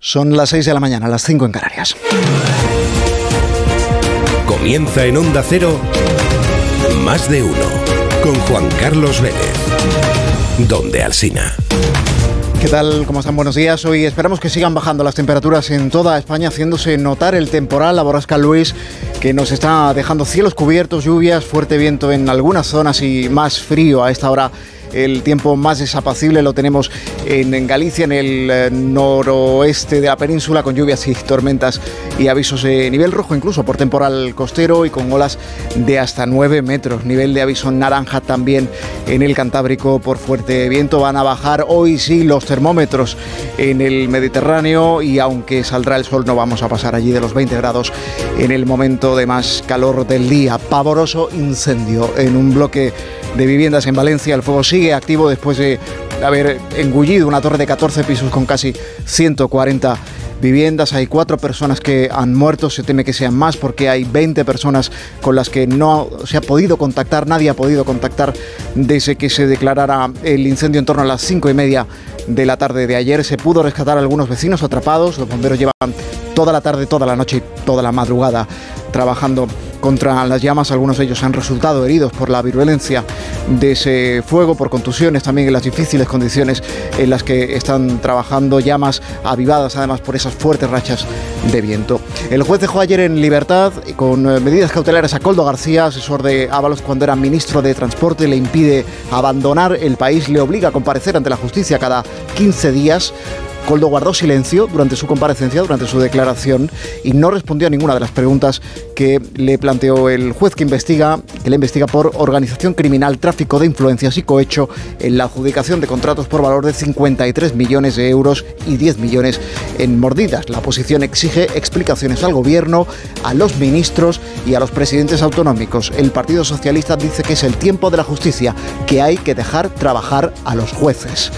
[0.00, 1.96] Son las 6 de la mañana, las 5 en Canarias.
[4.46, 5.76] Comienza en Onda Cero,
[7.02, 7.66] más de uno,
[8.22, 9.56] con Juan Carlos Vélez.
[10.68, 11.52] Donde Alsina.
[12.60, 13.06] ¿Qué tal?
[13.08, 13.34] ¿Cómo están?
[13.34, 13.84] Buenos días.
[13.86, 18.02] Hoy esperamos que sigan bajando las temperaturas en toda España, haciéndose notar el temporal, la
[18.02, 18.76] borrasca Luis,
[19.20, 24.04] que nos está dejando cielos cubiertos, lluvias, fuerte viento en algunas zonas y más frío
[24.04, 24.52] a esta hora
[24.92, 26.90] el tiempo más desapacible lo tenemos
[27.26, 31.80] en, Galicia, en el eh, noroeste de la península, con lluvias y tormentas
[32.18, 35.38] y avisos de nivel rojo, incluso por temporal costero y con olas
[35.74, 37.04] de hasta 9 metros.
[37.04, 38.68] Nivel de aviso naranja también
[39.06, 41.00] en el Cantábrico por fuerte viento.
[41.00, 43.16] Van a bajar hoy sí los termómetros
[43.58, 47.34] en el Mediterráneo y aunque saldrá el sol no vamos a pasar allí de los
[47.34, 47.92] 20 grados
[48.38, 50.58] en el momento de más calor del día.
[50.58, 52.92] Pavoroso incendio en un bloque
[53.38, 54.34] de viviendas en Valencia.
[54.34, 55.78] El fuego sigue activo después de
[56.24, 59.96] haber engullido una torre de 14 pisos con casi 140
[60.42, 60.92] viviendas.
[60.92, 64.90] Hay cuatro personas que han muerto, se teme que sean más porque hay 20 personas
[65.22, 68.34] con las que no se ha podido contactar, nadie ha podido contactar
[68.74, 71.86] desde que se declarara el incendio en torno a las cinco y media
[72.26, 73.24] de la tarde de ayer.
[73.24, 75.72] Se pudo rescatar a algunos vecinos atrapados, los bomberos llevan
[76.34, 78.48] toda la tarde, toda la noche y toda la madrugada
[78.90, 79.46] trabajando
[79.80, 80.70] contra las llamas.
[80.70, 83.04] Algunos de ellos han resultado heridos por la virulencia
[83.48, 86.62] de ese fuego, por contusiones también en las difíciles condiciones
[86.98, 91.06] en las que están trabajando llamas avivadas además por esas fuertes rachas
[91.50, 92.00] de viento.
[92.30, 96.48] El juez dejó ayer en libertad con eh, medidas cautelares a Coldo García, asesor de
[96.50, 101.16] Ábalos cuando era ministro de Transporte, le impide abandonar el país, le obliga a comparecer
[101.16, 102.02] ante la justicia cada
[102.36, 103.12] 15 días
[103.68, 106.70] Coldo guardó silencio durante su comparecencia, durante su declaración,
[107.04, 108.62] y no respondió a ninguna de las preguntas
[108.96, 113.66] que le planteó el juez que investiga, que le investiga por organización criminal, tráfico de
[113.66, 118.46] influencias y cohecho en la adjudicación de contratos por valor de 53 millones de euros
[118.66, 119.38] y 10 millones
[119.76, 120.48] en mordidas.
[120.48, 122.86] La oposición exige explicaciones al gobierno,
[123.22, 125.92] a los ministros y a los presidentes autonómicos.
[125.94, 128.54] El Partido Socialista dice que es el tiempo de la justicia,
[128.86, 131.30] que hay que dejar trabajar a los jueces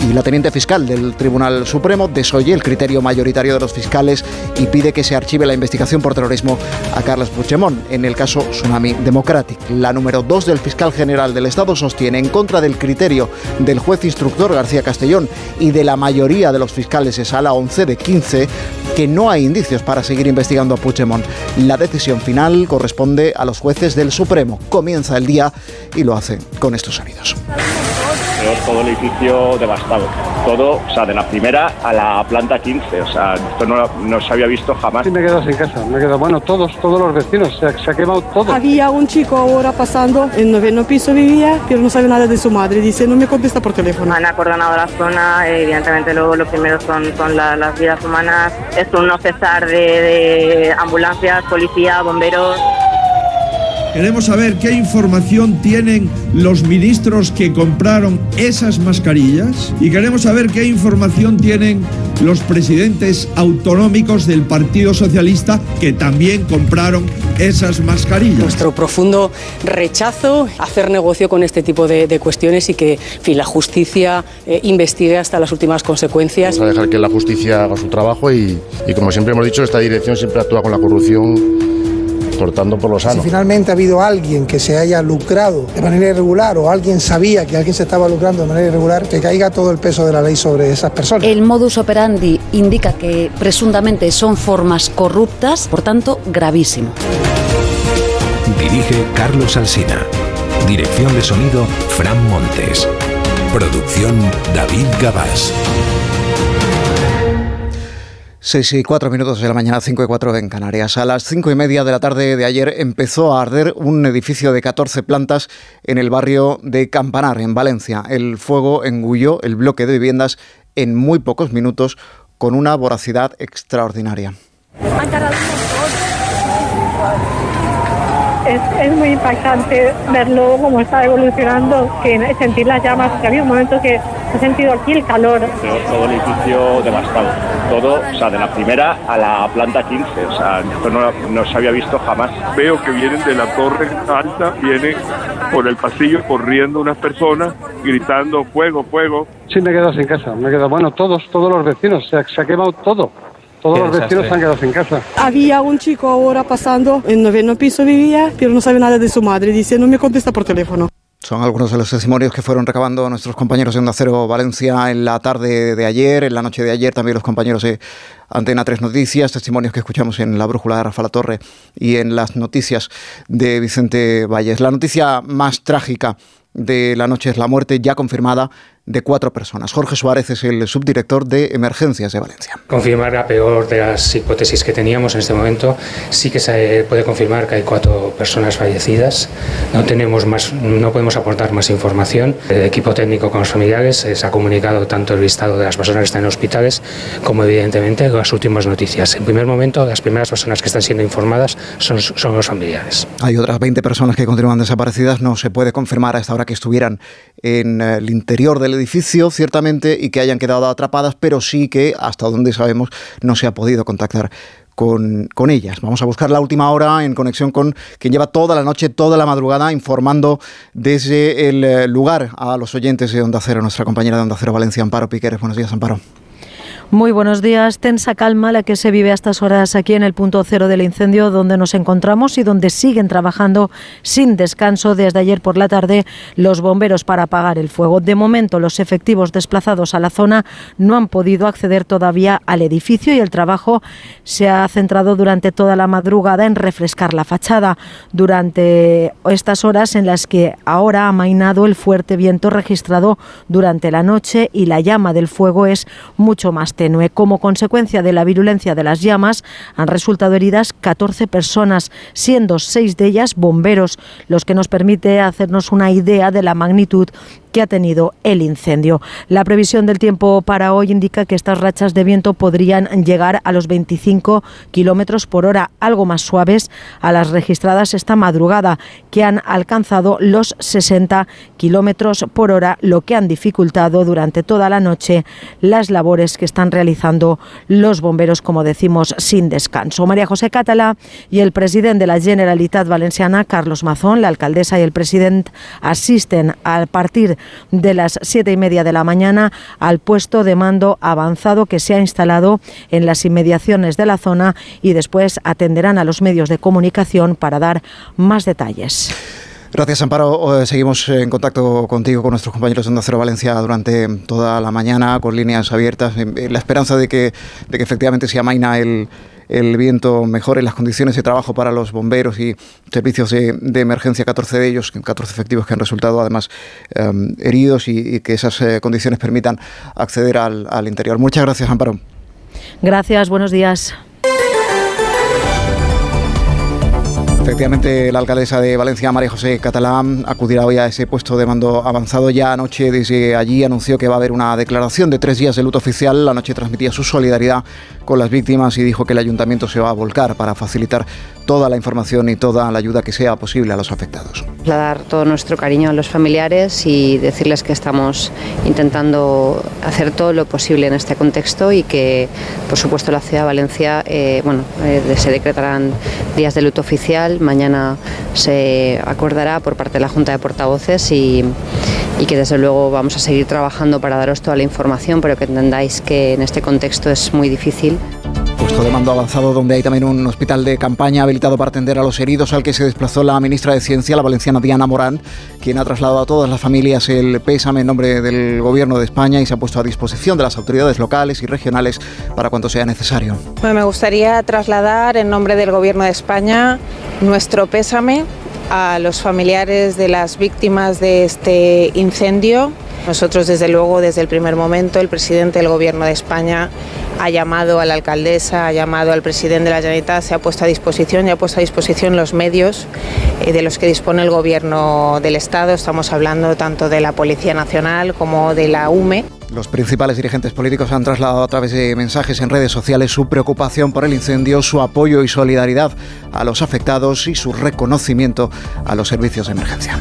[0.00, 4.24] y la teniente fiscal del Tribunal Supremo desoye el criterio mayoritario de los fiscales
[4.58, 6.58] y pide que se archive la investigación por terrorismo
[6.94, 9.58] a Carlos Puigdemont en el caso Tsunami Democratic.
[9.70, 14.04] La número 2 del fiscal general del Estado sostiene en contra del criterio del juez
[14.04, 15.28] instructor García Castellón
[15.58, 18.48] y de la mayoría de los fiscales de sala 11 de 15
[18.96, 21.24] que no hay indicios para seguir investigando a Puigdemont.
[21.58, 24.58] La decisión final corresponde a los jueces del Supremo.
[24.68, 25.52] Comienza el día
[25.96, 27.34] y lo hace con estos sonidos
[28.64, 30.06] todo el edificio devastado.
[30.44, 33.02] Todo, o sea, de la primera a la planta 15.
[33.02, 35.04] O sea, esto no, se había visto jamás.
[35.04, 35.84] Sí, me he quedado sin casa.
[35.86, 37.56] Me he quedado, bueno, todos, todos los vecinos.
[37.58, 38.52] Se ha, se ha quemado todo.
[38.52, 42.50] Había un chico ahora pasando, en noveno piso vivía, pero no sabe nada de su
[42.50, 42.80] madre.
[42.80, 44.12] Dice, no me contesta por teléfono.
[44.14, 45.48] Han acordonado la zona.
[45.48, 48.52] Evidentemente, luego lo primero son, son las vidas humanas.
[48.76, 52.58] Es un no cesar de, de ambulancias, policía, bomberos.
[53.94, 60.64] Queremos saber qué información tienen los ministros que compraron esas mascarillas y queremos saber qué
[60.64, 61.80] información tienen
[62.20, 67.06] los presidentes autonómicos del Partido Socialista que también compraron
[67.38, 68.40] esas mascarillas.
[68.40, 69.30] Nuestro profundo
[69.62, 75.18] rechazo a hacer negocio con este tipo de, cuestiones y que la justicia eh, investigue
[75.18, 76.58] hasta las últimas consecuencias.
[76.58, 79.62] Vamos a dejar que la justicia haga su trabajo y, y como siempre hemos dicho,
[79.62, 81.83] esta dirección siempre actúa con la corrupción
[82.36, 83.22] cortando por los sano.
[83.22, 87.46] Si finalmente ha habido alguien que se haya lucrado de manera irregular o alguien sabía
[87.46, 90.22] que alguien se estaba lucrando de manera irregular, que caiga todo el peso de la
[90.22, 91.26] ley sobre esas personas.
[91.26, 96.90] El modus operandi indica que presuntamente son formas corruptas, por tanto, gravísimo.
[98.58, 100.00] Dirige Carlos Alsina.
[100.66, 102.88] Dirección de sonido, Fran Montes.
[103.52, 104.18] Producción,
[104.54, 105.52] David Gabás.
[108.46, 110.98] 6 y 4 minutos de la mañana, 5 y 4 en Canarias.
[110.98, 114.52] A las 5 y media de la tarde de ayer empezó a arder un edificio
[114.52, 115.48] de 14 plantas
[115.82, 118.02] en el barrio de Campanar, en Valencia.
[118.06, 120.36] El fuego engulló el bloque de viviendas
[120.76, 121.96] en muy pocos minutos
[122.36, 124.34] con una voracidad extraordinaria
[128.46, 133.80] es, muy impactante verlo cómo está evolucionando, que sentir las llamas, que había un momento
[133.80, 134.00] que
[134.34, 135.40] he sentido aquí el calor.
[135.40, 137.28] Todo el edificio devastado,
[137.70, 141.44] todo, o sea, de la primera a la planta 15, o sea, esto no, no
[141.46, 142.30] se había visto jamás.
[142.56, 144.96] Veo que vienen de la torre alta, vienen
[145.52, 149.26] por el pasillo corriendo unas personas, gritando fuego, fuego.
[149.48, 152.22] Sí, me he quedado sin casa, me he quedado, bueno, todos, todos los vecinos, se
[152.24, 153.10] se ha quemado todo.
[153.64, 155.00] Todos los vecinos han quedado sin casa.
[155.16, 159.22] Había un chico ahora pasando, en noveno piso vivía, pero no sabe nada de su
[159.22, 159.52] madre.
[159.52, 160.90] Dice, no me contesta por teléfono.
[161.20, 165.06] Son algunos de los testimonios que fueron recabando nuestros compañeros de Onda Cero Valencia en
[165.06, 167.80] la tarde de ayer, en la noche de ayer también los compañeros de
[168.28, 171.38] Antena 3 Noticias, testimonios que escuchamos en la brújula de Rafa La Torre
[171.74, 172.90] y en las noticias
[173.28, 174.60] de Vicente Valles.
[174.60, 176.18] La noticia más trágica
[176.52, 178.50] de la noche es la muerte ya confirmada
[178.86, 179.72] de cuatro personas.
[179.72, 182.58] Jorge Suárez es el subdirector de Emergencias de Valencia.
[182.66, 185.76] Confirmar la peor de las hipótesis que teníamos en este momento.
[186.10, 189.30] Sí que se puede confirmar que hay cuatro personas fallecidas.
[189.72, 192.36] No tenemos más, no podemos aportar más información.
[192.50, 196.00] El equipo técnico con los familiares se ha comunicado tanto el listado de las personas
[196.00, 196.82] que están en hospitales
[197.22, 199.14] como evidentemente las últimas noticias.
[199.14, 203.06] En primer momento, las primeras personas que están siendo informadas son, son los familiares.
[203.22, 205.22] Hay otras 20 personas que continúan desaparecidas.
[205.22, 207.00] No se puede confirmar a esta hora que estuvieran
[207.42, 212.28] en el interior del edificio, ciertamente, y que hayan quedado atrapadas, pero sí que, hasta
[212.28, 212.90] donde sabemos,
[213.22, 214.30] no se ha podido contactar
[214.74, 215.80] con, con, ellas.
[215.80, 219.16] Vamos a buscar la última hora en conexión con quien lleva toda la noche, toda
[219.16, 220.40] la madrugada, informando
[220.72, 224.52] desde el eh, lugar a los oyentes de Onda Cero, nuestra compañera de Onda Cero
[224.52, 225.40] Valencia, Amparo Piqueres.
[225.40, 226.00] Buenos días, Amparo.
[226.94, 227.80] Muy buenos días.
[227.80, 230.80] Tensa calma la que se vive a estas horas aquí en el punto cero del
[230.80, 236.06] incendio donde nos encontramos y donde siguen trabajando sin descanso desde ayer por la tarde
[236.36, 237.98] los bomberos para apagar el fuego.
[237.98, 240.44] De momento los efectivos desplazados a la zona
[240.78, 243.82] no han podido acceder todavía al edificio y el trabajo
[244.22, 247.76] se ha centrado durante toda la madrugada en refrescar la fachada
[248.12, 253.18] durante estas horas en las que ahora ha mainado el fuerte viento registrado
[253.48, 257.08] durante la noche y la llama del fuego es mucho más tenue.
[257.08, 259.42] Como consecuencia de la virulencia de las llamas,
[259.74, 263.98] han resultado heridas 14 personas, siendo seis de ellas bomberos,
[264.28, 267.08] los que nos permite hacernos una idea de la magnitud
[267.54, 269.00] que ha tenido el incendio.
[269.28, 273.52] La previsión del tiempo para hoy indica que estas rachas de viento podrían llegar a
[273.52, 274.42] los 25
[274.72, 276.68] kilómetros por hora, algo más suaves
[277.00, 278.80] a las registradas esta madrugada,
[279.12, 284.80] que han alcanzado los 60 kilómetros por hora, lo que han dificultado durante toda la
[284.80, 285.24] noche
[285.60, 290.06] las labores que están realizando los bomberos, como decimos, sin descanso.
[290.06, 290.96] María José Catalá
[291.30, 296.56] y el presidente de la Generalitat Valenciana, Carlos Mazón, la alcaldesa y el presidente asisten
[296.64, 297.38] a partir
[297.70, 301.94] de las siete y media de la mañana al puesto de mando avanzado que se
[301.94, 302.60] ha instalado
[302.90, 307.58] en las inmediaciones de la zona y después atenderán a los medios de comunicación para
[307.58, 307.82] dar
[308.16, 309.14] más detalles.
[309.72, 310.64] Gracias, Amparo.
[310.66, 315.18] Seguimos en contacto contigo, con nuestros compañeros de Onda Cero Valencia durante toda la mañana,
[315.20, 317.32] con líneas abiertas, en la esperanza de que,
[317.68, 319.08] de que efectivamente se amaina el,
[319.48, 322.56] el viento mejore las condiciones de trabajo para los bomberos y
[322.92, 326.48] servicios de, de emergencia, 14 de ellos, 14 efectivos que han resultado además
[326.98, 329.58] um, heridos y, y, que esas eh, condiciones permitan
[329.94, 331.18] acceder al, al interior.
[331.18, 331.98] Muchas gracias, Amparo.
[332.82, 333.94] Gracias, buenos días.
[337.44, 341.86] Efectivamente, la alcaldesa de Valencia, María José Catalán, acudirá hoy a ese puesto de mando
[341.86, 342.30] avanzado.
[342.30, 345.62] Ya anoche desde allí anunció que va a haber una declaración de tres días de
[345.62, 346.24] luto oficial.
[346.24, 347.62] La noche transmitía su solidaridad
[348.04, 351.06] con las víctimas y dijo que el ayuntamiento se va a volcar para facilitar
[351.46, 354.44] toda la información y toda la ayuda que sea posible a los afectados.
[354.64, 358.32] Dar todo nuestro cariño a los familiares y decirles que estamos
[358.64, 362.28] intentando hacer todo lo posible en este contexto y que,
[362.68, 365.92] por supuesto, la ciudad de Valencia, eh, bueno, eh, se decretarán
[366.36, 367.40] días de luto oficial.
[367.40, 367.96] Mañana
[368.32, 371.44] se acordará por parte de la Junta de Portavoces y,
[372.18, 375.44] y que desde luego vamos a seguir trabajando para daros toda la información, pero que
[375.44, 377.93] entendáis que en este contexto es muy difícil
[378.58, 382.02] puesto de mando avanzado donde hay también un hospital de campaña habilitado para atender a
[382.02, 385.20] los heridos al que se desplazó la ministra de Ciencia, la valenciana Diana Morán,
[385.60, 389.40] quien ha trasladado a todas las familias el pésame en nombre del Gobierno de España
[389.40, 392.00] y se ha puesto a disposición de las autoridades locales y regionales
[392.34, 393.36] para cuanto sea necesario.
[393.62, 396.78] Me gustaría trasladar en nombre del Gobierno de España
[397.20, 398.24] nuestro pésame
[398.70, 402.72] a los familiares de las víctimas de este incendio.
[403.06, 406.70] Nosotros, desde luego, desde el primer momento, el presidente del Gobierno de España
[407.20, 410.64] ha llamado a la alcaldesa, ha llamado al presidente de la Generalitat, se ha puesto
[410.64, 412.86] a disposición y ha puesto a disposición los medios
[413.42, 415.74] eh, de los que dispone el Gobierno del Estado.
[415.74, 419.26] Estamos hablando tanto de la Policía Nacional como de la UME.
[419.52, 423.92] Los principales dirigentes políticos han trasladado a través de mensajes en redes sociales su preocupación
[423.92, 425.92] por el incendio, su apoyo y solidaridad
[426.32, 428.50] a los afectados y su reconocimiento
[428.86, 430.00] a los servicios de emergencia.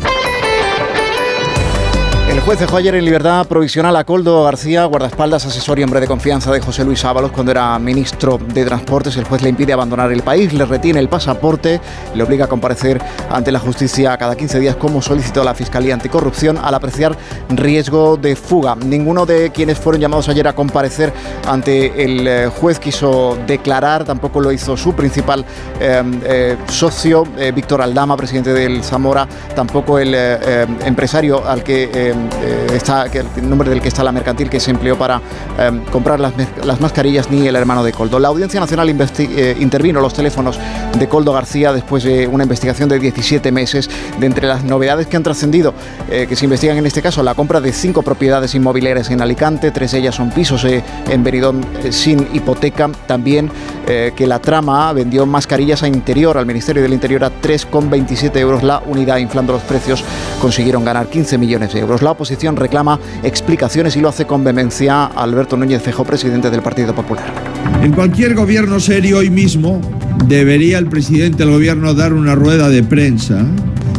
[2.46, 6.52] Juez dejó ayer en libertad provisional a Coldo García, guardaespaldas, asesor y hombre de confianza
[6.52, 9.16] de José Luis Ábalos cuando era ministro de Transportes.
[9.16, 11.80] El juez le impide abandonar el país, le retiene el pasaporte,
[12.14, 16.58] le obliga a comparecer ante la justicia cada 15 días como solicitó la Fiscalía Anticorrupción
[16.58, 18.76] al apreciar riesgo de fuga.
[18.76, 21.14] Ninguno de quienes fueron llamados ayer a comparecer
[21.48, 25.46] ante el eh, juez quiso declarar, tampoco lo hizo su principal
[25.80, 27.24] eh, eh, socio,
[27.56, 33.82] Víctor Aldama, presidente del Zamora, tampoco el empresario al que eh, está, el nombre del
[33.82, 35.22] que está la mercantil que se empleó para
[35.58, 38.20] em, comprar las, las, mascarillas, ni el hermano de Coldo.
[38.20, 40.60] La Audiencia Nacional eh, intervino los teléfonos
[40.98, 43.90] de Coldo García después de una investigación de 17 meses.
[44.20, 45.74] De entre las novedades que han trascendido,
[46.10, 49.72] eh, que se investigan en este caso, la compra de cinco propiedades inmobiliarias en Alicante,
[49.72, 51.62] tres de ellas son pisos en Benidorm
[51.92, 52.90] sin hipoteca.
[53.08, 53.52] También
[53.86, 58.82] que la trama vendió mascarillas a Interior, al Ministerio del Interior, a 3,27 euros la
[58.86, 60.04] unidad, inflando los precios,
[60.42, 62.02] consiguieron ganar 15 millones de euros.
[62.02, 66.96] La oposición reclama explicaciones y lo hace con vehemencia Alberto Núñez Fejo, presidente del Partido
[66.96, 67.26] Popular.
[67.82, 69.82] En cualquier gobierno serio hoy mismo
[70.26, 73.46] debería el presidente del gobierno dar una rueda de prensa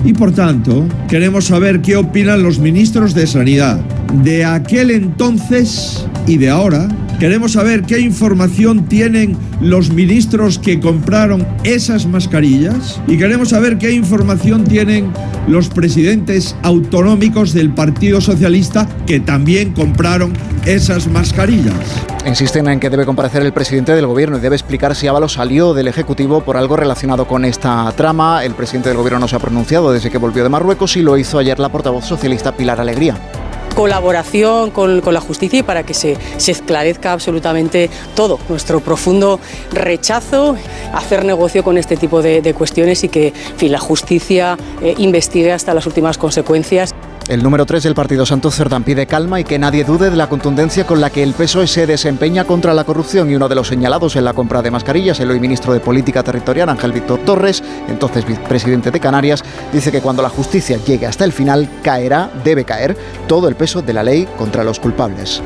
[0.07, 3.77] y por tanto queremos saber qué opinan los ministros de Sanidad
[4.23, 11.47] de aquel entonces y de ahora Queremos saber qué información tienen los ministros que compraron
[11.63, 15.13] esas mascarillas y queremos saber qué información tienen
[15.47, 20.33] los presidentes autonómicos del Partido Socialista que también compraron
[20.67, 21.75] esas mascarillas.
[22.27, 25.73] Insisten en que debe comparecer el presidente del gobierno y debe explicar si Ábalos salió
[25.73, 28.45] del Ejecutivo por algo relacionado con esta trama.
[28.45, 31.17] El presidente del gobierno no se ha pronunciado desde que volvió de Marruecos y lo
[31.17, 33.17] hizo ayer la portavoz socialista Pilar Alegría
[33.75, 38.39] colaboración con, la justicia y para que se, esclarezca absolutamente todo.
[38.49, 39.41] Nuestro profundo
[39.73, 40.57] rechazo
[40.93, 45.75] a hacer negocio con este tipo de, cuestiones y que la justicia eh, investigue hasta
[45.75, 46.95] las últimas consecuencias.
[47.29, 50.29] El número 3 del partido Santo Cerdán pide calma y que nadie dude de la
[50.29, 53.69] contundencia con la que el PSOE se desempeña contra la corrupción y uno de los
[53.69, 57.65] señalados en la compra de mascarillas, el hoy ministro de Política Territorial Ángel Víctor Torres,
[57.89, 62.67] entonces vicepresidente de Canarias, dice que cuando la justicia llegue hasta el final caerá, debe
[62.67, 62.95] caer,
[63.27, 65.43] todo el peso de la ley contra los culpables.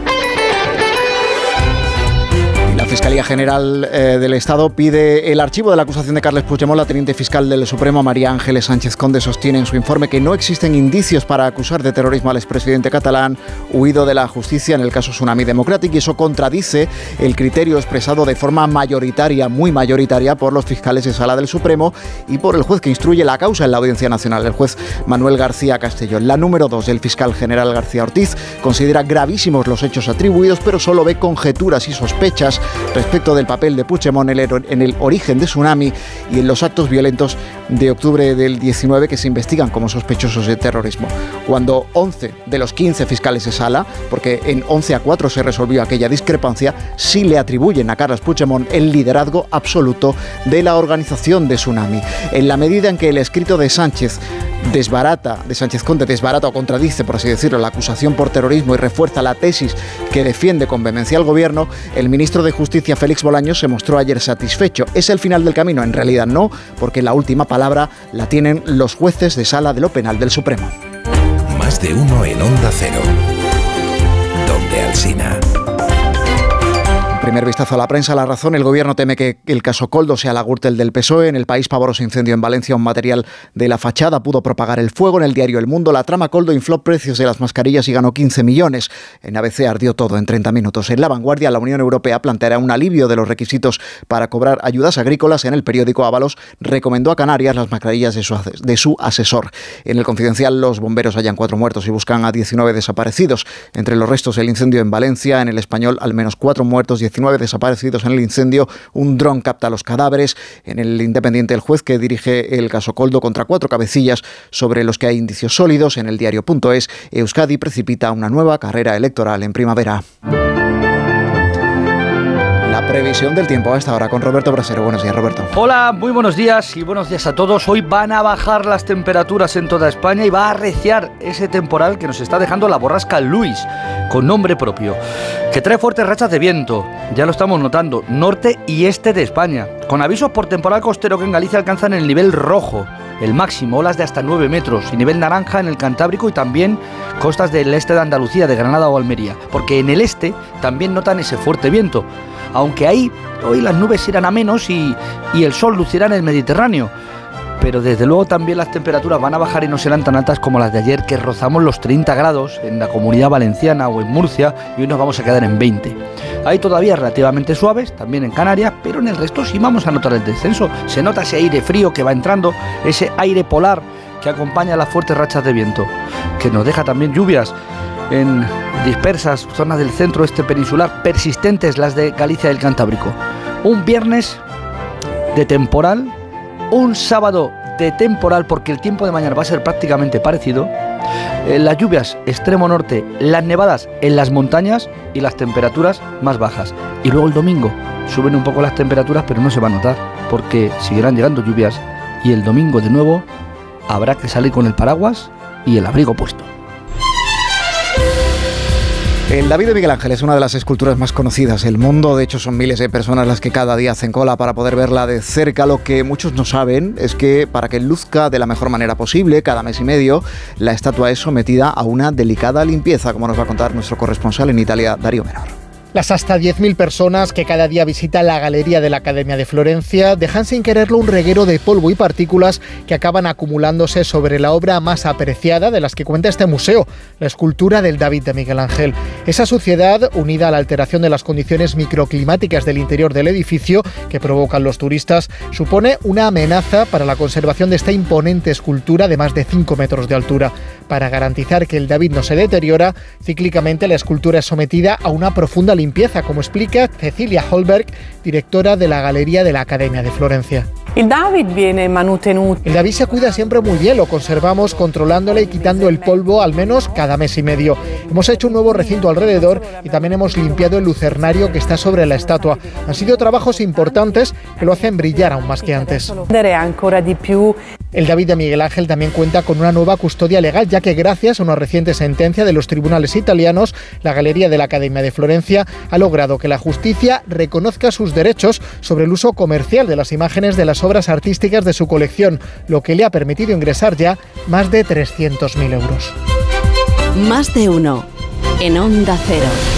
[2.98, 6.76] Fiscalía General eh, del Estado pide el archivo de la acusación de Carles Puigdemont.
[6.76, 10.34] La teniente fiscal del Supremo, María Ángeles Sánchez Conde, sostiene en su informe que no
[10.34, 13.38] existen indicios para acusar de terrorismo al expresidente catalán
[13.72, 16.88] huido de la justicia en el caso Tsunami Democratic y eso contradice
[17.20, 21.94] el criterio expresado de forma mayoritaria, muy mayoritaria, por los fiscales de sala del Supremo
[22.26, 24.76] y por el juez que instruye la causa en la Audiencia Nacional, el juez
[25.06, 26.26] Manuel García Castellón.
[26.26, 31.04] La número dos del fiscal general García Ortiz considera gravísimos los hechos atribuidos, pero solo
[31.04, 32.60] ve conjeturas y sospechas
[32.94, 35.92] respecto del papel de Puigdemont en el origen de Tsunami
[36.30, 37.36] y en los actos violentos
[37.68, 41.08] de octubre del 19 que se investigan como sospechosos de terrorismo.
[41.46, 45.82] Cuando 11 de los 15 fiscales de sala, porque en 11 a 4 se resolvió
[45.82, 50.14] aquella discrepancia, sí le atribuyen a Carlos Puigdemont el liderazgo absoluto
[50.44, 52.00] de la organización de Tsunami.
[52.32, 54.18] En la medida en que el escrito de Sánchez
[54.72, 58.78] desbarata, de Sánchez Conde desbarata o contradice, por así decirlo, la acusación por terrorismo y
[58.78, 59.74] refuerza la tesis
[60.12, 64.20] que defiende con vehemencia al gobierno, el ministro de Justicia Félix Bolaños se mostró ayer
[64.20, 64.84] satisfecho.
[64.94, 65.82] ¿Es el final del camino?
[65.82, 69.90] En realidad no, porque la última palabra la tienen los jueces de sala de lo
[69.90, 70.68] penal del Supremo.
[71.58, 73.00] Más de uno en Onda Cero.
[74.46, 75.38] Donde Alcina
[77.28, 80.32] primer vistazo a la prensa, la razón, el gobierno teme que el caso Coldo sea
[80.32, 81.28] la Gürtel del PSOE.
[81.28, 84.88] En el país, pavoroso incendio en Valencia, un material de la fachada pudo propagar el
[84.88, 85.18] fuego.
[85.18, 88.14] En el diario El Mundo, la trama Coldo infló precios de las mascarillas y ganó
[88.14, 88.88] 15 millones.
[89.20, 90.88] En ABC ardió todo en 30 minutos.
[90.88, 94.96] En La Vanguardia, la Unión Europea planteará un alivio de los requisitos para cobrar ayudas
[94.96, 95.44] agrícolas.
[95.44, 99.50] En el periódico Ábalos recomendó a Canarias las mascarillas de su, de su asesor.
[99.84, 103.44] En el Confidencial, los bomberos hallan cuatro muertos y buscan a 19 desaparecidos.
[103.74, 105.42] Entre los restos, el incendio en Valencia.
[105.42, 108.68] En el Español, al menos cuatro muertos, 19 desaparecidos en el incendio.
[108.92, 110.36] Un dron capta los cadáveres.
[110.64, 114.98] En el Independiente, el juez que dirige el caso Coldo contra cuatro cabecillas sobre los
[114.98, 115.96] que hay indicios sólidos.
[115.96, 120.02] En el diario.es, Euskadi precipita una nueva carrera electoral en primavera.
[122.88, 124.82] Previsión del tiempo a esta hora con Roberto Brasero.
[124.82, 125.46] Buenos días, Roberto.
[125.56, 127.68] Hola, muy buenos días y buenos días a todos.
[127.68, 131.98] Hoy van a bajar las temperaturas en toda España y va a arreciar ese temporal
[131.98, 133.58] que nos está dejando la borrasca Luis,
[134.10, 134.96] con nombre propio,
[135.52, 139.66] que trae fuertes rachas de viento, ya lo estamos notando, norte y este de España,
[139.86, 142.86] con avisos por temporal costero que en Galicia alcanzan el nivel rojo
[143.20, 146.78] el máximo, olas de hasta 9 metros y nivel naranja en el Cantábrico y también
[147.20, 151.18] costas del este de Andalucía, de Granada o Almería, porque en el este también notan
[151.18, 152.04] ese fuerte viento,
[152.54, 153.10] aunque ahí
[153.44, 154.94] hoy las nubes irán a menos y,
[155.34, 156.90] el sol lucirá en el Mediterráneo.
[157.60, 160.60] pero desde luego también las temperaturas van a bajar y no serán tan altas como
[160.60, 164.54] las de ayer, que rozamos los 30 grados en la comunidad valenciana o en Murcia
[164.76, 165.96] y hoy nos vamos a quedar en 20.
[166.44, 170.12] Hay todavía relativamente suaves, también en Canarias, pero en el resto sí vamos a notar
[170.12, 170.70] el descenso.
[170.86, 173.82] Se nota ese aire frío que va entrando, ese aire polar
[174.22, 175.86] que acompaña las fuertes rachas de viento,
[176.38, 177.52] que nos deja también lluvias
[178.10, 178.46] en
[178.84, 183.12] dispersas zonas del centro este peninsular, persistentes las de Galicia y el Cantábrico.
[183.64, 184.38] Un viernes
[185.36, 186.10] de temporal,
[186.70, 190.68] un sábado de temporal porque el tiempo de mañana va a ser prácticamente parecido.
[191.46, 196.74] Eh, las lluvias extremo norte, las nevadas en las montañas y las temperaturas más bajas.
[197.04, 197.70] Y luego el domingo
[198.08, 199.96] suben un poco las temperaturas, pero no se va a notar
[200.30, 201.80] porque seguirán llegando lluvias
[202.24, 203.22] y el domingo de nuevo
[203.88, 205.30] habrá que salir con el paraguas
[205.64, 206.47] y el abrigo puesto.
[209.30, 212.16] El David de Miguel Ángel es una de las esculturas más conocidas del mundo.
[212.16, 215.06] De hecho, son miles de personas las que cada día hacen cola para poder verla
[215.06, 215.66] de cerca.
[215.66, 219.42] Lo que muchos no saben es que para que luzca de la mejor manera posible,
[219.42, 220.24] cada mes y medio,
[220.56, 224.48] la estatua es sometida a una delicada limpieza, como nos va a contar nuestro corresponsal
[224.48, 225.67] en Italia, Darío Menor.
[225.94, 230.16] Las hasta 10.000 personas que cada día visitan la galería de la Academia de Florencia
[230.16, 234.80] dejan sin quererlo un reguero de polvo y partículas que acaban acumulándose sobre la obra
[234.80, 236.86] más apreciada de las que cuenta este museo,
[237.20, 238.92] la escultura del David de Miguel Ángel.
[239.26, 244.20] Esa suciedad, unida a la alteración de las condiciones microclimáticas del interior del edificio que
[244.20, 249.34] provocan los turistas, supone una amenaza para la conservación de esta imponente escultura de más
[249.34, 250.52] de 5 metros de altura.
[250.88, 255.34] Para garantizar que el David no se deteriora, cíclicamente la escultura es sometida a una
[255.34, 257.86] profunda limpieza, como explica Cecilia Holberg,
[258.24, 260.66] directora de la Galería de la Academia de Florencia.
[260.94, 262.60] El David viene manutenuto.
[262.64, 266.54] El David se cuida siempre muy bien, lo conservamos controlándole y quitando el polvo al
[266.54, 267.76] menos cada mes y medio.
[268.10, 272.04] Hemos hecho un nuevo recinto alrededor y también hemos limpiado el lucernario que está sobre
[272.06, 272.58] la estatua.
[272.88, 276.12] Han sido trabajos importantes que lo hacen brillar aún más que antes.
[277.90, 281.40] El David de Miguel Ángel también cuenta con una nueva custodia legal, ya que gracias
[281.40, 285.66] a una reciente sentencia de los tribunales italianos, la Galería de la Academia de Florencia
[285.90, 290.56] ha logrado que la justicia reconozca sus derechos sobre el uso comercial de las imágenes
[290.56, 294.70] de las obras artísticas de su colección, lo que le ha permitido ingresar ya más
[294.70, 296.12] de 300.000 euros.
[297.28, 298.04] Más de uno
[298.60, 299.77] en Onda Cero.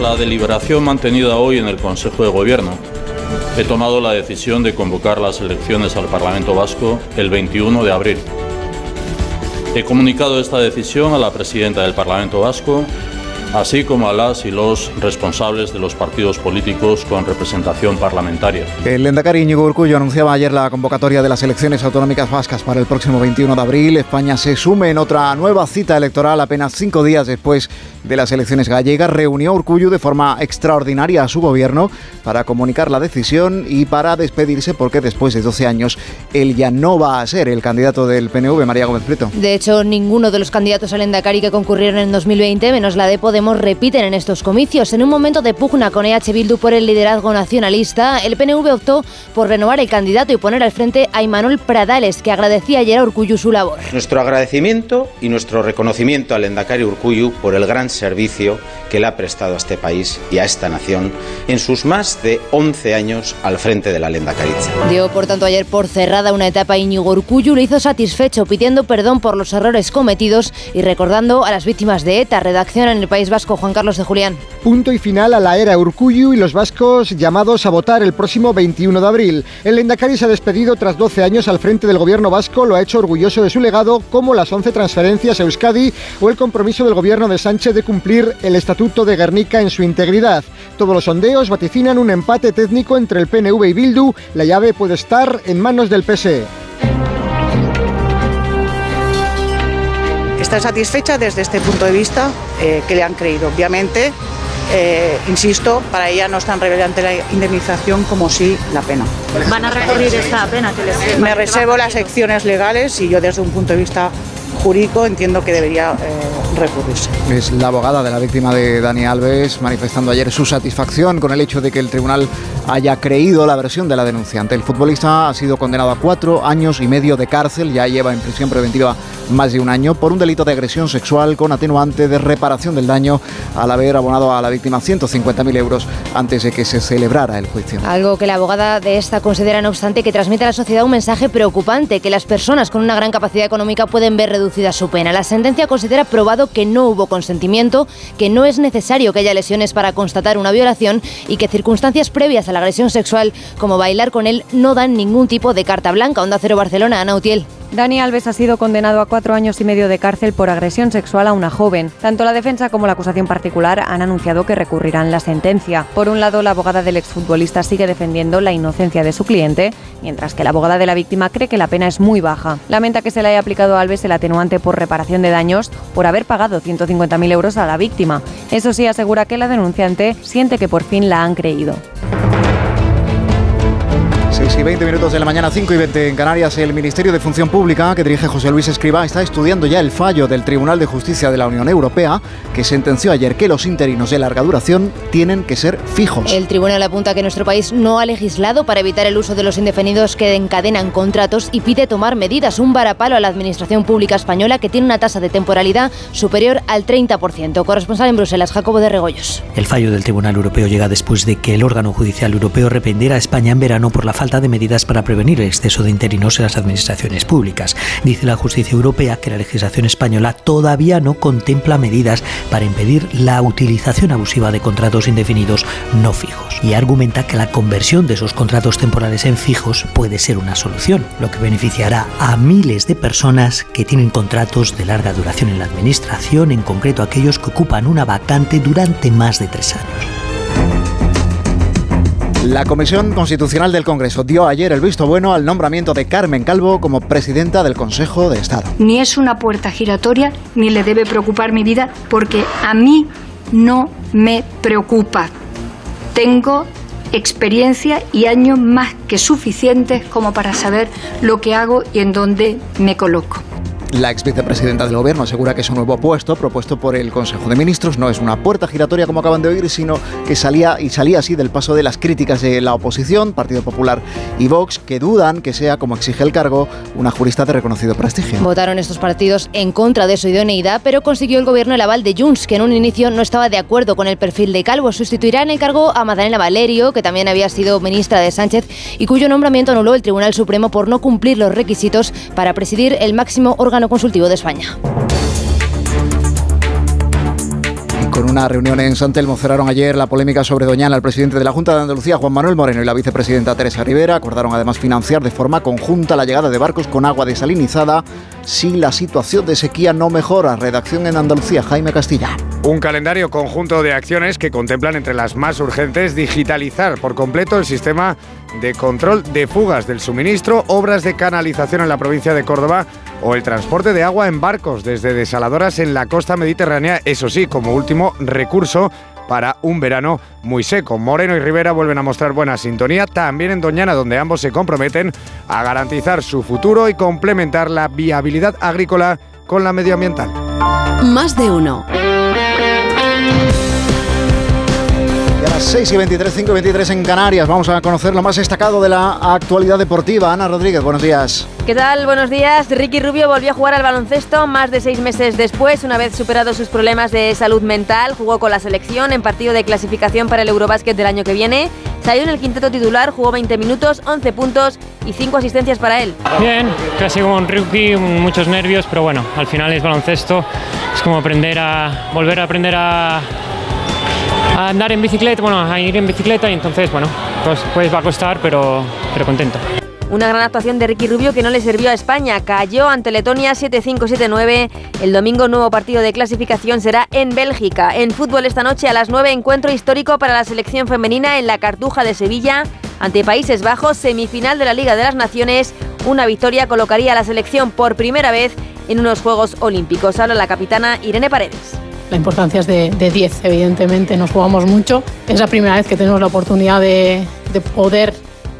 [0.00, 2.72] La deliberación mantenida hoy en el Consejo de Gobierno,
[3.56, 8.18] he tomado la decisión de convocar las elecciones al Parlamento Vasco el 21 de abril.
[9.74, 12.84] He comunicado esta decisión a la presidenta del Parlamento Vasco,
[13.54, 18.66] así como a las y los responsables de los partidos políticos con representación parlamentaria.
[18.84, 22.86] El Endacari Íñigo Urcullo anunciaba ayer la convocatoria de las elecciones autonómicas vascas para el
[22.86, 23.96] próximo 21 de abril.
[23.96, 27.70] España se sume en otra nueva cita electoral apenas cinco días después
[28.04, 29.10] de las elecciones gallegas.
[29.10, 31.90] Reunió Urcullo de forma extraordinaria a su gobierno
[32.24, 35.98] para comunicar la decisión y para despedirse porque después de 12 años
[36.32, 39.30] él ya no va a ser el candidato del PNV, María Gómez Prieto.
[39.34, 43.18] De hecho, ninguno de los candidatos al Endacari que concurrieron en 2020, menos la de
[43.18, 44.92] Podemos, repiten en estos comicios.
[44.92, 49.04] En un momento de pugna con EH Bildu por el liderazgo nacionalista, el PNV optó
[49.34, 53.02] por renovar el candidato y poner al frente a Imanol Pradales, que agradecía ayer a
[53.02, 53.78] Urcullu su labor.
[53.92, 58.58] Nuestro agradecimiento y nuestro reconocimiento al Endacari Urcullu por el gran servicio
[58.90, 61.12] que le ha prestado a este país y a esta nación
[61.48, 64.70] en sus más de 11 años al frente de la Lendakaritza.
[64.88, 69.20] Dio, por tanto, ayer por cerrada una etapa Íñigo Urcullu, lo hizo satisfecho, pidiendo perdón
[69.20, 72.40] por los errores cometidos y recordando a las víctimas de ETA.
[72.40, 74.36] Redacción en el País Vasco, Juan Carlos de Julián.
[74.62, 78.52] Punto y final a la era Urcullu y los vascos llamados a votar el próximo
[78.52, 79.44] 21 de abril.
[79.64, 82.82] El Lendakari se ha despedido tras 12 años al frente del gobierno vasco, lo ha
[82.82, 86.94] hecho orgulloso de su legado, como las 11 transferencias a Euskadi o el compromiso del
[86.94, 90.44] gobierno de Sánchez de cumplir el Estatuto de Guernica en su integridad.
[90.76, 94.14] Todos los sondeos vaticinan un empate técnico entre el PNV y Bildu.
[94.34, 96.65] La llave puede estar en manos del PSE.
[100.40, 103.48] Está satisfecha desde este punto de vista eh, que le han creído.
[103.48, 104.12] Obviamente,
[104.72, 109.04] eh, insisto, para ella no es tan relevante la indemnización como sí la pena.
[109.48, 113.40] ¿Van a recurrir esta pena que les Me reservo las secciones legales y yo desde
[113.40, 114.10] un punto de vista
[114.56, 117.10] jurídico entiendo que debería eh, recurrirse.
[117.30, 121.40] Es la abogada de la víctima de Dani Alves manifestando ayer su satisfacción con el
[121.40, 122.28] hecho de que el tribunal
[122.68, 124.54] haya creído la versión de la denunciante.
[124.54, 128.20] El futbolista ha sido condenado a cuatro años y medio de cárcel, ya lleva en
[128.20, 128.96] prisión preventiva
[129.30, 132.86] más de un año por un delito de agresión sexual con atenuante de reparación del
[132.86, 133.20] daño
[133.56, 137.80] al haber abonado a la víctima 150.000 euros antes de que se celebrara el juicio.
[137.86, 140.90] Algo que la abogada de esta considera, no obstante, que transmite a la sociedad un
[140.90, 145.12] mensaje preocupante, que las personas con una gran capacidad económica pueden ver reducida su pena.
[145.12, 149.72] La sentencia considera probado que no hubo consentimiento, que no es necesario que haya lesiones
[149.72, 154.28] para constatar una violación y que circunstancias previas a la agresión sexual, como bailar con
[154.28, 156.22] él, no dan ningún tipo de carta blanca.
[156.22, 157.44] Onda Cero Barcelona, Ana Utiel.
[157.72, 161.26] Dani Alves ha sido condenado a cuatro años y medio de cárcel por agresión sexual
[161.26, 161.90] a una joven.
[162.00, 165.84] Tanto la defensa como la acusación particular han anunciado que recurrirán la sentencia.
[165.94, 170.34] Por un lado, la abogada del exfutbolista sigue defendiendo la inocencia de su cliente, mientras
[170.34, 172.58] que la abogada de la víctima cree que la pena es muy baja.
[172.68, 176.06] Lamenta que se le haya aplicado a Alves el atenuante por reparación de daños por
[176.06, 178.22] haber pagado 150.000 euros a la víctima.
[178.50, 181.74] Eso sí, asegura que la denunciante siente que por fin la han creído.
[184.36, 187.18] 6 y 20 minutos de la mañana, 5 y 20 en Canarias, el Ministerio de
[187.18, 190.84] Función Pública, que dirige José Luis Escriba, está estudiando ya el fallo del Tribunal de
[190.84, 192.20] Justicia de la Unión Europea,
[192.52, 196.30] que sentenció ayer que los interinos de larga duración tienen que ser fijos.
[196.34, 199.56] El tribunal apunta que nuestro país no ha legislado para evitar el uso de los
[199.56, 204.58] indefinidos que encadenan contratos y pide tomar medidas, un varapalo a la Administración Pública Española
[204.58, 207.64] que tiene una tasa de temporalidad superior al 30%.
[207.64, 209.42] Corresponsal en Bruselas, Jacobo de Regoyos.
[209.54, 213.18] El fallo del Tribunal Europeo llega después de que el órgano judicial europeo arrependiera a
[213.18, 216.42] España en verano por la falta de medidas para prevenir el exceso de interinos en
[216.42, 217.76] las administraciones públicas.
[218.02, 223.40] Dice la justicia europea que la legislación española todavía no contempla medidas para impedir la
[223.40, 225.64] utilización abusiva de contratos indefinidos
[226.02, 230.38] no fijos y argumenta que la conversión de esos contratos temporales en fijos puede ser
[230.38, 235.50] una solución, lo que beneficiará a miles de personas que tienen contratos de larga duración
[235.50, 240.25] en la administración, en concreto aquellos que ocupan una vacante durante más de tres años.
[242.46, 246.80] La Comisión Constitucional del Congreso dio ayer el visto bueno al nombramiento de Carmen Calvo
[246.80, 248.70] como presidenta del Consejo de Estado.
[248.78, 253.08] Ni es una puerta giratoria, ni le debe preocupar mi vida, porque a mí
[253.50, 255.28] no me preocupa.
[256.14, 256.66] Tengo
[257.10, 260.86] experiencia y años más que suficientes como para saber
[261.22, 263.38] lo que hago y en dónde me coloco.
[263.92, 267.54] La ex vicepresidenta del gobierno asegura que su nuevo puesto, propuesto por el Consejo de
[267.54, 271.20] Ministros, no es una puerta giratoria como acaban de oír, sino que salía y salía
[271.20, 274.02] así del paso de las críticas de la oposición, Partido Popular
[274.40, 278.40] y Vox, que dudan que sea, como exige el cargo, una jurista de reconocido prestigio.
[278.40, 282.14] Votaron estos partidos en contra de su idoneidad, pero consiguió el gobierno el aval de
[282.18, 284.90] Junts, que en un inicio no estaba de acuerdo con el perfil de Calvo.
[284.90, 288.66] Sustituirá en el cargo a Madalena Valerio, que también había sido ministra de Sánchez
[288.98, 293.14] y cuyo nombramiento anuló el Tribunal Supremo por no cumplir los requisitos para presidir el
[293.14, 294.78] máximo órgano consultivo de España.
[298.16, 300.96] Con una reunión en San Telmo cerraron ayer la polémica sobre Doñana.
[300.96, 304.16] El presidente de la Junta de Andalucía, Juan Manuel Moreno, y la vicepresidenta Teresa Rivera
[304.16, 308.02] acordaron además financiar de forma conjunta la llegada de barcos con agua desalinizada
[308.40, 310.56] si la situación de sequía no mejora.
[310.56, 312.30] Redacción en Andalucía, Jaime Castilla.
[312.62, 317.66] Un calendario conjunto de acciones que contemplan entre las más urgentes digitalizar por completo el
[317.66, 318.16] sistema
[318.60, 322.86] de control de fugas del suministro, obras de canalización en la provincia de Córdoba
[323.22, 327.46] o el transporte de agua en barcos desde desaladoras en la costa mediterránea, eso sí,
[327.46, 328.90] como último recurso
[329.28, 330.98] para un verano muy seco.
[330.98, 335.12] Moreno y Rivera vuelven a mostrar buena sintonía, también en Doñana, donde ambos se comprometen
[335.48, 340.30] a garantizar su futuro y complementar la viabilidad agrícola con la medioambiental.
[341.02, 341.84] Más de uno.
[345.56, 348.78] Las 6 y 23, 5 y 23 en Canarias, vamos a conocer lo más destacado
[348.82, 350.30] de la actualidad deportiva.
[350.30, 351.48] Ana Rodríguez, buenos días.
[351.64, 352.04] ¿Qué tal?
[352.04, 352.68] Buenos días.
[352.68, 356.58] Ricky Rubio volvió a jugar al baloncesto más de seis meses después, una vez superados
[356.58, 358.12] sus problemas de salud mental.
[358.12, 361.70] Jugó con la selección en partido de clasificación para el Eurobásquet del año que viene.
[362.04, 366.14] Salió en el quinteto titular, jugó 20 minutos, 11 puntos y 5 asistencias para él.
[366.38, 370.44] Bien, casi como un rookie, muchos nervios, pero bueno, al final es baloncesto.
[370.94, 373.22] Es como aprender a volver a aprender a
[374.56, 377.08] andar en bicicleta, bueno, a ir en bicicleta y entonces, bueno,
[377.44, 379.58] pues, pues va a costar, pero, pero contento.
[380.08, 382.40] Una gran actuación de Ricky Rubio que no le sirvió a España.
[382.44, 384.70] Cayó ante Letonia 7-5-7-9.
[385.02, 387.90] El domingo nuevo partido de clasificación será en Bélgica.
[387.94, 391.58] En fútbol esta noche a las 9 encuentro histórico para la selección femenina en la
[391.58, 392.62] Cartuja de Sevilla
[393.00, 395.74] ante Países Bajos, semifinal de la Liga de las Naciones.
[396.06, 398.54] Una victoria colocaría a la selección por primera vez
[398.86, 400.20] en unos Juegos Olímpicos.
[400.20, 401.76] Habla la capitana Irene Paredes.
[402.10, 405.02] La importancia es de, de 10, evidentemente, nos jugamos mucho.
[405.28, 408.14] Es la primera vez que tenemos la oportunidad de, de poder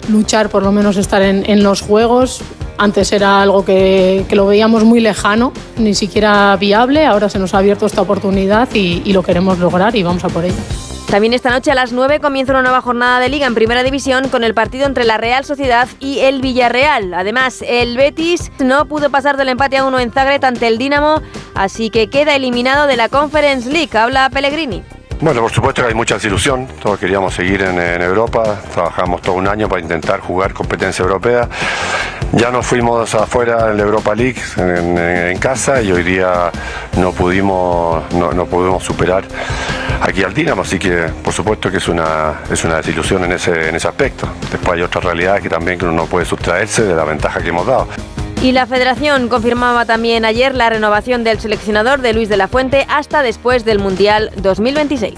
[0.09, 2.41] luchar por lo menos estar en, los Juegos.
[2.79, 7.07] Antes era algo que, lo veíamos muy lejano, ni siquiera viable.
[7.07, 10.45] Ahora se nos ha abierto esta oportunidad y lo queremos lograr y vamos a por
[10.45, 10.96] ello.
[11.11, 14.29] También esta noche a las 9 comienza una nueva jornada de liga en Primera División
[14.29, 17.15] con el partido entre la Real Sociedad y el Villarreal.
[17.15, 21.23] Además, el Betis no pudo pasar del empate a uno en Zagreb ante el Dinamo,
[21.55, 23.97] así que queda eliminado de la Conference League.
[23.97, 24.83] Habla Pellegrini.
[25.19, 29.49] Bueno, por supuesto que hay mucha desilusión, todos queríamos seguir en, Europa, trabajamos todo un
[29.49, 31.49] año para intentar jugar competencia europea,
[32.33, 36.51] ya nos fuimos afuera en la Europa League en, casa y hoy día
[36.99, 39.25] no pudimos, no, pudimos superar
[40.03, 43.71] aquí al Dinamo, así que por supuesto que es una, es una desilusión en ese,
[43.71, 44.29] en ese aspecto.
[44.51, 47.67] Después hay otras realidades que también uno no puede sustraerse de la ventaja que hemos
[47.67, 47.89] dado.
[48.47, 52.87] Y la federación confirmaba también ayer la renovación del seleccionador de Luis de la Fuente
[52.89, 55.15] hasta después del Mundial 2026.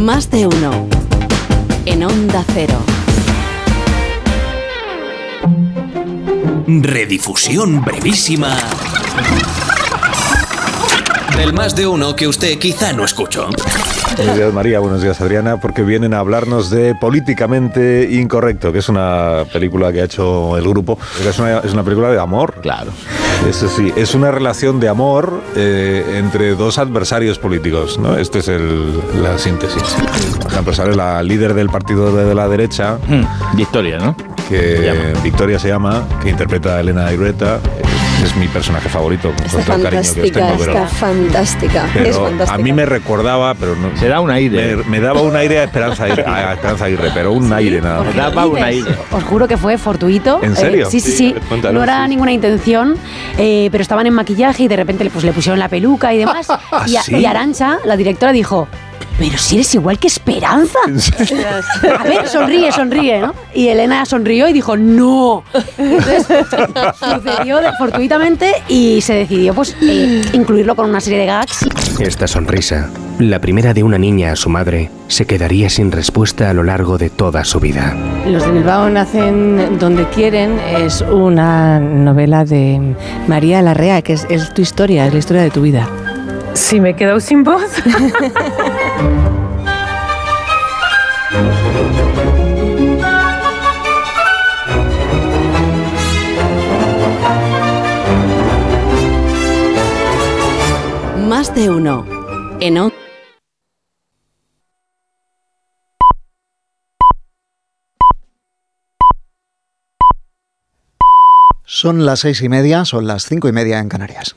[0.00, 0.88] Más de uno.
[1.84, 2.74] En Onda Cero.
[6.66, 8.56] Redifusión brevísima.
[11.36, 13.48] Del más de uno que usted quizá no escuchó.
[14.16, 18.88] Buenos días María, buenos días Adriana, porque vienen a hablarnos de Políticamente Incorrecto, que es
[18.88, 20.98] una película que ha hecho el grupo.
[21.28, 22.54] Es una, es una película de amor.
[22.62, 22.92] Claro.
[23.46, 28.16] Eso sí, es una relación de amor eh, entre dos adversarios políticos, ¿no?
[28.16, 29.82] Este es el, la síntesis.
[30.40, 32.98] Por ejemplo, sale la líder del partido de la derecha.
[33.06, 33.24] Hmm,
[33.54, 34.16] Victoria, ¿no?
[34.48, 37.12] Que Victoria se llama, que interpreta a Elena
[38.26, 40.64] Es mi personaje favorito, con todo el cariño que os tengo.
[40.64, 42.54] está fantástica, es fantástica.
[42.54, 43.96] A mí me recordaba, pero no.
[43.96, 44.78] Se da un aire.
[44.88, 48.14] Me, daba un aire a Esperanza Aguirre, a Esperanza Aguirre pero un aire nada más.
[48.14, 48.96] Me daba un aire.
[49.12, 50.40] Os juro que fue fortuito.
[50.42, 50.88] ¿En serio?
[50.88, 51.34] Eh, sí, sí, sí.
[51.72, 52.96] no era ninguna intención,
[53.38, 56.48] eh, pero estaban en maquillaje y de repente pues, le pusieron la peluca y demás.
[56.72, 58.66] ¿Ah, y, y Arancha, la directora, dijo:
[59.18, 60.78] pero si eres igual que Esperanza.
[61.98, 63.34] A ver, sonríe, sonríe, ¿no?
[63.54, 65.44] Y Elena sonrió y dijo, no.
[65.78, 66.26] Entonces,
[66.98, 71.66] sucedió fortuitamente y se decidió pues eh, incluirlo con una serie de gags.
[72.00, 76.54] Esta sonrisa, la primera de una niña a su madre, se quedaría sin respuesta a
[76.54, 77.96] lo largo de toda su vida.
[78.26, 82.80] Los de Bilbao nacen donde quieren es una novela de
[83.28, 85.88] María Larrea, que es, es tu historia, es la historia de tu vida.
[86.56, 87.62] Sí, me he quedado sin voz.
[101.28, 102.06] Más de uno.
[102.60, 102.92] En
[111.64, 114.34] Son las seis y media, son las cinco y media en Canarias.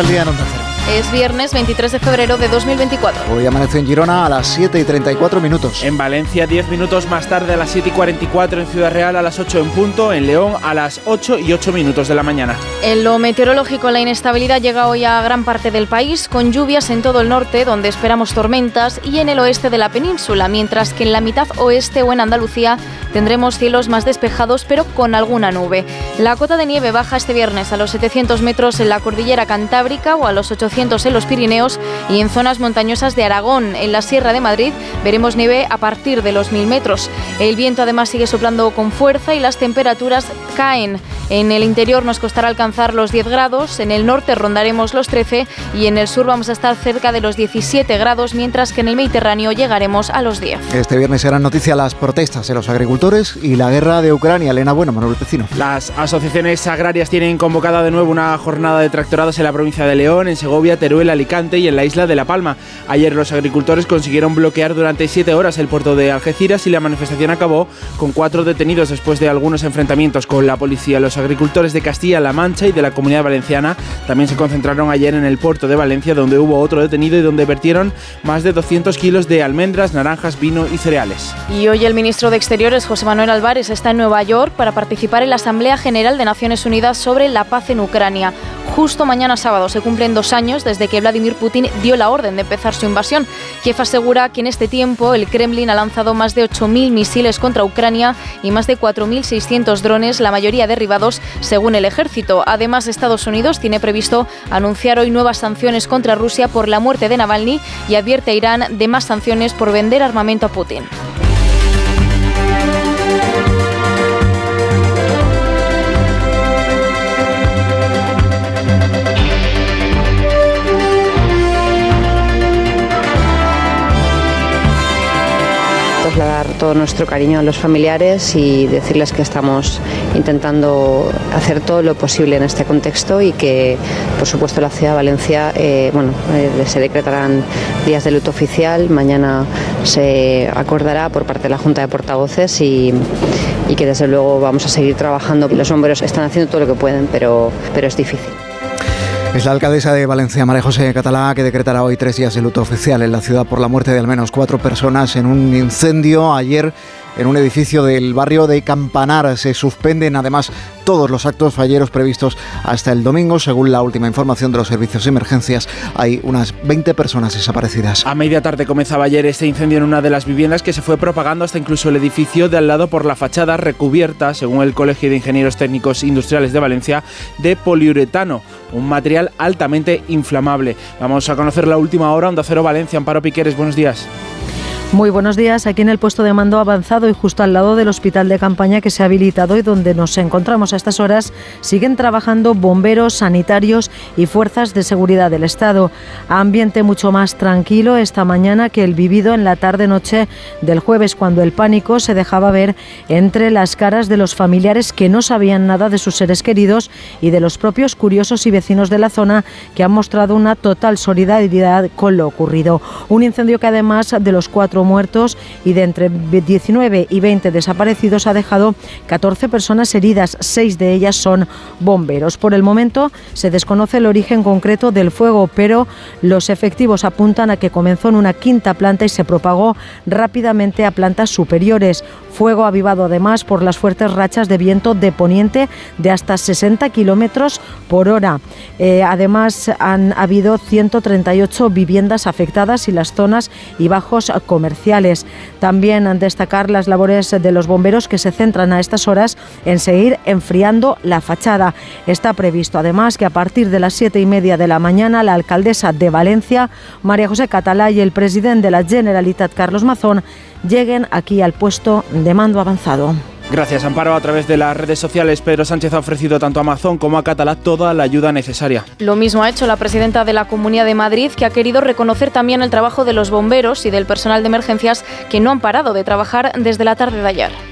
[0.00, 0.61] Día en Onda
[0.98, 3.32] es viernes 23 de febrero de 2024.
[3.32, 5.82] Hoy amaneció en Girona a las 7 y 34 minutos.
[5.84, 8.60] En Valencia 10 minutos más tarde a las 7 y 44.
[8.60, 10.12] En Ciudad Real a las 8 en punto.
[10.12, 12.56] En León a las 8 y 8 minutos de la mañana.
[12.82, 17.00] En lo meteorológico, la inestabilidad llega hoy a gran parte del país, con lluvias en
[17.00, 21.04] todo el norte, donde esperamos tormentas, y en el oeste de la península, mientras que
[21.04, 22.76] en la mitad oeste o en Andalucía
[23.14, 25.86] tendremos cielos más despejados, pero con alguna nube.
[26.18, 30.16] La cota de nieve baja este viernes a los 700 metros en la cordillera Cantábrica
[30.16, 31.78] o a los 800 en los Pirineos
[32.10, 33.76] y en zonas montañosas de Aragón.
[33.76, 34.72] En la Sierra de Madrid
[35.04, 37.08] veremos nieve a partir de los 1000 metros.
[37.38, 41.00] El viento además sigue soplando con fuerza y las temperaturas caen.
[41.30, 45.46] En el interior nos costará alcanzar los 10 grados, en el norte rondaremos los 13
[45.72, 48.88] y en el sur vamos a estar cerca de los 17 grados, mientras que en
[48.88, 50.74] el Mediterráneo llegaremos a los 10.
[50.74, 54.50] Este viernes serán noticia las protestas de los agricultores y la guerra de Ucrania.
[54.50, 55.46] Elena Bueno, Manuel Pecino.
[55.56, 59.94] Las asociaciones agrarias tienen convocada de nuevo una jornada de tractorados en la provincia de
[59.94, 62.56] León, en Segovia, Teruel, Alicante y en la isla de La Palma.
[62.88, 67.30] Ayer los agricultores consiguieron bloquear durante siete horas el puerto de Algeciras y la manifestación
[67.30, 71.00] acabó con cuatro detenidos después de algunos enfrentamientos con la policía.
[71.00, 75.24] Los agricultores de Castilla-La Mancha y de la Comunidad Valenciana también se concentraron ayer en
[75.24, 79.28] el puerto de Valencia, donde hubo otro detenido y donde vertieron más de 200 kilos
[79.28, 81.34] de almendras, naranjas, vino y cereales.
[81.50, 85.22] Y hoy el ministro de Exteriores, José Manuel Álvarez, está en Nueva York para participar
[85.22, 88.32] en la Asamblea General de Naciones Unidas sobre la paz en Ucrania.
[88.74, 90.32] Justo mañana sábado se cumplen dos
[90.64, 93.26] desde que Vladimir Putin dio la orden de empezar su invasión.
[93.62, 97.64] Kiev asegura que en este tiempo el Kremlin ha lanzado más de 8.000 misiles contra
[97.64, 102.44] Ucrania y más de 4.600 drones, la mayoría derribados según el ejército.
[102.46, 107.16] Además, Estados Unidos tiene previsto anunciar hoy nuevas sanciones contra Rusia por la muerte de
[107.16, 110.84] Navalny y advierte a Irán de más sanciones por vender armamento a Putin.
[126.62, 129.80] Todo nuestro cariño a los familiares y decirles que estamos
[130.14, 133.76] intentando hacer todo lo posible en este contexto y que,
[134.16, 137.42] por supuesto, la ciudad de Valencia, eh, bueno, eh, se decretarán
[137.84, 138.90] días de luto oficial.
[138.90, 139.44] Mañana
[139.82, 142.94] se acordará por parte de la Junta de Portavoces y,
[143.68, 145.48] y que, desde luego, vamos a seguir trabajando.
[145.48, 148.41] Los bomberos están haciendo todo lo que pueden, pero, pero es difícil.
[149.34, 152.60] Es la alcaldesa de Valencia, María José Catalá, que decretará hoy tres días de luto
[152.60, 156.34] oficial en la ciudad por la muerte de al menos cuatro personas en un incendio
[156.34, 156.74] ayer
[157.16, 159.36] en un edificio del barrio de Campanar.
[159.36, 160.52] Se suspenden además
[160.84, 163.38] todos los actos falleros previstos hasta el domingo.
[163.38, 168.06] Según la última información de los servicios de emergencias, hay unas 20 personas desaparecidas.
[168.06, 170.96] A media tarde comenzaba ayer este incendio en una de las viviendas que se fue
[170.96, 175.10] propagando hasta incluso el edificio de al lado por la fachada recubierta, según el Colegio
[175.10, 177.02] de Ingenieros Técnicos Industriales de Valencia,
[177.38, 180.76] de poliuretano, un material altamente inflamable.
[181.00, 182.28] Vamos a conocer la última hora.
[182.28, 184.06] Onda Cero Valencia, Amparo Piqueres, buenos días.
[184.92, 185.66] Muy buenos días.
[185.66, 188.82] Aquí en el puesto de mando avanzado y justo al lado del hospital de campaña
[188.82, 193.90] que se ha habilitado y donde nos encontramos a estas horas, siguen trabajando bomberos, sanitarios
[194.18, 195.90] y fuerzas de seguridad del Estado.
[196.28, 200.28] Ambiente mucho más tranquilo esta mañana que el vivido en la tarde-noche
[200.60, 202.76] del jueves, cuando el pánico se dejaba ver
[203.08, 206.90] entre las caras de los familiares que no sabían nada de sus seres queridos
[207.22, 210.98] y de los propios curiosos y vecinos de la zona que han mostrado una total
[210.98, 212.82] solidaridad con lo ocurrido.
[213.08, 218.26] Un incendio que además de los cuatro muertos y de entre 19 y 20 desaparecidos
[218.26, 218.74] ha dejado
[219.06, 221.46] 14 personas heridas, seis de ellas son
[221.80, 222.36] bomberos.
[222.36, 225.86] Por el momento se desconoce el origen concreto del fuego, pero
[226.20, 230.90] los efectivos apuntan a que comenzó en una quinta planta y se propagó rápidamente a
[230.90, 232.04] plantas superiores.
[232.32, 235.68] Fuego avivado además por las fuertes rachas de viento de poniente
[235.98, 238.40] de hasta 60 kilómetros por hora.
[238.78, 244.71] Eh, además, han habido 138 viviendas afectadas y las zonas y bajos comerciales.
[245.60, 250.18] También destacar las labores de los bomberos que se centran a estas horas en seguir
[250.24, 251.74] enfriando la fachada.
[252.06, 255.34] Está previsto además que a partir de las siete y media de la mañana la
[255.34, 256.70] alcaldesa de Valencia,
[257.02, 260.22] María José Catalá, y el presidente de la Generalitat, Carlos Mazón,
[260.68, 263.14] lleguen aquí al puesto de mando avanzado.
[263.50, 264.14] Gracias, Amparo.
[264.14, 267.24] A través de las redes sociales, Pedro Sánchez ha ofrecido tanto a Amazon como a
[267.24, 268.84] Catalá toda la ayuda necesaria.
[268.98, 272.30] Lo mismo ha hecho la presidenta de la Comunidad de Madrid, que ha querido reconocer
[272.30, 275.92] también el trabajo de los bomberos y del personal de emergencias que no han parado
[275.92, 277.71] de trabajar desde la tarde de ayer.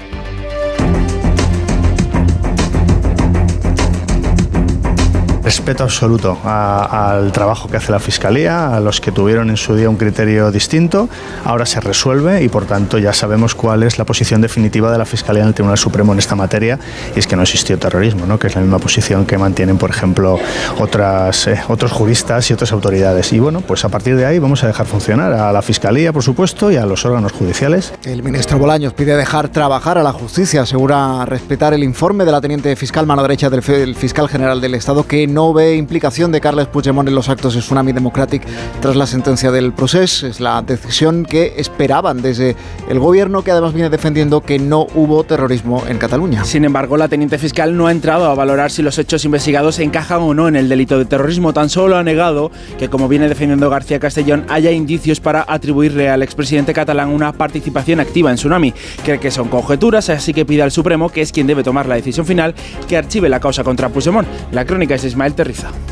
[5.61, 9.91] Respeto absoluto al trabajo que hace la Fiscalía, a los que tuvieron en su día
[9.91, 11.07] un criterio distinto.
[11.45, 15.05] Ahora se resuelve y por tanto ya sabemos cuál es la posición definitiva de la
[15.05, 16.79] Fiscalía en el Tribunal Supremo en esta materia
[17.15, 18.39] y es que no existió terrorismo, ¿no?
[18.39, 20.39] que es la misma posición que mantienen, por ejemplo,
[20.79, 23.31] otras, eh, otros juristas y otras autoridades.
[23.31, 26.23] Y bueno, pues a partir de ahí vamos a dejar funcionar a la Fiscalía, por
[26.23, 27.93] supuesto, y a los órganos judiciales.
[28.03, 32.41] El ministro Bolaños pide dejar trabajar a la justicia, asegura respetar el informe de la
[32.41, 36.67] teniente fiscal mano derecha del fiscal general del Estado que no ve implicación de Carles
[36.67, 38.43] Puigdemont en los actos de Tsunami Democratic
[38.81, 40.27] tras la sentencia del proceso.
[40.27, 42.55] Es la decisión que esperaban desde
[42.89, 46.43] el gobierno que además viene defendiendo que no hubo terrorismo en Cataluña.
[46.43, 50.21] Sin embargo, la teniente fiscal no ha entrado a valorar si los hechos investigados encajan
[50.21, 51.53] o no en el delito de terrorismo.
[51.53, 56.23] Tan solo ha negado que, como viene defendiendo García Castellón, haya indicios para atribuirle al
[56.23, 58.73] expresidente catalán una participación activa en Tsunami.
[59.03, 61.95] Cree que son conjeturas, así que pide al Supremo, que es quien debe tomar la
[61.95, 62.55] decisión final,
[62.87, 64.27] que archive la causa contra Puigdemont.
[64.51, 65.33] La crónica es Ismael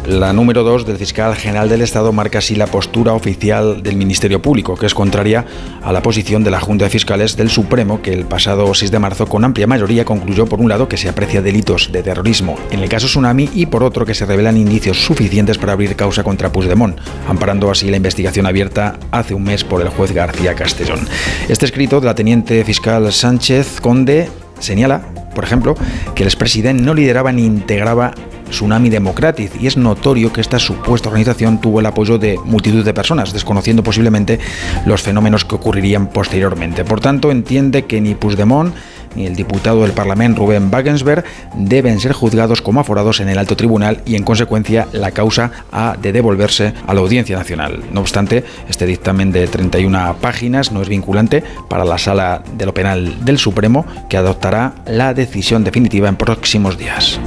[0.05, 4.43] La número 2 del fiscal general del Estado marca así la postura oficial del Ministerio
[4.43, 5.43] Público, que es contraria
[5.81, 8.99] a la posición de la Junta de Fiscales del Supremo, que el pasado 6 de
[8.99, 12.81] marzo con amplia mayoría concluyó por un lado que se aprecia delitos de terrorismo en
[12.81, 16.51] el caso Tsunami y por otro que se revelan indicios suficientes para abrir causa contra
[16.51, 20.99] Puigdemont, amparando así la investigación abierta hace un mes por el juez García Castellón.
[21.47, 25.01] Este escrito de la teniente fiscal Sánchez Conde señala,
[25.33, 25.75] por ejemplo,
[26.13, 28.13] que el expresidente no lideraba ni integraba
[28.49, 32.93] Tsunami Democratic y es notorio que esta supuesta organización tuvo el apoyo de multitud de
[32.93, 34.39] personas, desconociendo posiblemente
[34.85, 36.85] los fenómenos que ocurrirían posteriormente.
[36.85, 38.73] Por tanto, entiende que ni Puigdemont
[39.15, 41.23] ni el diputado del Parlamento Rubén Wagensberg
[41.55, 45.95] deben ser juzgados como aforados en el alto tribunal y en consecuencia la causa ha
[45.99, 47.83] de devolverse a la Audiencia Nacional.
[47.91, 52.73] No obstante, este dictamen de 31 páginas no es vinculante para la Sala de lo
[52.73, 57.19] Penal del Supremo que adoptará la decisión definitiva en próximos días.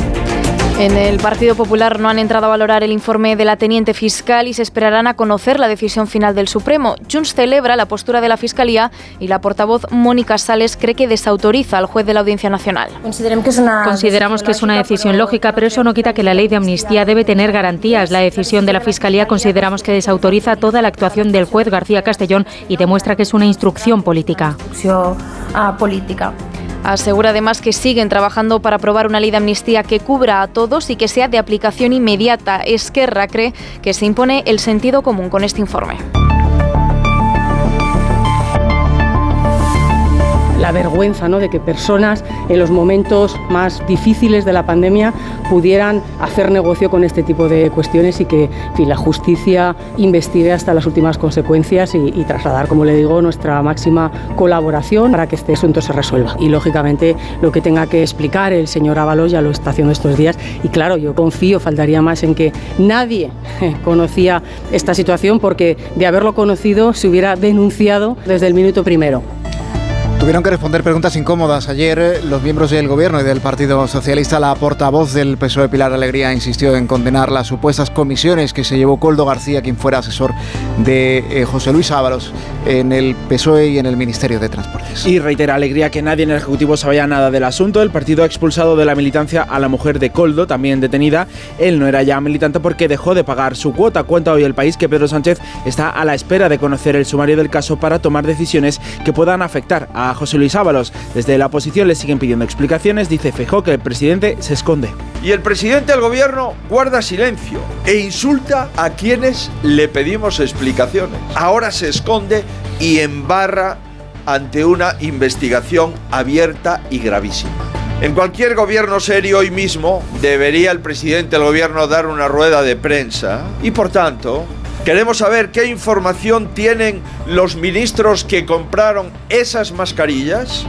[0.83, 4.49] En el Partido Popular no han entrado a valorar el informe de la teniente fiscal
[4.49, 6.97] y se esperarán a conocer la decisión final del Supremo.
[7.09, 11.78] Junts celebra la postura de la Fiscalía y la portavoz Mónica Sales cree que desautoriza
[11.78, 12.91] al juez de la Audiencia Nacional.
[13.85, 17.05] Consideramos que es una decisión lógica, pero eso no quita que la ley de amnistía
[17.05, 18.11] debe tener garantías.
[18.11, 22.45] La decisión de la Fiscalía consideramos que desautoriza toda la actuación del juez García Castellón
[22.66, 24.57] y demuestra que es una instrucción política.
[25.78, 26.33] política.
[26.85, 30.91] Asegura además que siguen trabajando para aprobar una ley de amnistía que cubra a todos
[30.91, 32.61] y que sea de aplicación inmediata.
[32.61, 35.99] Esquerra cree que se impone el sentido común con este informe.
[40.63, 41.41] La vergüenza ¿no?
[41.41, 45.13] de que personas en los momentos más difíciles de la pandemia
[45.51, 50.73] pudieran hacer negocio con este tipo de cuestiones y que fin, la justicia investigue hasta
[50.73, 55.55] las últimas consecuencias y, y, trasladar, como le digo, nuestra máxima colaboración para que este
[55.55, 56.37] asunto se resuelva.
[56.39, 60.17] Y lógicamente lo que tenga que explicar el señor Ábalos ya lo está haciendo estos
[60.17, 63.31] días y claro, yo confío, faltaría más en que nadie
[63.85, 69.41] conocía esta situación porque de haberlo conocido se hubiera denunciado desde el minuto primero.
[70.23, 71.68] Tuvieron que responder preguntas incómodas.
[71.68, 75.93] Ayer eh, los miembros del Gobierno y del Partido Socialista, la portavoz del PSOE Pilar
[75.93, 80.33] Alegría insistió en condenar las supuestas comisiones que se llevó Coldo García, quien fuera asesor
[80.79, 82.33] de eh, José Luis Ábalos
[82.66, 85.05] en el PSOE y en el Ministerio de Transportes.
[85.05, 87.83] Y reitera Alegría que nadie en el Ejecutivo sabía nada del asunto.
[87.83, 91.27] El partido ha expulsado de la militancia a la mujer de Coldo, también detenida.
[91.59, 94.05] Él no era ya militante porque dejó de pagar su cuota.
[94.05, 97.37] Cuenta hoy el país que Pedro Sánchez está a la espera de conocer el sumario
[97.37, 100.93] del caso para tomar decisiones que puedan afectar a José Luis Ábalos.
[101.15, 103.09] Desde la oposición le siguen pidiendo explicaciones.
[103.09, 104.91] Dice Fejó que el presidente se esconde.
[105.23, 111.19] Y el presidente del gobierno guarda silencio e insulta a quienes le pedimos explicaciones.
[111.35, 112.43] Ahora se esconde
[112.81, 113.79] y embarra
[114.27, 117.53] ante una investigación abierta y gravísima.
[118.01, 122.75] En cualquier gobierno serio hoy mismo debería el presidente del gobierno dar una rueda de
[122.75, 124.45] prensa y por tanto
[124.85, 130.66] Queremos saber qué información tienen los ministros que compraron esas mascarillas.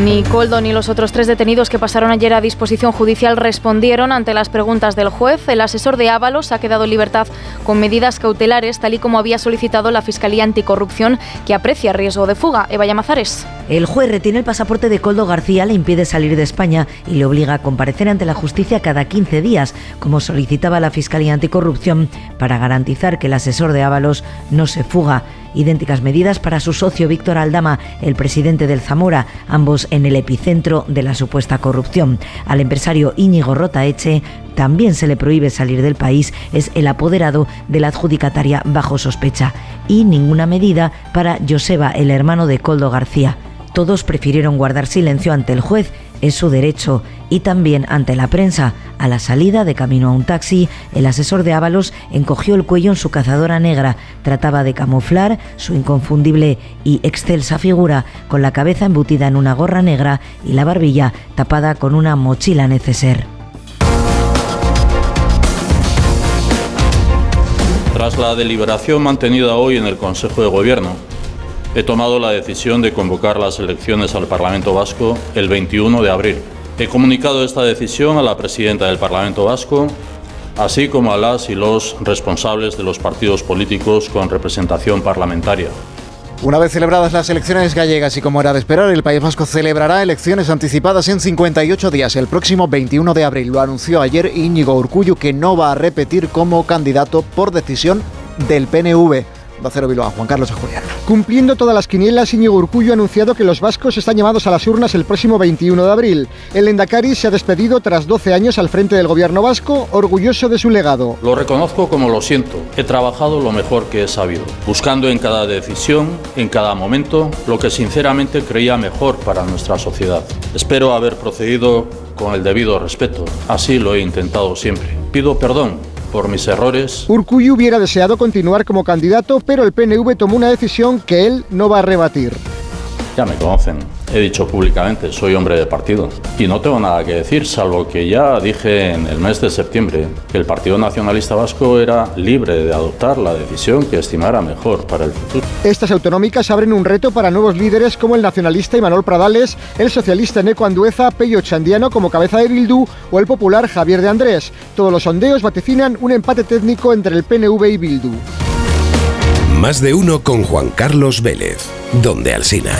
[0.00, 4.32] Ni Coldo ni los otros tres detenidos que pasaron ayer a disposición judicial respondieron ante
[4.32, 5.46] las preguntas del juez.
[5.48, 7.28] El asesor de Ábalos ha quedado en libertad
[7.62, 12.34] con medidas cautelares, tal y como había solicitado la Fiscalía Anticorrupción, que aprecia riesgo de
[12.34, 12.66] fuga.
[12.70, 13.46] Eva Llamazares.
[13.68, 17.26] El juez retiene el pasaporte de Coldo García, le impide salir de España y le
[17.26, 22.58] obliga a comparecer ante la justicia cada 15 días, como solicitaba la Fiscalía Anticorrupción, para
[22.58, 25.22] garantizar que el asesor de Ábalos no se fuga.
[25.54, 30.84] Idénticas medidas para su socio Víctor Aldama, el presidente del Zamora, ambos en el epicentro
[30.88, 32.18] de la supuesta corrupción.
[32.46, 34.22] Al empresario Íñigo Rotaeche
[34.54, 39.52] también se le prohíbe salir del país, es el apoderado de la adjudicataria bajo sospecha.
[39.88, 43.36] Y ninguna medida para Joseba, el hermano de Coldo García.
[43.72, 45.92] Todos prefirieron guardar silencio ante el juez,
[46.22, 48.72] es su derecho, y también ante la prensa.
[48.98, 52.92] A la salida de camino a un taxi, el asesor de Ábalos encogió el cuello
[52.92, 53.96] en su cazadora negra.
[54.22, 59.82] Trataba de camuflar su inconfundible y excelsa figura con la cabeza embutida en una gorra
[59.82, 63.26] negra y la barbilla tapada con una mochila neceser.
[67.92, 70.96] Tras la deliberación mantenida hoy en el Consejo de Gobierno,
[71.74, 76.36] he tomado la decisión de convocar las elecciones al Parlamento Vasco el 21 de abril.
[76.78, 79.86] He comunicado esta decisión a la presidenta del Parlamento Vasco,
[80.56, 85.68] así como a las y los responsables de los partidos políticos con representación parlamentaria.
[86.42, 90.02] Una vez celebradas las elecciones gallegas y como era de esperar, el País Vasco celebrará
[90.02, 93.48] elecciones anticipadas en 58 días, el próximo 21 de abril.
[93.48, 98.02] Lo anunció ayer Íñigo Urcullu, que no va a repetir como candidato por decisión
[98.48, 99.24] del PNV.
[99.70, 100.82] Cero Bilbao, Juan Carlos Julián.
[101.06, 104.66] Cumpliendo todas las quinielas, Íñigo Urcullo ha anunciado que los vascos están llamados a las
[104.66, 106.28] urnas el próximo 21 de abril.
[106.54, 110.58] El Endacari se ha despedido tras 12 años al frente del gobierno vasco, orgulloso de
[110.58, 111.16] su legado.
[111.22, 112.58] Lo reconozco como lo siento.
[112.76, 117.58] He trabajado lo mejor que he sabido, buscando en cada decisión, en cada momento, lo
[117.58, 120.24] que sinceramente creía mejor para nuestra sociedad.
[120.54, 121.86] Espero haber procedido
[122.16, 123.24] con el debido respeto.
[123.48, 124.88] Así lo he intentado siempre.
[125.12, 127.06] Pido perdón por mis errores.
[127.08, 131.68] Urcuyu hubiera deseado continuar como candidato, pero el PNV tomó una decisión que él no
[131.68, 132.32] va a rebatir.
[133.16, 133.78] Ya me conocen.
[134.14, 136.10] He dicho públicamente, soy hombre de partido.
[136.38, 140.06] Y no tengo nada que decir, salvo que ya dije en el mes de septiembre
[140.30, 145.06] que el Partido Nacionalista Vasco era libre de adoptar la decisión que estimara mejor para
[145.06, 145.46] el futuro.
[145.64, 150.42] Estas autonómicas abren un reto para nuevos líderes como el nacionalista Imanol Pradales, el socialista
[150.42, 154.52] Neco Andueza, Pello Chandiano como cabeza de Bildu o el popular Javier de Andrés.
[154.76, 158.12] Todos los sondeos vaticinan un empate técnico entre el PNV y Bildu.
[159.58, 161.64] Más de uno con Juan Carlos Vélez,
[162.02, 162.76] donde Alsina.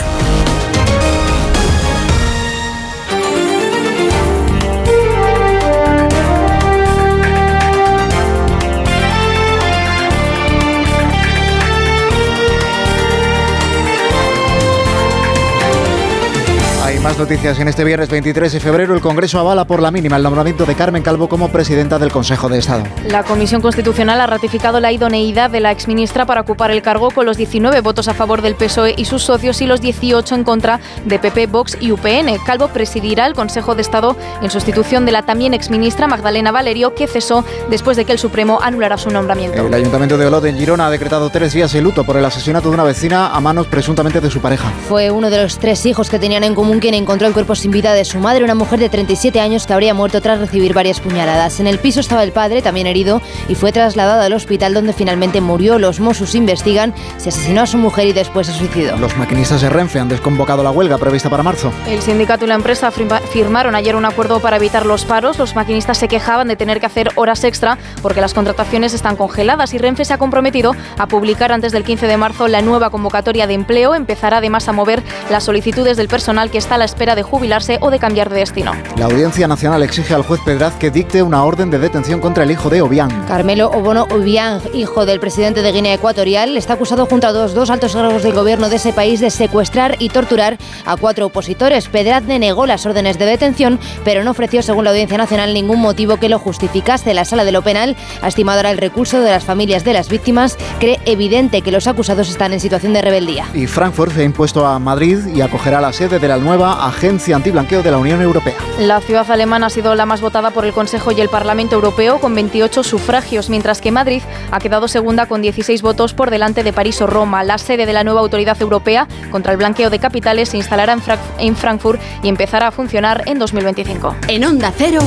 [17.02, 18.94] Más noticias en este viernes 23 de febrero.
[18.94, 22.48] El Congreso avala por la mínima el nombramiento de Carmen Calvo como presidenta del Consejo
[22.48, 22.84] de Estado.
[23.08, 27.26] La Comisión Constitucional ha ratificado la idoneidad de la exministra para ocupar el cargo con
[27.26, 30.80] los 19 votos a favor del PSOE y sus socios y los 18 en contra
[31.04, 32.38] de PP, Vox y UPN.
[32.46, 37.08] Calvo presidirá el Consejo de Estado en sustitución de la también exministra Magdalena Valerio, que
[37.08, 39.66] cesó después de que el Supremo anulara su nombramiento.
[39.66, 42.68] El Ayuntamiento de Olot en Girona ha decretado tres días de luto por el asesinato
[42.68, 44.70] de una vecina a manos presuntamente de su pareja.
[44.88, 47.70] Fue uno de los tres hijos que tenían en común quien encontró el cuerpo sin
[47.70, 51.00] vida de su madre, una mujer de 37 años que habría muerto tras recibir varias
[51.00, 51.58] puñaladas.
[51.58, 55.40] En el piso estaba el padre, también herido, y fue trasladado al hospital donde finalmente
[55.40, 55.78] murió.
[55.78, 58.98] Los Mossos investigan si asesinó a su mujer y después se suicidó.
[58.98, 61.72] Los maquinistas de Renfe han desconvocado la huelga prevista para marzo.
[61.88, 65.38] El sindicato y la empresa firmaron ayer un acuerdo para evitar los paros.
[65.38, 69.72] Los maquinistas se quejaban de tener que hacer horas extra porque las contrataciones están congeladas
[69.72, 73.46] y Renfe se ha comprometido a publicar antes del 15 de marzo la nueva convocatoria
[73.46, 73.94] de empleo.
[73.94, 77.78] Empezará además a mover las solicitudes del personal que está a la espera de jubilarse
[77.80, 78.72] o de cambiar de destino.
[78.96, 82.50] La Audiencia Nacional exige al juez Pedraz que dicte una orden de detención contra el
[82.50, 83.24] hijo de Obiang.
[83.28, 87.70] Carmelo Obono Obiang, hijo del presidente de Guinea Ecuatorial, está acusado junto a dos, dos
[87.70, 91.86] altos cargos del gobierno de ese país de secuestrar y torturar a cuatro opositores.
[91.86, 96.16] Pedraz denegó las órdenes de detención, pero no ofreció, según la Audiencia Nacional, ningún motivo
[96.16, 97.14] que lo justificase.
[97.14, 100.08] La Sala de lo Penal ha estimado ahora el recurso de las familias de las
[100.08, 100.58] víctimas.
[100.80, 103.46] Cree evidente que los acusados están en situación de rebeldía.
[103.54, 107.36] Y Frankfurt se ha impuesto a Madrid y acogerá la sede de la nueva Agencia
[107.36, 108.54] Antiblanqueo de la Unión Europea.
[108.78, 112.18] La ciudad alemana ha sido la más votada por el Consejo y el Parlamento Europeo
[112.18, 116.72] con 28 sufragios, mientras que Madrid ha quedado segunda con 16 votos por delante de
[116.72, 117.44] París o Roma.
[117.44, 120.96] La sede de la nueva autoridad europea contra el blanqueo de capitales se instalará
[121.38, 124.16] en, Frankfurt y empezará a funcionar en 2025.
[124.28, 125.00] En Onda Cero,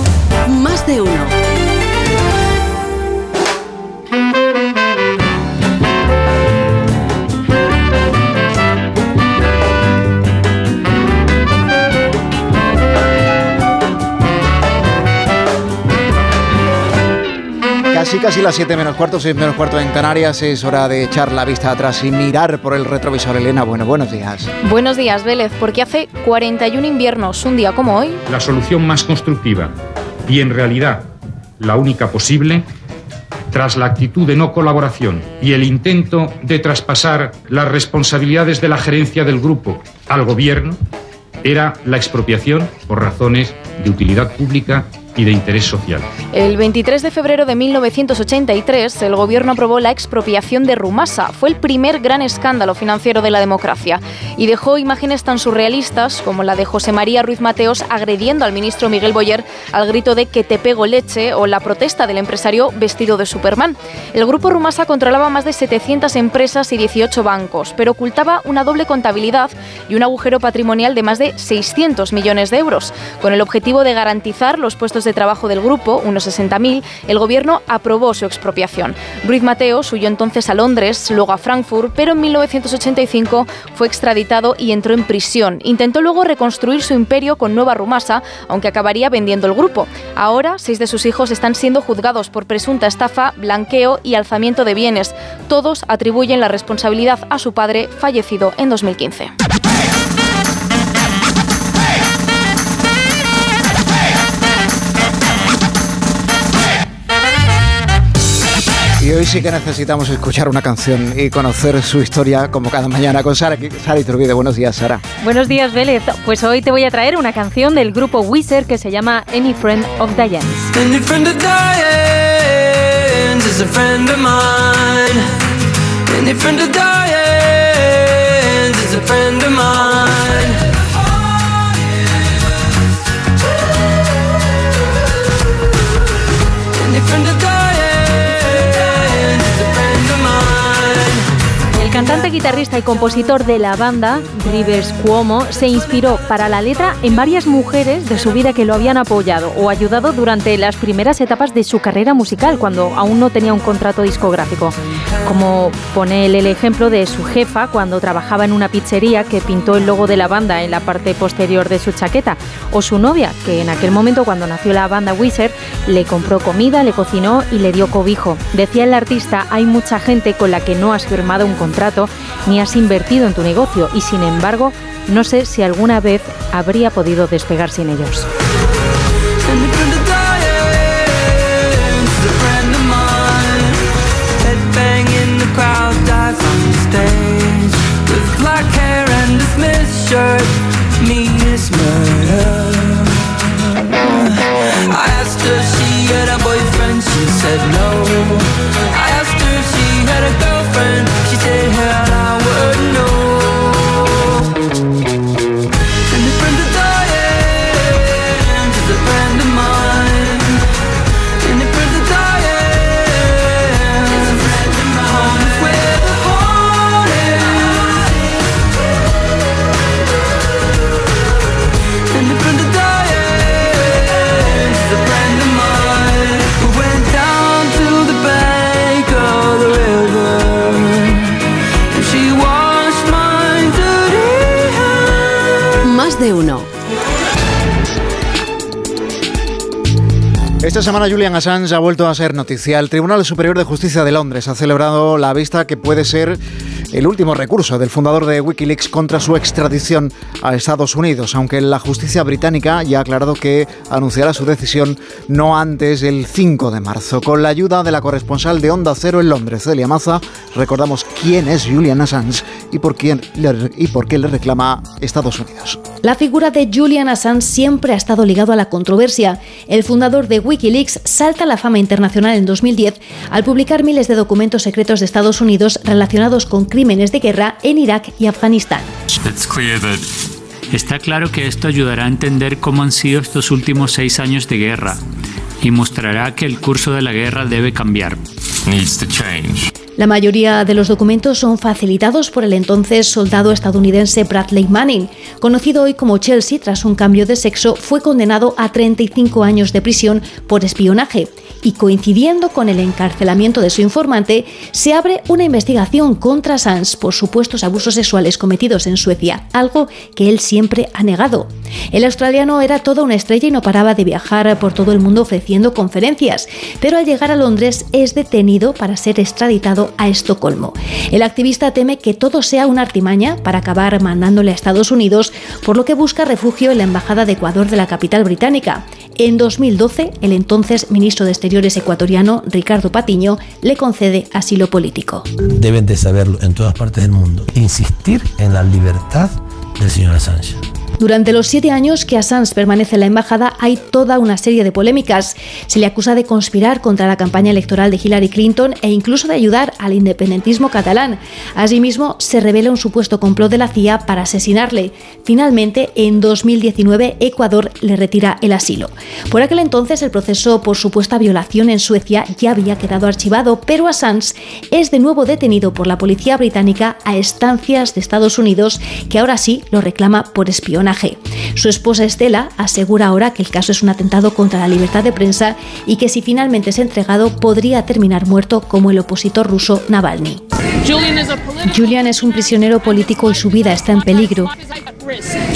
[0.48, 1.75] más de uno.
[18.06, 20.40] Casi, casi las 7 menos cuarto, 6 menos cuarto en Canarias.
[20.44, 23.36] Es hora de echar la vista atrás y mirar por el retrovisor.
[23.36, 24.48] Elena, bueno, buenos días.
[24.70, 28.12] Buenos días, Vélez, porque hace 41 inviernos, un día como hoy.
[28.30, 29.72] La solución más constructiva
[30.30, 31.02] y en realidad
[31.58, 32.62] la única posible,
[33.50, 38.78] tras la actitud de no colaboración y el intento de traspasar las responsabilidades de la
[38.78, 40.78] gerencia del grupo al gobierno,
[41.44, 44.86] era la expropiación por razones de utilidad pública
[45.18, 46.02] y de interés social.
[46.34, 51.30] El 23 de febrero de 1983, el gobierno aprobó la expropiación de Rumasa.
[51.30, 54.02] Fue el primer gran escándalo financiero de la democracia
[54.38, 58.90] y dejó imágenes tan surrealistas como la de José María Ruiz Mateos agrediendo al ministro
[58.90, 63.18] Miguel Boyer al grito de que te pego leche o la protesta del empresario vestido
[63.18, 63.78] de Superman.
[64.14, 68.86] El grupo Rumasa controlaba más de 700 empresas y 18 bancos, pero ocultaba una doble
[68.86, 69.50] contabilidad
[69.88, 73.94] y un agujero patrimonial de más de 600 millones de euros, con el objetivo de
[73.94, 78.96] garantizar los puestos de trabajo del grupo, unos 60.000, el gobierno aprobó su expropiación.
[79.26, 84.72] Ruiz Mateo huyó entonces a Londres, luego a Frankfurt, pero en 1985 fue extraditado y
[84.72, 85.60] entró en prisión.
[85.64, 89.88] Intentó luego reconstruir su imperio con Nueva Rumasa, aunque acabaría vendiendo el grupo.
[90.16, 94.74] Ahora, seis de sus hijos están siendo juzgados por presunta estafa, blanqueo y alzamiento de
[94.74, 95.16] bienes.
[95.48, 99.32] Todos atribuyen la responsabilidad a su padre, fallecido en 2015.
[109.06, 113.22] Y hoy sí que necesitamos escuchar una canción y conocer su historia como cada mañana
[113.22, 114.34] con Sara, Sara Iturbide.
[114.34, 115.00] Buenos días, Sara.
[115.24, 116.02] Buenos días, Vélez.
[116.26, 119.54] Pues hoy te voy a traer una canción del grupo Wizard que se llama Any
[119.54, 120.44] Friend of Diane's.
[120.76, 121.86] Any friend of Diane's
[123.46, 125.22] is a friend of mine.
[126.18, 127.06] Any friend of Diane's
[128.86, 130.25] is a friend of mine.
[142.06, 144.20] Cantante, guitarrista y compositor de la banda,
[144.52, 148.74] Rivers Cuomo, se inspiró para la letra en varias mujeres de su vida que lo
[148.74, 153.30] habían apoyado o ayudado durante las primeras etapas de su carrera musical, cuando aún no
[153.30, 154.72] tenía un contrato discográfico.
[155.28, 159.78] Como pone él el ejemplo de su jefa cuando trabajaba en una pizzería que pintó
[159.78, 162.38] el logo de la banda en la parte posterior de su chaqueta,
[162.72, 165.52] o su novia, que en aquel momento cuando nació la banda Wizard
[165.88, 168.38] le compró comida, le cocinó y le dio cobijo.
[168.54, 172.08] Decía el artista, hay mucha gente con la que no has firmado un contrato
[172.48, 174.72] ni has invertido en tu negocio y sin embargo
[175.08, 178.26] no sé si alguna vez habría podido despegar sin ellos.
[194.88, 198.65] I asked her she had a boyfriend, she said no.
[240.66, 242.80] Esta semana Julian Assange ha vuelto a ser noticia.
[242.80, 246.40] El Tribunal Superior de Justicia de Londres ha celebrado la vista que puede ser
[246.96, 251.78] el último recurso del fundador de Wikileaks contra su extradición a Estados Unidos, aunque la
[251.78, 257.20] justicia británica ya ha aclarado que anunciará su decisión no antes del 5 de marzo.
[257.20, 260.22] Con la ayuda de la corresponsal de Onda Cero en Londres, Celia Maza,
[260.56, 263.20] recordamos quién es Julian Assange y por, quién
[263.76, 265.78] y por qué le reclama Estados Unidos.
[266.02, 269.42] La figura de Julian Assange siempre ha estado ligado a la controversia.
[269.68, 274.16] El fundador de Wikileaks salta a la fama internacional en 2010 al publicar miles de
[274.16, 278.82] documentos secretos de Estados Unidos relacionados con crímenes de guerra en Irak y Afganistán.
[280.72, 284.58] Está claro que esto ayudará a entender cómo han sido estos últimos seis años de
[284.58, 284.96] guerra
[285.62, 288.18] y mostrará que el curso de la guerra debe cambiar.
[289.98, 295.08] La mayoría de los documentos son facilitados por el entonces soldado estadounidense Bradley Manning.
[295.40, 299.82] Conocido hoy como Chelsea tras un cambio de sexo, fue condenado a 35 años de
[299.82, 301.30] prisión por espionaje
[301.66, 307.14] y coincidiendo con el encarcelamiento de su informante, se abre una investigación contra Sanz por
[307.14, 311.48] supuestos abusos sexuales cometidos en Suecia, algo que él siempre ha negado.
[311.92, 315.24] El australiano era toda una estrella y no paraba de viajar por todo el mundo
[315.24, 316.48] ofreciendo conferencias,
[316.80, 320.74] pero al llegar a Londres es detenido para ser extraditado a Estocolmo.
[321.12, 325.34] El activista teme que todo sea una artimaña para acabar mandándole a Estados Unidos,
[325.66, 328.86] por lo que busca refugio en la Embajada de Ecuador de la capital británica.
[329.18, 335.24] En 2012, el entonces ministro de Exteriores ecuatoriano, Ricardo Patiño, le concede asilo político.
[335.38, 337.46] Deben de saberlo en todas partes del mundo.
[337.56, 339.30] Insistir en la libertad
[339.80, 340.56] del señor Assange.
[341.00, 344.72] Durante los siete años que Assange permanece en la embajada hay toda una serie de
[344.72, 345.36] polémicas.
[345.68, 349.34] Se le acusa de conspirar contra la campaña electoral de Hillary Clinton e incluso de
[349.34, 351.20] ayudar al independentismo catalán.
[351.54, 354.94] Asimismo, se revela un supuesto complot de la CIA para asesinarle.
[355.26, 358.90] Finalmente, en 2019, Ecuador le retira el asilo.
[359.30, 363.88] Por aquel entonces, el proceso por supuesta violación en Suecia ya había quedado archivado, pero
[363.88, 364.34] Assange
[364.72, 368.80] es de nuevo detenido por la policía británica a estancias de Estados Unidos,
[369.10, 370.85] que ahora sí lo reclama por espionaje
[371.56, 375.12] su esposa Estela asegura ahora que el caso es un atentado contra la libertad de
[375.12, 375.56] prensa
[375.86, 380.42] y que si finalmente es entregado podría terminar muerto como el opositor ruso Navalny.
[381.76, 384.50] Julian es un prisionero político y su vida está en peligro.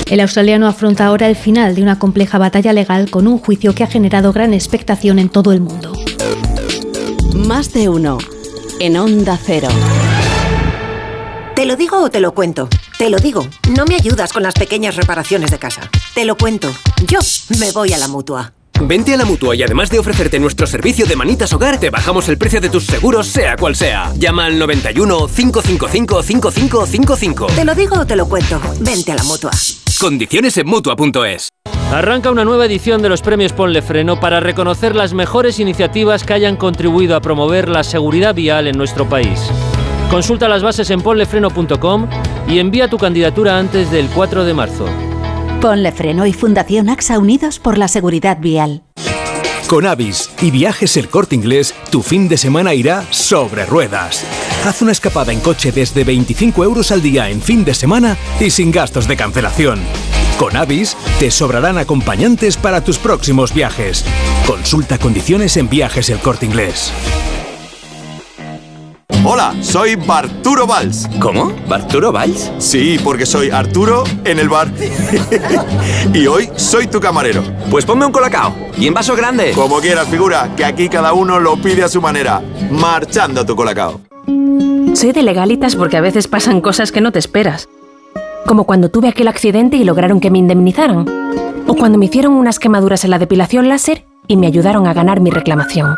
[0.07, 3.83] El australiano afronta ahora el final de una compleja batalla legal con un juicio que
[3.83, 5.93] ha generado gran expectación en todo el mundo.
[7.35, 8.17] Más de uno
[8.79, 9.67] en Onda Cero.
[11.55, 12.69] ¿Te lo digo o te lo cuento?
[12.99, 13.47] Te lo digo,
[13.77, 15.89] no me ayudas con las pequeñas reparaciones de casa.
[16.13, 16.69] Te lo cuento,
[17.07, 17.19] yo
[17.57, 18.51] me voy a la mutua.
[18.81, 22.27] Vente a la mutua y además de ofrecerte nuestro servicio de manitas hogar, te bajamos
[22.27, 24.11] el precio de tus seguros, sea cual sea.
[24.17, 27.47] Llama al 91 555 5555.
[27.55, 28.59] Te lo digo o te lo cuento.
[28.81, 29.51] Vente a la mutua.
[29.97, 31.47] Condiciones en mutua.es.
[31.93, 36.33] Arranca una nueva edición de los premios Ponle Freno para reconocer las mejores iniciativas que
[36.33, 39.39] hayan contribuido a promover la seguridad vial en nuestro país.
[40.09, 42.09] Consulta las bases en ponlefreno.com
[42.47, 44.87] y envía tu candidatura antes del 4 de marzo.
[45.61, 48.81] Ponle Freno y Fundación AXA Unidos por la Seguridad Vial.
[49.67, 54.25] Con Avis y Viajes El Corte Inglés, tu fin de semana irá sobre ruedas.
[54.65, 58.49] Haz una escapada en coche desde 25 euros al día en fin de semana y
[58.49, 59.79] sin gastos de cancelación.
[60.39, 64.03] Con Avis te sobrarán acompañantes para tus próximos viajes.
[64.47, 66.91] Consulta condiciones en Viajes El Corte Inglés.
[69.25, 71.07] Hola, soy Barturo Valls.
[71.19, 71.51] ¿Cómo?
[71.67, 72.51] ¿Barturo Valls?
[72.57, 74.69] Sí, porque soy Arturo en el bar.
[76.13, 77.43] y hoy soy tu camarero.
[77.69, 78.55] Pues ponme un colacao.
[78.77, 79.51] Y en vaso grande.
[79.53, 82.41] Como quieras, figura, que aquí cada uno lo pide a su manera.
[82.71, 83.99] Marchando tu colacao.
[84.93, 87.67] Soy de legalitas porque a veces pasan cosas que no te esperas.
[88.47, 91.05] Como cuando tuve aquel accidente y lograron que me indemnizaran.
[91.67, 95.19] O cuando me hicieron unas quemaduras en la depilación láser y me ayudaron a ganar
[95.19, 95.97] mi reclamación.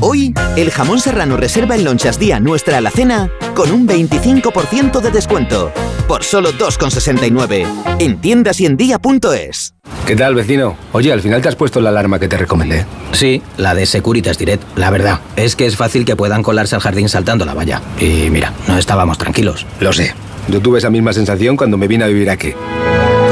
[0.00, 5.72] Hoy, el jamón serrano reserva en Lonchas Día nuestra alacena con un 25% de descuento.
[6.06, 7.66] Por solo 2,69.
[7.98, 9.74] En tiendas y en día.es.
[10.06, 10.76] ¿Qué tal, vecino?
[10.92, 12.84] Oye, al final te has puesto la alarma que te recomendé.
[13.12, 14.62] Sí, la de Securitas Direct.
[14.76, 17.80] La verdad, es que es fácil que puedan colarse al jardín saltando la valla.
[17.98, 19.66] Y mira, no estábamos tranquilos.
[19.80, 20.14] Lo sé.
[20.48, 22.52] Yo tuve esa misma sensación cuando me vine a vivir aquí.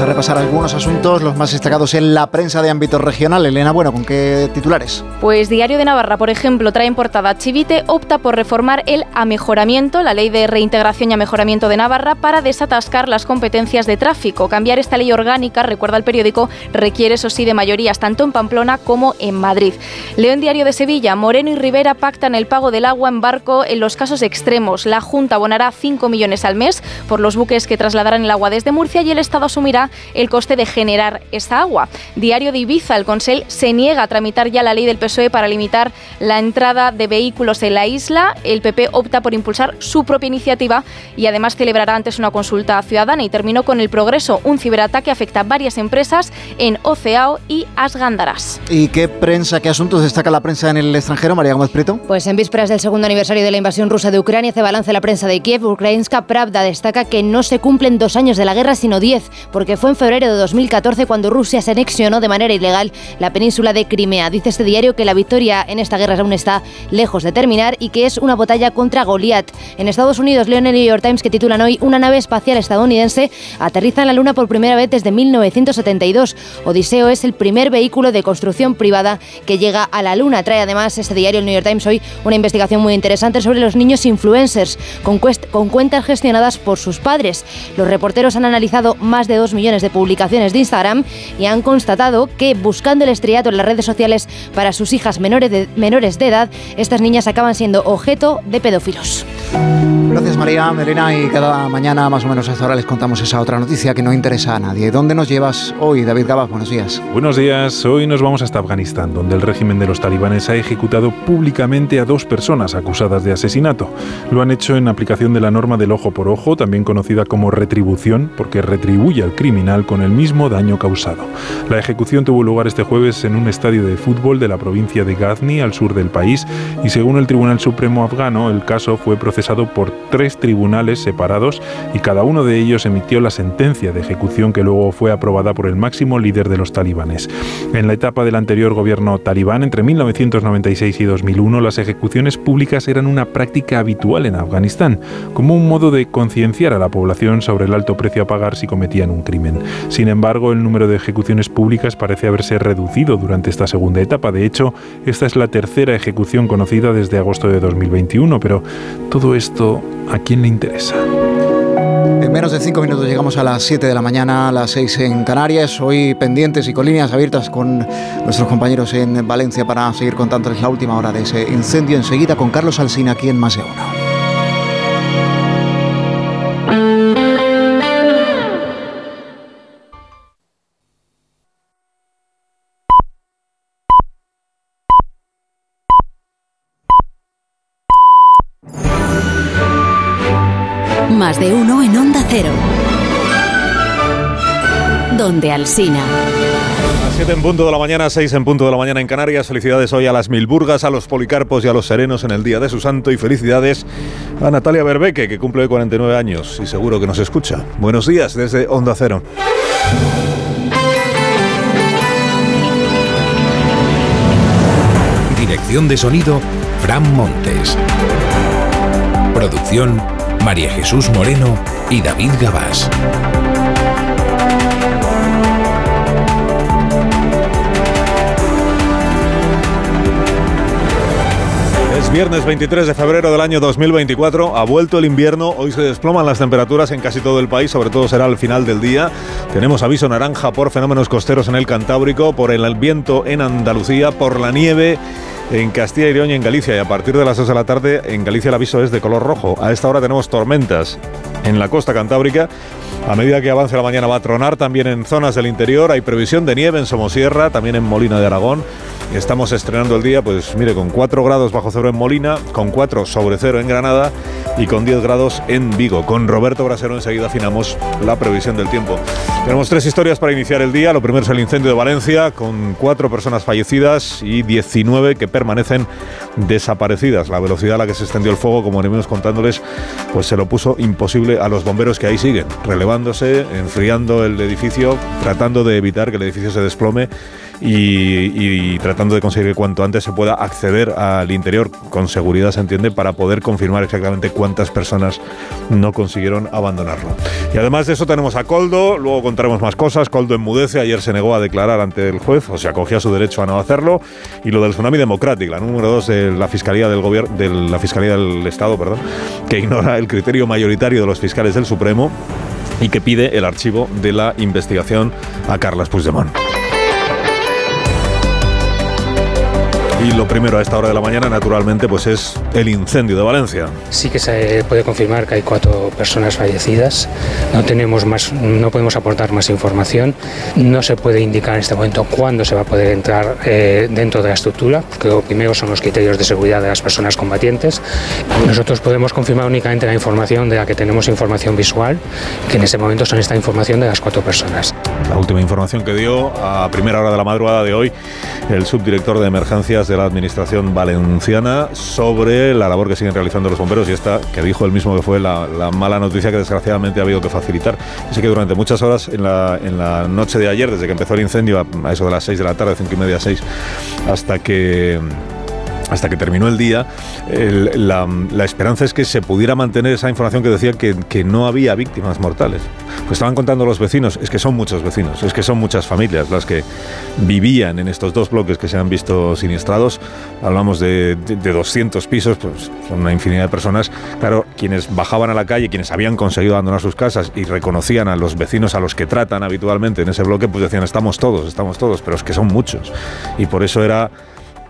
[0.00, 3.44] A repasar algunos asuntos, los más destacados en la prensa de ámbito regional.
[3.44, 5.04] Elena, bueno, ¿con qué titulares?
[5.20, 10.02] Pues Diario de Navarra, por ejemplo, trae en portada Chivite opta por reformar el amejoramiento,
[10.02, 14.48] la ley de reintegración y amejoramiento de Navarra, para desatascar las competencias de tráfico.
[14.48, 18.78] Cambiar esta ley orgánica, recuerda el periódico, requiere, eso sí, de mayorías tanto en Pamplona
[18.78, 19.74] como en Madrid.
[20.16, 23.80] León Diario de Sevilla, Moreno y Rivera pactan el pago del agua en barco en
[23.80, 24.86] los casos extremos.
[24.86, 28.72] La Junta abonará 5 millones al mes por los buques que trasladarán el agua desde
[28.72, 31.88] Murcia y el Estado asumirá el coste de generar esa agua.
[32.16, 35.48] Diario de Ibiza, el Consell se niega a tramitar ya la ley del PSOE para
[35.48, 38.34] limitar la entrada de vehículos en la isla.
[38.44, 40.84] El PP opta por impulsar su propia iniciativa
[41.16, 45.40] y además celebrará antes una consulta ciudadana y terminó con el progreso, un ciberataque afecta
[45.40, 48.60] a varias empresas en Oceao y Asgandaras.
[48.68, 51.98] ¿Y qué prensa, qué asuntos destaca la prensa en el extranjero, María Gómez Prieto?
[52.06, 55.00] Pues en vísperas del segundo aniversario de la invasión rusa de Ucrania hace balance la
[55.00, 55.64] prensa de Kiev.
[55.64, 59.76] Ukrainska Pravda destaca que no se cumplen dos años de la guerra, sino diez, porque
[59.80, 63.86] fue en febrero de 2014 cuando Rusia se anexionó de manera ilegal la península de
[63.86, 64.28] Crimea.
[64.28, 67.88] Dice este diario que la victoria en esta guerra aún está lejos de terminar y
[67.88, 69.50] que es una batalla contra Goliat.
[69.78, 72.58] En Estados Unidos, leo en el New York Times que titulan hoy una nave espacial
[72.58, 76.36] estadounidense aterriza en la Luna por primera vez desde 1972.
[76.66, 80.42] Odiseo es el primer vehículo de construcción privada que llega a la Luna.
[80.42, 83.76] Trae además este diario, el New York Times, hoy una investigación muy interesante sobre los
[83.76, 87.46] niños influencers con, con cuentas gestionadas por sus padres.
[87.78, 91.04] Los reporteros han analizado más de 2 millones de publicaciones de Instagram
[91.38, 95.50] y han constatado que buscando el estriato en las redes sociales para sus hijas menores
[95.50, 99.24] de, menores de edad, estas niñas acaban siendo objeto de pedófilos.
[99.52, 103.58] Gracias María, Melina y cada mañana más o menos hasta ahora les contamos esa otra
[103.58, 104.90] noticia que no interesa a nadie.
[104.90, 106.50] ¿Dónde nos llevas hoy, David Gabas?
[106.50, 107.02] Buenos días.
[107.12, 111.10] Buenos días, hoy nos vamos hasta Afganistán, donde el régimen de los talibanes ha ejecutado
[111.10, 113.88] públicamente a dos personas acusadas de asesinato.
[114.30, 117.50] Lo han hecho en aplicación de la norma del ojo por ojo, también conocida como
[117.50, 121.24] retribución, porque retribuye al criminal con el mismo daño causado.
[121.68, 125.14] La ejecución tuvo lugar este jueves en un estadio de fútbol de la provincia de
[125.14, 126.46] Ghazni, al sur del país,
[126.84, 129.39] y según el Tribunal Supremo afgano, el caso fue procesado
[129.74, 131.62] por tres tribunales separados
[131.94, 135.66] y cada uno de ellos emitió la sentencia de ejecución que luego fue aprobada por
[135.66, 137.28] el máximo líder de los talibanes.
[137.72, 143.06] En la etapa del anterior gobierno talibán, entre 1996 y 2001, las ejecuciones públicas eran
[143.06, 145.00] una práctica habitual en Afganistán,
[145.32, 148.66] como un modo de concienciar a la población sobre el alto precio a pagar si
[148.66, 149.58] cometían un crimen.
[149.88, 154.32] Sin embargo, el número de ejecuciones públicas parece haberse reducido durante esta segunda etapa.
[154.32, 154.74] De hecho,
[155.06, 158.62] esta es la tercera ejecución conocida desde agosto de 2021, pero
[159.10, 160.94] todo esto, ¿a quién le interesa?
[160.96, 164.98] En menos de cinco minutos llegamos a las 7 de la mañana, a las 6
[165.00, 165.80] en Canarias.
[165.80, 167.78] Hoy pendientes y con líneas abiertas con
[168.24, 171.96] nuestros compañeros en Valencia para seguir contándoles la última hora de ese incendio.
[171.96, 173.58] Enseguida con Carlos Alsina aquí en Más.
[191.40, 192.50] De uno en Onda Cero.
[195.16, 196.00] Donde Alsina.
[196.02, 199.46] A 7 en punto de la mañana, 6 en punto de la mañana en Canarias.
[199.46, 202.60] Felicidades hoy a las Milburgas, a los Policarpos y a los Serenos en el Día
[202.60, 203.10] de su Santo.
[203.10, 203.86] Y felicidades
[204.42, 207.64] a Natalia Berbeque, que cumple 49 años y seguro que nos escucha.
[207.78, 209.22] Buenos días desde Onda Cero.
[215.38, 216.38] Dirección de sonido,
[216.82, 217.78] Fran Montes.
[219.34, 220.02] Producción,
[220.44, 221.56] María Jesús Moreno
[221.90, 222.88] y David Gabás.
[231.98, 236.24] Es viernes 23 de febrero del año 2024, ha vuelto el invierno, hoy se desploman
[236.24, 239.10] las temperaturas en casi todo el país, sobre todo será al final del día.
[239.52, 244.40] Tenemos aviso naranja por fenómenos costeros en el Cantábrico, por el viento en Andalucía, por
[244.40, 244.98] la nieve
[245.50, 246.76] en Castilla y León y en Galicia.
[246.76, 249.00] Y a partir de las 2 de la tarde en Galicia el aviso es de
[249.00, 249.56] color rojo.
[249.60, 250.98] A esta hora tenemos tormentas
[251.44, 252.48] en la costa cantábrica.
[253.08, 255.90] A medida que avance la mañana va a tronar también en zonas del interior.
[255.90, 258.62] Hay previsión de nieve en Somosierra, también en Molina de Aragón.
[259.14, 263.06] Estamos estrenando el día, pues mire, con 4 grados bajo cero en Molina, con 4
[263.06, 264.12] sobre cero en Granada
[264.56, 266.06] y con 10 grados en Vigo.
[266.06, 268.98] Con Roberto Brasero enseguida afinamos la previsión del tiempo.
[269.44, 270.92] Tenemos tres historias para iniciar el día.
[270.92, 275.86] Lo primero es el incendio de Valencia, con 4 personas fallecidas y 19 que permanecen
[276.36, 277.28] desaparecidas.
[277.28, 279.60] La velocidad a la que se extendió el fuego, como venimos contándoles,
[280.12, 284.96] pues se lo puso imposible a los bomberos que ahí siguen, relevándose, enfriando el edificio,
[285.22, 287.08] tratando de evitar que el edificio se desplome
[287.60, 292.60] y, tratando de conseguir que cuanto antes se pueda acceder al interior con seguridad, se
[292.60, 295.20] entiende, para poder confirmar exactamente cuántas personas
[295.68, 297.10] no consiguieron abandonarlo.
[297.54, 300.08] Y además de eso tenemos a Coldo, luego contaremos más cosas.
[300.08, 303.42] Coldo enmudece, ayer se negó a declarar ante el juez, o sea, acogía su derecho
[303.42, 304.00] a no hacerlo.
[304.44, 307.78] Y lo del tsunami democrático, la número dos de la Fiscalía del Gobierno, de la
[307.78, 308.98] Fiscalía del Estado, perdón,
[309.48, 312.10] que ignora el criterio mayoritario de los fiscales del Supremo
[312.80, 315.12] y que pide el archivo de la investigación
[315.48, 316.30] a Carlas Puigdemont.
[320.02, 323.22] Y lo primero a esta hora de la mañana, naturalmente, pues es el incendio de
[323.22, 323.66] Valencia.
[323.90, 327.06] Sí que se puede confirmar que hay cuatro personas fallecidas.
[327.52, 330.14] No tenemos más, no podemos aportar más información.
[330.56, 334.22] No se puede indicar en este momento cuándo se va a poder entrar eh, dentro
[334.22, 337.82] de la estructura, porque lo primero son los criterios de seguridad de las personas combatientes.
[338.46, 341.98] Nosotros podemos confirmar únicamente la información de la que tenemos información visual,
[342.50, 344.74] que en ese momento son esta información de las cuatro personas.
[345.10, 347.92] La última información que dio a primera hora de la madrugada de hoy
[348.48, 353.58] el subdirector de emergencias de la Administración Valenciana sobre la labor que siguen realizando los
[353.58, 357.02] bomberos y esta que dijo él mismo que fue la, mala noticia que desgraciadamente ha
[357.02, 357.76] habido que facilitar.
[358.08, 361.14] Así que durante muchas horas en la, en la noche de ayer, desde que empezó
[361.14, 363.42] el incendio a, eso de las 6 de la tarde, 5 y media, 6,
[364.08, 365.00] hasta que
[365.90, 366.86] hasta que terminó el día,
[367.74, 372.18] la, esperanza es que se pudiera mantener esa información que decía que, no había víctimas
[372.18, 372.62] mortales.
[373.00, 376.30] Pues estaban contando los vecinos, es que son muchos vecinos, es que son muchas familias
[376.30, 376.64] las que
[377.18, 380.00] vivían en estos dos bloques que se han visto siniestrados.
[380.42, 383.90] Hablamos de, de, 200 pisos, pues son una infinidad de personas.
[384.18, 388.16] Claro, quienes bajaban a la calle, quienes habían conseguido abandonar sus casas y reconocían a
[388.16, 391.78] los vecinos a los que tratan habitualmente en ese bloque, pues decían, estamos todos, estamos
[391.78, 392.92] todos, pero es que son muchos.
[393.38, 394.10] Y por eso era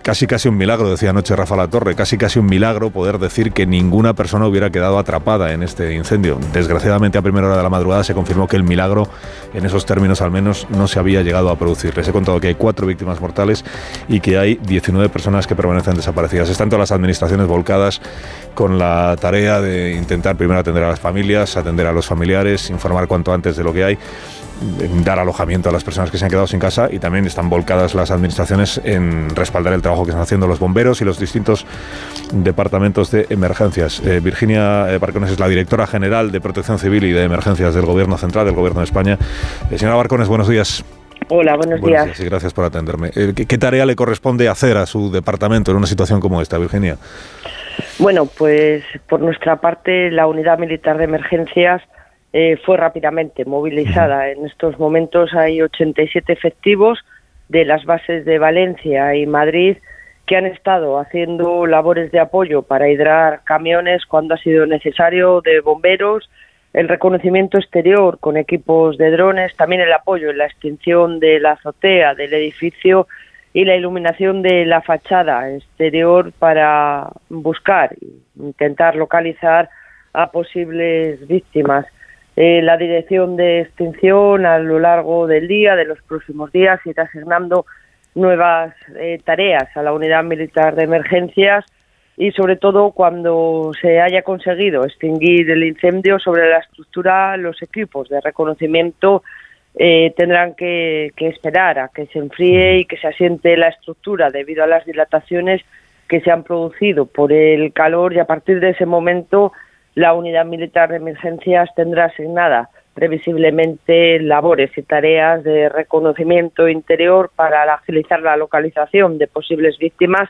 [0.02, 3.52] Casi casi un milagro, decía anoche Rafa La Torre, casi casi un milagro poder decir
[3.52, 6.38] que ninguna persona hubiera quedado atrapada en este incendio.
[6.54, 9.06] Desgraciadamente a primera hora de la madrugada se confirmó que el milagro,
[9.52, 11.94] en esos términos al menos, no se había llegado a producir.
[11.94, 13.62] Les he contado que hay cuatro víctimas mortales
[14.08, 16.48] y que hay 19 personas que permanecen desaparecidas.
[16.48, 18.00] Están todas las administraciones volcadas
[18.54, 23.06] con la tarea de intentar primero atender a las familias, atender a los familiares, informar
[23.06, 23.98] cuanto antes de lo que hay
[25.04, 27.94] dar alojamiento a las personas que se han quedado sin casa y también están volcadas
[27.94, 31.66] las administraciones en respaldar el trabajo que están haciendo los bomberos y los distintos
[32.32, 34.00] departamentos de emergencias.
[34.04, 38.18] Eh, Virginia Barcones es la directora general de Protección Civil y de Emergencias del Gobierno
[38.18, 39.18] Central, del Gobierno de España.
[39.70, 40.84] Eh, señora Barcones, buenos días.
[41.28, 42.18] Hola, buenos, días.
[42.18, 43.10] y gracias por atenderme.
[43.14, 46.96] Eh, ¿qué, tarea le corresponde hacer a su departamento en una situación como esta, Virginia?
[47.98, 51.82] Bueno, pues por nuestra parte, la Unidad Militar de Emergencias
[52.32, 54.30] eh, fue rápidamente movilizada.
[54.30, 56.98] En estos momentos hay 87 efectivos
[57.48, 59.76] de las bases de Valencia y Madrid
[60.26, 65.60] que han estado haciendo labores de apoyo para hidrar camiones cuando ha sido necesario, de
[65.60, 66.30] bomberos,
[66.72, 71.52] el reconocimiento exterior con equipos de drones, también el apoyo en la extinción de la
[71.52, 73.08] azotea del edificio
[73.52, 78.06] y la iluminación de la fachada exterior para buscar e
[78.36, 79.68] intentar localizar
[80.12, 81.86] a posibles víctimas.
[82.42, 87.02] Eh, la dirección de extinción a lo largo del día, de los próximos días, irá
[87.02, 87.66] asignando
[88.14, 91.66] nuevas eh, tareas a la unidad militar de emergencias
[92.16, 98.08] y sobre todo cuando se haya conseguido extinguir el incendio sobre la estructura, los equipos
[98.08, 99.22] de reconocimiento
[99.74, 104.30] eh, tendrán que, que, esperar a que se enfríe y que se asiente la estructura
[104.30, 105.60] debido a las dilataciones
[106.08, 109.52] que se han producido por el calor y a partir de ese momento
[109.94, 117.62] la unidad militar de emergencias tendrá asignada previsiblemente labores y tareas de reconocimiento interior para
[117.74, 120.28] agilizar la localización de posibles víctimas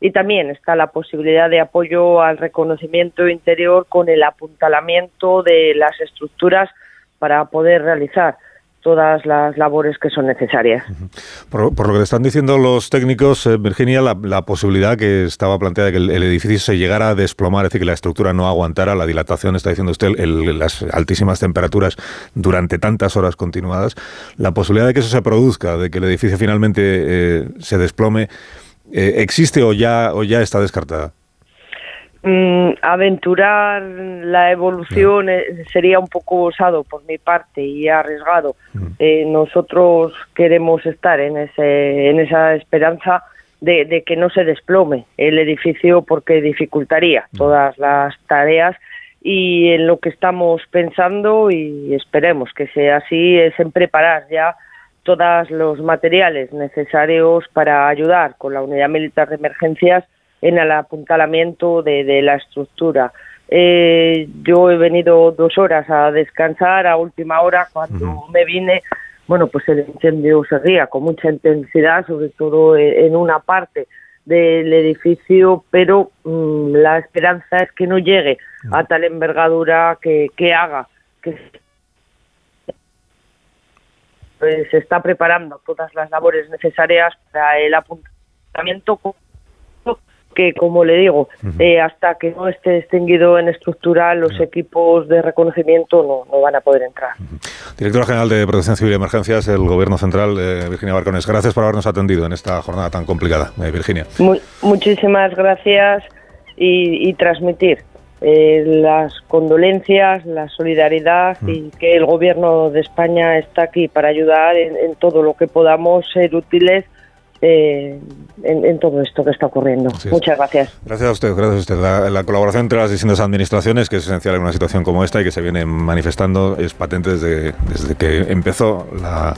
[0.00, 6.00] y también está la posibilidad de apoyo al reconocimiento interior con el apuntalamiento de las
[6.00, 6.70] estructuras
[7.18, 8.36] para poder realizar
[8.82, 10.84] todas las labores que son necesarias.
[11.50, 15.90] Por, lo que le están diciendo los técnicos, eh, Virginia, la, posibilidad que estaba planteada
[15.90, 18.94] de que el, edificio se llegara a desplomar, es decir, que la estructura no aguantara
[18.94, 21.96] la dilatación, está diciendo usted, las altísimas temperaturas
[22.34, 23.94] durante tantas horas continuadas,
[24.36, 28.28] la posibilidad de que eso se produzca, de que el edificio finalmente eh, se desplome,
[28.92, 31.12] eh, ¿existe o ya, o ya está descartada?
[32.22, 38.56] Mm, aventurar la evolución eh, sería un poco osado por mi parte y arriesgado.
[38.74, 38.86] Mm.
[38.98, 43.24] Eh, nosotros queremos estar en, ese, en esa esperanza
[43.62, 47.36] de, que no se desplome el edificio porque dificultaría mm.
[47.38, 48.76] todas las tareas
[49.22, 54.56] y en lo que estamos pensando y esperemos que sea así es en preparar ya
[55.04, 60.04] todos los materiales necesarios para ayudar con la unidad militar de emergencias
[60.42, 63.12] en el apuntalamiento de, la estructura.
[63.48, 68.82] Eh, yo he venido dos horas a descansar a última hora cuando me vine
[69.26, 73.88] bueno pues el incendio seguía con mucha intensidad sobre todo en una parte
[74.24, 78.38] del edificio pero mm, la esperanza es que no llegue
[78.70, 80.86] a tal envergadura que, que haga
[81.20, 81.36] que
[84.40, 88.96] pues, se está preparando todas las labores necesarias para el apuntamiento
[90.58, 91.28] como le digo,
[91.58, 96.60] eh, hasta que no esté extinguido en estructural, los equipos de reconocimiento no, van a
[96.60, 97.12] poder entrar.
[97.78, 101.64] Directora General de Protección Civil y Emergencias del Gobierno Central, eh, Virginia Barcones, gracias por
[101.64, 104.06] habernos atendido en esta jornada tan complicada, eh, Virginia.
[104.62, 106.04] muchísimas gracias
[106.62, 107.78] y transmitir
[108.22, 114.56] eh, las condolencias, la solidaridad y que el Gobierno de España está aquí para ayudar
[114.56, 116.84] en, todo lo que podamos ser útiles
[117.42, 117.98] eh,
[118.42, 119.90] en, todo esto que está ocurriendo.
[120.10, 120.72] Muchas gracias.
[120.84, 122.10] Gracias a usted, gracias a usted.
[122.10, 125.24] La, colaboración entre las distintas administraciones, que es esencial en una situación como esta y
[125.24, 129.34] que se viene manifestando, es patente desde, desde que empezó la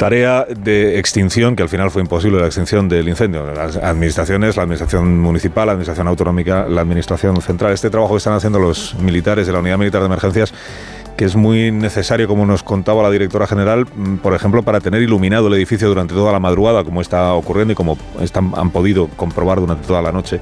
[0.00, 3.52] Tarea de extinción, que al final fue imposible la extinción del incendio.
[3.52, 7.74] Las administraciones, la administración municipal, la administración autonómica, la administración central.
[7.74, 10.54] Este trabajo que están haciendo los militares de la Unidad Militar de Emergencias
[11.20, 15.02] que es muy necesario, como nos contaba la directora general, mm, por ejemplo, para tener
[15.02, 19.06] iluminado el edificio durante toda la madrugada, como está ocurriendo y como están, han podido
[19.18, 20.40] comprobar durante toda la noche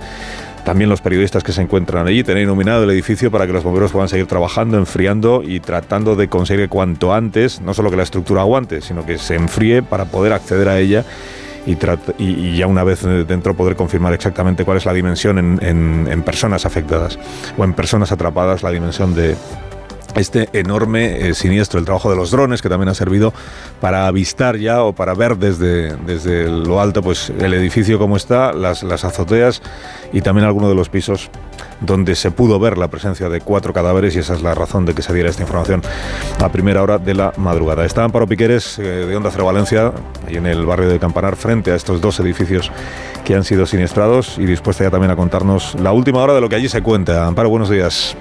[0.64, 3.90] también los periodistas que se encuentran allí, tener iluminado el edificio para que los bomberos
[3.90, 8.42] puedan seguir trabajando, enfriando y tratando de conseguir cuanto antes, no solo que la estructura
[8.42, 11.04] aguante, sino que se enfríe para poder acceder a ella
[11.66, 11.76] y,
[12.18, 17.18] y, ya una vez dentro poder confirmar exactamente cuál es la dimensión en personas afectadas
[17.56, 19.34] o en personas atrapadas, la dimensión de,
[20.14, 23.32] este enorme eh, siniestro, el trabajo de los drones, que también ha servido
[23.80, 28.52] para avistar ya o para ver desde, desde lo alto pues, el edificio como está,
[28.52, 29.62] las, las azoteas
[30.12, 31.30] y también algunos de los pisos
[31.80, 34.94] donde se pudo ver la presencia de cuatro cadáveres y esa es la razón de
[34.94, 35.82] que se diera esta información
[36.42, 37.84] a primera hora de la madrugada.
[37.84, 39.92] Está Amparo Piqueres eh, de Onda Cero Valencia,
[40.26, 42.70] ahí en el barrio de Campanar, frente a estos dos edificios
[43.24, 46.48] que han sido siniestrados y dispuesta ya también a contarnos la última hora de lo
[46.48, 47.26] que allí se cuenta.
[47.26, 48.16] Amparo, buenos días.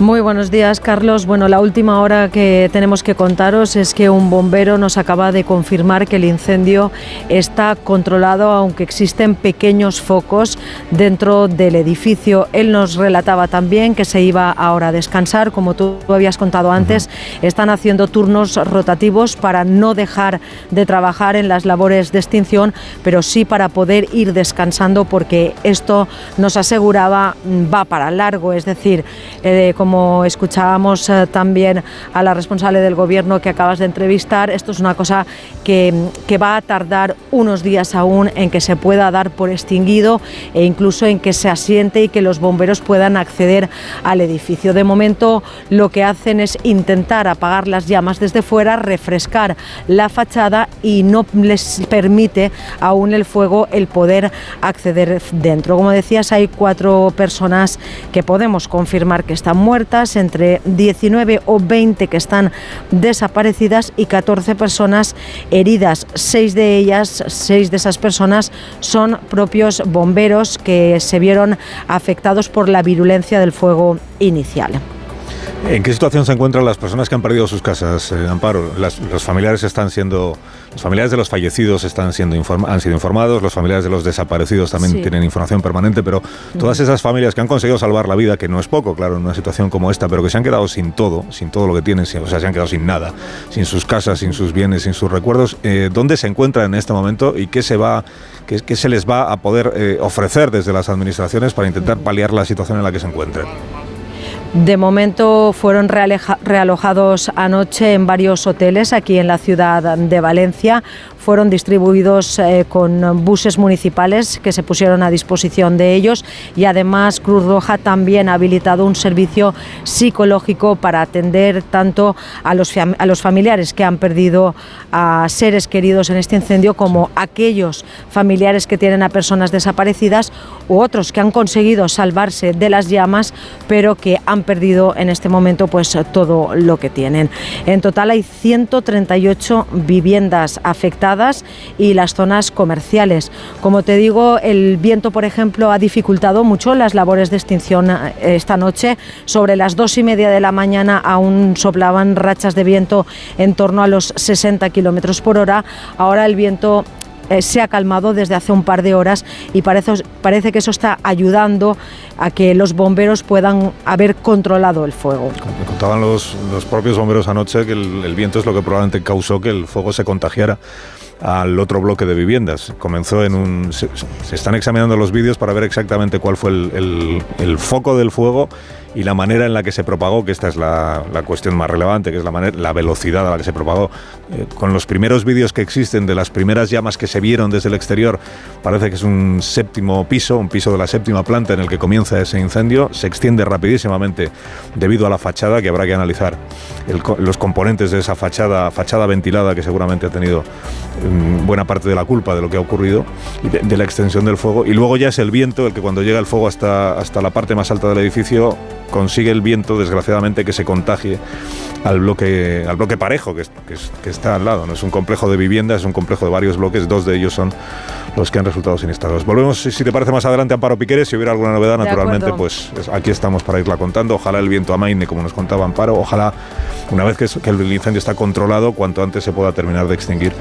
[0.00, 1.26] Muy buenos días, Carlos.
[1.26, 5.44] Bueno, la última hora que tenemos que contaros es que un bombero nos acaba de
[5.44, 6.90] confirmar que el incendio
[7.28, 10.58] está controlado, aunque existen pequeños focos
[10.90, 12.48] dentro del edificio.
[12.54, 17.10] Él nos relataba también que se iba ahora a descansar, como tú habías contado antes.
[17.42, 20.40] Están haciendo turnos rotativos para no dejar
[20.70, 22.72] de trabajar en las labores de extinción,
[23.04, 29.04] pero sí para poder ir descansando, porque esto nos aseguraba va para largo, es decir,
[29.42, 31.82] eh, como como escuchábamos eh, también
[32.14, 35.26] a la responsable del gobierno que acabas de entrevistar, esto es una cosa
[35.64, 35.92] que,
[36.28, 40.20] que, va a tardar unos días aún en que se pueda dar por extinguido
[40.54, 43.68] e incluso en que se asiente y que los bomberos puedan acceder
[44.04, 44.74] al edificio.
[44.74, 49.56] De momento lo que hacen es intentar apagar las llamas desde fuera, refrescar
[49.88, 54.30] la fachada y no les permite aún el fuego el poder
[54.60, 55.76] acceder dentro.
[55.76, 57.80] Como decías, hay cuatro personas
[58.12, 59.79] que podemos confirmar que están muertas
[60.16, 62.52] entre 19 o 20 que están
[62.90, 65.16] desaparecidas y 14 personas
[65.50, 66.06] heridas.
[66.14, 71.58] Seis de ellas, seis de esas personas son propios bomberos que se vieron
[71.88, 74.80] afectados por la virulencia del fuego inicial.
[75.68, 78.72] ¿En qué situación se encuentran las personas que han perdido sus casas, eh, Amparo?
[78.76, 80.36] los familiares están siendo,
[80.72, 82.34] los familiares de los fallecidos están siendo
[82.66, 86.22] han sido informados, los familiares de los desaparecidos también tienen información permanente, pero
[86.58, 89.22] todas esas familias que han conseguido salvar la vida, que no es poco, claro, en
[89.22, 91.82] una situación como esta, pero que se han quedado sin todo, sin todo lo que
[91.82, 93.12] tienen, o sea, se han quedado sin nada,
[93.50, 96.92] sin sus casas, sin sus bienes, sin sus recuerdos, eh, ¿dónde se encuentran en este
[96.92, 98.04] momento y qué se va,
[98.46, 102.44] qué, se les va a poder eh, ofrecer desde las administraciones para intentar paliar la
[102.44, 103.46] situación en la que se encuentran?
[104.52, 110.82] De momento fueron realojados anoche en varios hoteles aquí en la ciudad de Valencia
[111.20, 116.24] fueron distribuidos eh, con buses municipales que se pusieron a disposición de ellos
[116.56, 119.54] y además Cruz Roja también ha habilitado un servicio
[119.84, 124.54] psicológico para atender tanto a los, a los familiares que han perdido
[124.92, 130.32] a seres queridos en este incendio como aquellos familiares que tienen a personas desaparecidas
[130.68, 133.34] u otros que han conseguido salvarse de las llamas
[133.68, 137.28] pero que han perdido en este momento pues todo lo que tienen.
[137.66, 141.09] En total hay 138 viviendas afectadas
[141.78, 143.32] y las zonas comerciales.
[143.60, 148.12] Como te digo, el viento, por ejemplo, ha dificultado mucho las labores de extinción eh,
[148.20, 148.98] esta noche.
[149.24, 153.06] Sobre las dos y media de la mañana aún soplaban rachas de viento
[153.38, 155.64] en torno a los 60 kilómetros por hora.
[155.96, 156.84] Ahora el viento
[157.30, 160.72] eh, se ha calmado desde hace un par de horas y parece, parece que eso
[160.72, 161.76] está ayudando
[162.18, 165.30] a que los bomberos puedan haber controlado el fuego.
[165.60, 169.04] Me contaban los, los propios bomberos anoche que el, el viento es lo que probablemente
[169.04, 170.58] causó que el fuego se contagiara
[171.20, 172.72] al otro bloque de viviendas.
[172.78, 173.72] Comenzó en un...
[173.72, 173.88] Se,
[174.34, 178.48] están examinando los vídeos para ver exactamente cuál fue el, el, el foco del fuego
[178.94, 181.70] y la manera en la que se propagó, que esta es la, la cuestión más
[181.70, 183.90] relevante, que es la, manera, la velocidad a la que se propagó.
[184.32, 187.68] Eh, con los primeros vídeos que existen de las primeras llamas que se vieron desde
[187.68, 188.18] el exterior,
[188.62, 191.78] parece que es un séptimo piso, un piso de la séptima planta en el que
[191.78, 194.30] comienza ese incendio, se extiende rapidísimamente
[194.74, 196.36] debido a la fachada, que habrá que analizar
[197.18, 200.42] los componentes de esa fachada, fachada ventilada que seguramente ha tenido
[201.04, 203.04] um, buena parte de la culpa de lo que ha ocurrido,
[203.42, 204.66] de, de la extensión del fuego.
[204.66, 207.30] Y luego ya es el viento el que cuando llega el fuego hasta, hasta la
[207.30, 208.56] parte más alta del edificio
[208.90, 211.18] consigue el viento, desgraciadamente, que se contagie
[211.84, 214.66] al bloque, al bloque parejo que, que, que, está al lado.
[214.66, 217.32] No es un complejo de viviendas, es un complejo de varios bloques, dos de ellos
[217.32, 217.52] son
[218.16, 219.24] los que han resultado sinistrados.
[219.24, 221.08] Volvemos, si te parece, más adelante, Amparo Piqueres.
[221.08, 222.54] Si hubiera alguna novedad, De naturalmente, acuerdo.
[222.74, 224.14] pues aquí estamos para irla contando.
[224.14, 225.94] Ojalá el viento amaine, como nos contaba Amparo.
[225.94, 226.32] Ojalá,
[226.90, 230.32] una vez que, que el incendio está controlado, cuanto antes se pueda terminar de extinguir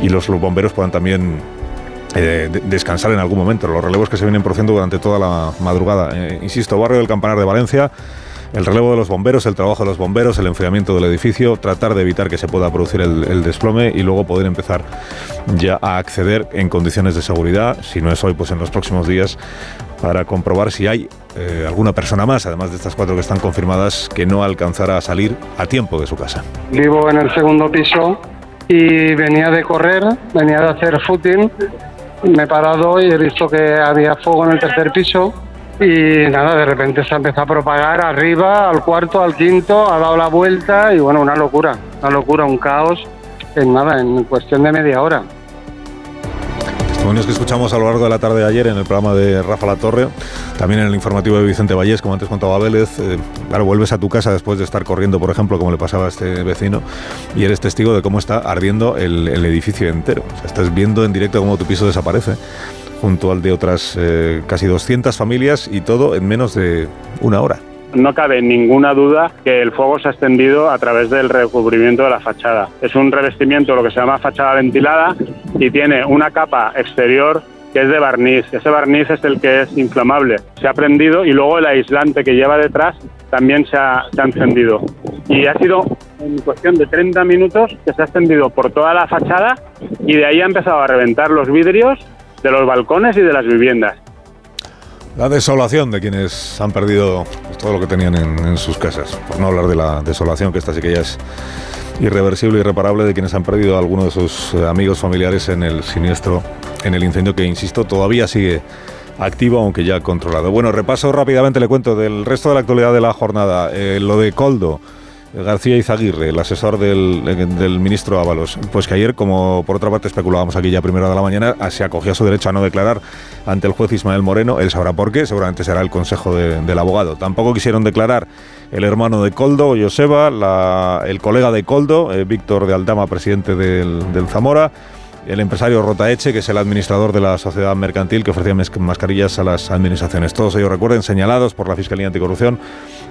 [0.00, 1.40] y los bomberos puedan también
[2.18, 3.68] eh, de- descansar en algún momento.
[3.68, 6.10] Los relevos que se vienen produciendo durante toda la madrugada.
[6.14, 7.90] Eh, insisto, barrio del Campanar de Valencia.
[8.54, 11.94] El relevo de los bomberos, el trabajo de los bomberos, el enfriamiento del edificio, tratar
[11.94, 14.80] de evitar que se pueda producir el, desplome y luego poder empezar
[15.56, 19.06] ya a acceder en condiciones de seguridad, si no es hoy, pues en los próximos
[19.06, 19.36] días,
[20.00, 24.08] para comprobar si hay eh, alguna persona más, además de estas cuatro que están confirmadas,
[24.14, 26.42] que no alcanzara a salir a tiempo de su casa.
[26.72, 28.18] Vivo en el segundo piso
[28.66, 31.50] y venía de correr, venía de hacer footing.
[32.22, 35.32] Me he parado y he visto que había fuego en el tercer piso
[35.80, 39.98] y nada, de repente se ha empezado a propagar arriba, al cuarto, al quinto, ha
[39.98, 43.06] dado la vuelta y bueno, una locura, una locura, un caos
[43.54, 45.22] en nada, en cuestión de media hora.
[47.08, 49.40] Testimonios que escuchamos a lo largo de la tarde de ayer en el programa de
[49.42, 50.08] Rafa La Torre,
[50.58, 52.98] también en el informativo de Vicente Vallés, como antes contaba Vélez.
[52.98, 53.16] eh,
[53.48, 56.08] claro, vuelves a tu casa después de estar corriendo, por ejemplo, como le pasaba a
[56.08, 56.82] este vecino,
[57.34, 60.22] y eres testigo de cómo está ardiendo el, edificio entero.
[60.44, 62.36] Estás viendo en directo cómo tu piso desaparece,
[63.00, 66.88] junto al de otras eh, casi 200 familias, y todo en menos de
[67.22, 67.58] una hora.
[67.94, 72.10] No cabe ninguna duda que el fuego se ha extendido a través del recubrimiento de
[72.10, 72.68] la fachada.
[72.82, 75.16] Es un revestimiento, lo que se llama fachada ventilada,
[75.58, 78.46] y tiene una capa exterior que es de barniz.
[78.52, 80.36] Ese barniz es el que es inflamable.
[80.60, 82.96] Se ha prendido y luego el aislante que lleva detrás
[83.30, 84.80] también se ha, se encendido.
[85.28, 85.84] Y ha sido
[86.20, 89.54] en cuestión de 30 minutos que se ha extendido por toda la fachada
[90.00, 91.98] y de ahí ha empezado a reventar los vidrios
[92.42, 93.96] de los balcones y de las viviendas.
[95.16, 97.24] La desolación de quienes han perdido
[97.58, 99.18] todo lo que tenían en, sus casas.
[99.28, 101.18] Por no hablar de la desolación, que esta sí que ya es
[102.00, 105.82] irreversible, irreparable, de quienes han perdido a alguno de sus eh, amigos familiares en el
[105.82, 106.42] siniestro,
[106.84, 108.62] en el incendio que, insisto, todavía sigue
[109.18, 110.50] activo, aunque ya controlado.
[110.50, 113.70] Bueno, repaso rápidamente, le cuento del resto de la actualidad de la jornada.
[113.72, 114.80] Eh, lo de Coldo.
[115.34, 120.56] García Izaguirre, el asesor del, ministro Ábalos, pues que ayer, como por otra parte especulábamos
[120.56, 123.00] aquí ya a primera de la mañana, se acogió a su derecho a no declarar
[123.44, 124.58] ante el juez Ismael Moreno.
[124.58, 127.16] Él sabrá por qué, seguramente será el consejo de, del abogado.
[127.16, 128.26] Tampoco quisieron declarar
[128.72, 134.28] el hermano de Coldo, Joseba, el colega de Coldo, eh, Víctor de Aldama, presidente del
[134.28, 134.72] Zamora
[135.26, 139.44] el empresario Rotaeche, que es el administrador de la sociedad mercantil que ofrecía mascarillas a
[139.44, 140.32] las administraciones.
[140.32, 142.58] Todos ellos, recuerden, señalados por la Fiscalía Anticorrupción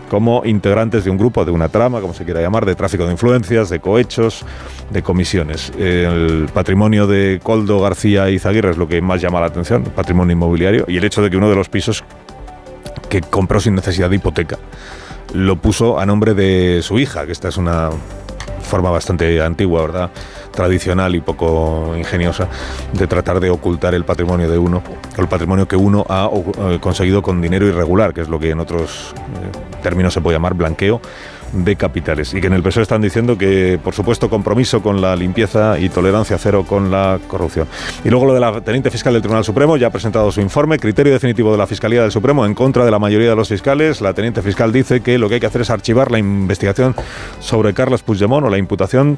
[0.09, 3.11] como integrantes de un grupo, de una trama, como se quiera llamar, de tráfico de
[3.11, 4.45] influencias, de cohechos,
[4.89, 5.71] de comisiones.
[5.77, 10.33] El patrimonio de Coldo García y Zaguirre es lo que más llama la atención, patrimonio
[10.33, 12.03] inmobiliario, y el hecho de que uno de los pisos
[13.09, 14.57] que compró sin necesidad de hipoteca
[15.33, 17.89] lo puso a nombre de su hija, que esta es una
[18.61, 20.09] forma bastante antigua, ¿verdad?
[20.57, 22.47] Tradicional y poco ingeniosa
[22.91, 24.81] de tratar de ocultar el patrimonio de uno,
[25.15, 28.49] o el patrimonio que uno ha eh, conseguido con dinero irregular, que es lo que
[28.49, 30.99] en otros eh, términos se puede llamar blanqueo
[31.51, 32.33] de capitales.
[32.33, 35.89] Y que en el PSOE están diciendo que, por supuesto, compromiso con la limpieza y
[35.89, 37.67] tolerancia cero con la corrupción.
[38.03, 40.79] Y luego lo de la teniente fiscal del Tribunal Supremo ya ha presentado su informe,
[40.79, 44.01] criterio definitivo de la Fiscalía del Supremo en contra de la mayoría de los fiscales.
[44.01, 46.95] La teniente fiscal dice que lo que hay que hacer es archivar la investigación
[47.39, 49.17] sobre Carlos Puigdemont o la imputación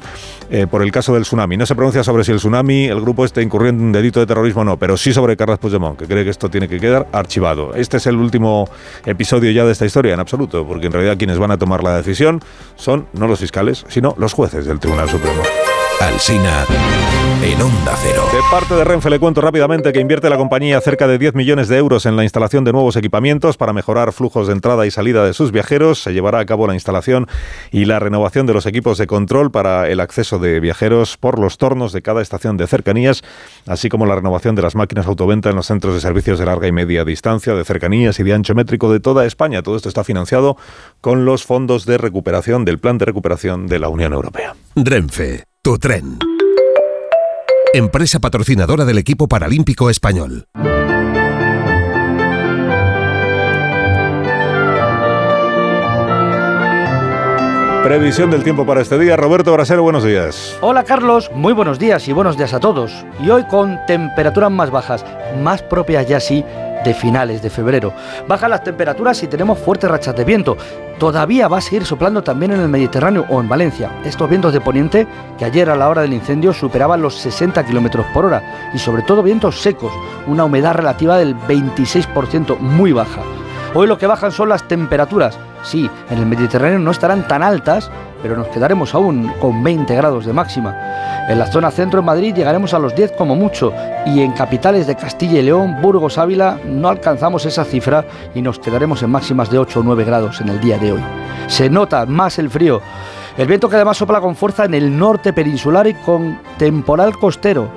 [0.50, 1.56] eh, por el caso del tsunami.
[1.56, 4.26] No se pronuncia sobre si el tsunami, el grupo este incurrió en un delito de
[4.26, 7.06] terrorismo o no, pero sí sobre Carlos Puigdemont, que cree que esto tiene que quedar
[7.12, 7.74] archivado.
[7.74, 8.68] Este es el último
[9.04, 11.96] episodio ya de esta historia, en absoluto, porque en realidad quienes van a tomar la
[11.96, 12.19] decisión
[12.76, 15.42] son no los fiscales, sino los jueces del Tribunal Supremo.
[16.00, 16.66] Alsina
[17.42, 18.24] en Onda Cero.
[18.32, 21.68] De parte de Renfe le cuento rápidamente que invierte la compañía cerca de 10 millones
[21.68, 25.24] de euros en la instalación de nuevos equipamientos para mejorar flujos de entrada y salida
[25.24, 26.02] de sus viajeros.
[26.02, 27.28] Se llevará a cabo la instalación
[27.70, 31.58] y la renovación de los equipos de control para el acceso de viajeros por los
[31.58, 33.22] tornos de cada estación de cercanías,
[33.66, 36.66] así como la renovación de las máquinas autoventa en los centros de servicios de larga
[36.66, 39.62] y media distancia, de cercanías y de ancho métrico de toda España.
[39.62, 40.56] Todo esto está financiado
[41.00, 44.54] con los fondos de recuperación del Plan de Recuperación de la Unión Europea.
[44.76, 46.16] Renfe, tu tren
[47.74, 50.46] empresa patrocinadora del equipo paralímpico español.
[57.90, 59.16] Previsión del tiempo para este día.
[59.16, 60.56] Roberto Brasero, buenos días.
[60.60, 63.04] Hola Carlos, muy buenos días y buenos días a todos.
[63.20, 65.04] Y hoy con temperaturas más bajas,
[65.42, 66.44] más propias ya sí
[66.84, 67.92] de finales de febrero.
[68.28, 70.56] Bajan las temperaturas y tenemos fuertes rachas de viento.
[71.00, 73.90] Todavía va a seguir soplando también en el Mediterráneo o en Valencia.
[74.04, 78.04] Estos vientos de poniente que ayer a la hora del incendio superaban los 60 km
[78.12, 79.92] por hora y sobre todo vientos secos,
[80.28, 83.22] una humedad relativa del 26% muy baja.
[83.72, 85.38] Hoy lo que bajan son las temperaturas.
[85.62, 87.88] Sí, en el Mediterráneo no estarán tan altas,
[88.20, 90.76] pero nos quedaremos aún con 20 grados de máxima.
[91.28, 93.72] En la zona centro en Madrid llegaremos a los 10 como mucho
[94.06, 98.58] y en capitales de Castilla y León, Burgos, Ávila no alcanzamos esa cifra y nos
[98.58, 101.00] quedaremos en máximas de 8 o 9 grados en el día de hoy.
[101.46, 102.80] Se nota más el frío.
[103.36, 107.68] El viento que además sopla con fuerza en el norte peninsular y con temporal costero.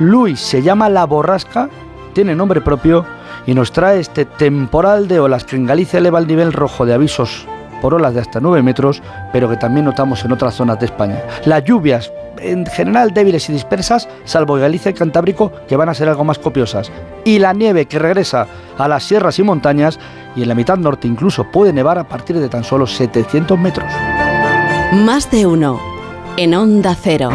[0.00, 1.68] Luis se llama La Borrasca,
[2.14, 6.26] tiene nombre propio y nos trae este temporal de olas que en Galicia eleva el
[6.26, 7.46] nivel rojo de avisos
[7.80, 9.02] por olas de hasta 9 metros,
[9.32, 11.22] pero que también notamos en otras zonas de España.
[11.44, 16.08] Las lluvias, en general débiles y dispersas, salvo Galicia y Cantábrico, que van a ser
[16.08, 16.90] algo más copiosas.
[17.24, 18.46] Y la nieve que regresa
[18.78, 19.98] a las sierras y montañas,
[20.36, 23.90] y en la mitad norte incluso puede nevar a partir de tan solo 700 metros.
[24.92, 25.80] Más de uno,
[26.36, 27.30] en onda cero.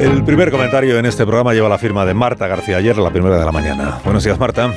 [0.00, 3.38] El primer comentario en este programa lleva la firma de Marta García ayer, la primera
[3.38, 3.98] de la mañana.
[4.02, 4.72] Buenos días, Marta.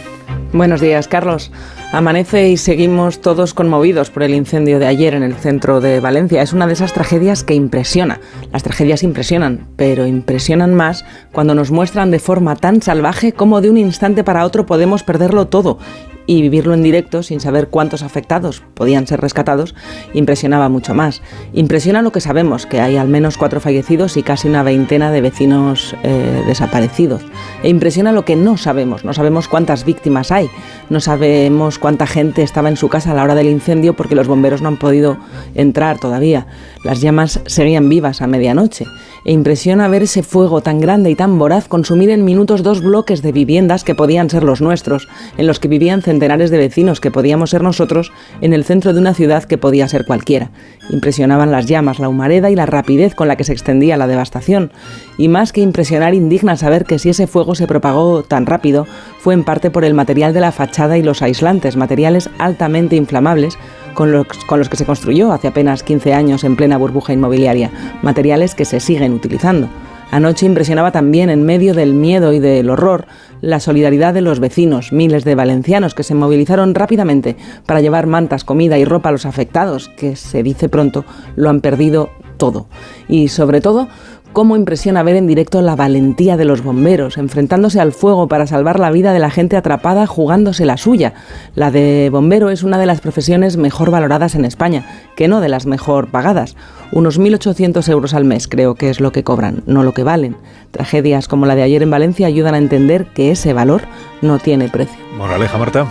[0.51, 1.49] Buenos días, Carlos.
[1.93, 6.41] Amanece y seguimos todos conmovidos por el incendio de ayer en el centro de Valencia.
[6.41, 8.19] Es una de esas tragedias que impresiona.
[8.51, 13.69] Las tragedias impresionan, pero impresionan más cuando nos muestran de forma tan salvaje como de
[13.69, 15.79] un instante para otro podemos perderlo todo
[16.25, 19.75] y vivirlo en directo sin saber cuántos afectados podían ser rescatados
[20.13, 21.21] impresionaba mucho más.
[21.53, 25.21] Impresiona lo que sabemos, que hay al menos cuatro fallecidos y casi una veintena de
[25.21, 27.21] vecinos eh, desaparecidos.
[27.63, 30.49] E impresiona lo que no sabemos, no sabemos cuántas víctimas hay,
[30.89, 34.27] no sabemos cuánta gente estaba en su casa a la hora del incendio porque los
[34.27, 35.17] bomberos no han podido
[35.55, 36.47] entrar todavía.
[36.83, 38.85] Las llamas seguían vivas a medianoche
[39.25, 43.21] e impresiona ver ese fuego tan grande y tan voraz consumir en minutos dos bloques
[43.21, 47.09] de viviendas que podían ser los nuestros, en los que vivían centenares de vecinos que
[47.09, 50.51] podíamos ser nosotros, en el centro de una ciudad que podía ser cualquiera.
[50.91, 54.71] Impresionaban las llamas, la humareda y la rapidez con la que se extendía la devastación.
[55.17, 58.85] Y más que impresionar, indigna saber que si ese fuego se propagó tan rápido,
[59.17, 63.57] fue en parte por el material de la fachada y los aislantes, materiales altamente inflamables,
[63.95, 67.71] con los, con los que se construyó hace apenas 15 años en plena burbuja inmobiliaria,
[68.03, 69.67] materiales que se siguen utilizando.
[70.11, 73.07] Anoche impresionaba también, en medio del miedo y del horror,
[73.43, 78.45] la solidaridad de los vecinos, miles de valencianos que se movilizaron rápidamente para llevar mantas,
[78.45, 81.03] comida y ropa a los afectados, que se dice pronto
[81.35, 82.67] lo han perdido todo.
[83.09, 83.89] Y sobre todo,
[84.33, 88.79] cómo impresiona ver en directo la valentía de los bomberos, enfrentándose al fuego para salvar
[88.79, 91.13] la vida de la gente atrapada jugándose la suya.
[91.55, 94.85] La de bombero es una de las profesiones mejor valoradas en España,
[95.15, 96.55] que no de las mejor pagadas.
[96.91, 100.35] Unos 1.800 euros al mes creo que es lo que cobran, no lo que valen.
[100.71, 103.83] Tragedias como la de ayer en Valencia ayudan a entender que ese valor
[104.21, 104.97] no tiene precio.
[105.17, 105.87] Moraleja, Marta.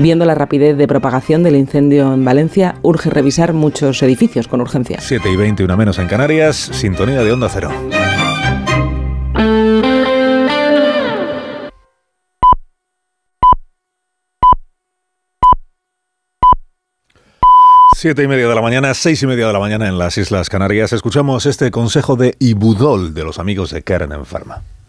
[0.00, 4.98] Viendo la rapidez de propagación del incendio en Valencia, urge revisar muchos edificios con urgencia.
[4.98, 7.70] 7 y 20, una menos en Canarias, sintonía de Onda Cero.
[17.94, 20.48] Siete y media de la mañana, seis y media de la mañana en las Islas
[20.48, 20.94] Canarias.
[20.94, 24.62] Escuchamos este consejo de Ibudol de los amigos de Karen Enferma.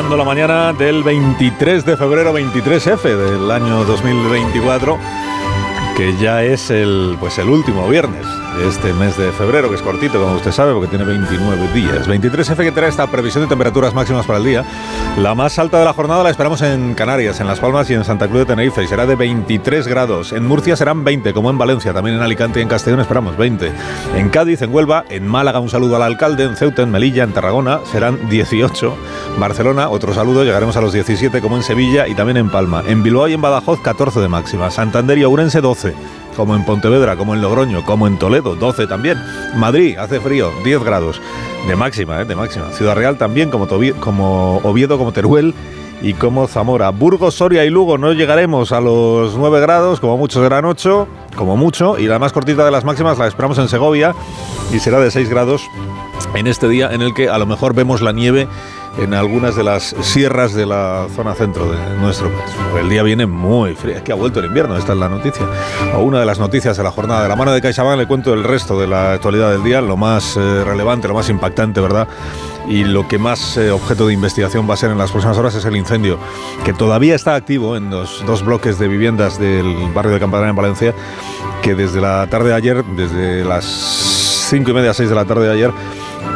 [0.00, 4.98] Iniciando la mañana del 23 de febrero, 23F del año 2024,
[5.94, 8.24] que ya es el, pues el último viernes
[8.66, 12.08] este mes de febrero, que es cortito, como usted sabe, porque tiene 29 días.
[12.08, 14.64] 23F que trae esta previsión de temperaturas máximas para el día.
[15.18, 18.04] La más alta de la jornada la esperamos en Canarias, en Las Palmas y en
[18.04, 20.32] Santa Cruz de Tenerife, y será de 23 grados.
[20.32, 23.72] En Murcia serán 20, como en Valencia, también en Alicante y en Castellón esperamos 20.
[24.16, 27.32] En Cádiz, en Huelva, en Málaga un saludo al alcalde, en Ceuta, en Melilla, en
[27.32, 28.96] Tarragona serán 18.
[29.38, 32.82] Barcelona, otro saludo, llegaremos a los 17, como en Sevilla y también en Palma.
[32.86, 34.70] En Bilbao y en Badajoz 14 de máxima.
[34.70, 35.94] Santander y Ourense 12
[36.36, 39.18] como en Pontevedra, como en Logroño, como en Toledo, 12 también.
[39.56, 41.20] Madrid hace frío, 10 grados
[41.66, 42.24] de máxima, ¿eh?
[42.24, 42.70] de máxima.
[42.72, 43.68] Ciudad Real también, como,
[44.00, 45.54] como Oviedo, como Teruel
[46.02, 46.90] y como Zamora.
[46.90, 51.56] Burgos, Soria y Lugo no llegaremos a los 9 grados, como mucho serán 8, como
[51.56, 54.14] mucho, y la más cortita de las máximas la esperamos en Segovia
[54.72, 55.62] y será de 6 grados
[56.34, 58.48] en este día en el que a lo mejor vemos la nieve
[58.98, 62.50] en algunas de las sierras de la zona centro de nuestro país.
[62.78, 65.46] El día viene muy frío, es que ha vuelto el invierno, esta es la noticia.
[65.94, 67.22] O una de las noticias de la jornada.
[67.22, 69.96] De la mano de CaixaBank le cuento el resto de la actualidad del día, lo
[69.96, 72.08] más eh, relevante, lo más impactante, ¿verdad?
[72.68, 75.54] Y lo que más eh, objeto de investigación va a ser en las próximas horas
[75.54, 76.18] es el incendio,
[76.64, 80.56] que todavía está activo en los dos bloques de viviendas del barrio de Campadana en
[80.56, 80.94] Valencia,
[81.62, 83.64] que desde la tarde de ayer, desde las
[84.50, 85.72] cinco y media, seis de la tarde de ayer,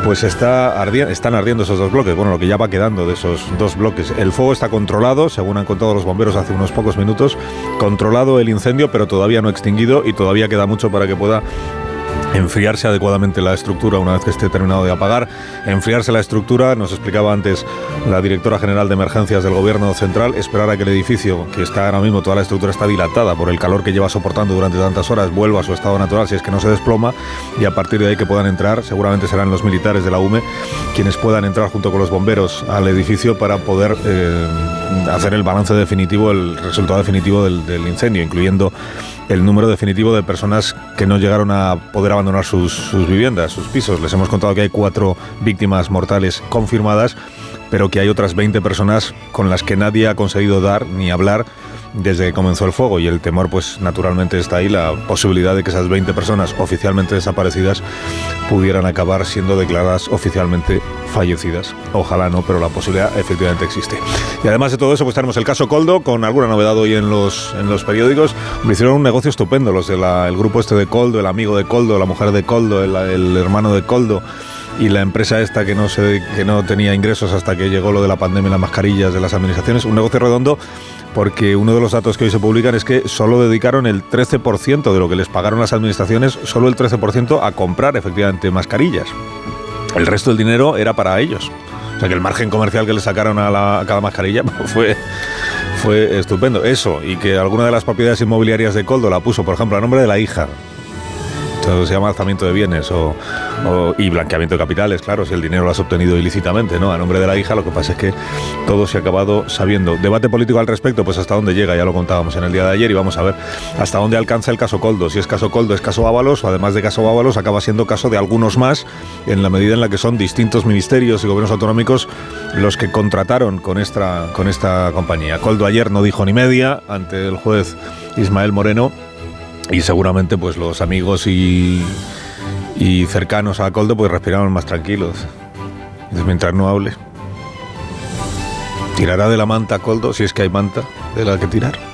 [0.04, 2.14] pues está están ardiendo esos dos bloques.
[2.14, 4.12] Bueno, lo que ya va quedando de esos dos bloques.
[4.16, 7.38] El fuego está controlado, según han contado los bomberos hace unos pocos minutos.
[7.78, 11.42] Controlado el incendio, pero todavía no extinguido y todavía queda mucho para que pueda
[12.34, 15.28] enfriarse adecuadamente la estructura una vez que esté terminado de apagar.
[15.66, 17.64] Enfriarse la estructura, nos explicaba antes
[18.08, 21.86] la directora general de emergencias del gobierno central, esperar a que el edificio, que está
[21.86, 25.10] ahora mismo, toda la estructura está dilatada por el calor que lleva soportando durante tantas
[25.10, 27.14] horas, vuelva a su estado natural si es que no se desploma
[27.60, 30.42] y a partir de ahí que puedan entrar, seguramente serán los militares de la UME
[30.94, 34.48] quienes puedan entrar junto con los bomberos al edificio para poder eh,
[35.10, 38.72] hacer el balance definitivo, el resultado definitivo del, del incendio, incluyendo
[39.28, 44.00] el número definitivo de personas que no llegaron a poder abandonar sus, viviendas, sus pisos.
[44.00, 47.16] Les hemos contado que hay cuatro víctimas mortales confirmadas,
[47.70, 51.46] pero que hay otras 20 personas con las que nadie ha conseguido dar ni hablar
[51.94, 55.62] desde que comenzó el fuego y el temor pues naturalmente está ahí la posibilidad de
[55.62, 57.82] que esas 20 personas oficialmente desaparecidas
[58.48, 60.80] pudieran acabar siendo declaradas oficialmente
[61.12, 61.74] fallecidas.
[61.92, 63.98] Ojalá no, pero la posibilidad efectivamente existe.
[64.42, 67.10] Y además de todo eso, pues tenemos el caso Coldo, con alguna novedad hoy en
[67.10, 68.34] los, en los periódicos.
[68.64, 71.64] Me hicieron un negocio estupendo los del el grupo este de Coldo, el amigo de
[71.64, 74.22] Coldo, la mujer de Coldo, el, el hermano de Coldo
[74.78, 78.02] y la empresa esta que no se, que no tenía ingresos hasta que llegó lo
[78.02, 80.58] de la pandemia y las mascarillas de las administraciones, un negocio redondo
[81.14, 84.92] porque uno de los datos que hoy se publican es que solo dedicaron el 13%
[84.92, 89.06] de lo que les pagaron las administraciones, solo el 13% a comprar efectivamente mascarillas.
[89.94, 91.50] El resto del dinero era para ellos.
[91.96, 94.96] O sea que el margen comercial que le sacaron a, cada mascarilla fue,
[95.82, 96.64] fue estupendo.
[96.64, 99.80] Eso, y que alguna de las propiedades inmobiliarias de Coldo la puso, por ejemplo, a
[99.80, 100.48] nombre de la hija
[101.64, 103.14] se llama alzamiento de bienes o,
[103.96, 106.92] y blanqueamiento de capitales, claro, si el dinero lo has obtenido ilícitamente, ¿no?
[106.92, 108.14] A nombre de la hija, lo que pasa es que
[108.66, 109.96] todo se ha acabado sabiendo.
[109.96, 112.72] Debate político al respecto, pues hasta dónde llega, ya lo contábamos en el día de
[112.72, 113.34] ayer y vamos a ver
[113.78, 115.08] hasta dónde alcanza el caso Coldo.
[115.08, 118.10] Si es caso Coldo, es caso Ábalos, o además de caso Ábalos, acaba siendo caso
[118.10, 118.86] de algunos más,
[119.26, 122.08] en la medida en la que son distintos ministerios y gobiernos autonómicos
[122.56, 125.38] los que contrataron con esta, con esta compañía.
[125.38, 127.76] Coldo ayer no dijo ni media ante el juez
[128.16, 128.92] Ismael Moreno
[129.70, 131.82] y seguramente pues los amigos y,
[133.08, 135.26] cercanos a Coldo pues respiraron más tranquilos
[136.26, 136.92] mientras no hable.
[138.96, 140.82] ¿Tirará de la manta Coldo si es que hay manta
[141.16, 141.93] de la que tirar?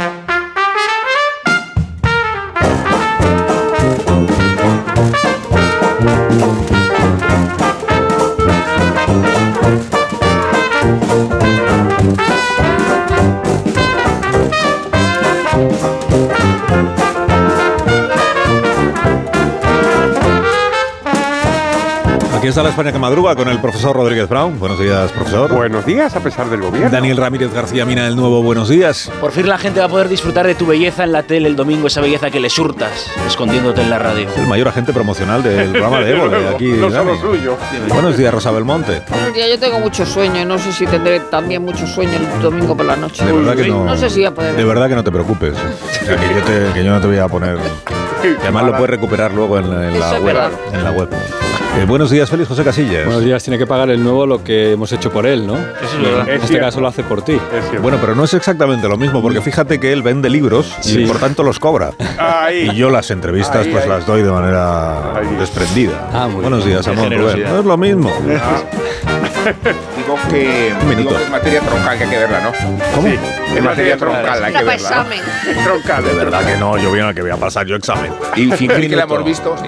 [22.41, 24.57] Aquí está la España que madruga con el profesor Rodríguez Brown.
[24.57, 25.53] Buenos días, profesor.
[25.53, 26.89] Buenos días, a pesar del gobierno.
[26.89, 29.11] Daniel Ramírez García Mina, el nuevo Buenos días.
[29.21, 31.55] Por fin la gente va a poder disfrutar de tu belleza en la tele el
[31.55, 34.27] domingo, esa belleza que le surtas, escondiéndote en la radio.
[34.35, 36.65] El mayor agente promocional del programa de Evo de aquí.
[36.71, 37.15] no Dani.
[37.15, 37.57] solo suyo.
[37.89, 39.03] Buenos días, Rosa Belmonte.
[39.07, 42.41] Buenos días, yo tengo mucho sueño y no sé si tendré también mucho sueño el
[42.41, 43.23] domingo por la noche.
[43.23, 43.85] De verdad que no.
[43.85, 44.55] No sé si voy a poder.
[44.55, 45.53] De verdad que no te preocupes.
[45.53, 47.57] O sea, que yo, te- que yo no te voy a poner.
[48.23, 50.33] que además lo puedes recuperar luego en, la- en la Eso es web.
[50.33, 50.51] verdad.
[50.73, 51.09] En la web.
[51.79, 53.05] Eh, buenos días, Félix José Casillas.
[53.05, 55.55] Buenos días, tiene que pagar el nuevo lo que hemos hecho por él, ¿no?
[55.55, 56.21] Eso es verdad.
[56.23, 56.65] En Es este cierto.
[56.67, 57.37] caso lo hace por ti.
[57.81, 61.01] Bueno, pero no es exactamente lo mismo, porque fíjate que él vende libros Sí.
[61.03, 61.91] y por tanto los cobra.
[62.19, 62.69] Ahí.
[62.71, 63.89] Y yo las entrevistas Ahí, pues ahí.
[63.89, 66.09] las doy de manera desprendida.
[66.13, 66.77] Ah, muy Buenos bien.
[66.81, 67.43] días, amor Rubén.
[67.45, 68.11] No es lo mismo.
[69.97, 70.97] Digo que, minuto.
[70.97, 72.51] digo que es materia troncal que hay que verla, ¿no?
[72.95, 73.07] ¿Cómo?
[73.07, 73.19] Sí,
[73.55, 74.73] es materia troncal, hay que verla.
[74.73, 75.21] examen.
[75.63, 76.03] Troncal.
[76.03, 78.13] De verdad que no, yo bien que voy a pasar yo examen.
[78.35, 79.55] Y fingir que la hemos visto.
[79.55, 79.65] Da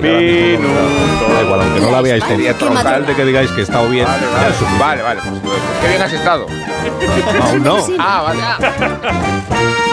[1.41, 3.06] igual, aunque no la veáis Materia troncal.
[3.06, 4.06] de que digáis que he estado bien.
[4.06, 4.26] Vale,
[4.80, 5.22] vale, vale.
[5.22, 6.48] Pues, pues, qué bien has estado.
[7.41, 7.86] Aún no.
[7.99, 8.41] Ah, vale.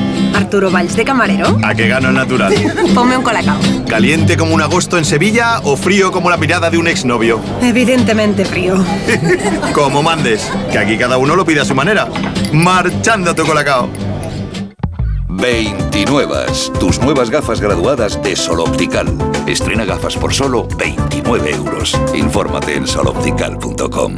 [0.41, 1.57] Arturo Valls de camarero.
[1.63, 2.53] ¿A qué gano el natural?
[2.95, 3.57] Ponme un colacao.
[3.87, 7.39] ¿Caliente como un agosto en Sevilla o frío como la mirada de un exnovio?
[7.61, 8.83] Evidentemente frío.
[9.73, 12.07] Como mandes, que aquí cada uno lo pide a su manera.
[12.51, 13.89] Marchando tu colacao.
[15.29, 16.45] 29.
[16.79, 19.07] Tus nuevas gafas graduadas de Sol Optical.
[19.47, 21.99] Estrena gafas por solo 29 euros.
[22.13, 24.13] Infórmate en soloptical.com.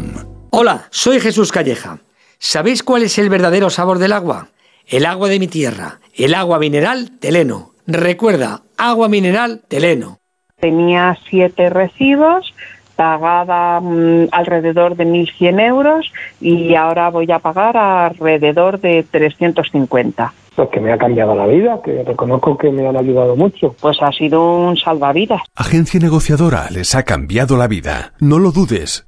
[0.52, 2.00] Hola, soy Jesús Calleja.
[2.40, 4.50] ¿Sabéis cuál es el verdadero sabor del agua?
[4.88, 7.72] El agua de mi tierra, el agua mineral Teleno.
[7.88, 10.20] Recuerda, agua mineral Teleno.
[10.60, 12.54] Tenía siete recibos,
[12.96, 20.34] pagaba mm, alrededor de 1.100 euros y ahora voy a pagar alrededor de 350.
[20.56, 23.76] Pues que me ha cambiado la vida, que reconozco que me han ayudado mucho.
[23.82, 25.42] Pues ha sido un salvavidas.
[25.56, 28.14] Agencia negociadora les ha cambiado la vida.
[28.20, 29.08] No lo dudes.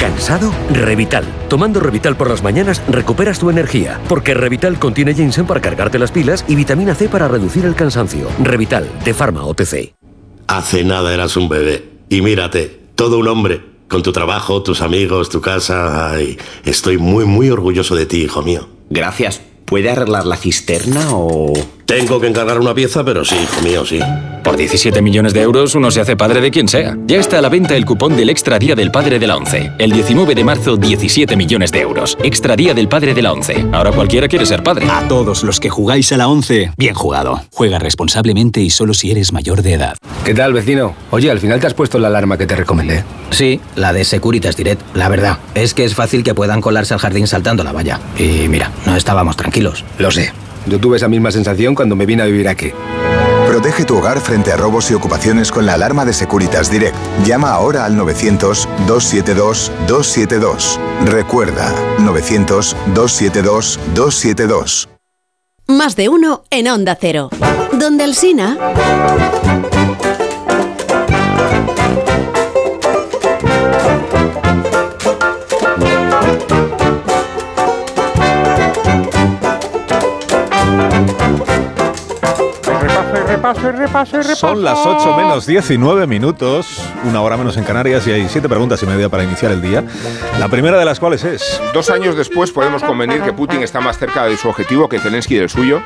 [0.00, 0.52] ¿Cansado?
[0.70, 1.24] Revital.
[1.48, 6.12] Tomando Revital por las mañanas recuperas tu energía, porque Revital contiene ginseng para cargarte las
[6.12, 8.28] pilas y vitamina C para reducir el cansancio.
[8.42, 9.94] Revital, de Pharma OTC.
[10.46, 11.88] Hace nada eras un bebé.
[12.08, 13.62] Y mírate, todo un hombre.
[13.88, 16.10] Con tu trabajo, tus amigos, tu casa.
[16.10, 18.68] Ay, estoy muy, muy orgulloso de ti, hijo mío.
[18.90, 19.40] Gracias.
[19.64, 21.52] ¿Puede arreglar la cisterna o...?
[21.86, 24.00] Tengo que encargar una pieza, pero sí, hijo mío, sí.
[24.42, 26.96] Por 17 millones de euros uno se hace padre de quien sea.
[27.06, 29.72] Ya está a la venta el cupón del Extra Día del Padre de la ONCE.
[29.78, 32.16] El 19 de marzo, 17 millones de euros.
[32.22, 33.66] Extra Día del Padre de la ONCE.
[33.72, 34.86] Ahora cualquiera quiere ser padre.
[34.90, 37.42] A todos los que jugáis a la 11, bien jugado.
[37.52, 39.96] Juega responsablemente y solo si eres mayor de edad.
[40.24, 40.94] ¿Qué tal, vecino?
[41.10, 43.04] Oye, al final te has puesto la alarma que te recomendé.
[43.30, 44.80] Sí, la de Securitas Direct.
[44.94, 48.00] La verdad, es que es fácil que puedan colarse al jardín saltando la valla.
[48.18, 49.84] Y mira, no estábamos tranquilos.
[49.98, 50.32] Lo sé.
[50.66, 52.72] Yo tuve esa misma sensación cuando me vine a vivir aquí.
[53.46, 56.96] Protege tu hogar frente a robos y ocupaciones con la alarma de Securitas Direct.
[57.24, 60.78] Llama ahora al 900-272-272.
[61.04, 64.88] Recuerda, 900-272-272.
[65.66, 67.30] Más de uno en Onda Cero.
[67.72, 68.56] Donde el Sina.
[83.44, 84.48] Repaso, y repaso, y repaso.
[84.48, 88.82] Son las 8 menos 19 minutos, una hora menos en Canarias y hay siete preguntas
[88.82, 89.84] y media para iniciar el día.
[90.38, 91.60] La primera de las cuales es...
[91.74, 95.36] Dos años después podemos convenir que Putin está más cerca de su objetivo que Zelensky
[95.36, 95.82] del suyo.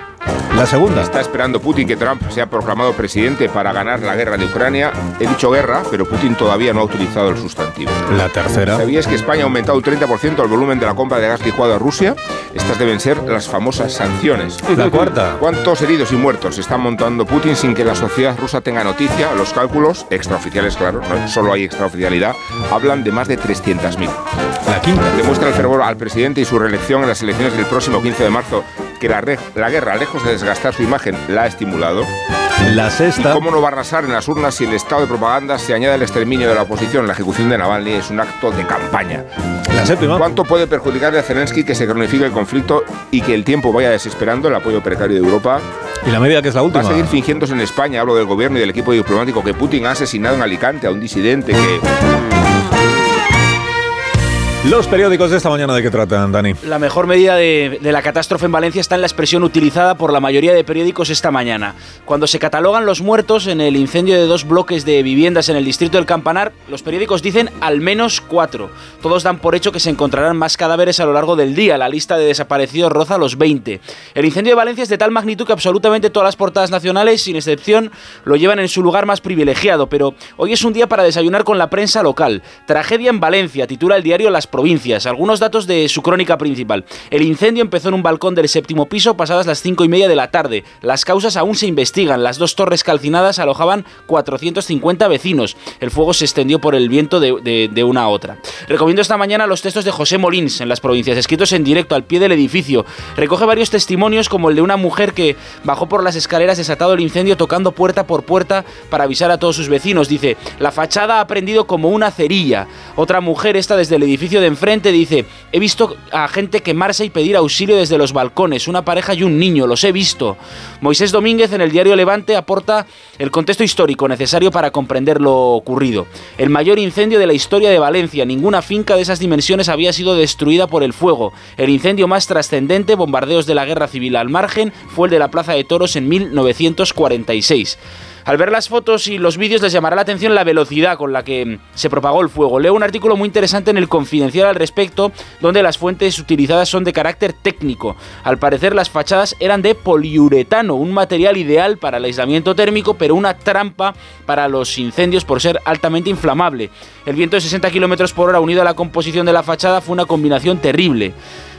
[0.57, 1.03] La segunda.
[1.03, 4.93] Está esperando Putin que Trump sea proclamado presidente para ganar la guerra de Ucrania.
[5.21, 7.91] He dicho guerra, pero Putin todavía no ha utilizado el sustantivo.
[8.17, 8.77] La tercera.
[8.77, 11.75] ¿Sabías que España ha aumentado un 30% el volumen de la compra de gas licuado
[11.75, 12.17] a Rusia?
[12.55, 14.57] Estas deben ser las famosas sanciones.
[14.77, 15.37] La cuarta.
[15.39, 19.33] ¿Cuántos heridos y muertos está montando Putin sin que la sociedad rusa tenga noticia?
[19.35, 22.35] Los cálculos, extraoficiales claro, no solo hay extraoficialidad,
[22.71, 24.09] hablan de más de 300.000.
[24.67, 25.11] La quinta.
[25.17, 28.31] Demuestra el fervor al presidente y su reelección en las elecciones del próximo 15 de
[28.31, 28.65] marzo
[29.01, 29.23] que la,
[29.55, 32.05] la guerra, lejos de desgastar su imagen, la ha estimulado.
[32.75, 33.31] La sexta.
[33.31, 35.75] ¿Y ¿Cómo no va a arrasar en las urnas si el estado de propaganda se
[35.75, 37.07] añade al exterminio de la oposición?
[37.07, 39.25] La ejecución de Navalny es un acto de campaña.
[39.75, 40.19] La séptima.
[40.19, 43.91] ¿Cuánto puede perjudicarle a Zelensky que se cronifique el conflicto y que el tiempo vaya
[43.91, 45.61] desesperando el apoyo precario de Europa?
[46.07, 46.83] Y la media, que es la última.
[46.83, 49.87] Va a seguir fingiéndose en España, hablo del gobierno y del equipo diplomático, que Putin
[49.87, 52.38] ha asesinado en Alicante a un disidente que...
[54.65, 56.53] Los periódicos de esta mañana de qué tratan, Dani.
[56.65, 60.13] La mejor medida de, de, la catástrofe en Valencia está en la expresión utilizada por
[60.13, 61.77] la mayoría de periódicos esta mañana.
[62.05, 65.65] Cuando se catalogan los muertos en el incendio de dos bloques de viviendas en el
[65.65, 68.69] distrito del Campanar, los periódicos dicen al menos cuatro.
[69.01, 71.79] Todos dan por hecho que se encontrarán más cadáveres a lo largo del día.
[71.79, 73.81] La lista de desaparecidos roza los 20.
[74.15, 77.37] El incendio de Valencia es de tal magnitud que absolutamente todas las portadas nacionales, sin
[77.37, 77.93] excepción,
[78.25, 79.89] lo llevan en su lugar más privilegiado.
[79.89, 82.43] Pero hoy es un día para desayunar con la prensa local.
[82.67, 85.07] Tragedia en Valencia, titula el diario Las provincias.
[85.07, 86.85] Algunos datos de su crónica principal.
[87.11, 90.17] El incendio empezó en un balcón del séptimo piso pasadas las cinco y media de
[90.17, 90.65] la tarde.
[90.83, 92.23] Las causas aún se investigan.
[92.23, 95.57] Las dos torres calcinadas alojaban 450 vecinos.
[95.81, 98.39] El fuego se extendió por el viento de, de, una a otra.
[98.69, 102.05] Recomiendo esta mañana los textos de José Molins en las provincias, escritos en directo al
[102.05, 102.85] pie del edificio.
[103.17, 107.01] Recoge varios testimonios como el de una mujer que bajó por las escaleras desatado el
[107.01, 110.09] incendio tocando puerta por puerta para avisar a todos sus vecinos.
[110.09, 112.67] Dice, la fachada ha prendido como una cerilla.
[112.97, 117.11] Otra mujer, esta desde el edificio de enfrente, dice, he visto a gente quemarse y
[117.11, 120.37] pedir auxilio desde los balcones, una pareja y un niño, los he visto.
[120.81, 122.87] Moisés Domínguez en el diario Levante aporta
[123.19, 126.07] el contexto histórico necesario para comprender lo ocurrido.
[126.37, 130.15] El mayor incendio de la historia de Valencia, ninguna finca de esas dimensiones había sido
[130.15, 131.33] destruida por el fuego.
[131.57, 135.31] El incendio más trascendente, bombardeos de la guerra civil al margen, fue el de la
[135.31, 137.79] Plaza de Toros en 1946.
[138.29, 141.25] Al ver las fotos y los vídeos les llamará la atención la velocidad con la
[141.25, 142.61] que se propagó el fuego.
[142.61, 146.85] Leo un artículo muy interesante en el Confidencial al respecto, donde las fuentes utilizadas son
[146.85, 147.97] de carácter técnico.
[148.25, 153.15] Al parecer las fachadas eran de poliuretano, un material ideal para el aislamiento térmico, pero
[153.15, 153.95] una trampa
[154.27, 156.69] para los incendios por ser altamente inflamable.
[157.07, 159.95] El viento de 60 km por hora unido a la composición de la fachada fue
[159.95, 161.15] una combinación terrible.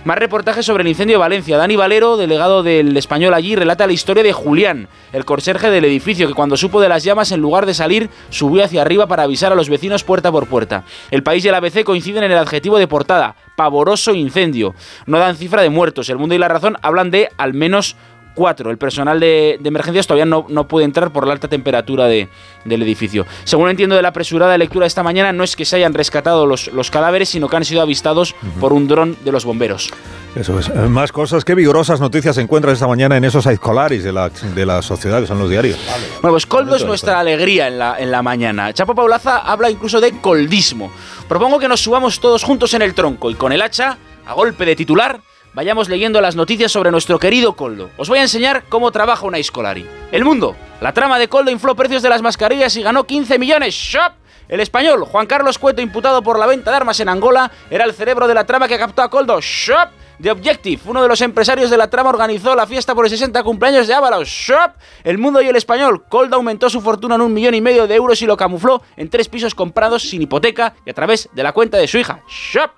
[0.05, 1.57] Más reportajes sobre el incendio de Valencia.
[1.57, 6.25] Dani Valero, delegado del español allí, relata la historia de Julián, el conserje del edificio,
[6.25, 9.51] que cuando supo de las llamas, en lugar de salir, subió hacia arriba para avisar
[9.51, 10.85] a los vecinos puerta por puerta.
[11.11, 14.73] El país y el ABC coinciden en el adjetivo de portada, pavoroso incendio.
[15.05, 16.09] No dan cifra de muertos.
[16.09, 17.97] El mundo y la razón hablan de al menos
[18.39, 18.71] 4.
[18.71, 22.29] El personal de, de emergencias todavía no, no, puede entrar por la alta temperatura de,
[22.63, 23.25] del edificio.
[23.43, 26.45] Según entiendo de la apresurada lectura de esta mañana, no es que se hayan rescatado
[26.45, 28.59] los, los cadáveres, sino que han sido avistados uh -huh.
[28.61, 29.91] por un dron de los bomberos.
[30.35, 30.73] Eso es.
[30.73, 31.43] Más cosas.
[31.43, 35.19] Qué vigorosas noticias se encuentran esta mañana en esos escolares de la, de la sociedad,
[35.19, 35.77] que son los diarios.
[36.21, 38.71] Bueno, pues Coldo es nuestra alegría en la, en la mañana.
[38.71, 40.91] Chapo Paulaza habla incluso de coldismo.
[41.27, 44.65] Propongo que nos subamos todos juntos en el tronco y con el hacha, a golpe
[44.65, 45.19] de titular,
[45.53, 47.89] vayamos leyendo las noticias sobre nuestro querido Coldo.
[47.97, 49.85] Os voy a enseñar cómo trabaja una Iscolari.
[50.11, 50.55] El mundo.
[50.81, 53.75] La trama de Coldo infló precios de las mascarillas y ganó 15 millones.
[53.75, 54.13] ¡Shop!
[54.47, 57.93] El español, Juan Carlos Cueto, imputado por la venta de armas en Angola, era el
[57.93, 59.39] cerebro de la trama que captó a Coldo.
[59.41, 59.89] ¡Shop!
[60.21, 63.41] The Objective, uno de los empresarios de la trama, organizó la fiesta por el 60
[63.43, 64.27] cumpleaños de Ábalos.
[64.27, 64.71] ¡Shop!
[65.03, 66.03] El mundo y el español.
[66.09, 69.09] Coldo aumentó su fortuna en un millón y medio de euros y lo camufló en
[69.09, 72.21] tres pisos comprados sin hipoteca y a través de la cuenta de su hija.
[72.29, 72.69] ¡Shop!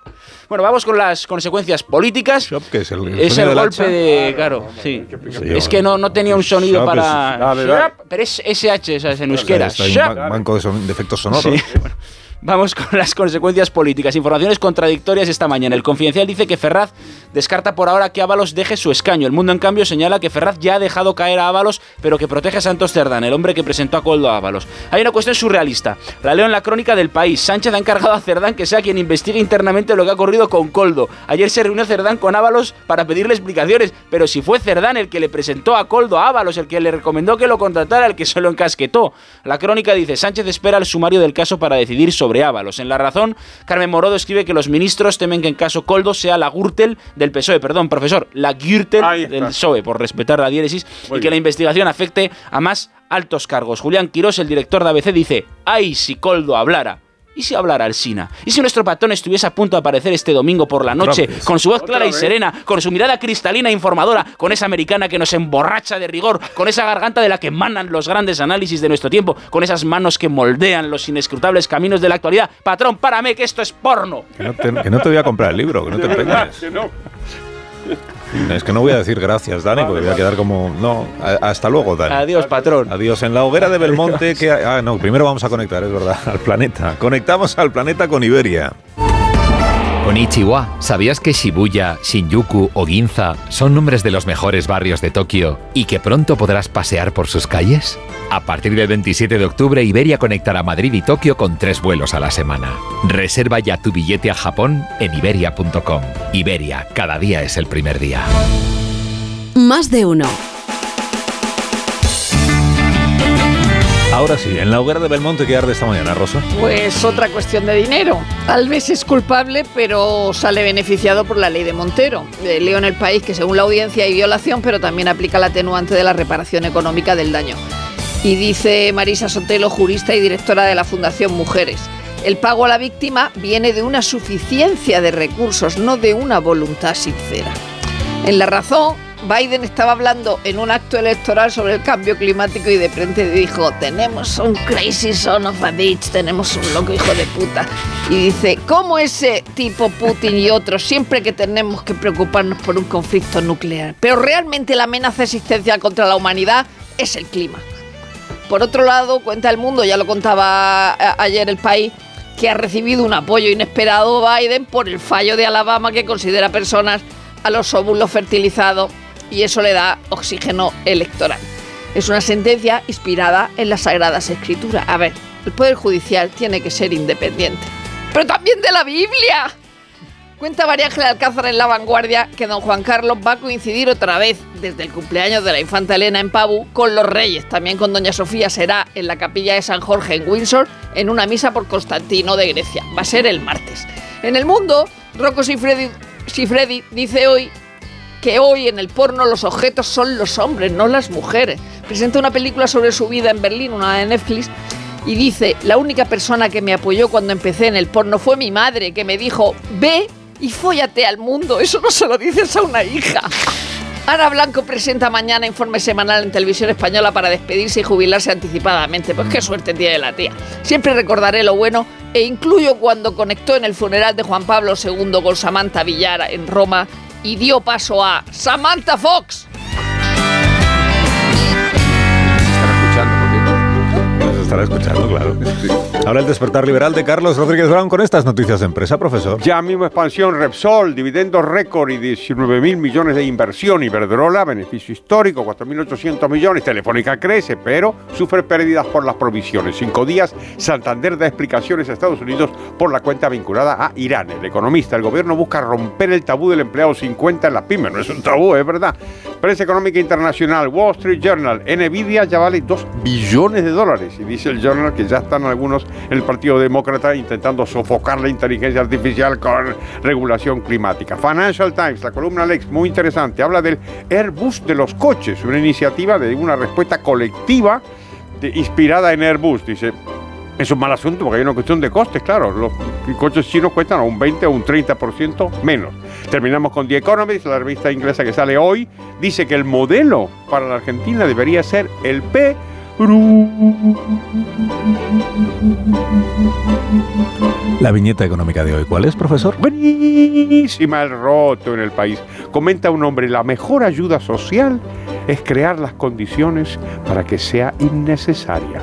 [0.48, 2.44] Bueno, vamos con las consecuencias políticas.
[2.48, 4.32] Shop, que es el, el, es el golpe de.
[4.36, 5.04] Claro, sí.
[5.44, 7.52] es que no, no tenía un sonido Shop para.
[7.54, 9.20] es- Shop, pero es SH, ¿sabes?
[9.20, 9.68] En euskera.
[9.68, 10.10] Shop.
[10.10, 11.42] un ba- banco de, son- de efectos sonoros.
[11.42, 11.96] Sí, bueno.
[12.44, 14.16] Vamos con las consecuencias políticas.
[14.16, 15.76] Informaciones contradictorias esta mañana.
[15.76, 16.92] El Confidencial dice que Ferraz
[17.32, 19.28] descarta por ahora que Ábalos deje su escaño.
[19.28, 22.26] El Mundo, en cambio, señala que Ferraz ya ha dejado caer a Ábalos, pero que
[22.26, 24.66] protege a Santos Cerdán, el hombre que presentó a Coldo a Ábalos.
[24.90, 25.96] Hay una cuestión surrealista.
[26.24, 27.40] La leo en la crónica del país.
[27.40, 30.66] Sánchez ha encargado a Cerdán que sea quien investigue internamente lo que ha ocurrido con
[30.66, 31.08] Coldo.
[31.28, 35.20] Ayer se reunió Cerdán con Ábalos para pedirle explicaciones, pero si fue Cerdán el que
[35.20, 38.26] le presentó a Coldo a Ábalos, el que le recomendó que lo contratara, el que
[38.26, 39.12] se lo encasquetó.
[39.44, 42.78] La crónica dice, Sánchez espera el sumario del caso para decidir sobre Ábalos.
[42.78, 43.36] En La Razón,
[43.66, 47.30] Carmen Morodo escribe que los ministros temen que en caso Coldo sea la Gürtel del
[47.30, 51.88] PSOE, perdón, profesor, la Gürtel del PSOE, por respetar la diéresis, y que la investigación
[51.88, 53.80] afecte a más altos cargos.
[53.80, 57.01] Julián Quirós, el director de ABC, dice, ¡ay si Coldo hablara!
[57.34, 58.30] ¿Y si hablara Alsina?
[58.44, 61.58] ¿Y si nuestro patrón estuviese a punto de aparecer este domingo por la noche, con
[61.58, 65.18] su voz clara y serena, con su mirada cristalina e informadora, con esa americana que
[65.18, 68.88] nos emborracha de rigor, con esa garganta de la que emanan los grandes análisis de
[68.88, 72.50] nuestro tiempo, con esas manos que moldean los inescrutables caminos de la actualidad?
[72.62, 74.24] Patrón, párame, que esto es porno.
[74.36, 76.62] Que no te, que no te voy a comprar el libro, que no te empeñes.
[78.50, 80.74] Es que no voy a decir gracias, Dani, porque voy a quedar como.
[80.80, 81.06] No,
[81.40, 82.14] hasta luego, Dani.
[82.14, 82.92] Adiós, patrón.
[82.92, 83.22] Adiós.
[83.22, 84.50] En la hoguera de Belmonte, que.
[84.50, 86.96] Ah, no, primero vamos a conectar, es verdad, al planeta.
[86.98, 88.72] Conectamos al planeta con Iberia.
[90.04, 95.60] Konnichiwa, ¿sabías que Shibuya, Shinjuku o Ginza son nombres de los mejores barrios de Tokio
[95.74, 97.98] y que pronto podrás pasear por sus calles?
[98.30, 102.20] A partir del 27 de octubre, Iberia conectará Madrid y Tokio con tres vuelos a
[102.20, 102.72] la semana.
[103.04, 106.02] Reserva ya tu billete a Japón en iberia.com.
[106.32, 108.24] Iberia, cada día es el primer día.
[109.54, 110.51] Más de uno.
[114.12, 116.42] Ahora sí, en la hoguera de Belmonte, ¿qué arde esta mañana, Rosa?
[116.60, 118.20] Pues otra cuestión de dinero.
[118.46, 122.26] Alves es culpable, pero sale beneficiado por la ley de Montero.
[122.44, 125.46] Eh, leo en el país que según la audiencia hay violación, pero también aplica la
[125.46, 127.56] atenuante de la reparación económica del daño.
[128.22, 131.80] Y dice Marisa Sotelo, jurista y directora de la Fundación Mujeres.
[132.22, 136.94] El pago a la víctima viene de una suficiencia de recursos, no de una voluntad
[136.94, 137.52] sincera.
[138.26, 142.76] En la razón, Biden estaba hablando en un acto electoral sobre el cambio climático y
[142.76, 147.24] de frente dijo, tenemos un crazy son of a bitch, tenemos un loco hijo de
[147.26, 147.64] puta.
[148.10, 152.84] Y dice, ¿cómo ese tipo Putin y otros siempre que tenemos que preocuparnos por un
[152.84, 153.94] conflicto nuclear?
[154.00, 156.66] Pero realmente la amenaza existencial contra la humanidad
[156.98, 157.58] es el clima.
[158.48, 161.92] Por otro lado, cuenta el mundo, ya lo contaba ayer el país,
[162.38, 167.02] que ha recibido un apoyo inesperado Biden por el fallo de Alabama que considera personas
[167.44, 168.90] a los óvulos fertilizados
[169.32, 171.40] y eso le da oxígeno electoral.
[171.94, 174.84] Es una sentencia inspirada en las Sagradas Escrituras.
[174.86, 175.12] A ver,
[175.44, 177.60] el Poder Judicial tiene que ser independiente.
[178.12, 179.54] Pero también de la Biblia.
[180.38, 184.18] Cuenta María Ángela Alcázar en La Vanguardia que don Juan Carlos va a coincidir otra
[184.18, 187.48] vez desde el cumpleaños de la infanta Elena en Pavú con los reyes.
[187.48, 191.26] También con doña Sofía será en la capilla de San Jorge en Windsor en una
[191.26, 192.82] misa por Constantino de Grecia.
[192.96, 193.86] Va a ser el martes.
[194.24, 195.90] En el mundo, Rocco Sifredi,
[196.26, 197.50] Sifredi dice hoy
[198.22, 201.60] que hoy en el porno los objetos son los hombres, no las mujeres.
[201.86, 204.48] Presenta una película sobre su vida en Berlín, una de Netflix,
[205.04, 208.52] y dice, la única persona que me apoyó cuando empecé en el porno fue mi
[208.52, 210.06] madre, que me dijo, ve
[210.40, 211.58] y fóllate al mundo.
[211.58, 213.22] Eso no se lo dices a una hija.
[214.06, 219.16] Ana Blanco presenta mañana informe semanal en televisión española para despedirse y jubilarse anticipadamente.
[219.16, 220.32] Pues qué suerte tiene la tía.
[220.62, 225.22] Siempre recordaré lo bueno e incluyo cuando conectó en el funeral de Juan Pablo II
[225.22, 226.86] con Samantha Villara en Roma
[227.22, 229.46] y dio paso a Samantha Fox.
[234.52, 235.36] Estará escuchando, claro.
[236.06, 239.40] Ahora el despertar liberal de Carlos Rodríguez Brown con estas noticias de empresa, profesor.
[239.40, 243.82] Ya mismo expansión Repsol, dividendos récord y 19 mil millones de inversión.
[243.82, 246.64] Iberdrola, beneficio histórico, 4.800 millones.
[246.64, 249.76] Telefónica crece, pero sufre pérdidas por las provisiones.
[249.76, 254.30] Cinco días, Santander da explicaciones a Estados Unidos por la cuenta vinculada a Irán.
[254.30, 257.92] El economista, el gobierno busca romper el tabú del empleado 50 en las pymes.
[257.92, 258.94] No es un tabú, es verdad.
[259.40, 264.14] Prensa económica internacional, Wall Street Journal, Nvidia ya vale 2 billones de dólares.
[264.18, 268.28] Y dice el Journal que ya están algunos en el Partido Demócrata intentando sofocar la
[268.28, 271.16] inteligencia artificial con regulación climática.
[271.16, 273.78] Financial Times, la columna Lex, muy interesante, habla del
[274.10, 277.80] Airbus de los coches, una iniciativa de una respuesta colectiva
[278.40, 279.64] de- inspirada en Airbus.
[279.66, 279.92] Dice,
[280.58, 282.50] es un mal asunto porque hay una cuestión de costes, claro.
[282.52, 282.72] Los
[283.16, 285.92] coches chinos cuestan a un 20 o un 30% menos.
[286.30, 288.86] Terminamos con The Economist, la revista inglesa que sale hoy.
[289.20, 292.54] Dice que el modelo para la Argentina debería ser el P.
[297.80, 299.56] La viñeta económica de hoy, ¿cuál es, profesor?
[299.58, 302.22] Buenísima el roto en el país.
[302.50, 304.80] Comenta un hombre, la mejor ayuda social
[305.26, 308.80] es crear las condiciones para que sea innecesaria.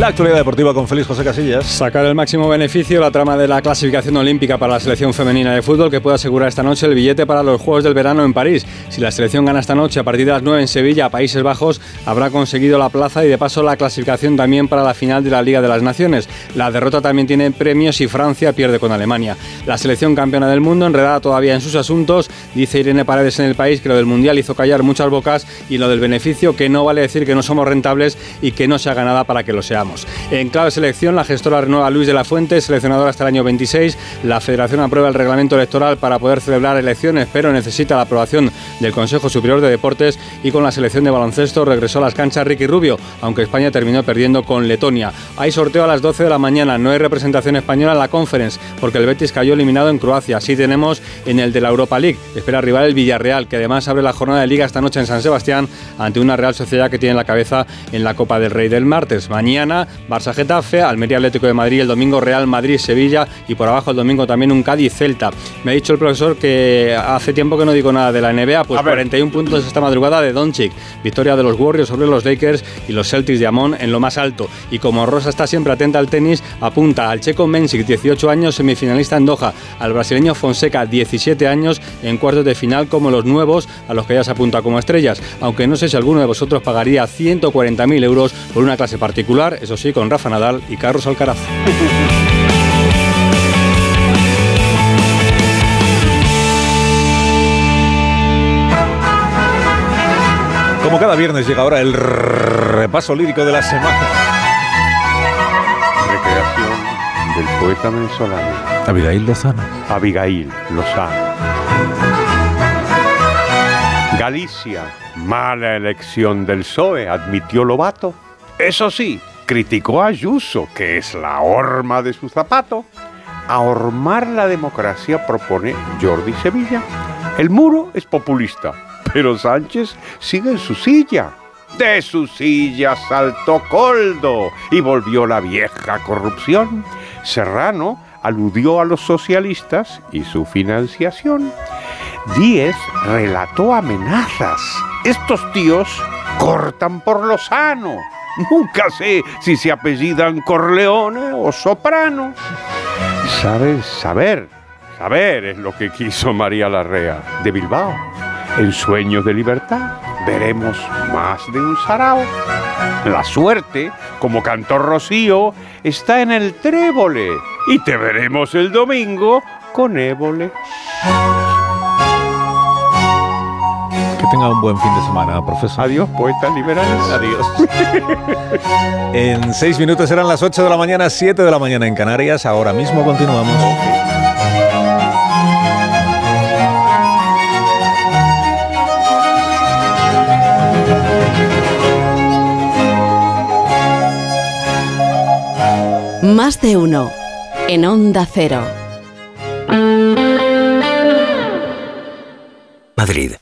[0.00, 1.66] La actualidad deportiva con Félix José Casillas.
[1.66, 5.60] Sacar el máximo beneficio la trama de la clasificación olímpica para la selección femenina de
[5.60, 8.64] fútbol que puede asegurar esta noche el billete para los Juegos del Verano en París.
[8.88, 11.82] Si la selección gana esta noche a partir de las 9 en Sevilla, Países Bajos,
[12.06, 15.42] habrá conseguido la plaza y de paso la clasificación también para la final de la
[15.42, 16.30] Liga de las Naciones.
[16.54, 19.36] La derrota también tiene premios si Francia pierde con Alemania.
[19.66, 23.54] La selección campeona del mundo, enredada todavía en sus asuntos, dice Irene Paredes en el
[23.54, 26.86] país que lo del Mundial hizo callar muchas bocas y lo del beneficio que no
[26.86, 29.60] vale decir que no somos rentables y que no se haga nada para que lo
[29.60, 29.89] seamos.
[30.30, 33.98] En clave selección, la gestora renueva Luis de la Fuente, seleccionador hasta el año 26.
[34.24, 38.50] La Federación aprueba el reglamento electoral para poder celebrar elecciones, pero necesita la aprobación
[38.80, 42.46] del Consejo Superior de Deportes y con la selección de baloncesto regresó a las canchas
[42.46, 45.12] Ricky Rubio, aunque España terminó perdiendo con Letonia.
[45.36, 48.58] Hay sorteo a las 12 de la mañana, no hay representación española en la Conference,
[48.80, 50.38] porque el Betis cayó eliminado en Croacia.
[50.38, 52.18] Así tenemos en el de la Europa League.
[52.34, 55.22] Espera rival el Villarreal, que además abre la jornada de liga esta noche en San
[55.22, 55.68] Sebastián
[55.98, 59.30] ante una Real Sociedad que tiene la cabeza en la Copa del Rey del martes.
[59.30, 59.69] Mañana
[60.08, 63.96] Barça Getafe, Almería Atlético de Madrid, el domingo Real Madrid Sevilla y por abajo el
[63.96, 65.30] domingo también un Cádiz Celta.
[65.64, 68.64] Me ha dicho el profesor que hace tiempo que no digo nada de la NBA,
[68.64, 70.72] pues 41 puntos esta madrugada de Doncic,
[71.02, 74.18] victoria de los Warriors sobre los Lakers y los Celtics de Amon en lo más
[74.18, 74.48] alto.
[74.70, 79.16] Y como Rosa está siempre atenta al tenis, apunta al checo Mensic, 18 años, semifinalista
[79.16, 83.94] en Doha, al brasileño Fonseca, 17 años, en cuartos de final como los nuevos, a
[83.94, 85.20] los que ya se apunta como estrellas.
[85.40, 89.76] Aunque no sé si alguno de vosotros pagaría 140.000 euros por una clase particular, eso
[89.76, 91.38] sí, con Rafa Nadal y Carlos Alcaraz.
[100.82, 104.00] Como cada viernes llega ahora el repaso lírico de la semana.
[106.10, 108.56] Recreación del poeta venezolano.
[108.86, 109.62] Abigail Lozano.
[109.88, 111.30] Abigail Lozano.
[114.18, 114.82] Galicia,
[115.16, 118.12] mala elección del PSOE, admitió Lobato.
[118.58, 119.20] Eso sí,
[119.50, 122.84] criticó a Ayuso, que es la horma de su zapato.
[123.48, 126.80] Ahormar la democracia propone Jordi Sevilla.
[127.36, 128.72] El muro es populista,
[129.12, 131.30] pero Sánchez sigue en su silla.
[131.76, 136.84] De su silla saltó Coldo y volvió la vieja corrupción.
[137.24, 141.52] Serrano aludió a los socialistas y su financiación.
[142.36, 144.60] Díez relató amenazas.
[145.02, 145.88] Estos tíos
[146.38, 147.96] cortan por lo sano.
[148.50, 152.34] Nunca sé si se apellidan Corleone o Soprano.
[153.40, 153.84] ¿Sabes?
[153.84, 154.48] Saber.
[154.98, 157.94] Saber es lo que quiso María Larrea de Bilbao.
[158.58, 160.76] En Sueños de Libertad veremos
[161.12, 162.22] más de un sarao.
[163.06, 167.30] La suerte, como cantó Rocío, está en el trébole.
[167.68, 169.42] Y te veremos el domingo
[169.72, 170.50] con ébole.
[174.30, 175.84] Tenga un buen fin de semana, profesor.
[175.84, 177.02] Adiós, poetas liberales.
[177.10, 177.46] Adiós.
[179.12, 182.46] en seis minutos eran las 8 de la mañana, 7 de la mañana en Canarias.
[182.46, 183.56] Ahora mismo continuamos.
[196.22, 197.10] Más de uno.
[197.68, 198.62] En Onda Cero.
[202.96, 203.32] Madrid.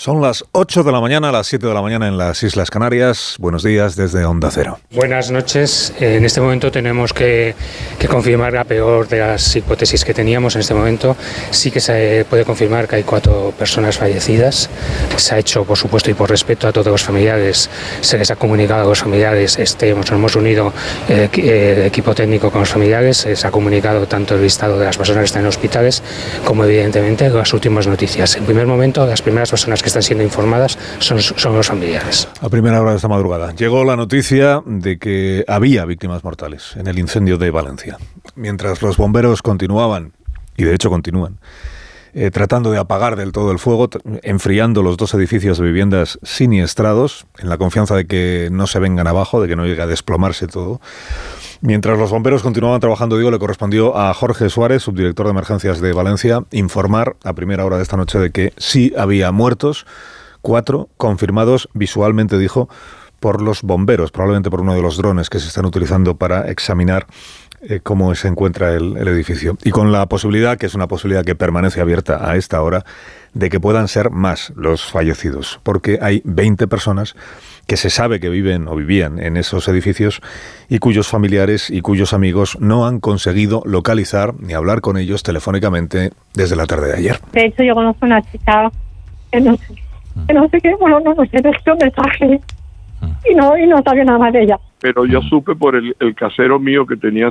[0.00, 3.36] Son las 8 de la mañana, las 7 de la mañana en las Islas Canarias.
[3.38, 4.78] Buenos días desde Onda Cero.
[4.92, 5.92] Buenas noches.
[6.00, 7.54] En este momento tenemos que,
[7.98, 11.18] que, confirmar la peor de las hipótesis que teníamos en este momento.
[11.50, 14.70] Sí que se puede confirmar que hay cuatro personas fallecidas.
[15.16, 17.68] Se ha hecho, por supuesto, y por respeto a todos los familiares,
[18.00, 20.72] se les ha comunicado a los familiares, este, nos hemos unido
[21.10, 24.96] eh, el equipo técnico con los familiares, se ha comunicado tanto el listado de las
[24.96, 26.02] personas que están en hospitales
[26.46, 28.34] como, evidentemente, las últimas noticias.
[28.36, 32.28] En primer momento, las primeras personas que están siendo informadas son, son los familiares.
[32.40, 36.86] A primera hora de esta madrugada llegó la noticia de que había víctimas mortales en
[36.86, 37.98] el incendio de Valencia.
[38.34, 40.12] Mientras los bomberos continuaban,
[40.56, 41.38] y de hecho continúan,
[42.12, 43.88] eh, tratando de apagar del todo el fuego,
[44.22, 49.06] enfriando los dos edificios de viviendas siniestrados, en la confianza de que no se vengan
[49.06, 50.80] abajo, de que no llegue a desplomarse todo.
[51.62, 55.92] Mientras los bomberos continuaban trabajando, digo, le correspondió a Jorge Suárez, subdirector de emergencias de
[55.92, 59.84] Valencia, informar a primera hora de esta noche de que sí había muertos,
[60.40, 62.70] cuatro confirmados visualmente, dijo,
[63.20, 67.06] por los bomberos, probablemente por uno de los drones que se están utilizando para examinar
[67.60, 69.58] eh, cómo se encuentra el, el, edificio.
[69.62, 72.86] Y con la posibilidad, que es una posibilidad que permanece abierta a esta hora,
[73.34, 77.14] de que puedan ser más los fallecidos, porque hay 20 personas
[77.66, 80.20] que se sabe que viven o vivían en esos edificios
[80.68, 86.10] y cuyos familiares y cuyos amigos no han conseguido localizar ni hablar con ellos telefónicamente
[86.34, 87.16] desde la tarde de ayer.
[87.32, 88.70] De hecho, yo conozco una chica
[89.30, 89.74] que no sé,
[90.26, 91.40] que no sé qué, bueno, no, no sé,
[91.70, 92.40] un mensaje
[93.30, 94.58] y no, y no sabía nada más de ella.
[94.80, 97.30] Pero yo supe por el, el casero mío que tenía,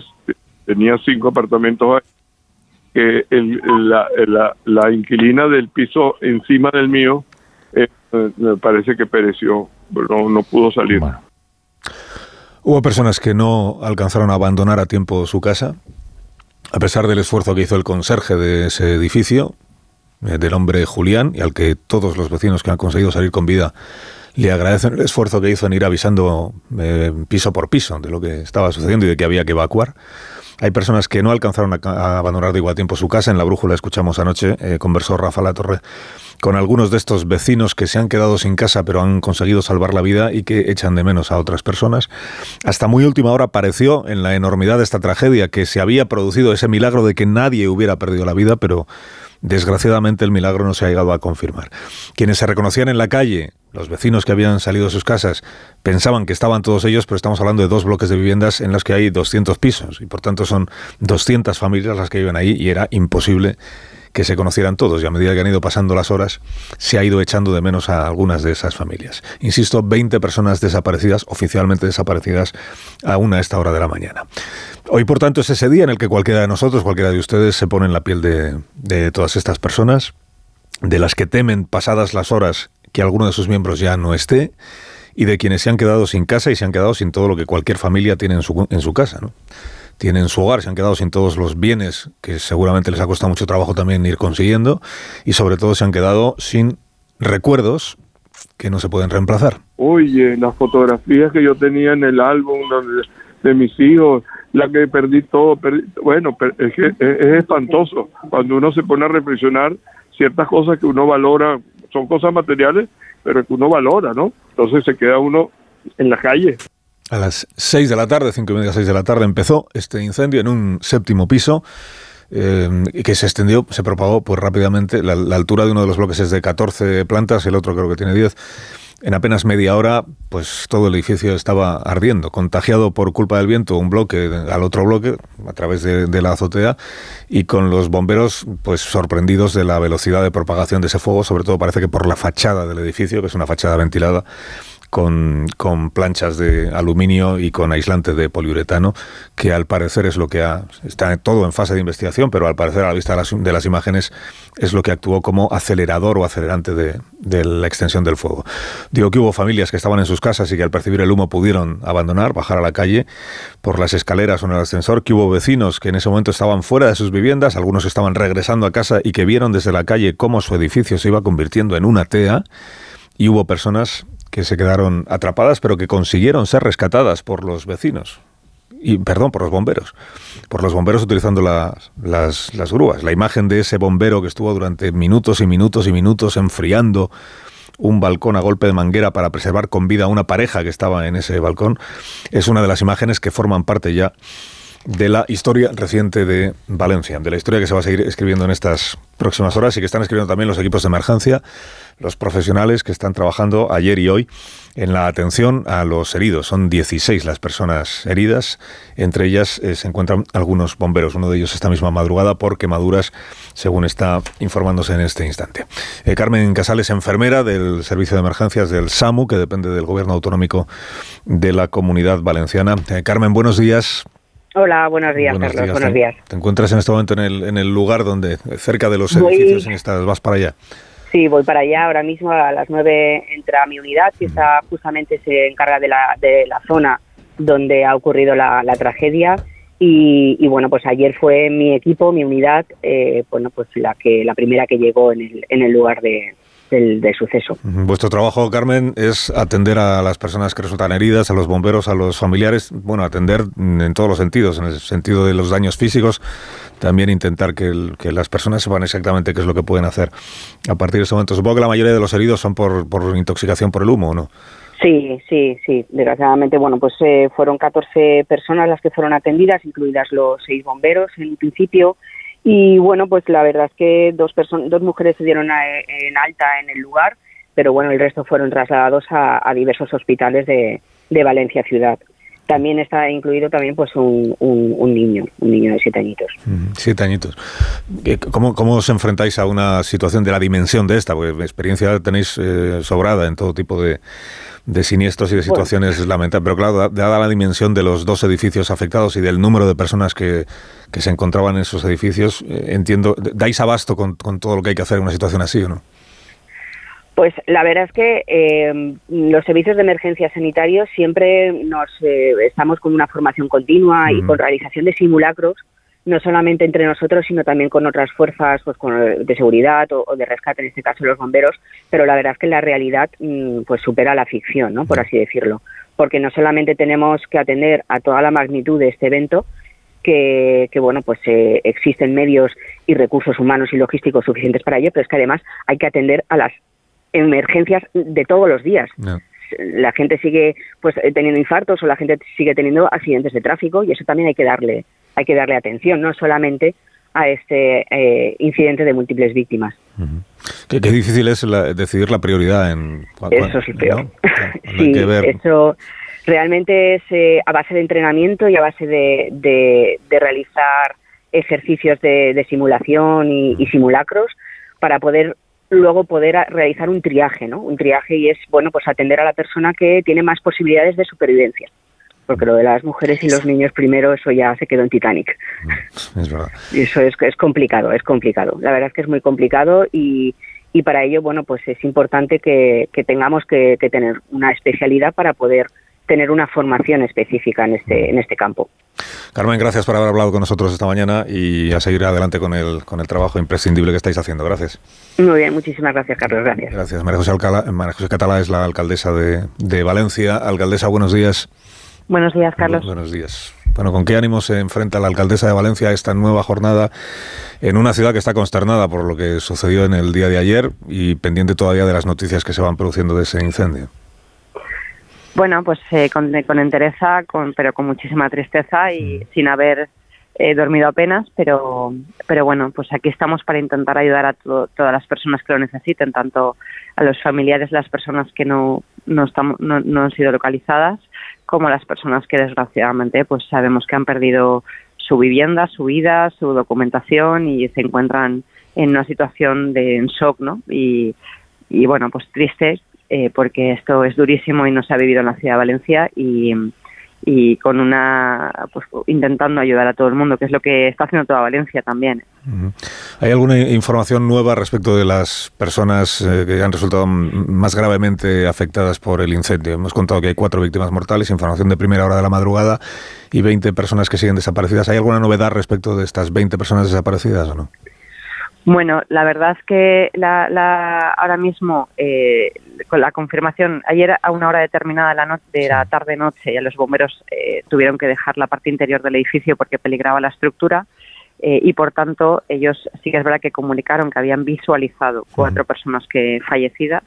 [0.65, 2.01] tenía cinco apartamentos
[2.99, 7.23] que el, la, la, la, inquilina del piso encima del mío
[7.73, 11.01] eh, me parece que pereció, no, no pudo salir.
[12.61, 15.75] Hubo personas que no alcanzaron a abandonar a tiempo su casa,
[16.71, 19.55] a pesar del esfuerzo que hizo el conserje de ese edificio,
[20.25, 23.45] eh, del hombre Julián, y al que todos los vecinos que han conseguido salir con
[23.45, 23.73] vida
[24.35, 28.19] le agradecen el esfuerzo que hizo en ir avisando eh, piso por piso de lo
[28.19, 29.95] que estaba sucediendo y de que había que evacuar.
[30.61, 33.31] Hay personas que no alcanzaron a, abandonar de igual tiempo su casa.
[33.31, 35.79] En la brújula escuchamos anoche, eh, conversó Rafa La Torre
[36.41, 39.93] con algunos de estos vecinos que se han quedado sin casa pero han conseguido salvar
[39.93, 42.09] la vida y que echan de menos a otras personas.
[42.63, 46.53] Hasta muy última hora pareció en la enormidad de esta tragedia que se había producido
[46.53, 48.87] ese milagro de que nadie hubiera perdido la vida, pero
[49.41, 51.69] Desgraciadamente el milagro no se ha llegado a confirmar.
[52.15, 55.43] Quienes se reconocían en la calle, los vecinos que habían salido de sus casas,
[55.81, 58.83] pensaban que estaban todos ellos, pero estamos hablando de dos bloques de viviendas en los
[58.83, 62.69] que hay 200 pisos y por tanto son 200 familias las que viven ahí y
[62.69, 63.57] era imposible
[64.13, 66.41] que se conocieran todos y a medida que han ido pasando las horas
[66.77, 69.23] se ha ido echando de menos a algunas de esas familias.
[69.39, 72.53] Insisto, 20 personas desaparecidas, oficialmente desaparecidas,
[73.03, 74.25] aún a esta hora de la mañana.
[74.89, 77.55] Hoy, por tanto, es ese día en el que cualquiera de nosotros, cualquiera de ustedes,
[77.55, 80.13] se pone en la piel de, todas estas personas,
[80.81, 84.51] de las que temen pasadas las horas que alguno de sus miembros ya no esté
[85.15, 87.35] y de quienes se han quedado sin casa y se han quedado sin todo lo
[87.35, 89.19] que cualquier familia tiene en su, en su casa.
[89.21, 89.33] ¿no?
[89.99, 93.29] Tienen su hogar, se han quedado sin todos los bienes que seguramente les ha costado
[93.29, 94.81] mucho trabajo también ir consiguiendo
[95.25, 96.77] y sobre todo se han quedado sin
[97.19, 97.97] recuerdos
[98.57, 99.57] que no se pueden reemplazar.
[99.75, 102.59] Oye, las fotografías que yo tenía en el álbum
[103.43, 104.23] de, mis hijos,
[104.53, 105.59] la que perdí todo,
[106.01, 109.75] bueno, es que es, espantoso cuando uno se pone a reflexionar
[110.15, 111.59] ciertas cosas que uno valora,
[111.91, 112.87] son cosas materiales,
[113.23, 114.31] pero que uno valora, ¿no?
[114.51, 115.51] Entonces se queda uno
[115.97, 116.57] en la calle.
[117.09, 120.03] A las 6 de la tarde, cinco y media, 6 de la tarde, empezó este
[120.03, 121.63] incendio en un séptimo piso
[122.29, 125.01] eh, que se extendió, se propagó pues rápidamente.
[125.01, 127.95] La, altura de uno de los bloques es de 14 plantas, el otro creo que
[127.95, 128.35] tiene 10.
[129.01, 133.77] En apenas media hora, pues todo el edificio estaba ardiendo, contagiado por culpa del viento
[133.77, 135.15] un bloque al otro bloque
[135.47, 136.75] a través de, de, la azotea
[137.29, 141.45] y con los bomberos pues sorprendidos de la velocidad de propagación de ese fuego, sobre
[141.45, 144.25] todo parece que por la fachada del edificio, que es una fachada ventilada,
[144.89, 145.47] con,
[145.93, 148.93] planchas de aluminio y con aislante de poliuretano,
[149.35, 152.55] que al parecer es lo que ha, está todo en fase de investigación, pero al
[152.55, 154.11] parecer a la vista de las, de las imágenes
[154.57, 158.43] es lo que actuó como acelerador o acelerante de, de, la extensión del fuego.
[158.91, 161.29] Digo que hubo familias que estaban en sus casas y que al percibir el humo
[161.29, 163.05] pudieron abandonar, bajar a la calle
[163.61, 166.63] por las escaleras o en el ascensor, que hubo vecinos que en ese momento estaban
[166.63, 170.15] fuera de sus viviendas, algunos estaban regresando a casa y que vieron desde la calle
[170.15, 172.43] cómo su edificio se iba convirtiendo en una tea,
[173.19, 178.19] y hubo personas que se quedaron atrapadas, pero que consiguieron ser rescatadas por los vecinos.
[178.81, 179.93] Y, perdón, por los bomberos.
[180.47, 183.03] Por los bomberos utilizando las, las, las grúas.
[183.03, 187.11] La imagen de ese bombero que estuvo durante minutos y minutos y minutos enfriando
[187.77, 191.07] un balcón a golpe de manguera para preservar con vida a una pareja que estaba
[191.07, 191.79] en ese balcón,
[192.29, 194.13] es una de las imágenes que forman parte ya
[194.85, 198.45] de la historia reciente de Valencia, de la historia que se va a seguir escribiendo
[198.45, 201.43] en estas próximas horas y que están escribiendo también los equipos de emergencia,
[201.99, 204.27] los profesionales que están trabajando ayer y hoy
[204.75, 206.47] en la atención a los heridos.
[206.47, 208.59] Son 16 las personas heridas,
[208.95, 213.11] entre ellas eh, se encuentran algunos bomberos, uno de ellos esta misma madrugada por quemaduras,
[213.53, 215.65] según está informándose en este instante.
[216.05, 220.67] Eh, Carmen Casales, enfermera del Servicio de Emergencias del SAMU, que depende del Gobierno Autonómico
[221.25, 222.75] de la Comunidad Valenciana.
[222.89, 224.05] Eh, Carmen, buenos días.
[224.61, 225.71] Hola, buenos días, Carlos.
[225.71, 226.15] buenos días.
[226.27, 229.65] ¿Te encuentras en este momento en el, en el lugar donde, cerca de los edificios
[229.67, 230.53] en estas, vas para allá?
[231.13, 231.85] Sí, voy para allá.
[231.85, 236.17] Ahora mismo a las nueve entra mi unidad, que está justamente se encarga de la,
[236.19, 236.99] de la zona
[237.37, 239.37] donde ha ocurrido la, tragedia.
[239.79, 244.35] Y, bueno, pues ayer fue mi equipo, mi unidad, eh, bueno, pues la que la
[244.35, 246.35] primera que llegó en el, en el lugar de,
[246.69, 247.57] del, suceso.
[247.63, 251.95] Vuestro trabajo, Carmen, es atender a las personas que resultan heridas, a los bomberos, a
[251.95, 256.21] los familiares, bueno, atender en todos los sentidos, en el sentido de los daños físicos,
[256.79, 257.71] también intentar que,
[258.11, 260.09] las personas sepan exactamente qué es lo que pueden hacer
[260.69, 261.35] a partir de ese momento.
[261.35, 264.29] Supongo que la mayoría de los heridos son por, por intoxicación por el humo, ¿no?
[264.81, 265.85] Sí, sí, sí.
[265.89, 271.11] Desgraciadamente, bueno, pues eh, fueron 14 personas las que fueron atendidas, incluidas los seis bomberos
[271.17, 271.97] en principio.
[272.43, 274.33] Y bueno, pues la verdad es que dos,
[274.67, 277.17] dos mujeres se dieron en alta en el lugar,
[277.53, 280.81] pero bueno, el resto fueron trasladados a, diversos hospitales de,
[281.23, 281.99] Valencia ciudad.
[282.47, 286.31] también está incluido también pues un, un, niño, un niño de siete añitos.
[286.77, 287.37] Siete añitos.
[288.31, 291.13] ¿Cómo, ¿Cómo os enfrentáis a una situación de la dimensión de esta?
[291.13, 293.99] Porque experiencia tenéis eh, sobrada en todo tipo de,
[294.69, 296.45] de siniestros y de situaciones lamentables.
[296.45, 300.13] Pero claro, dada la dimensión de los dos edificios afectados y del número de personas
[300.13, 300.45] que,
[300.91, 304.69] que se encontraban en esos edificios, eh, entiendo, ¿dais abasto con, con todo lo que
[304.69, 305.81] hay que hacer en una situación así o no?
[307.15, 312.79] Pues la verdad es que eh, los servicios de emergencia sanitarios siempre nos eh, estamos
[312.79, 315.55] con una formación continua y con realización de simulacros,
[316.05, 318.77] no solamente entre nosotros, sino también con otras fuerzas pues,
[319.19, 321.55] de seguridad o, de rescate, en este caso los bomberos,
[321.89, 324.85] pero la verdad es que la realidad mm, pues supera la ficción, ¿no?
[324.85, 325.61] por así decirlo,
[325.95, 329.45] porque no solamente tenemos que atender a toda la magnitud de este evento,
[330.01, 332.51] que, bueno, pues eh, existen medios
[332.87, 336.25] y recursos humanos y logísticos suficientes para ello, pero es que además hay que atender
[336.29, 336.51] a las
[337.13, 338.89] emergencias de todos los días.
[339.57, 343.83] La gente sigue pues eh, teniendo infartos o la gente sigue teniendo accidentes de tráfico
[343.83, 344.85] y eso también hay que darle
[345.19, 346.75] hay que darle atención, no solamente
[347.13, 349.75] a este eh, incidente de múltiples víctimas.
[350.69, 354.07] Qué, difícil es decidir la prioridad en eso sí peor.
[354.77, 354.93] sí,
[355.25, 355.75] eso
[356.25, 360.95] realmente es eh, a base de entrenamiento y a base de, de, realizar
[361.33, 364.31] ejercicios de, simulación y simulacros
[364.79, 365.35] para poder
[365.69, 367.61] luego poder realizar un triaje, ¿no?
[367.61, 371.05] Un triaje y es, bueno, pues atender a la persona que tiene más posibilidades de
[371.05, 371.69] supervivencia.
[372.29, 375.35] Porque lo de las mujeres y los niños primero, eso ya se quedó en Titanic.
[376.15, 376.51] Es verdad.
[376.71, 378.55] Y eso es, es complicado, es complicado.
[378.61, 380.35] La verdad es que es muy complicado y,
[380.71, 385.11] y para ello, bueno, pues es importante que, que tengamos que, que tener una especialidad
[385.15, 385.65] para poder
[386.05, 388.69] tener una formación específica en este, en este campo.
[389.33, 392.85] Carmen, gracias por haber hablado con nosotros esta mañana y a seguir adelante con el,
[392.85, 394.45] con el trabajo imprescindible que estáis haciendo.
[394.45, 394.79] Gracias.
[395.17, 396.43] Muy bien, muchísimas gracias, Carlos.
[396.43, 396.73] Gracias.
[396.73, 397.03] Gracias.
[397.03, 397.31] María José,
[397.71, 400.37] María José Catalá es la alcaldesa de, de Valencia.
[400.37, 401.49] Alcaldesa, buenos días.
[402.09, 402.83] Buenos días, Carlos.
[402.83, 403.53] Buenos días.
[403.75, 406.89] Bueno, ¿con qué ánimo se enfrenta la alcaldesa de Valencia a esta nueva jornada
[407.61, 410.71] en una ciudad que está consternada por lo que sucedió en el día de ayer
[410.87, 413.89] y pendiente todavía de las noticias que se van produciendo de ese incendio?
[415.35, 419.33] Bueno, pues eh, con, con, entereza, con, pero con muchísima tristeza y mm.
[419.35, 419.89] sin haber
[420.41, 421.93] eh, dormido apenas, pero,
[422.25, 426.11] pero bueno, pues aquí estamos para intentar ayudar a todas las personas que lo necesiten,
[426.11, 426.55] tanto
[426.95, 430.99] a los familiares, las personas que no, no, estamos, no, no han sido localizadas,
[431.49, 434.63] como las personas que desgraciadamente pues sabemos que han perdido
[434.97, 438.43] su vivienda, su vida, su documentación y se encuentran
[438.75, 440.61] en una situación de shock, ¿no?
[440.69, 441.15] Y,
[441.71, 445.25] y bueno, pues triste eh, porque esto es durísimo y no se ha vivido en
[445.25, 446.53] la ciudad de Valencia y,
[447.25, 451.05] y con una pues intentando ayudar a todo el mundo que es lo que está
[451.05, 452.23] haciendo toda Valencia también.
[453.19, 458.99] Hay alguna información nueva respecto de las personas eh, que han resultado más gravemente afectadas
[458.99, 462.21] por el incendio hemos contado que hay cuatro víctimas mortales información de primera hora de
[462.21, 462.79] la madrugada
[463.31, 464.89] y 20 personas que siguen desaparecidas.
[464.89, 467.69] Hay alguna novedad respecto de estas 20 personas desaparecidas o no
[468.65, 472.51] bueno, la verdad es que la, ahora mismo, eh,
[472.87, 476.75] con la confirmación, ayer a una hora determinada de la, de la tarde-noche, ya los
[476.75, 480.85] bomberos eh, tuvieron que dejar la parte interior del edificio porque peligraba la estructura.
[481.41, 485.63] Eh, y por tanto, ellos sí que es verdad que comunicaron que habían visualizado cuatro
[485.63, 487.03] personas que fallecidas.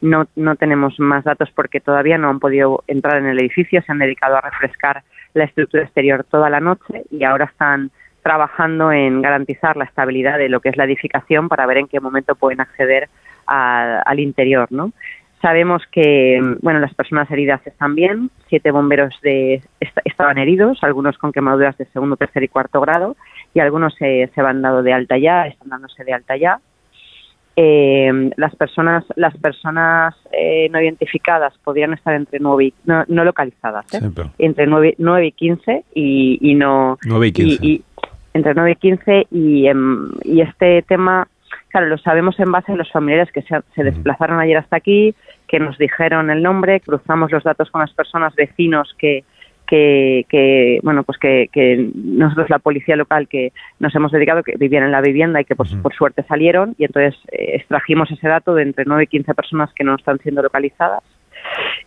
[0.00, 3.92] No, no tenemos más datos porque todavía no han podido entrar en el edificio, se
[3.92, 5.02] han dedicado a refrescar
[5.34, 7.90] la estructura exterior toda la noche y ahora están
[8.22, 12.00] trabajando en garantizar la estabilidad de lo que es la edificación para ver en qué
[12.00, 13.08] momento pueden acceder
[13.46, 14.92] al interior, ¿no?
[15.42, 19.62] Sabemos que bueno las personas heridas están bien, siete bomberos de,
[20.04, 23.16] estaban heridos, algunos con quemaduras de segundo, tercer y cuarto grado,
[23.54, 26.58] y algunos se, se van dado de alta ya, están dándose de alta ya.
[27.58, 33.86] Eh, las personas las personas eh, no identificadas podrían estar entre 9 y, no, localizadas
[33.94, 34.10] ¿eh?
[34.36, 37.82] entre 9, 9, y 15 y, y no 9 y 15
[38.36, 41.26] entre 9 y 15 y, em, y este tema,
[41.76, 45.14] claro, lo sabemos en base a los familiares que se, se desplazaron ayer hasta aquí,
[45.46, 49.24] que nos dijeron el nombre, cruzamos los datos con las personas, vecinos que,
[49.66, 54.56] que, que, bueno pues que, que, nosotros la policía local que nos hemos dedicado que
[54.56, 58.26] vivían en la vivienda y que por, por suerte salieron y entonces eh, extrajimos ese
[58.26, 61.02] dato de entre 9 y 15 personas que no están siendo localizadas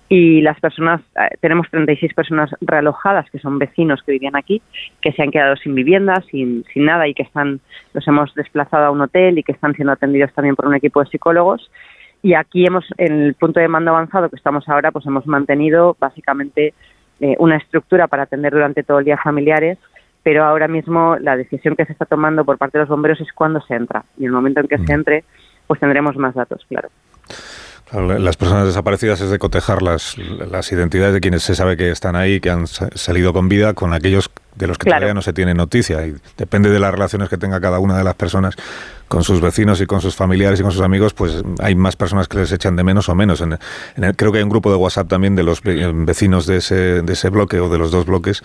[0.10, 4.60] y las personas, eh, tenemos 36 personas realojadas que son vecinos que vivían aquí,
[5.02, 7.60] que se han quedado sin vivienda, sin, sin nada y que están,
[7.94, 11.00] los hemos desplazado a un hotel y que están siendo atendidos también por un equipo
[11.00, 11.70] de psicólogos.
[12.24, 15.96] Y aquí hemos, en el punto de mando avanzado que estamos ahora, pues hemos mantenido
[16.00, 16.74] básicamente
[17.20, 19.78] eh, una estructura para atender durante todo el día familiares,
[20.24, 23.32] pero ahora mismo la decisión que se está tomando por parte de los bomberos es
[23.32, 24.04] cuándo se entra.
[24.18, 24.96] Y en el momento en que se mm.
[24.96, 25.24] entre,
[25.68, 26.90] pues tendremos más datos, claro.
[27.92, 32.16] Las personas desaparecidas es de cotejar las, las identidades de quienes se sabe que están
[32.16, 35.56] ahí, que han salido con vida, con aquellos de los que todavía no se tiene
[35.56, 36.06] noticia.
[36.06, 38.56] Y depende de las relaciones que tenga cada una de las personas
[39.10, 42.28] con sus vecinos y con sus familiares y con sus amigos, pues hay más personas
[42.28, 43.42] que les echan de menos o menos.
[43.42, 43.58] En,
[44.16, 47.30] creo que hay un grupo de WhatsApp también de los vecinos de ese, de ese
[47.30, 48.44] bloque o de los dos bloques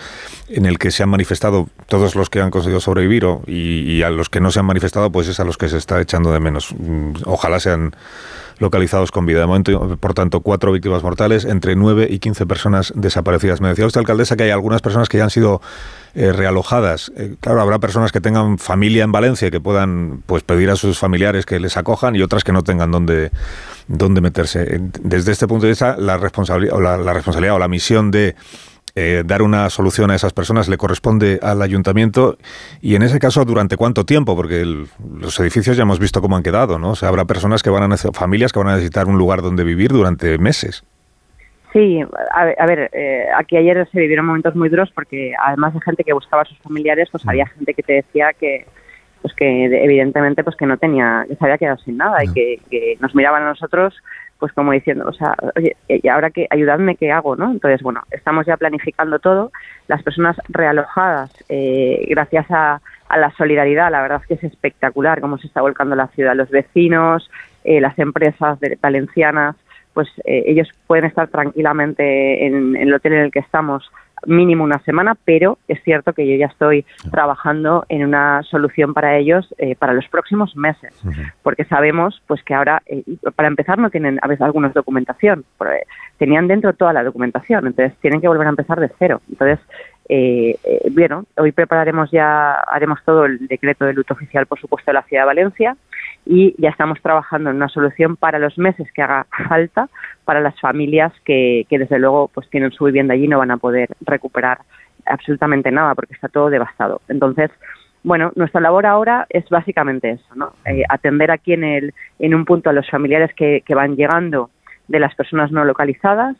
[0.48, 4.10] en el que se han manifestado todos los que han conseguido sobrevivir y, y a
[4.10, 6.40] los que no se han manifestado, pues es a los que se está echando de
[6.40, 6.74] menos.
[6.76, 7.94] Mm, ojalá sean
[8.58, 9.40] localizados con vida.
[9.40, 13.60] De momento, por tanto, cuatro víctimas mortales, entre nueve y quince personas desaparecidas.
[13.60, 15.60] Me decía usted, alcaldesa, que hay algunas personas que ya han sido
[16.14, 17.12] eh, realojadas.
[17.16, 20.76] Eh, claro, habrá personas que tengan familia en Valencia y que puedan pues pedir a
[20.76, 23.30] sus familiares que les acojan y otras que no tengan dónde,
[23.88, 24.80] dónde meterse.
[25.02, 28.36] Desde este punto de vista, la responsabilidad la responsabilidad o la misión de
[28.96, 32.38] eh, dar una solución a esas personas le corresponde al ayuntamiento
[32.80, 36.44] y en ese caso durante cuánto tiempo porque los edificios ya hemos visto cómo han
[36.44, 39.18] quedado no o sea habrá personas que van a familias que van a necesitar un
[39.18, 40.84] lugar donde vivir durante meses
[41.74, 46.04] Sí, a ver, eh, aquí ayer se vivieron momentos muy duros porque además de gente
[46.04, 48.64] que buscaba a sus familiares, pues había gente que te decía que
[49.20, 52.60] pues que evidentemente pues que no tenía, que se había quedado sin nada y que,
[52.70, 53.94] que nos miraban a nosotros
[54.38, 57.34] pues como diciendo, o sea, oye, y ahora que ayudadme, ¿qué hago?
[57.34, 57.50] ¿no?
[57.50, 59.50] Entonces, bueno, estamos ya planificando todo.
[59.88, 62.80] Las personas realojadas, eh, gracias a,
[63.16, 66.50] la solidaridad, la verdad es que es espectacular cómo se está volcando la ciudad, los
[66.50, 67.30] vecinos,
[67.62, 69.56] eh, las empresas valencianas,
[69.94, 73.90] pues eh, ellos pueden estar tranquilamente en, el hotel en el que estamos
[74.26, 79.16] mínimo una semana, pero es cierto que yo ya estoy trabajando en una solución para
[79.16, 80.94] ellos eh, para los próximos meses,
[81.42, 83.02] porque sabemos pues que ahora, eh,
[83.36, 85.44] para empezar, no tienen a veces algunos documentación,
[86.18, 89.20] tenían dentro toda la documentación, entonces tienen que volver a empezar de cero.
[89.28, 89.60] Entonces,
[90.08, 90.56] eh,
[90.90, 95.02] bueno, hoy prepararemos ya, haremos todo el decreto de luto oficial, por supuesto, de la
[95.02, 95.76] ciudad de Valencia
[96.26, 99.88] y ya estamos trabajando en una solución para los meses que haga falta
[100.24, 103.50] para las familias que, que desde luego pues tienen su vivienda allí y no van
[103.50, 104.58] a poder recuperar
[105.06, 107.00] absolutamente nada porque está todo devastado.
[107.08, 107.50] Entonces,
[108.02, 110.52] bueno, nuestra labor ahora es básicamente eso, ¿no?
[110.66, 114.50] Eh, atender aquí en, el, en un punto a los familiares que, que van llegando
[114.88, 116.36] de las personas no localizadas,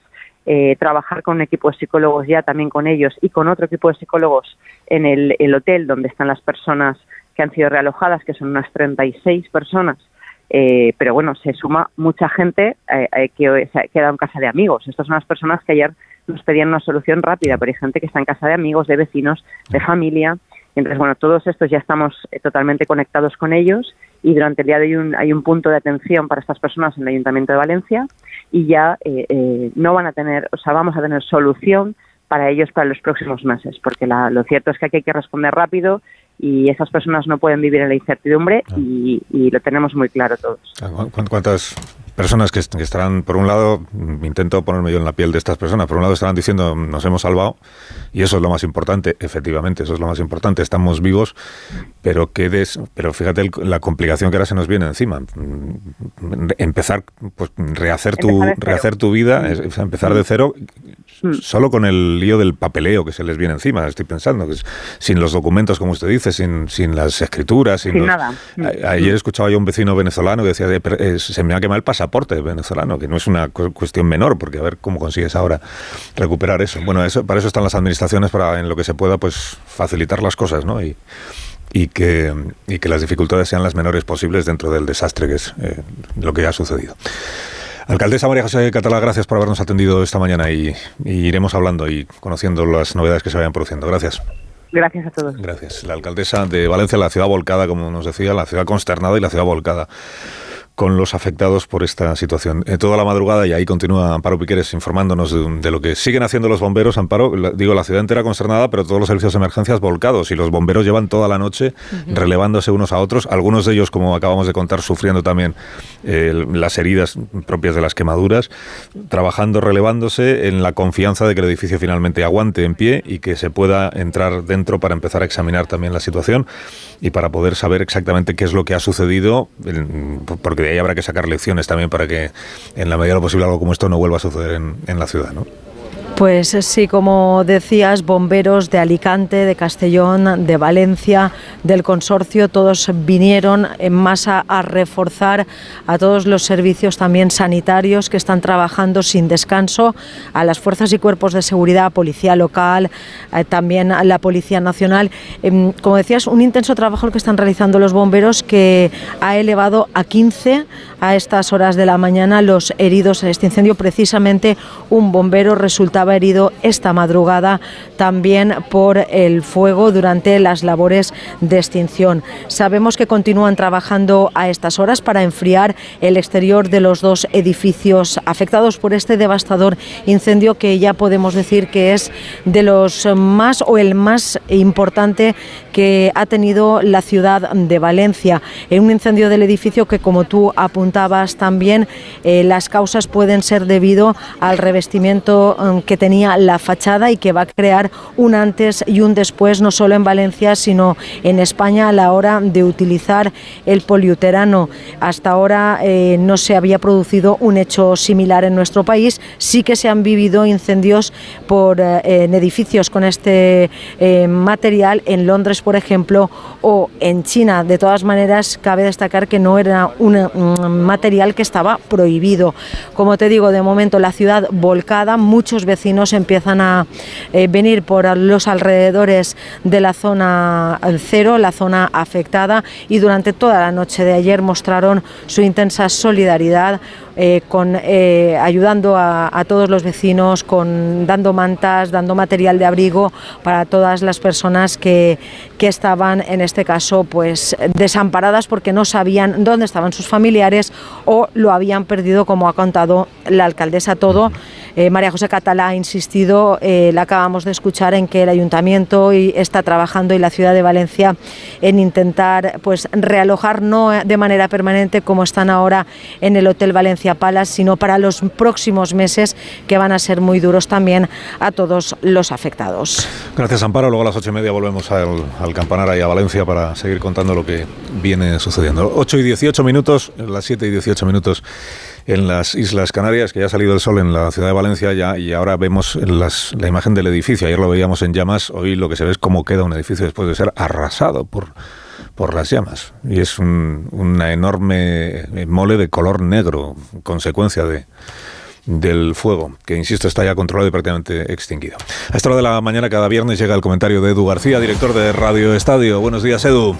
[0.47, 3.89] eh, trabajar con un equipo de psicólogos ya también con ellos y con otro equipo
[3.89, 6.99] de psicólogos en el, el hotel donde están las personas
[7.35, 9.99] que han sido realojadas, que son unas 36 personas,
[10.51, 14.39] eh, pero bueno, se suma mucha gente eh, eh, que se ha quedado en casa
[14.39, 14.87] de amigos.
[14.87, 15.93] Estas son las personas que ayer
[16.27, 18.97] nos pedían una solución rápida, pero hay gente que está en casa de amigos, de
[18.97, 20.39] vecinos, de familia.
[20.77, 24.87] Entonces, bueno, todos estos ya estamos totalmente conectados con ellos y durante el día de
[24.87, 28.07] hoy un, hay un punto de atención para estas personas en el Ayuntamiento de Valencia
[28.51, 28.99] y ya
[29.77, 31.95] no van a tener, o sea, vamos a tener solución
[32.27, 35.55] para ellos para los próximos meses, porque lo cierto es que aquí hay que responder
[35.55, 36.01] rápido
[36.39, 39.21] y esas personas no pueden vivir en la incertidumbre y,
[39.51, 40.59] lo tenemos muy claro todos.
[41.29, 41.75] ¿Cuántas
[42.15, 43.83] personas que, estarán, por un lado,
[44.23, 47.05] intento ponerme yo en la piel de estas personas, por un lado estarán diciendo nos
[47.05, 47.57] hemos salvado
[48.13, 51.35] y eso es lo más importante, efectivamente, eso es lo más importante, estamos vivos,
[52.03, 55.23] pero des, pero fíjate la complicación que ahora se nos viene encima.
[56.59, 57.05] Empezar,
[57.35, 60.55] pues rehacer tu, rehacer tu vida, empezar de cero,
[61.23, 61.33] mm.
[61.35, 64.55] solo con el lío del papeleo que se les viene encima, estoy pensando, que
[64.99, 68.35] sin los documentos, como usted dice, sin, sin las escrituras, sin, nada.
[68.87, 69.17] ayer mm.
[69.17, 72.04] escuchaba yo a un vecino venezolano que decía, eh, se me ha quemado el pasaporte
[72.05, 75.61] pasaporte venezolano, que no es una cuestión menor, porque a ver cómo consigues ahora
[76.17, 76.81] recuperar eso.
[76.85, 80.23] Bueno, eso, para eso están las administraciones, para en lo que se pueda, pues facilitar
[80.23, 80.83] las cosas, ¿no?
[80.83, 80.97] Y,
[81.73, 82.35] y que,
[82.67, 85.81] y que las dificultades sean las menores posibles dentro del desastre que es eh,
[86.21, 86.95] lo que ha sucedido.
[87.87, 90.75] Alcaldesa María José Catalá, gracias por habernos atendido esta mañana y,
[91.05, 93.87] y, iremos hablando y conociendo las novedades que se vayan produciendo.
[93.87, 94.23] Gracias.
[94.73, 95.37] Gracias a todos.
[95.37, 95.85] Gracias.
[95.85, 99.31] La alcaldesa de Valencia, la ciudad volcada, como nos decía, la ciudad consternada y la
[99.31, 99.89] ciudad volcada
[100.75, 102.65] con los afectados por esta situación.
[102.67, 105.33] Eh, toda la madrugada, y ahí continúa Amparo Piqueres informándonos
[105.63, 106.99] de, lo que siguen haciendo los bomberos.
[106.99, 110.33] Amparo, digo, la ciudad entera consternada, pero todos los servicios de emergencias volcados.
[110.33, 111.75] Y los bomberos llevan toda la noche
[112.09, 113.29] relevándose unos a otros.
[113.31, 115.55] Algunos de ellos, como acabamos de contar, sufriendo también
[116.03, 118.51] eh, las heridas propias de las quemaduras.
[119.09, 123.37] Trabajando, relevándose en la confianza de que el edificio finalmente aguante en pie y que
[123.37, 126.47] se pueda entrar dentro para empezar a examinar también la situación
[127.01, 129.49] y para poder saber exactamente qué es lo que ha sucedido.
[130.43, 132.31] Porque de ahí habrá que sacar lecciones también para que
[132.77, 134.99] en la medida de lo posible algo como esto no vuelva a suceder en, en
[134.99, 135.47] la ciudad, ¿no?
[136.17, 141.33] Pues sí, como decías, bomberos de Alicante, de Castellón, de Valencia,
[141.65, 145.45] del consorcio, todos vinieron en masa a reforzar
[145.89, 149.97] a todos los servicios también sanitarios que están trabajando sin descanso,
[150.33, 152.93] a las fuerzas y cuerpos de seguridad, policía local,
[153.33, 155.11] eh, también a la Policía Nacional.
[155.43, 159.89] Em, como decías, un intenso trabajo el que están realizando los bomberos que ha elevado
[159.95, 160.65] a 15
[161.01, 163.75] a estas horas de la mañana los heridos en este incendio.
[163.75, 164.57] Precisamente
[164.91, 167.61] un bombero resultaba herido esta madrugada
[167.97, 172.23] también por el fuego durante las labores de extinción.
[172.49, 178.21] Sabemos que continúan trabajando a estas horas para enfriar el exterior de los dos edificios
[178.27, 179.77] afectados por este devastador
[180.07, 182.11] incendio que ya podemos decir que es
[182.45, 185.35] de los más o el más importante
[185.73, 188.43] que ha tenido la ciudad de Valencia.
[188.71, 191.89] En un incendio del edificio que, como tú apuntabas también,
[192.23, 197.31] eh, las causas pueden ser debido al revestimiento mm, que tenía la fachada y que
[197.31, 201.89] va a crear un antes y un después, no solo en Valencia, sino en España
[201.89, 203.33] a la hora de utilizar
[203.65, 204.69] el poliuterano.
[204.99, 209.21] Hasta ahora eh, no se había producido un hecho similar en nuestro país.
[209.39, 211.13] Sí que se han vivido incendios
[211.47, 213.71] por, eh, en edificios con este
[214.29, 216.29] material en Londres por ejemplo,
[216.61, 217.63] o en China.
[217.63, 220.15] De todas maneras, cabe destacar que no era un,
[220.85, 222.55] material que estaba prohibido.
[222.95, 226.87] Como te digo, de momento la ciudad volcada, muchos vecinos empiezan a
[227.33, 233.61] eh, venir por los alrededores de la zona cero, la zona afectada, y durante toda
[233.61, 236.81] la noche de ayer mostraron su intensa solidaridad
[237.17, 243.13] eh, con, eh, ayudando a, todos los vecinos, con, dando mantas, dando material de abrigo
[243.43, 245.19] para todas las personas que,
[245.59, 250.73] que estaban, en este caso, pues desamparadas porque no sabían dónde estaban sus familiares
[251.05, 254.33] o lo habían perdido, como ha contado la alcaldesa todo.
[254.77, 259.63] Eh, María José Catalá ha insistido, la acabamos de escuchar, en que el ayuntamiento está
[259.63, 261.17] trabajando y la ciudad de Valencia
[261.61, 265.87] en intentar pues realojar no de manera permanente como están ahora
[266.21, 269.37] en el Hotel Valencia Palas, sino para los próximos meses
[269.67, 271.11] que van a ser muy duros también
[271.41, 273.07] a todos los afectados.
[273.37, 273.91] Gracias, Amparo.
[273.91, 277.01] Luego a las ocho y media volvemos al, al campanar ahí a Valencia para seguir
[277.01, 277.67] contando lo que
[278.01, 278.91] viene sucediendo.
[278.95, 281.43] 8 y 18 minutos, las 7 y 18 minutos
[282.07, 284.93] en las Islas Canarias, que ya ha salido el sol en la ciudad de Valencia
[284.93, 287.47] ya, y ahora vemos la imagen del edificio.
[287.47, 290.05] Ayer lo veíamos en llamas, hoy lo que se ve es cómo queda un edificio
[290.05, 291.55] después de ser arrasado por
[292.15, 292.93] por las llamas.
[293.09, 297.87] Y es una enorme mole de color negro, consecuencia de,
[298.67, 301.77] del fuego, que insisto está ya controlado y prácticamente extinguido.
[302.13, 304.95] A esta hora de la mañana cada viernes llega el comentario de Edu García, director
[304.95, 306.01] de Radio Estadio.
[306.01, 306.77] Buenos días, Edu.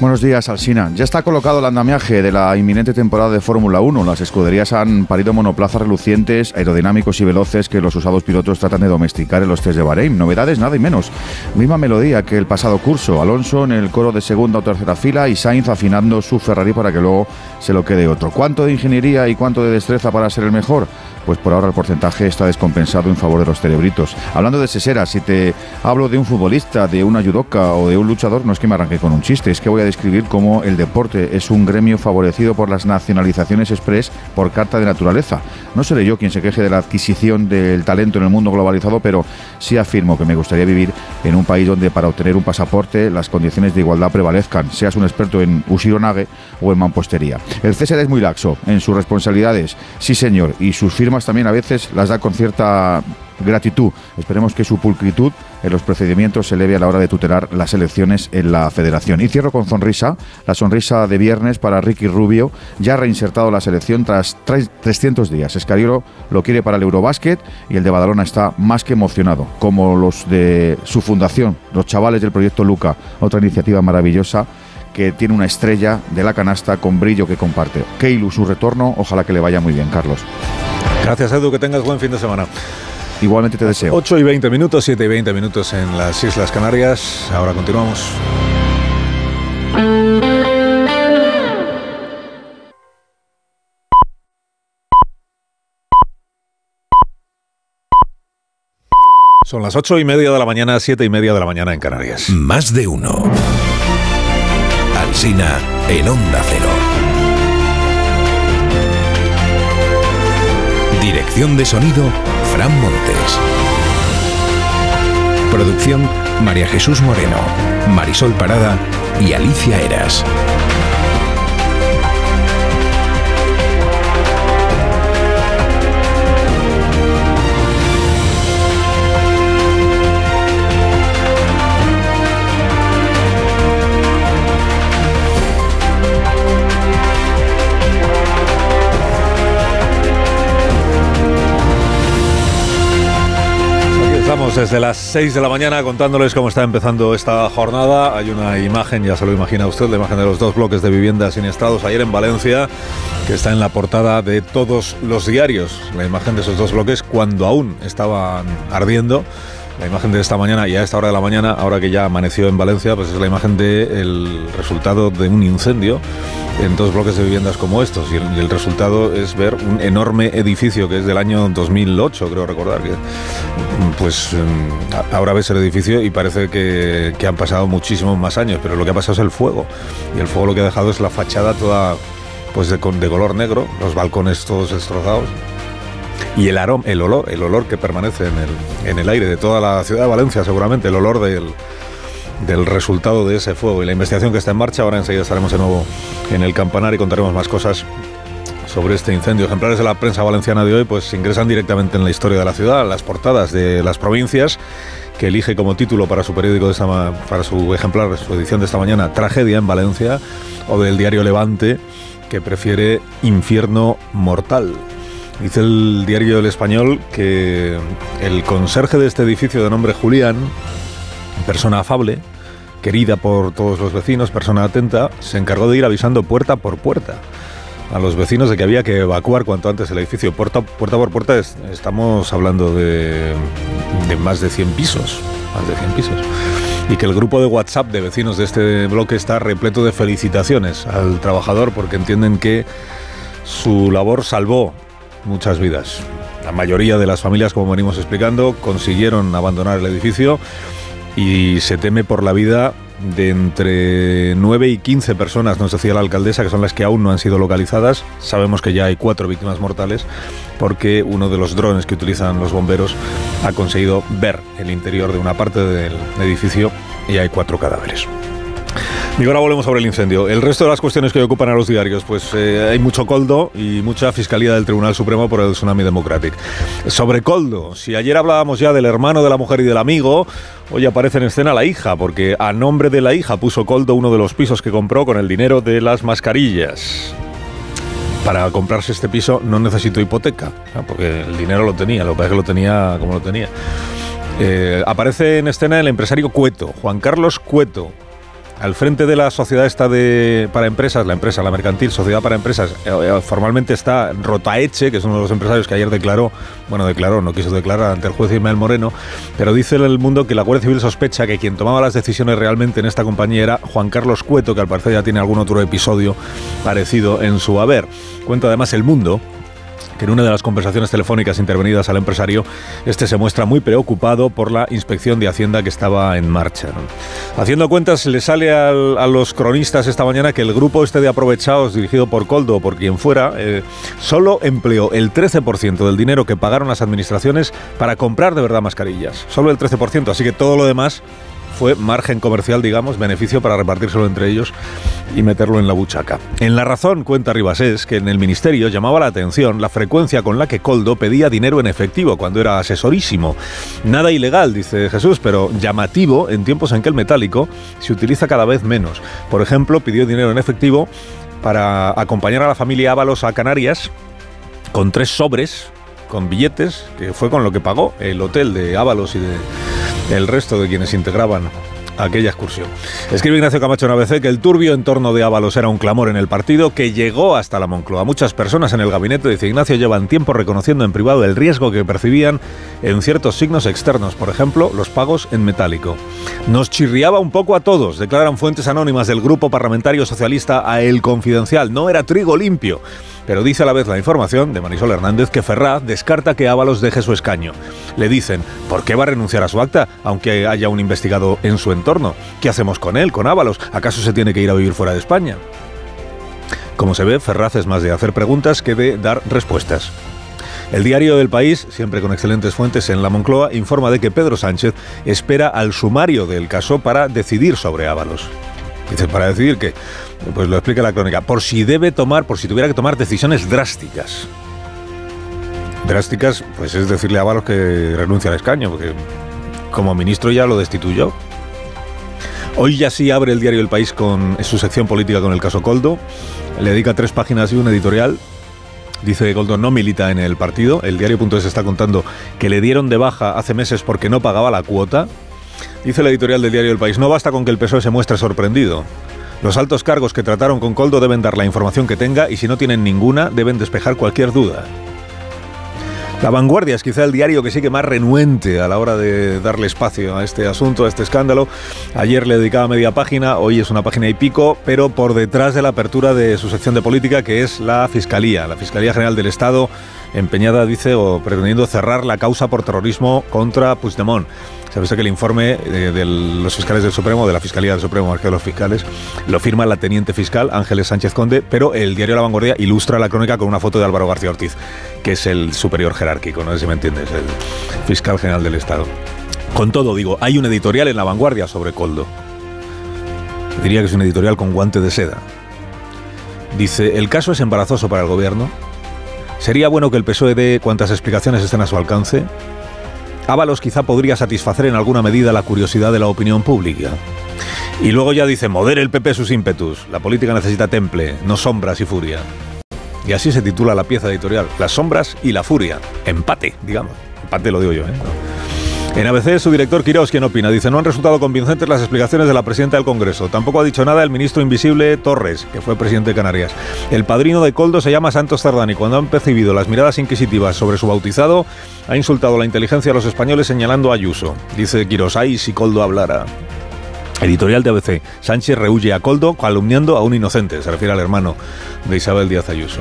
[0.00, 0.90] Buenos días, Alsina.
[0.94, 4.04] Ya está colocado el andamiaje de la inminente temporada de Fórmula 1.
[4.04, 8.88] Las escuderías han parido monoplazas relucientes, aerodinámicos y veloces que los usados pilotos tratan de
[8.88, 10.18] domesticar en los test de Bahrein.
[10.18, 11.10] Novedades, nada y menos.
[11.54, 13.22] Misma melodía que el pasado curso.
[13.22, 16.92] Alonso en el coro de segunda o tercera fila y Sainz afinando su Ferrari para
[16.92, 17.26] que luego
[17.60, 18.30] se lo quede otro.
[18.30, 20.88] ¿Cuánto de ingeniería y cuánto de destreza para ser el mejor?
[21.24, 24.16] pues por ahora el porcentaje está descompensado en favor de los cerebritos.
[24.34, 28.06] Hablando de Sesera, si te hablo de un futbolista, de una judoka o de un
[28.06, 30.62] luchador, no es que me arranque con un chiste, es que voy a describir cómo
[30.62, 35.40] el deporte es un gremio favorecido por las nacionalizaciones express por carta de naturaleza.
[35.74, 39.00] No seré yo quien se queje de la adquisición del talento en el mundo globalizado,
[39.00, 39.24] pero
[39.58, 40.92] sí afirmo que me gustaría vivir
[41.24, 45.02] en un país donde para obtener un pasaporte las condiciones de igualdad prevalezcan, seas un
[45.02, 46.28] experto en usironague
[46.60, 47.40] o en mampostería.
[47.64, 51.52] El CSD es muy laxo en sus responsabilidades, sí señor, y sus firmas también a
[51.52, 53.02] veces las da con cierta
[53.40, 53.92] gratitud.
[54.16, 55.32] Esperemos que su pulcritud
[55.62, 59.20] en los procedimientos se eleve a la hora de tutelar las elecciones en la federación.
[59.20, 60.16] Y cierro con sonrisa,
[60.46, 65.56] la sonrisa de viernes para Ricky Rubio, ya reinsertado la selección tras 300 días.
[65.56, 69.96] Escariolo lo quiere para el Eurobásquet y el de Badalona está más que emocionado, como
[69.96, 74.46] los de su fundación, los chavales del proyecto Luca, otra iniciativa maravillosa
[74.92, 77.84] que tiene una estrella de la canasta con brillo que comparte.
[77.98, 80.20] Keilu, su retorno, ojalá que le vaya muy bien, Carlos.
[81.02, 82.46] Gracias, Edu, que tengas buen fin de semana.
[83.20, 83.94] Igualmente te deseo.
[83.94, 87.30] 8 y 20 minutos, 7 y 20 minutos en las Islas Canarias.
[87.32, 88.10] Ahora continuamos.
[99.44, 101.78] Son las ocho y media de la mañana, siete y media de la mañana en
[101.78, 102.30] Canarias.
[102.30, 103.30] Más de uno.
[104.98, 105.58] Alsina
[105.88, 106.68] en Onda Cero.
[111.02, 112.10] Dirección de sonido,
[112.54, 113.40] Fran Montes.
[115.50, 116.08] Producción,
[116.44, 117.36] María Jesús Moreno,
[117.88, 118.78] Marisol Parada
[119.20, 120.24] y Alicia Eras.
[144.54, 148.16] Desde las 6 de la mañana contándoles cómo está empezando esta jornada.
[148.16, 150.90] Hay una imagen, ya se lo imagina usted, la imagen de los dos bloques de
[150.90, 152.68] viviendas siniestrados ayer en Valencia,
[153.26, 155.80] que está en la portada de todos los diarios.
[155.96, 159.24] La imagen de esos dos bloques cuando aún estaban ardiendo.
[159.80, 162.04] La imagen de esta mañana y a esta hora de la mañana, ahora que ya
[162.04, 166.00] amaneció en Valencia, pues es la imagen del resultado de un incendio
[166.62, 168.06] en dos bloques de viviendas como estos.
[168.12, 172.82] Y el, resultado es ver un enorme edificio que es del año 2008, creo recordar.
[172.82, 172.92] que
[173.98, 174.30] Pues
[175.12, 178.84] ahora ves el edificio y parece que, que han pasado muchísimos más años, pero lo
[178.84, 179.66] que ha pasado es el fuego.
[180.16, 181.96] Y el fuego lo que ha dejado es la fachada toda
[182.54, 185.24] pues de color negro, los balcones todos destrozados
[186.36, 189.36] y el aroma, el olor, el olor que permanece en el, en el aire de
[189.36, 191.46] toda la ciudad de Valencia, seguramente, el olor del,
[192.46, 194.82] del resultado de ese fuego y la investigación que está en marcha.
[194.82, 195.84] Ahora enseguida estaremos de nuevo
[196.32, 197.84] en el campanar y contaremos más cosas
[198.66, 199.46] sobre este incendio.
[199.46, 202.52] Ejemplares de la prensa valenciana de hoy pues ingresan directamente en la historia de la
[202.52, 204.58] ciudad, las portadas de las provincias
[205.18, 208.66] que elige como título para su periódico de esta, para su ejemplar, su edición de
[208.66, 210.18] esta mañana, Tragedia en Valencia,
[210.68, 211.78] o del diario Levante,
[212.28, 214.74] que prefiere Infierno Mortal.
[215.40, 217.78] Dice el diario El Español que
[218.20, 220.36] el conserje de este edificio de nombre Julián,
[221.46, 222.18] persona afable,
[222.82, 227.16] querida por todos los vecinos, persona atenta, se encargó de ir avisando puerta por puerta
[227.92, 230.32] a los vecinos de que había que evacuar cuanto antes el edificio.
[230.32, 233.34] Puerta, puerta por puerta es, estamos hablando de,
[234.08, 235.20] de más de 100 pisos,
[235.54, 236.14] más de 100 pisos
[236.90, 240.86] y que el grupo de WhatsApp de vecinos de este bloque está repleto de felicitaciones
[240.86, 242.66] al trabajador porque entienden que
[243.44, 244.74] su labor salvó
[245.26, 246.00] muchas vidas.
[246.44, 250.38] La mayoría de las familias, como venimos explicando, consiguieron abandonar el edificio
[251.16, 252.74] y se teme por la vida
[253.16, 257.02] de entre 9 y 15 personas, nos decía la alcaldesa, que son las que aún
[257.02, 258.04] no han sido localizadas.
[258.20, 260.06] Sabemos que ya hay cuatro víctimas mortales
[260.58, 262.94] porque uno de los drones que utilizan los bomberos
[263.44, 266.70] ha conseguido ver el interior de una parte del edificio
[267.08, 268.06] y hay cuatro cadáveres.
[269.16, 270.28] Y ahora volvemos sobre el incendio.
[270.28, 273.52] El resto de las cuestiones que ocupan a los diarios, pues eh, hay mucho coldo
[273.54, 276.34] y mucha fiscalía del Tribunal Supremo por el Tsunami Democratic.
[276.88, 280.26] Sobre coldo, si ayer hablábamos ya del hermano de la mujer y del amigo,
[280.72, 284.10] hoy aparece en escena la hija, porque a nombre de la hija puso coldo uno
[284.10, 287.14] de los pisos que compró con el dinero de las mascarillas.
[288.24, 290.50] Para comprarse este piso no necesito hipoteca,
[290.88, 293.48] porque el dinero lo tenía, lo que pasa es que lo tenía como lo tenía.
[294.40, 297.92] Eh, aparece en escena el empresario Cueto, Juan Carlos Cueto,
[298.60, 302.36] al frente de la sociedad esta de, para empresas, la empresa, la mercantil, sociedad para
[302.36, 306.32] empresas, eh, formalmente está Rotaeche, que es uno de los empresarios que ayer declaró,
[306.68, 308.92] bueno, declaró, no quiso declarar ante el juez Ismael Moreno,
[309.36, 312.80] pero dice el mundo que la Guardia Civil sospecha que quien tomaba las decisiones realmente
[312.80, 316.14] en esta compañía era Juan Carlos Cueto, que al parecer ya tiene algún otro episodio
[316.62, 317.86] parecido en su haber.
[318.24, 319.20] Cuenta además el mundo
[319.98, 322.44] que en una de las conversaciones telefónicas intervenidas al empresario,
[322.86, 326.68] este se muestra muy preocupado por la inspección de Hacienda que estaba en marcha.
[327.36, 331.08] Haciendo cuentas, le sale al, a los cronistas esta mañana que el grupo este de
[331.08, 333.62] aprovechados, dirigido por Coldo o por quien fuera, eh,
[334.00, 339.26] solo empleó el 13% del dinero que pagaron las administraciones para comprar de verdad mascarillas.
[339.28, 341.02] Solo el 13%, así que todo lo demás
[341.54, 344.52] fue margen comercial, digamos, beneficio para repartírselo entre ellos
[345.16, 346.18] y meterlo en la buchaca.
[346.40, 350.38] En la razón, cuenta Ribasés, que en el ministerio llamaba la atención la frecuencia con
[350.38, 353.36] la que Coldo pedía dinero en efectivo cuando era asesorísimo.
[353.84, 357.48] Nada ilegal, dice Jesús, pero llamativo en tiempos en que el metálico
[357.78, 359.00] se utiliza cada vez menos.
[359.30, 360.88] Por ejemplo, pidió dinero en efectivo
[361.42, 363.90] para acompañar a la familia Ábalos a Canarias
[364.72, 365.70] con tres sobres
[366.14, 370.28] con billetes, que fue con lo que pagó el hotel de Ábalos y de el
[370.28, 371.50] resto de quienes integraban
[371.98, 372.68] aquella excursión.
[373.10, 376.14] Escribe Ignacio Camacho en ABC que el turbio entorno de Ábalos era un clamor en
[376.14, 378.04] el partido que llegó hasta la Moncloa.
[378.04, 381.84] Muchas personas en el gabinete, dice Ignacio, llevan tiempo reconociendo en privado el riesgo que
[381.84, 382.40] percibían
[382.82, 385.96] en ciertos signos externos, por ejemplo, los pagos en metálico.
[386.46, 391.02] Nos chirriaba un poco a todos, declaran fuentes anónimas del grupo parlamentario socialista a El
[391.02, 391.72] Confidencial.
[391.72, 392.80] No era trigo limpio.
[393.26, 396.80] Pero dice a la vez la información de Marisol Hernández que Ferraz descarta que Ábalos
[396.80, 397.52] deje su escaño.
[397.96, 401.58] Le dicen, ¿por qué va a renunciar a su acta, aunque haya un investigado en
[401.58, 402.14] su entorno?
[402.40, 403.60] ¿Qué hacemos con él, con Ábalos?
[403.72, 405.36] ¿Acaso se tiene que ir a vivir fuera de España?
[406.76, 409.90] Como se ve, Ferraz es más de hacer preguntas que de dar respuestas.
[410.72, 414.36] El diario del país, siempre con excelentes fuentes en la Moncloa, informa de que Pedro
[414.36, 414.74] Sánchez
[415.04, 418.28] espera al sumario del caso para decidir sobre Ábalos.
[418.90, 419.74] Dice, para decidir que,
[420.34, 423.48] pues lo explica la crónica, por si debe tomar, por si tuviera que tomar decisiones
[423.48, 424.28] drásticas.
[425.88, 428.92] Drásticas, pues es decirle a Ábalos que renuncia al escaño, porque
[429.70, 431.12] como ministro ya lo destituyó.
[432.56, 435.60] Hoy ya sí abre el diario El País con su sección política con el caso
[435.60, 435.98] Coldo.
[436.60, 438.16] Le dedica tres páginas y un editorial
[439.04, 440.80] Dice que Coldo no milita en el partido.
[440.82, 442.04] El diario.es está contando
[442.38, 445.08] que le dieron de baja hace meses porque no pagaba la cuota.
[445.84, 448.16] Dice la editorial del diario El País, no basta con que el PSOE se muestre
[448.16, 448.84] sorprendido.
[449.42, 452.48] Los altos cargos que trataron con Coldo deben dar la información que tenga y si
[452.48, 454.64] no tienen ninguna deben despejar cualquier duda.
[456.22, 459.66] La vanguardia es quizá el diario que sigue más renuente a la hora de darle
[459.66, 461.48] espacio a este asunto, a este escándalo.
[461.94, 465.60] Ayer le dedicaba media página, hoy es una página y pico, pero por detrás de
[465.60, 469.26] la apertura de su sección de política, que es la Fiscalía, la Fiscalía General del
[469.26, 469.68] Estado,
[470.14, 474.26] empeñada, dice, o pretendiendo cerrar la causa por terrorismo contra Puigdemont.
[474.74, 478.08] Sabes que el informe eh, de los fiscales del Supremo, de la Fiscalía del Supremo,
[478.08, 478.84] más de los fiscales,
[479.28, 483.08] lo firma la teniente fiscal Ángeles Sánchez Conde, pero el diario La Vanguardia ilustra la
[483.08, 484.56] crónica con una foto de Álvaro García Ortiz,
[485.04, 487.22] que es el superior jerárquico, no sé si me entiendes, el
[487.86, 488.84] fiscal general del Estado.
[489.54, 492.04] Con todo, digo, hay un editorial en La Vanguardia sobre Coldo.
[493.62, 495.18] Diría que es un editorial con guante de seda.
[496.58, 498.50] Dice, el caso es embarazoso para el gobierno.
[499.38, 502.24] Sería bueno que el PSOE dé cuantas explicaciones estén a su alcance.
[503.26, 506.90] Ábalos quizá podría satisfacer en alguna medida la curiosidad de la opinión pública.
[507.82, 509.86] Y luego ya dice, modere el PP sus ímpetus.
[509.90, 512.20] La política necesita temple, no sombras y furia.
[513.06, 515.78] Y así se titula la pieza editorial, Las sombras y la furia.
[516.04, 516.92] Empate, digamos.
[517.22, 517.92] Empate lo digo yo, ¿eh?
[518.96, 522.34] En ABC, su director Quirós, quien opina, dice, no han resultado convincentes las explicaciones de
[522.34, 523.28] la presidenta del Congreso.
[523.28, 526.52] Tampoco ha dicho nada el ministro invisible Torres, que fue presidente de Canarias.
[526.92, 530.54] El padrino de Coldo se llama Santos Cerdán y cuando han percibido las miradas inquisitivas
[530.54, 531.44] sobre su bautizado,
[531.88, 534.36] ha insultado la inteligencia de los españoles señalando a Ayuso.
[534.56, 536.24] Dice Quirós, ay, si Coldo hablara.
[537.24, 538.02] Editorial de ABC.
[538.20, 540.62] Sánchez rehuye a Coldo calumniando a un inocente.
[540.62, 541.36] Se refiere al hermano
[541.86, 542.80] de Isabel Díaz Ayuso.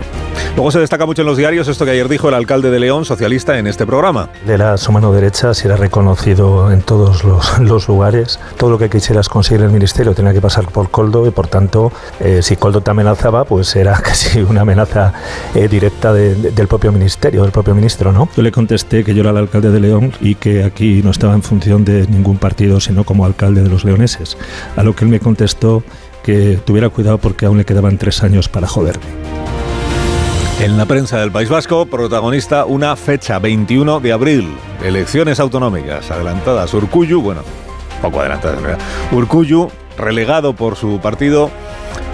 [0.56, 3.06] Luego se destaca mucho en los diarios esto que ayer dijo el alcalde de León,
[3.06, 4.30] socialista, en este programa.
[4.48, 7.24] Era su mano derecha, si era reconocido en todos
[7.60, 8.40] los, lugares.
[8.58, 11.48] Todo lo que quisieras conseguir en el ministerio tenía que pasar por Coldo y por
[11.48, 15.14] tanto, eh, si Coldo te amenazaba, pues era casi una amenaza
[15.56, 18.28] eh, directa del propio ministerio, del propio ministro, ¿no?
[18.36, 21.34] Yo le contesté que yo era el alcalde de León y que aquí no estaba
[21.34, 24.33] en función de ningún partido, sino como alcalde de los leoneses.
[24.76, 25.84] A lo que él me contestó
[26.24, 29.04] que tuviera cuidado porque aún le quedaban tres años para joderme.
[30.60, 36.74] En la prensa del País Vasco, protagonista una fecha, 21 de abril, elecciones autonómicas adelantadas.
[36.74, 37.42] Urcuyu, bueno,
[38.02, 38.86] poco adelantadas en realidad.
[39.12, 41.50] Urcuyu, relegado por su partido,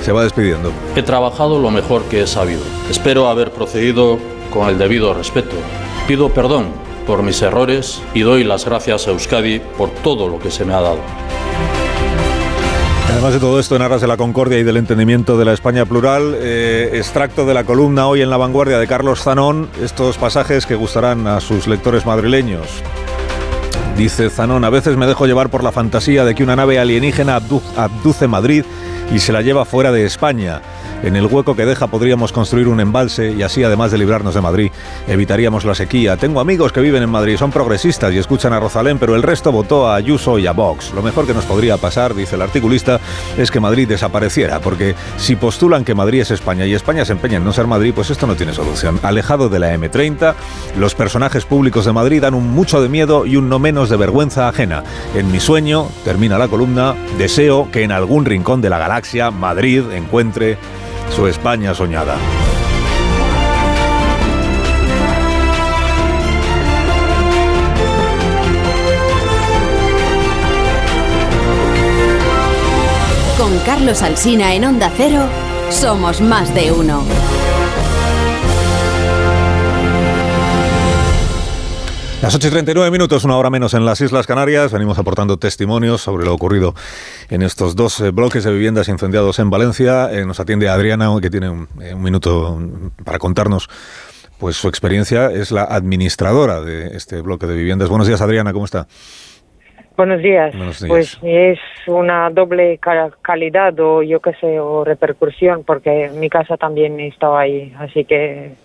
[0.02, 0.72] se va despidiendo.
[0.96, 2.62] He trabajado lo mejor que he sabido.
[2.90, 4.18] Espero haber procedido
[4.52, 5.56] con el debido respeto.
[6.08, 6.68] Pido perdón
[7.06, 10.74] por mis errores y doy las gracias a Euskadi por todo lo que se me
[10.74, 11.00] ha dado.
[13.12, 15.86] Además de todo esto, en aras de la concordia y del entendimiento de la España
[15.86, 20.66] plural, eh, extracto de la columna hoy en la vanguardia de Carlos Zanón, estos pasajes
[20.66, 22.68] que gustarán a sus lectores madrileños.
[23.98, 27.42] Dice Zanón, a veces me dejo llevar por la fantasía de que una nave alienígena
[27.76, 28.64] abduce Madrid
[29.14, 30.62] y se la lleva fuera de España.
[31.02, 34.42] En el hueco que deja podríamos construir un embalse y así, además de librarnos de
[34.42, 34.72] Madrid,
[35.08, 36.18] evitaríamos la sequía.
[36.18, 39.52] Tengo amigos que viven en Madrid, son progresistas y escuchan a Rosalén, pero el resto
[39.52, 40.94] votó a Ayuso y a Vox.
[40.94, 43.00] Lo mejor que nos podría pasar, dice el articulista,
[43.38, 47.38] es que Madrid desapareciera, porque si postulan que Madrid es España y España se empeña
[47.38, 49.00] en no ser Madrid, pues esto no tiene solución.
[49.02, 50.36] Alejado de la M30,
[50.78, 53.96] los personajes públicos de Madrid dan un mucho de miedo y un no menos de
[53.96, 54.84] vergüenza ajena.
[55.16, 59.84] En mi sueño, termina la columna, deseo que en algún rincón de la galaxia Madrid
[59.92, 60.58] encuentre
[61.12, 62.16] su España soñada.
[73.38, 75.24] Con Carlos Alsina en Onda Cero,
[75.70, 77.04] somos más de uno.
[82.22, 84.74] Las 8 y 39 minutos, una hora menos en las Islas Canarias.
[84.74, 86.74] Venimos aportando testimonios sobre lo ocurrido
[87.30, 90.10] en estos dos eh, bloques de viviendas incendiados en Valencia.
[90.12, 91.48] Eh, nos atiende Adriana, que tiene
[91.82, 92.60] eh, un, minuto
[93.06, 93.70] para contarnos
[94.38, 95.28] pues su experiencia.
[95.32, 97.88] Es la administradora de este bloque de viviendas.
[97.88, 98.86] Buenos días, Adriana, ¿cómo está?
[99.96, 100.54] Buenos días.
[100.90, 102.82] Pues es una doble
[103.22, 107.74] calidad o yo qué sé, o repercusión, porque mi casa también estaba ahí.
[107.80, 108.56] Así que,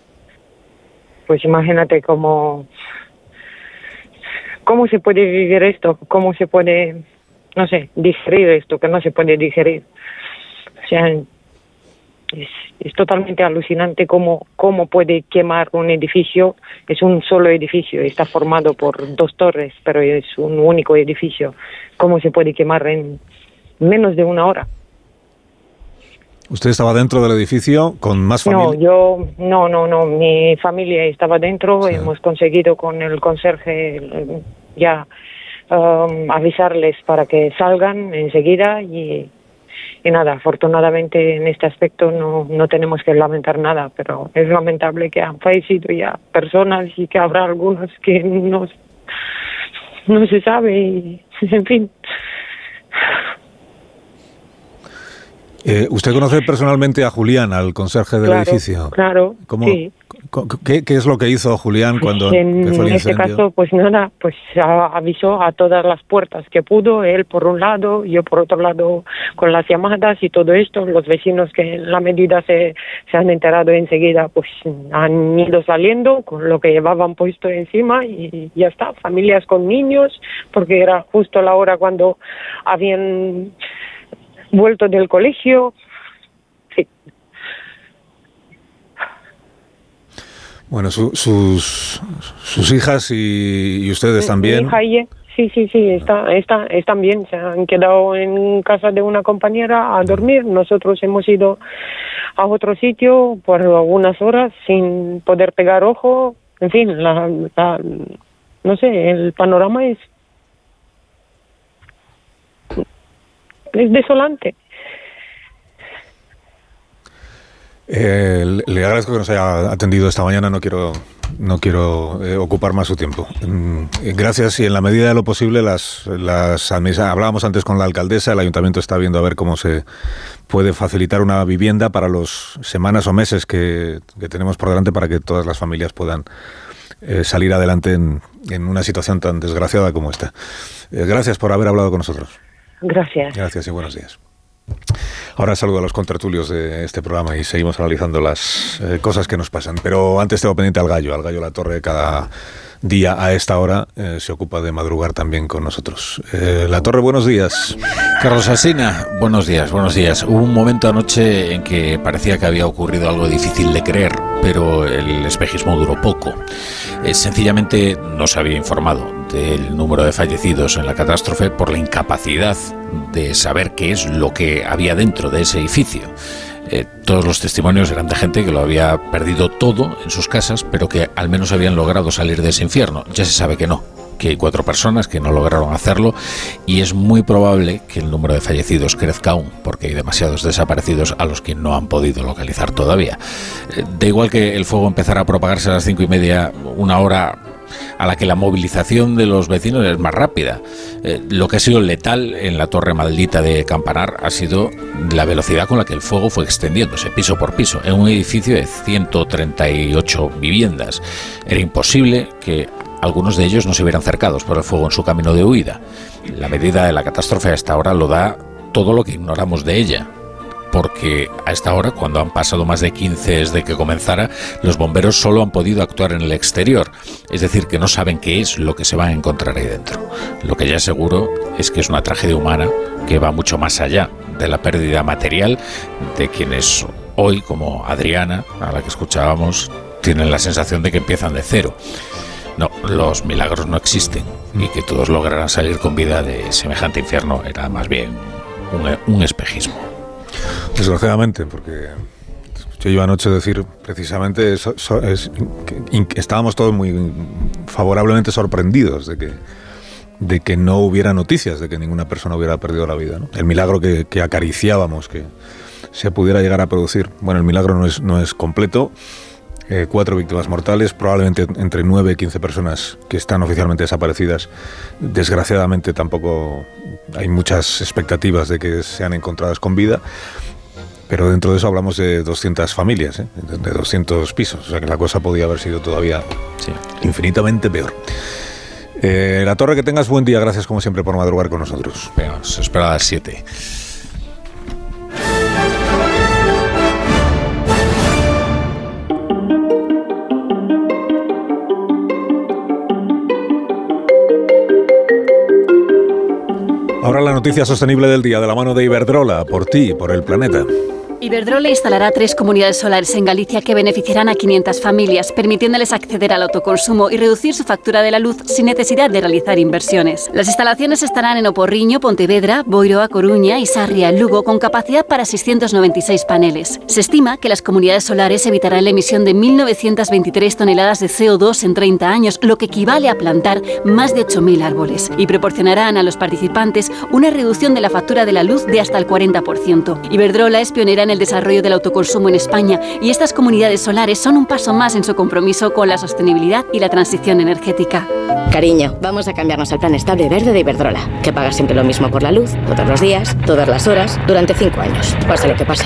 [1.25, 2.67] pues imagínate cómo
[4.65, 5.97] ¿Cómo se puede vivir esto?
[6.07, 7.03] ¿Cómo se puede,
[7.55, 9.83] no sé, digerir esto que no se puede digerir?
[10.83, 16.55] O sea, es, totalmente alucinante cómo, cómo puede quemar un edificio.
[16.87, 21.53] Es un solo edificio, está formado por dos torres, pero es un único edificio.
[21.97, 23.19] ¿Cómo se puede quemar en
[23.79, 24.67] menos de una hora?
[26.49, 28.65] ¿Usted estaba dentro del edificio con más familia?
[28.65, 34.01] No, yo, no, no, no, mi familia estaba dentro, hemos conseguido con el conserje
[34.75, 35.07] ya
[35.71, 39.29] um, avisarles para que salgan enseguida y
[40.05, 45.09] y nada, afortunadamente en este aspecto no, no tenemos que lamentar nada, pero es lamentable
[45.09, 48.67] que han fallecido ya personas y que habrá algunos que no,
[50.05, 51.89] no se sabe y en fin.
[55.67, 58.89] Eh, ¿Usted conoce personalmente a Julián, al conserje del Claro, edificio?
[58.91, 59.91] Claro, ¿Cómo- sí.
[60.65, 64.35] ¿Qué, qué es lo que hizo Julián cuando en el este caso, pues nada, pues
[64.55, 69.05] avisó a todas las puertas que pudo, él por un lado, yo por otro lado
[69.35, 72.75] con las llamadas y todo esto, los vecinos que en la medida se,
[73.09, 74.47] se han enterado enseguida, pues
[74.91, 80.19] han ido saliendo con lo que llevaban puesto encima y ya está, familias con niños,
[80.51, 82.17] porque era justo la hora cuando
[82.65, 83.51] habían
[84.57, 85.73] vuelto del colegio,
[86.75, 86.87] sí.
[90.69, 92.01] Bueno, su- sus,
[92.43, 94.67] sus hijas y, y ustedes también.
[94.67, 97.27] Mi hija sí, sí, sí, está, está, están bien.
[97.29, 100.43] Se han quedado en casa de una compañera a dormir.
[100.45, 101.59] Nosotros hemos ido
[102.35, 106.35] a otro sitio por algunas horas sin poder pegar ojo.
[106.61, 107.79] En fin, la, la-
[108.63, 109.97] no sé, el panorama es
[113.75, 114.55] es desolante.
[117.87, 120.49] Eh, le agradezco que nos haya atendido esta mañana.
[120.49, 120.93] No quiero,
[121.37, 123.27] no quiero eh, ocupar más su tiempo.
[123.45, 127.77] Mm, eh, Gracias y en la medida de lo posible las, las hablábamos antes con
[127.77, 128.33] la alcaldesa.
[128.33, 129.85] El ayuntamiento está viendo a ver cómo se
[130.47, 135.07] puede facilitar una vivienda para los semanas o meses que, que tenemos por delante para
[135.07, 136.23] que todas las familias puedan
[137.23, 140.33] salir adelante en, en una situación tan desgraciada como esta.
[140.89, 142.29] Gracias por haber hablado con nosotros.
[142.87, 143.35] Gracias.
[143.35, 144.19] Gracias y buenos días.
[145.37, 149.37] Ahora saludo a los contertulios de este programa y seguimos analizando las eh, cosas que
[149.37, 149.75] nos pasan.
[149.81, 152.29] Pero antes tengo pendiente al gallo, al gallo La Torre cada
[152.81, 156.21] día a esta hora eh, se ocupa de madrugar también con nosotros.
[156.31, 157.77] Eh, La Torre, buenos días.
[158.21, 160.23] Carlos Alsina, buenos días, buenos días.
[160.23, 164.85] Hubo un momento anoche en que parecía que había ocurrido algo difícil de creer, pero
[164.85, 166.33] el espejismo duró poco.
[167.03, 171.77] Eh, sencillamente no se había informado del número de fallecidos en la catástrofe por la
[171.77, 172.57] incapacidad
[173.11, 176.01] de saber qué es lo que había dentro de ese edificio.
[176.69, 180.63] Eh, todos los testimonios eran de gente que lo había perdido todo en sus casas,
[180.63, 183.03] pero que al menos habían logrado salir de ese infierno.
[183.13, 183.83] Ya se sabe que no,
[184.17, 186.13] que hay cuatro personas que no lograron hacerlo
[186.65, 191.15] y es muy probable que el número de fallecidos crezca aún, porque hay demasiados desaparecidos
[191.17, 193.19] a los que no han podido localizar todavía.
[193.75, 196.99] Eh, da igual que el fuego empezara a propagarse a las cinco y media, una
[196.99, 197.54] hora
[197.97, 200.61] a la que la movilización de los vecinos es más rápida.
[201.03, 204.71] Eh, lo que ha sido letal en la torre maldita de Campanar ha sido
[205.11, 208.55] la velocidad con la que el fuego fue extendiéndose piso por piso en un edificio
[208.55, 211.01] de 138 viviendas.
[211.45, 212.69] Era imposible que
[213.01, 215.81] algunos de ellos no se vieran cercados por el fuego en su camino de huida.
[216.37, 218.37] La medida de la catástrofe hasta ahora lo da
[218.71, 220.07] todo lo que ignoramos de ella
[220.75, 224.29] porque a esta hora, cuando han pasado más de 15 desde que comenzara,
[224.61, 226.91] los bomberos solo han podido actuar en el exterior,
[227.29, 230.09] es decir, que no saben qué es lo que se van a encontrar ahí dentro.
[230.43, 232.67] Lo que ya es seguro es que es una tragedia humana
[233.07, 235.57] que va mucho más allá de la pérdida material
[236.17, 236.85] de quienes
[237.15, 239.71] hoy, como Adriana, a la que escuchábamos,
[240.01, 241.77] tienen la sensación de que empiezan de cero.
[242.57, 247.43] No, los milagros no existen y que todos lograrán salir con vida de semejante infierno
[247.45, 248.09] era más bien
[248.73, 249.94] un, un espejismo.
[250.77, 251.87] Desgraciadamente, porque
[252.57, 255.31] escuché yo anoche decir precisamente eso, so- es
[255.65, 257.11] que estábamos todos muy
[257.67, 259.33] favorablemente sorprendidos de que
[260.17, 263.19] de que no hubiera noticias de que ninguna persona hubiera perdido la vida.
[263.33, 265.25] El milagro que, que acariciábamos que
[265.91, 267.09] se pudiera llegar a producir.
[267.19, 268.91] Bueno, el milagro no es, no es completo.
[269.67, 274.47] Eh, cuatro víctimas mortales, probablemente entre 9 y 15 personas que están oficialmente desaparecidas.
[274.99, 276.65] Desgraciadamente tampoco
[277.15, 280.01] hay muchas expectativas de que sean encontradas con vida.
[281.07, 283.27] Pero dentro de eso hablamos de 200 familias, ¿eh?
[283.35, 286.23] de de 200 pisos, o sea que la cosa podía haber sido todavía
[287.03, 287.93] infinitamente peor.
[289.01, 292.11] Eh, la Torre, que tengas buen día, gracias como siempre por madrugar con nosotros.
[292.15, 293.45] Venga, os espero a las 7.
[307.05, 310.23] Ahora la noticia sostenible del día de la mano de Iberdrola, por ti, por el
[310.23, 310.65] planeta.
[311.21, 316.43] Iberdrola instalará tres comunidades solares en Galicia que beneficiarán a 500 familias, permitiéndoles acceder al
[316.43, 320.29] autoconsumo y reducir su factura de la luz sin necesidad de realizar inversiones.
[320.33, 325.25] Las instalaciones estarán en Oporriño, Pontevedra, Boiro, A Coruña y Sarria, Lugo, con capacidad para
[325.25, 326.81] 696 paneles.
[326.87, 331.73] Se estima que las comunidades solares evitarán la emisión de 1.923 toneladas de CO2 en
[331.73, 336.17] 30 años, lo que equivale a plantar más de 8.000 árboles, y proporcionarán a los
[336.17, 340.11] participantes una reducción de la factura de la luz de hasta el 40%.
[340.11, 344.35] Iberdrola es pionera en el desarrollo del autoconsumo en España y estas comunidades solares son
[344.35, 348.07] un paso más en su compromiso con la sostenibilidad y la transición energética.
[348.51, 352.09] Cariño, vamos a cambiarnos al plan estable verde de Iberdrola, que paga siempre lo mismo
[352.09, 355.65] por la luz, todos los días, todas las horas, durante cinco años, pase lo que
[355.65, 355.85] pase.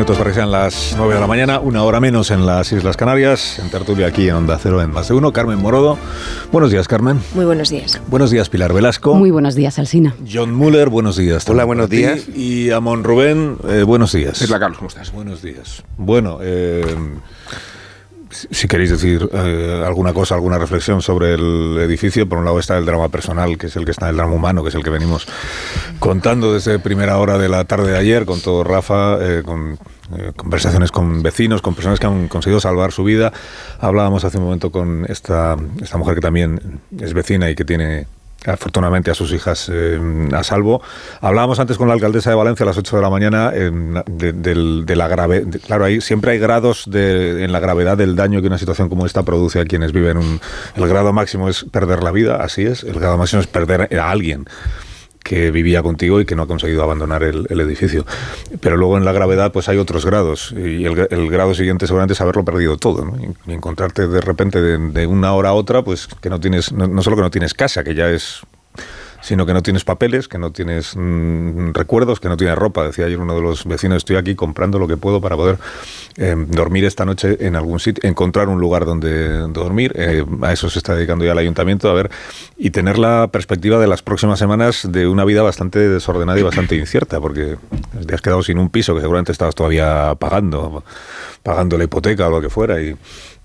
[0.00, 2.96] Minutos para que sean las 9 de la mañana, una hora menos en las Islas
[2.96, 5.30] Canarias, en tertulia aquí en Onda Cero en Más de Uno.
[5.30, 5.98] Carmen Morodo.
[6.50, 7.20] Buenos días, Carmen.
[7.34, 8.00] Muy buenos días.
[8.06, 9.14] Buenos días, Pilar Velasco.
[9.14, 10.14] Muy buenos días, Alsina.
[10.26, 11.46] John Muller, buenos días.
[11.50, 12.30] Hola, buenos días.
[12.34, 14.40] Y Amon Rubén, eh, buenos días.
[14.40, 15.12] Hola, Carlos, ¿cómo estás?
[15.12, 15.84] Buenos días.
[15.98, 16.96] Bueno, eh,
[18.30, 22.78] si queréis decir eh, alguna cosa, alguna reflexión sobre el edificio, por un lado está
[22.78, 24.90] el drama personal, que es el que está, el drama humano, que es el que
[24.90, 25.26] venimos
[25.98, 29.78] contando desde primera hora de la tarde de ayer, con todo Rafa, eh, con
[30.16, 33.32] eh, conversaciones con vecinos, con personas que han conseguido salvar su vida.
[33.78, 38.06] Hablábamos hace un momento con esta, esta mujer que también es vecina y que tiene
[38.46, 39.98] afortunadamente a sus hijas eh,
[40.32, 40.82] a salvo.
[41.20, 43.70] Hablábamos antes con la alcaldesa de Valencia a las 8 de la mañana eh,
[44.06, 45.44] de, la grave.
[45.66, 49.22] claro, ahí siempre hay grados en la gravedad del daño que una situación como esta
[49.22, 50.16] produce a quienes viven.
[50.16, 50.40] Un,
[50.74, 52.82] el grado máximo es perder la vida, así es.
[52.82, 54.46] El grado máximo es perder a alguien
[55.22, 58.04] que vivía contigo y que no ha conseguido abandonar el, edificio.
[58.60, 62.20] Pero luego en la gravedad pues hay otros grados y el, grado siguiente seguramente es
[62.20, 63.06] haberlo perdido todo
[63.46, 67.16] y, encontrarte de repente de, una hora a otra pues que no tienes, no solo
[67.16, 68.42] que no tienes casa, que ya es
[69.20, 72.84] sino que no tienes papeles, que no tienes mm, recuerdos, que no tienes ropa.
[72.84, 75.58] Decía ayer uno de los vecinos, estoy aquí comprando lo que puedo para poder
[76.16, 79.92] eh, dormir esta noche en algún sitio, encontrar un lugar donde dormir.
[79.96, 82.10] Eh, a eso se está dedicando ya el ayuntamiento, a ver,
[82.56, 86.76] y tener la perspectiva de las próximas semanas de una vida bastante desordenada y bastante
[86.76, 87.56] incierta, porque
[88.06, 90.82] te has quedado sin un piso que seguramente estabas todavía pagando,
[91.42, 92.96] pagando la hipoteca o lo que fuera, y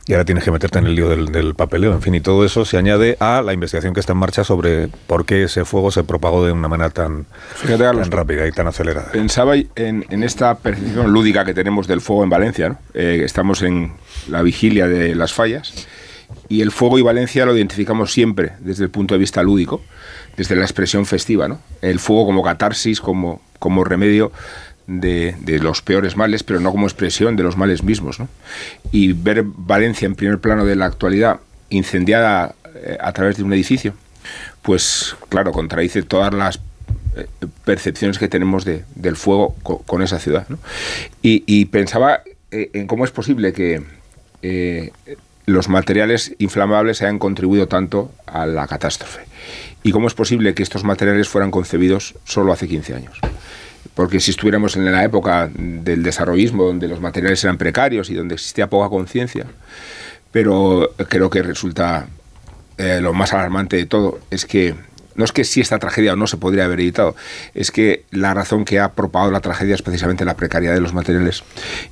[0.08, 2.64] y ahora tienes que meterte en el lío del, papeleo, en fin, y todo eso
[2.64, 6.04] se añade a la investigación que está en marcha sobre por qué ese fuego se
[6.04, 7.26] propagó de una manera tan,
[8.12, 9.12] rápida y tan acelerada.
[9.12, 12.80] Pensaba en, esta percepción lúdica que tenemos del fuego en Valencia, ¿no?
[12.94, 13.94] Eh, estamos en
[14.30, 15.88] la vigilia de las fallas
[16.50, 19.82] y el fuego y Valencia lo identificamos siempre desde el punto de vista lúdico,
[20.38, 21.60] desde la expresión festiva, ¿no?
[21.82, 24.32] El fuego como catarsis, como, como remedio
[24.88, 28.18] de, los peores males, pero no como expresión de los males mismos.
[28.92, 31.40] Y ver Valencia en primer plano de la actualidad
[31.70, 33.94] incendiada eh, a través de un edificio,
[34.62, 36.60] pues claro, contradice todas las
[37.16, 37.28] eh,
[37.64, 40.48] percepciones que tenemos de, del fuego con, esa ciudad.
[41.22, 42.22] Y, pensaba
[42.52, 43.82] eh, en cómo es posible que
[45.48, 49.22] los materiales inflamables hayan contribuido tanto a la catástrofe.
[49.82, 53.20] Y cómo es posible que estos materiales fueran concebidos solo hace 15 años
[53.94, 58.36] porque si estuviéramos en la época del desarrollismo, donde los materiales eran precarios y donde
[58.36, 59.46] existía poca conciencia,
[60.32, 62.08] pero creo que resulta
[62.78, 64.76] eh, lo más alarmante de todo es que
[65.16, 67.16] no es que si esta tragedia o no se podría haber evitado,
[67.54, 70.94] es que la razón que ha propagado la tragedia es precisamente la precariedad de los
[70.94, 71.44] materiales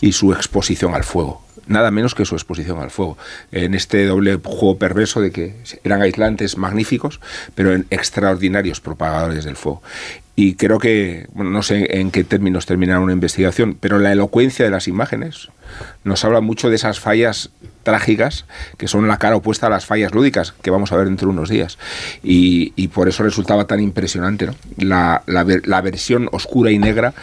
[0.01, 3.17] y su exposición al fuego nada menos que su exposición al fuego.
[3.51, 7.19] En este doble juego perverso de que eran aislantes magníficos,
[7.55, 9.81] pero en extraordinarios propagadores del fuego.
[10.35, 14.65] Y creo que, bueno, no sé en qué términos terminará una investigación, pero la elocuencia
[14.65, 15.49] de las imágenes
[16.03, 17.51] nos habla mucho de esas fallas
[17.83, 18.45] trágicas
[18.77, 21.33] que son la cara opuesta a las fallas lúdicas que vamos a ver dentro de
[21.33, 21.77] unos días.
[22.23, 27.13] Y, por eso resultaba tan impresionante la, la, la, versión oscura y negra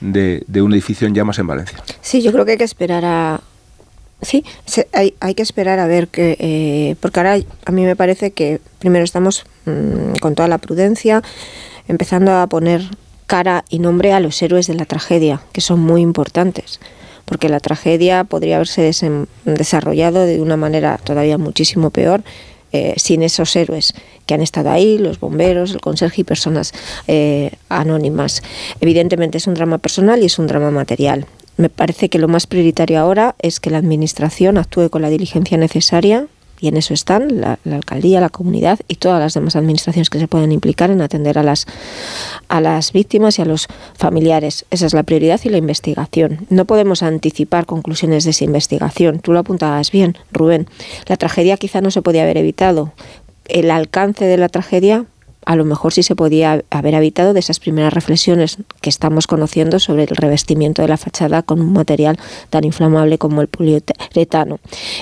[0.00, 1.78] de, de un edificio en llamas en Valencia.
[2.00, 3.40] Sí, yo creo que hay que esperar a,
[4.20, 4.44] Sí,
[4.92, 8.60] hay, hay, que esperar a ver que, eh, porque ahora a mí me parece que
[8.80, 11.22] primero estamos mm, con toda la prudencia
[11.88, 12.82] empezando a poner
[13.26, 16.80] cara y nombre a los héroes de la tragedia, que son muy importantes,
[17.24, 18.90] porque la tragedia podría haberse
[19.44, 22.22] desarrollado de una manera todavía muchísimo peor
[22.70, 23.94] eh, sin esos héroes
[24.26, 26.72] que han estado ahí, los bomberos, el conserje y personas
[27.06, 28.42] eh, anónimas.
[28.80, 31.26] Evidentemente es un drama personal y es un drama material.
[31.56, 35.56] Me parece que lo más prioritario ahora es que la Administración actúe con la diligencia
[35.56, 36.26] necesaria
[36.60, 40.28] y en eso están la, alcaldía, la comunidad y todas las demás administraciones que se
[40.28, 41.66] pueden implicar en atender a las,
[42.48, 44.66] a las víctimas y a los familiares.
[44.70, 46.46] Esa es la prioridad y la investigación.
[46.50, 49.20] No podemos anticipar conclusiones de esa investigación.
[49.20, 50.68] Tú lo apuntabas bien, Rubén.
[51.06, 52.92] La tragedia quizá no se podía haber evitado.
[53.46, 55.06] El alcance de la tragedia
[55.48, 59.78] a lo mejor sí se podía haber evitado de esas primeras reflexiones que estamos conociendo
[59.78, 62.18] sobre el revestimiento de la fachada con un material
[62.50, 64.58] tan inflamable como el poliuretano.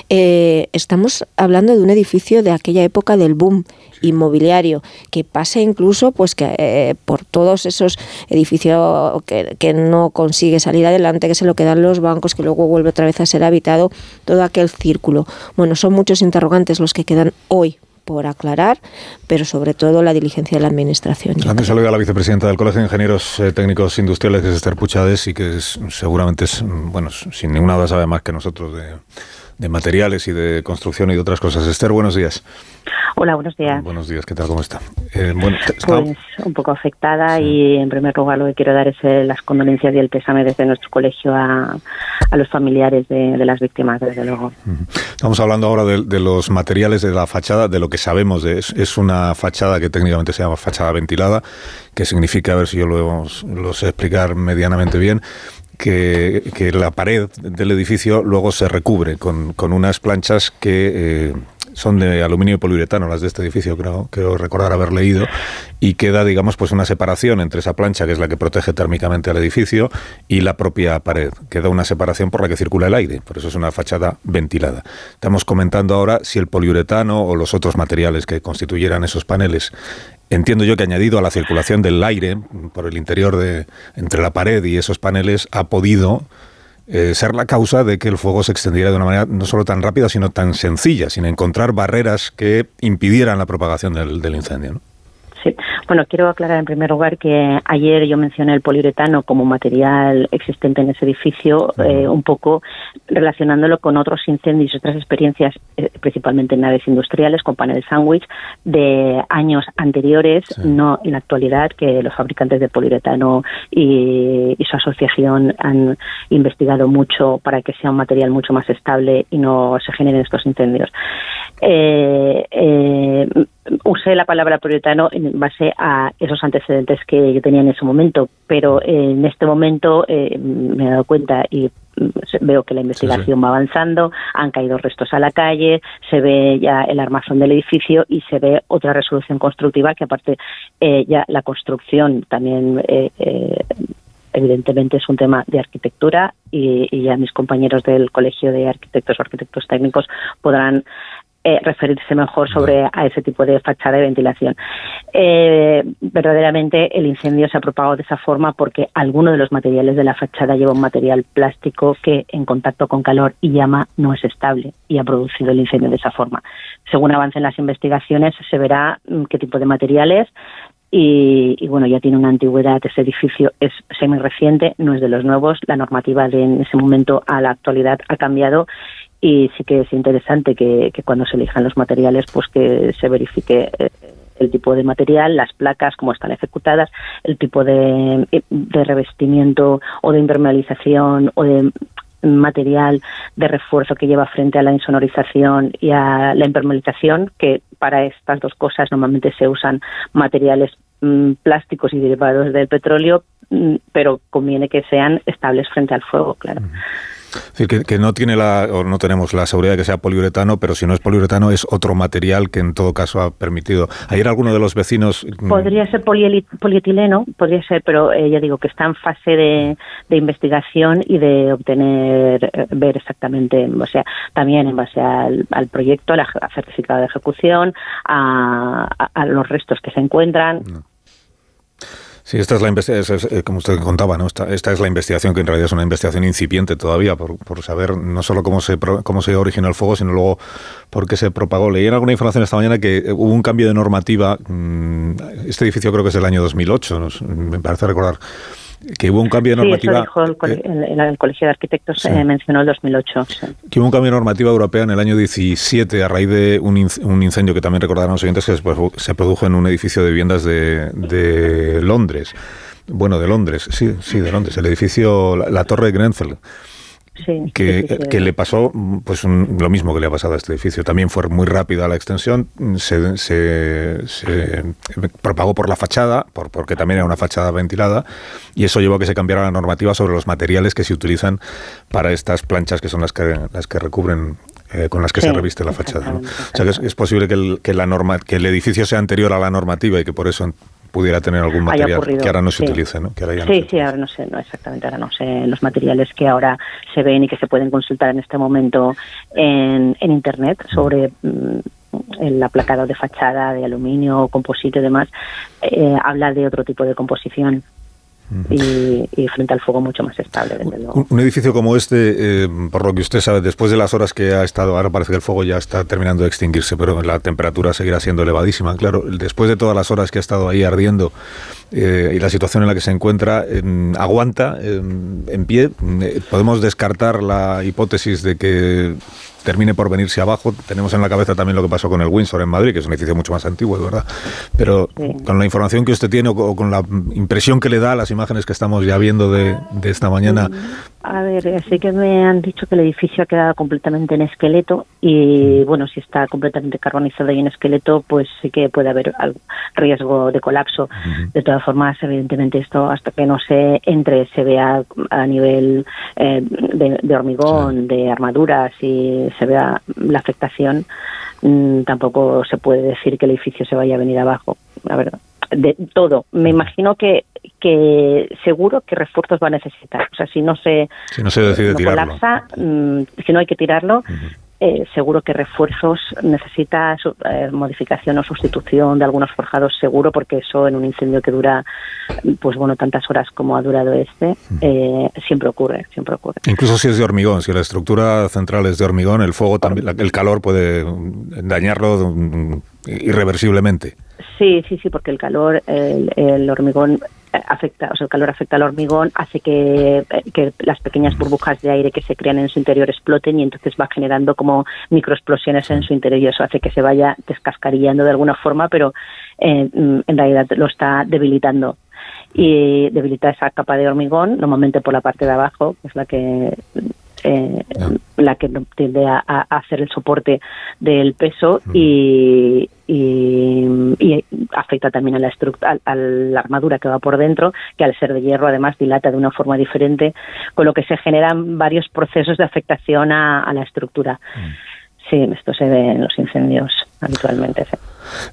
[0.07, 3.65] Eh, estamos hablando de un edificio de aquella época del boom
[4.01, 10.61] inmobiliario que pasa incluso pues que eh, por todos esos edificios que, que, no consigue
[10.61, 13.43] salir adelante que se lo quedan los bancos que luego vuelve otra vez a ser
[13.43, 13.91] habitado
[14.23, 15.25] todo aquel círculo
[15.57, 18.79] bueno son muchos interrogantes los que quedan hoy por aclarar,
[19.27, 21.35] pero sobre todo la diligencia de la Administración.
[21.35, 24.77] También saludo a la vicepresidenta del Colegio de Ingenieros eh, Técnicos Industriales, que es Esther
[24.77, 28.95] Puchades, y que es, seguramente es, bueno, sin ninguna duda sabe más que nosotros de,
[29.57, 31.65] de materiales y de construcción y de otras cosas.
[31.67, 32.43] Esther, buenos días.
[33.15, 33.83] Hola, buenos días.
[33.83, 34.47] Buenos días, ¿qué tal?
[34.47, 34.79] ¿Cómo está?
[35.13, 38.95] Eh, bueno, pues un poco afectada y en primer lugar lo que quiero dar es
[39.01, 41.77] eh, las condolencias y el pésame desde nuestro colegio a,
[42.29, 44.51] a los familiares de, las víctimas, desde luego.
[45.09, 48.43] Estamos hablando ahora de, los materiales de la fachada, de lo que sabemos.
[48.43, 51.41] De, es, es, una fachada que técnicamente se llama fachada ventilada,
[51.95, 55.21] que significa, a ver si yo lo, lo sé explicar medianamente bien,
[55.77, 60.91] que, que, la pared del edificio luego se recubre con, con unas planchas que...
[60.95, 61.33] Eh,
[61.77, 65.27] son de aluminio y poliuretano, las de este edificio, creo, creo recordar haber leído,
[65.79, 69.29] y queda, digamos, pues una separación entre esa plancha, que es la que protege térmicamente
[69.29, 69.91] al edificio,
[70.27, 71.31] y la propia pared.
[71.51, 74.83] Queda una separación por la que circula el aire, por eso es una fachada ventilada.
[75.11, 79.71] Estamos comentando ahora si el poliuretano o los otros materiales que constituyeran esos paneles
[80.29, 82.37] Entiendo yo que añadido a la circulación del aire
[82.73, 83.65] por el interior de
[83.95, 86.23] entre la pared y esos paneles ha podido
[86.87, 89.65] eh, ser la causa de que el fuego se extendiera de una manera no solo
[89.65, 94.81] tan rápida, sino tan sencilla, sin encontrar barreras que impidieran la propagación del, incendio.
[95.43, 95.55] Sí.
[95.87, 100.81] Bueno, quiero aclarar en primer lugar que ayer yo mencioné el poliuretano como material existente
[100.81, 102.61] en ese edificio, eh, un poco
[103.07, 108.23] relacionándolo con otros incendios, otras experiencias, eh, principalmente en naves industriales, con paneles sándwich,
[108.63, 114.75] de años anteriores, no en la actualidad, que los fabricantes de poliuretano y, y, su
[114.75, 115.97] asociación han
[116.29, 120.45] investigado mucho para que sea un material mucho más estable y no se generen estos
[120.45, 120.91] incendios.
[121.61, 123.27] Eh, eh,
[123.83, 128.29] usé la palabra poliuretano en base a esos antecedentes que yo tenía en ese momento,
[128.47, 131.69] pero en este momento eh, me he dado cuenta y
[132.41, 136.83] veo que la investigación va avanzando, han caído restos a la calle, se ve ya
[136.83, 140.37] el armazón del edificio y se ve otra resolución constructiva que aparte
[140.79, 143.11] eh, ya la construcción también eh,
[144.33, 149.19] evidentemente es un tema de arquitectura y, y, ya mis compañeros del Colegio de Arquitectos
[149.19, 150.07] o Arquitectos Técnicos
[150.41, 150.83] podrán
[151.43, 154.55] eh, referirse mejor sobre a ese tipo de fachada de ventilación.
[155.13, 159.95] Eh, verdaderamente el incendio se ha propagado de esa forma porque alguno de los materiales
[159.95, 164.13] de la fachada lleva un material plástico que en contacto con calor y llama no
[164.13, 166.43] es estable y ha producido el incendio de esa forma.
[166.91, 170.27] Según avancen las investigaciones se verá mm, qué tipo de materiales,
[170.89, 175.09] y, y, bueno, ya tiene una antigüedad, ese edificio es semi reciente, no es de
[175.09, 178.67] los nuevos, la normativa de en ese momento a la actualidad ha cambiado
[179.21, 183.69] y sí que es interesante que, cuando se elijan los materiales pues que se verifique
[183.79, 183.89] eh,
[184.39, 186.91] el tipo de material, las placas, cómo están ejecutadas,
[187.23, 191.71] el tipo de, de revestimiento o de impermeabilización o de
[192.21, 193.01] material
[193.35, 198.39] de refuerzo que lleva frente a la insonorización y a la impermeabilización, que para estas
[198.39, 199.81] dos cosas normalmente se usan
[200.13, 200.71] materiales
[201.01, 206.35] mm, plásticos y derivados del petróleo, mm, pero conviene que sean estables frente al fuego,
[206.35, 206.61] claro.
[207.37, 210.57] Es decir, que, no tiene la, o no tenemos la seguridad de que sea poliuretano,
[210.57, 213.87] pero si no es poliuretano es otro material que en todo caso ha permitido.
[214.09, 215.25] Ayer alguno de los vecinos...
[215.39, 219.77] Mm, podría ser polietileno, podría ser, pero eh, ya digo que está en fase de,
[220.09, 226.25] investigación y de obtener, eh, ver exactamente, o sea, también en base al, proyecto, al
[226.53, 227.73] certificado de ejecución,
[228.05, 228.87] a,
[229.25, 230.63] los restos que se encuentran.
[232.27, 234.27] Sí, esta es la investigación, eh, como usted contaba, ¿no?
[234.27, 237.63] Esta, esta, es la investigación que en realidad es una investigación incipiente todavía por, por
[237.63, 240.37] saber no solo cómo se, cómo se originó el fuego, sino luego
[240.89, 241.69] por qué se propagó.
[241.69, 244.37] Leí en alguna información esta mañana que eh, hubo un cambio de normativa.
[244.45, 245.11] Mm,
[245.47, 248.19] este edificio creo que es del año 2008, me parece recordar
[248.97, 249.93] que hubo un cambio de normativa.
[249.93, 253.27] Sí, eso dijo el, Colegio de Arquitectos, se mencionó el 2008.
[253.69, 256.77] Que hubo un cambio de normativa europea en el año 17 a raíz de un,
[256.77, 258.57] incendio que también recordarán los oyentes que
[258.97, 262.33] se produjo en un edificio de viviendas de, de Londres.
[262.87, 266.35] Bueno, de Londres, sí, sí, de Londres, el edificio, la, Torre de Grenfell.
[267.53, 268.71] Que, le pasó
[269.03, 270.83] pues lo mismo que le ha pasado a este edificio.
[270.83, 272.47] También fue muy rápida la extensión,
[272.77, 274.63] se, se,
[275.21, 278.05] propagó por la fachada, por, porque también era una fachada ventilada,
[278.55, 281.39] y eso llevó a que se cambiara la normativa sobre los materiales que se utilizan
[281.89, 284.37] para estas planchas que son las que, las que recubren
[284.73, 286.13] eh, con las que se reviste la fachada.
[286.13, 289.31] O sea que es, posible que el, que, la norma, que el edificio sea anterior
[289.31, 290.53] a la normativa y que por eso
[290.91, 293.13] pudiera tener algún material que ahora no se utilice, ¿no?
[293.45, 296.57] sí, sí, ahora no sé, no exactamente, ahora no sé los materiales que ahora
[296.93, 298.95] se ven y que se pueden consultar en este momento
[299.35, 301.59] en, en Internet sobre mm,
[302.19, 305.09] el aplacado de fachada de aluminio, composite y demás,
[305.61, 307.63] eh, habla de otro tipo de composición
[308.49, 311.05] y, frente al fuego mucho más estable, desde luego.
[311.09, 314.33] Un, edificio como este, eh, por lo que usted sabe, después de las horas que
[314.33, 317.73] ha estado, ahora parece que el fuego ya está terminando de extinguirse, pero la temperatura
[317.73, 318.75] seguirá siendo elevadísima.
[318.75, 321.11] Claro, después de todas las horas que ha estado ahí ardiendo
[321.71, 323.45] eh, y la situación en la que se encuentra,
[323.97, 325.69] aguanta en pie.
[326.01, 328.95] Eh, podemos descartar la hipótesis de que
[329.47, 330.53] termine por venirse abajo.
[330.67, 332.85] Tenemos en la cabeza también lo que pasó con el Windsor en Madrid, que es
[332.85, 334.03] un edificio mucho más antiguo, verdad.
[334.57, 334.89] Pero
[335.25, 338.45] con la información que usted tiene o con la impresión que le da las imágenes
[338.45, 340.49] que estamos ya viendo de, de esta mañana,
[341.09, 344.87] a ver, sí que me han dicho que el edificio ha quedado completamente en esqueleto
[344.99, 349.41] y bueno, si está completamente carbonizado y en esqueleto, pues sí que puede haber algún
[349.75, 350.89] riesgo de colapso.
[351.33, 355.85] De todas formas, evidentemente esto hasta que no se entre, se vea a nivel
[356.17, 360.85] eh, de, hormigón, de armaduras y se vea la afectación,
[361.41, 364.57] mm, tampoco se puede decir que el edificio se vaya a venir abajo.
[364.83, 365.19] La verdad
[365.51, 366.25] de todo.
[366.31, 367.25] Me imagino que,
[367.59, 370.09] que seguro que refuerzos va a necesitar.
[370.11, 372.15] O sea, si no se, si no se decide tirarlo.
[372.57, 374.03] Mm, si no hay que tirarlo,
[374.59, 380.67] eh, seguro que refuerzos necesita eh, modificación o sustitución de algunos forjados, seguro, porque eso
[380.67, 381.63] en un incendio que dura,
[382.39, 386.41] pues bueno, tantas horas como ha durado este, eh, siempre ocurre, siempre ocurre.
[386.47, 389.87] Incluso si es de hormigón, si la estructura central es de hormigón, el fuego también,
[389.87, 390.83] el calor puede
[391.43, 393.95] dañarlo irreversiblemente.
[394.39, 396.99] Sí, sí, sí, porque el calor, el, hormigón
[397.31, 401.61] afecta, o sea, el calor afecta al hormigón, hace que, eh, que, las pequeñas burbujas
[401.61, 405.69] de aire que se crean en su interior exploten y entonces va generando como microexplosiones
[405.71, 408.93] en su interior y eso hace que se vaya descascarillando de alguna forma, pero
[409.37, 411.77] eh, mm, en realidad lo está debilitando.
[412.33, 416.05] Y debilita esa capa de hormigón, normalmente por la parte de abajo, que es la
[416.05, 416.53] que
[417.27, 417.65] eh,
[418.15, 420.39] la que tiende a, hacer el soporte
[420.79, 425.31] del peso y, y, afecta también a la,
[425.85, 429.17] a, la armadura que va por dentro, que al ser de hierro además dilata de
[429.17, 430.13] una forma diferente,
[430.55, 434.19] con lo que se generan varios procesos de afectación a, la estructura.
[434.35, 435.09] Mm.
[435.09, 437.65] Sí, esto se ve en los incendios habitualmente.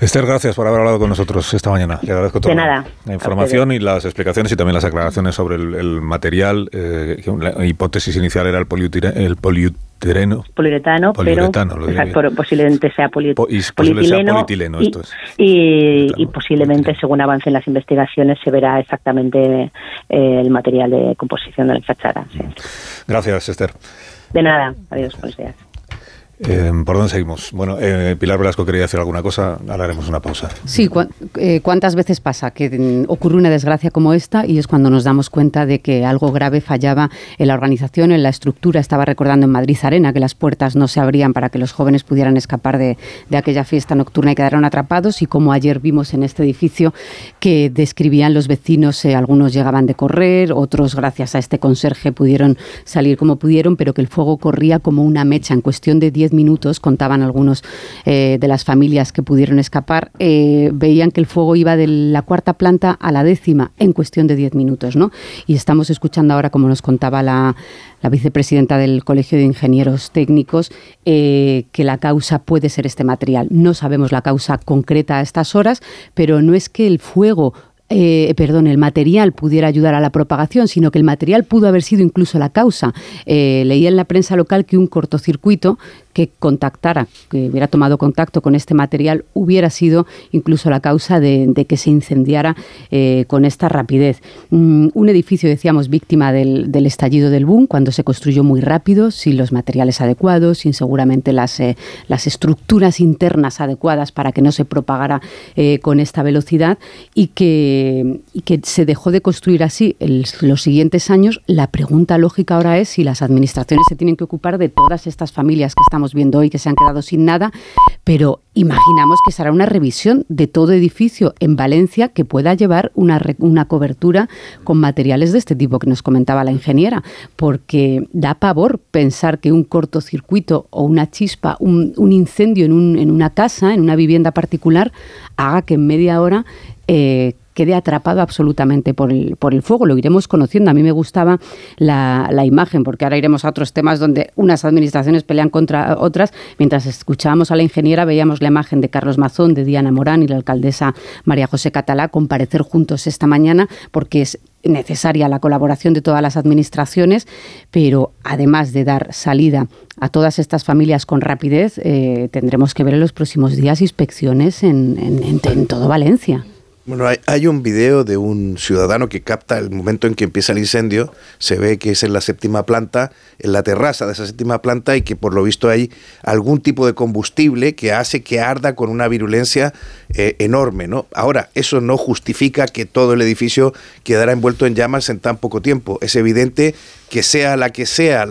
[0.01, 1.99] Esther, gracias por haber hablado con nosotros esta mañana.
[2.03, 6.69] Le agradezco toda la información y las explicaciones y también las aclaraciones sobre el, material.
[6.73, 8.67] Eh, la hipótesis inicial era el,
[9.15, 10.45] el poliuretano.
[10.55, 14.45] Poliuretano, pero posiblemente sea, polietileno.
[15.39, 19.71] y, posiblemente, según avancen las investigaciones, se verá exactamente
[20.09, 22.27] eh, el material de composición de la fachada.
[23.07, 23.73] Gracias, Esther.
[24.33, 24.75] De nada.
[24.91, 25.17] Adiós.
[25.21, 25.55] Buenos días.
[26.47, 27.53] Eh, ¿Por dónde seguimos?
[27.53, 30.51] Bueno, eh, Pilar Velasco quería hacer alguna cosa, ahora haremos una pausa.
[30.67, 30.91] Sí,
[31.37, 35.05] eh, ¿cuántas veces pasa que mm, ocurre una desgracia como esta y es cuando nos
[35.05, 38.81] damos cuenta de que algo grave fallaba en la organización, en la estructura?
[38.81, 42.05] Estaba recordando en Madrid Arena que las puertas no se abrían para que los jóvenes
[42.05, 42.99] pudieran escapar de,
[43.35, 46.93] aquella fiesta nocturna y quedaron atrapados y como ayer vimos en este edificio
[47.41, 53.17] que describían los vecinos, algunos llegaban de correr, otros gracias a este conserje pudieron salir
[53.17, 56.81] como pudieron, pero que el fuego corría como una mecha en cuestión de 10 minutos,
[56.81, 57.63] contaban algunos
[58.05, 62.23] eh, de las familias que pudieron escapar, eh, veían que el fuego iba de la
[62.23, 64.97] cuarta planta a la décima en cuestión de diez minutos.
[64.97, 65.11] ¿no?
[65.47, 67.57] Y estamos escuchando ahora, como nos contaba la,
[68.11, 70.71] vicepresidenta del Colegio de Ingenieros Técnicos,
[71.07, 73.49] eh, que la causa puede ser este material.
[73.51, 75.81] No sabemos la causa concreta a estas horas,
[76.13, 77.55] pero no es que el fuego
[78.37, 82.03] perdón, el material pudiera ayudar a la propagación, sino que el material pudo haber sido
[82.03, 82.93] incluso la causa.
[83.25, 85.79] Leía en la prensa local que un cortocircuito
[86.15, 91.67] que contactara, que hubiera tomado contacto con este material, hubiera sido incluso la causa de,
[91.69, 92.57] que se incendiara
[92.91, 94.23] eh, con esta rapidez.
[94.51, 99.37] Mm, un edificio, decíamos, víctima del, estallido del boom, cuando se construyó muy rápido, sin
[99.37, 101.77] los materiales adecuados, sin seguramente las, eh,
[102.07, 105.21] las estructuras internas adecuadas para que no se propagara
[105.57, 106.79] eh, con esta velocidad
[107.15, 108.21] y que,
[108.63, 111.41] se dejó de construir así los siguientes años.
[111.47, 115.33] La pregunta lógica ahora es si las administraciones se tienen que ocupar de todas estas
[115.33, 117.53] familias que estamos viendo hoy que se han quedado sin nada,
[118.05, 123.21] pero imaginamos que será una revisión de todo edificio en Valencia que pueda llevar una,
[123.39, 124.29] una cobertura
[124.65, 127.03] con materiales de este tipo que nos comentaba la ingeniera,
[127.37, 133.11] porque da pavor pensar que un cortocircuito o una chispa, un, incendio en, un, en,
[133.11, 134.93] una casa, en una vivienda particular,
[135.37, 136.45] haga que en media hora
[136.87, 139.87] eh, quede atrapado absolutamente por el, por el fuego.
[139.87, 140.71] Lo iremos conociendo.
[140.71, 141.39] A mí me gustaba
[141.79, 146.33] la, la, imagen, porque ahora iremos a otros temas donde unas administraciones pelean contra otras.
[146.59, 150.29] Mientras escuchábamos a la ingeniera, veíamos la imagen de Carlos Mazón, de Diana Morán y
[150.29, 156.03] la alcaldesa María José Catalá comparecer juntos esta mañana, porque es necesaria la colaboración de
[156.03, 157.27] todas las administraciones,
[157.71, 159.69] pero además de dar salida
[160.01, 164.63] a todas estas familias con rapidez, eh, tendremos que ver en los próximos días inspecciones
[164.63, 166.45] en, en, en todo Valencia.
[166.87, 170.59] Bueno, hay, un video de un ciudadano que capta el momento en que empieza el
[170.59, 171.15] incendio.
[171.39, 174.95] Se ve que es en la séptima planta, en la terraza de esa séptima planta,
[174.95, 175.91] y que por lo visto hay
[176.23, 179.73] algún tipo de combustible que hace que arda con una virulencia
[180.13, 180.87] eh, enorme.
[180.87, 181.07] ¿no?
[181.15, 183.73] Ahora, eso no justifica que todo el edificio
[184.03, 185.99] quedará envuelto en llamas en tan poco tiempo.
[186.03, 186.75] Es evidente
[187.09, 188.29] que sea la que sea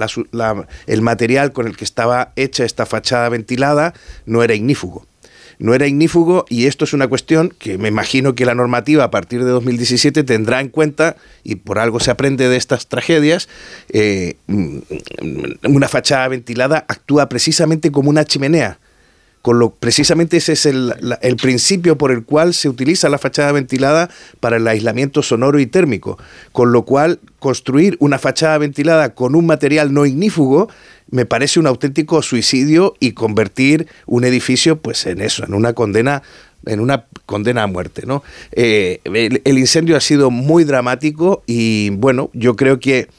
[0.85, 3.95] el material con el que estaba hecha esta fachada ventilada,
[4.27, 5.07] no era ignífugo
[5.63, 9.11] no era ignífugo y esto es una cuestión que me imagino que la normativa a
[9.11, 13.47] partir de 2017 tendrá en cuenta, y por algo se aprende de estas tragedias,
[13.87, 14.79] eh, mm,
[15.69, 18.77] una fachada ventilada actúa precisamente como una chimenea.
[19.79, 24.57] Precisamente ese es el, el, principio por el cual se utiliza la fachada ventilada para
[24.57, 26.17] el aislamiento sonoro y térmico.
[26.53, 30.69] Con lo cual, construir una fachada ventilada con un material no ignífugo
[31.11, 36.23] me parece un auténtico suicidio y convertir un edificio pues en eso, en una condena
[36.65, 38.23] en una condena a muerte, ¿no?
[38.53, 43.09] Eh, el, incendio ha sido muy dramático y bueno, yo creo que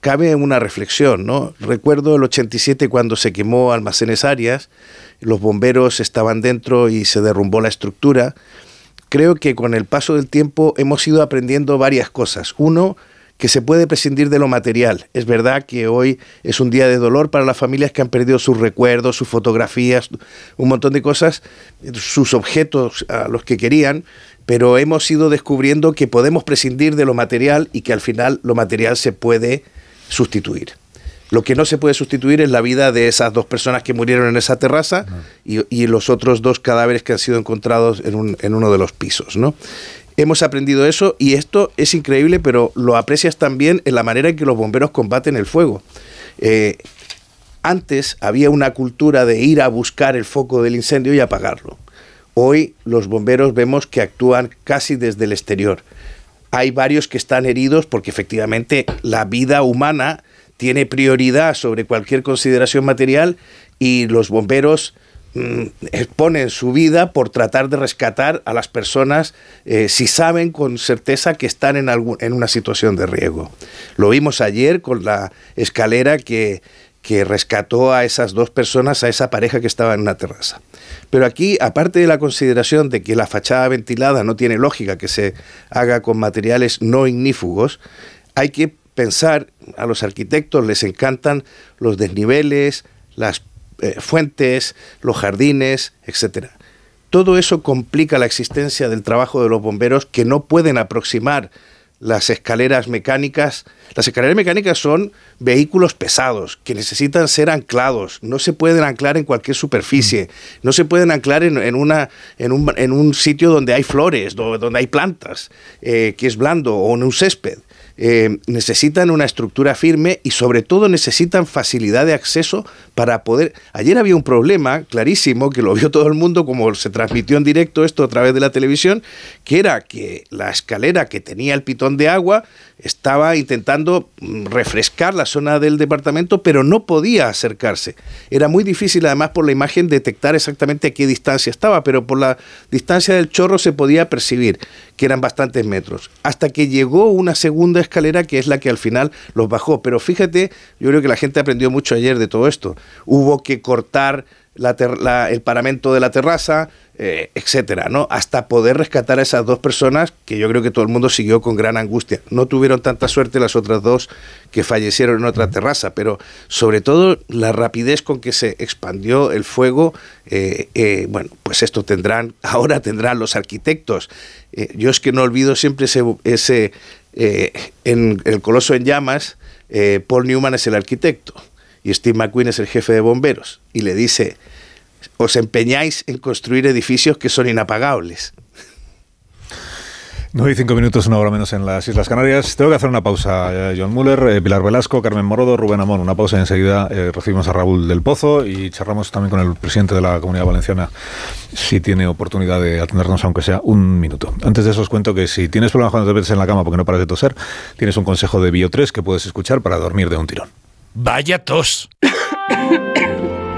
[0.00, 1.52] cabe una reflexión, ¿no?
[1.60, 4.70] Recuerdo el 87 cuando se quemó Almacenes Arias,
[5.22, 8.34] los bomberos estaban dentro y se derrumbó la estructura.
[9.08, 12.54] Creo que con el paso del tiempo hemos ido aprendiendo varias cosas.
[12.58, 12.96] Uno,
[13.42, 15.06] que se puede prescindir de lo material.
[15.14, 18.38] Es verdad que hoy es un día de dolor para las familias que han perdido
[18.38, 20.10] sus recuerdos, sus fotografías,
[20.56, 21.42] un montón de cosas,
[21.92, 24.04] sus objetos a los que querían,
[24.46, 28.54] pero hemos ido descubriendo que podemos prescindir de lo material y que al final lo
[28.54, 29.64] material se puede
[30.08, 30.74] sustituir.
[31.32, 34.28] Lo que no se puede sustituir es la vida de esas dos personas que murieron
[34.28, 35.06] en esa terraza
[35.46, 39.38] y, los otros dos cadáveres que han sido encontrados en, en uno de los pisos.
[39.38, 39.54] ¿no?
[40.18, 44.36] hemos aprendido eso y esto es increíble, pero lo aprecias también en la manera en
[44.36, 45.82] que los bomberos combaten el fuego.
[46.38, 46.76] Eh,
[47.62, 51.78] antes había una cultura de ir a buscar el foco del incendio y apagarlo.
[52.34, 55.82] Hoy los bomberos vemos que actúan casi desde el exterior.
[56.50, 60.22] Hay varios que están heridos porque efectivamente la vida humana
[60.62, 63.36] tiene prioridad sobre cualquier consideración material
[63.80, 64.94] y los bomberos
[65.34, 69.32] Mm, exponen su vida por tratar de rescatar a las personas
[69.64, 73.50] eh, si saben con certeza que están en, algún, en una situación de riesgo.
[73.96, 76.60] Lo vimos ayer con la escalera que,
[77.00, 80.60] que rescató a esas dos personas, a esa pareja que estaba en una terraza.
[81.08, 85.08] Pero aquí, aparte de la consideración de que la fachada ventilada no tiene lógica que
[85.08, 85.32] se
[85.70, 87.80] haga con materiales no ignífugos,
[88.34, 91.44] hay que pensar, a los arquitectos les encantan
[91.78, 92.84] los desniveles,
[93.16, 93.42] las
[93.80, 96.56] eh, fuentes, los jardines, etcétera.
[97.10, 101.50] Todo eso complica la existencia del trabajo de los bomberos que no pueden aproximar
[102.02, 103.64] las escaleras mecánicas.
[103.94, 108.18] Las escaleras mecánicas son vehículos pesados que necesitan ser anclados.
[108.22, 110.28] No se pueden anclar en cualquier superficie.
[110.62, 114.78] No se pueden anclar en, una, en, un, en un sitio donde hay flores, donde
[114.78, 117.58] hay plantas, eh, que es blando, o en un césped.
[118.04, 122.66] Eh, necesitan una estructura firme y sobre todo necesitan facilidad de acceso
[122.96, 123.52] para poder...
[123.72, 127.44] Ayer había un problema clarísimo que lo vio todo el mundo como se transmitió en
[127.44, 129.04] directo esto a través de la televisión,
[129.44, 132.42] que era que la escalera que tenía el pitón de agua
[132.82, 137.96] estaba intentando mm, refrescar la zona del departamento, pero no podía acercarse.
[138.30, 142.18] Era muy difícil además por la imagen detectar exactamente a qué distancia estaba, pero por
[142.18, 142.38] la
[142.70, 144.58] distancia del chorro se podía percibir
[144.96, 148.78] que eran bastantes metros, hasta que llegó una segunda escalera que es la que al
[148.78, 149.82] final los bajó.
[149.82, 152.76] Pero fíjate, yo creo que la gente aprendió mucho ayer de todo esto.
[153.06, 158.06] Hubo que cortar el paramento de la terraza, eh, etcétera, ¿no?
[158.10, 161.40] Hasta poder rescatar a esas dos personas que yo creo que todo el mundo siguió
[161.40, 162.20] con gran angustia.
[162.28, 164.10] No tuvieron tanta suerte las otras dos
[164.50, 169.44] que fallecieron en otra terraza, pero sobre todo la rapidez con que se expandió el
[169.44, 169.94] fuego,
[170.26, 174.10] eh, eh, bueno, pues esto tendrán, ahora tendrán los arquitectos.
[174.74, 176.72] yo es que no olvido siempre ese, ese
[177.14, 179.38] en el Coloso en Llamas,
[180.06, 181.32] Paul Newman es el arquitecto
[181.82, 184.36] y Steve McQueen es el jefe de bomberos y le dice,
[185.16, 188.32] os empeñáis en construir edificios que son inapagables.
[190.34, 192.56] 9 y 5 minutos, una hora menos en las Islas Canarias.
[192.56, 193.50] Tengo que hacer una pausa.
[193.52, 196.00] Eh, John Muller, eh, Pilar Velasco, Carmen Morodo, Rubén Amón.
[196.00, 199.54] Una pausa y enseguida eh, recibimos a Raúl del Pozo y charlamos también con el
[199.56, 200.88] presidente de la Comunidad Valenciana
[201.52, 204.34] si tiene oportunidad de atendernos, aunque sea un minuto.
[204.42, 206.64] Antes de eso os cuento que si tienes problemas cuando te metes en la cama
[206.64, 207.34] porque no paras de toser,
[207.76, 210.48] tienes un consejo de Bio 3 que puedes escuchar para dormir de un tirón.
[210.94, 211.88] Vaya tos.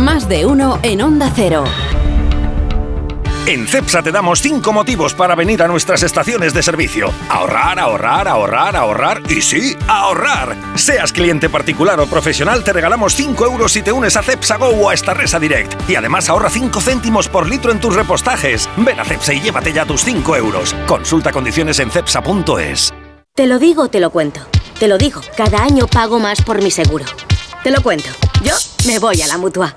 [0.00, 1.62] Más de uno en Onda Cero.
[3.46, 7.12] En CEPSA te damos 5 motivos para venir a nuestras estaciones de servicio.
[7.28, 10.56] Ahorrar, ahorrar, ahorrar, ahorrar y sí, ahorrar.
[10.74, 14.68] Seas cliente particular o profesional, te regalamos 5 euros si te unes a CEPSA Go
[14.68, 15.74] o a esta Resa Direct.
[15.90, 18.70] Y además ahorra 5 céntimos por litro en tus repostajes.
[18.78, 20.74] Ven a CEPSA y llévate ya tus 5 euros.
[20.86, 22.94] Consulta condiciones en CEPSA.es.
[23.34, 24.40] Te lo digo, te lo cuento.
[24.78, 27.04] Te lo digo, cada año pago más por mi seguro.
[27.62, 28.08] Te lo cuento.
[28.42, 28.54] Yo
[28.86, 29.76] me voy a la mutua.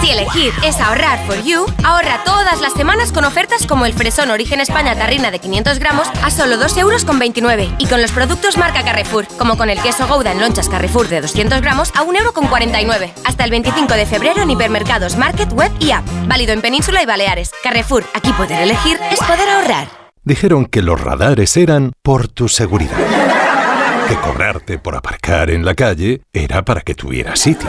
[0.00, 4.30] Si elegir es ahorrar for you, ahorra todas las semanas con ofertas como el fresón
[4.30, 8.10] Origen España Tarrina de 500 gramos a solo 2 euros con 29 y con los
[8.10, 12.02] productos marca Carrefour, como con el queso Gouda en lonchas Carrefour de 200 gramos a
[12.02, 13.14] 1 euro con 49.
[13.24, 16.04] Hasta el 25 de febrero en hipermercados, market, web y app.
[16.26, 17.52] Válido en Península y Baleares.
[17.62, 19.88] Carrefour, aquí poder elegir es poder ahorrar.
[20.24, 22.98] Dijeron que los radares eran por tu seguridad.
[24.08, 27.68] Que cobrarte por aparcar en la calle era para que tuvieras sitio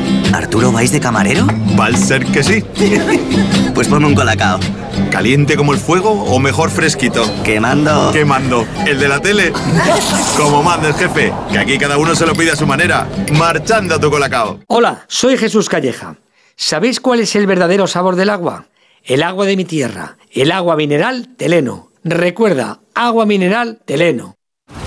[0.33, 1.45] ¿Arturo vais de camarero?
[1.79, 2.63] Va a ser que sí.
[3.75, 4.59] pues ponme un colacao.
[5.09, 7.23] ¿Caliente como el fuego o mejor fresquito?
[7.43, 8.11] Quemando.
[8.13, 8.65] Quemando.
[8.85, 9.51] ¿El de la tele?
[10.37, 13.07] como manda el jefe, que aquí cada uno se lo pide a su manera.
[13.33, 14.59] Marchando a tu colacao.
[14.67, 16.15] Hola, soy Jesús Calleja.
[16.55, 18.67] ¿Sabéis cuál es el verdadero sabor del agua?
[19.03, 21.89] El agua de mi tierra, el agua mineral Teleno.
[22.03, 24.37] Recuerda, agua mineral Teleno.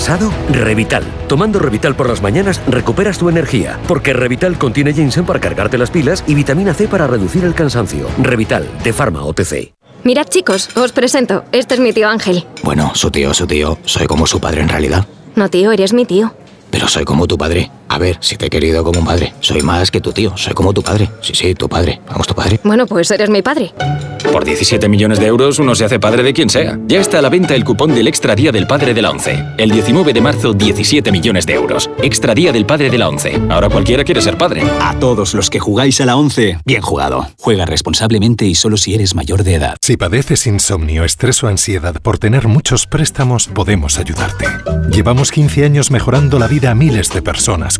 [0.00, 0.32] ¿Cansado?
[0.48, 1.04] Revital.
[1.28, 5.90] Tomando Revital por las mañanas recuperas tu energía, porque Revital contiene ginseng para cargarte las
[5.90, 8.06] pilas y vitamina C para reducir el cansancio.
[8.16, 9.74] Revital, de Pharma OTC.
[10.02, 11.44] Mirad chicos, os presento.
[11.52, 12.46] Este es mi tío Ángel.
[12.62, 13.76] Bueno, su tío, su tío.
[13.84, 15.06] Soy como su padre en realidad.
[15.36, 16.32] No tío, eres mi tío.
[16.70, 17.70] Pero soy como tu padre.
[17.90, 19.34] A ver, si te he querido como un padre.
[19.40, 20.32] Soy más que tu tío.
[20.36, 21.10] Soy como tu padre.
[21.22, 22.00] Sí, sí, tu padre.
[22.08, 22.60] Vamos, tu padre.
[22.62, 23.74] Bueno, pues eres mi padre.
[24.32, 26.78] Por 17 millones de euros uno se hace padre de quien sea.
[26.86, 29.44] Ya está a la venta el cupón del Extra Día del Padre de la ONCE.
[29.58, 31.90] El 19 de marzo, 17 millones de euros.
[32.00, 33.42] Extra Día del Padre de la ONCE.
[33.48, 34.62] Ahora cualquiera quiere ser padre.
[34.80, 37.26] A todos los que jugáis a la ONCE, bien jugado.
[37.40, 39.76] Juega responsablemente y solo si eres mayor de edad.
[39.82, 44.46] Si padeces insomnio, estrés o ansiedad por tener muchos préstamos, podemos ayudarte.
[44.92, 47.79] Llevamos 15 años mejorando la vida a miles de personas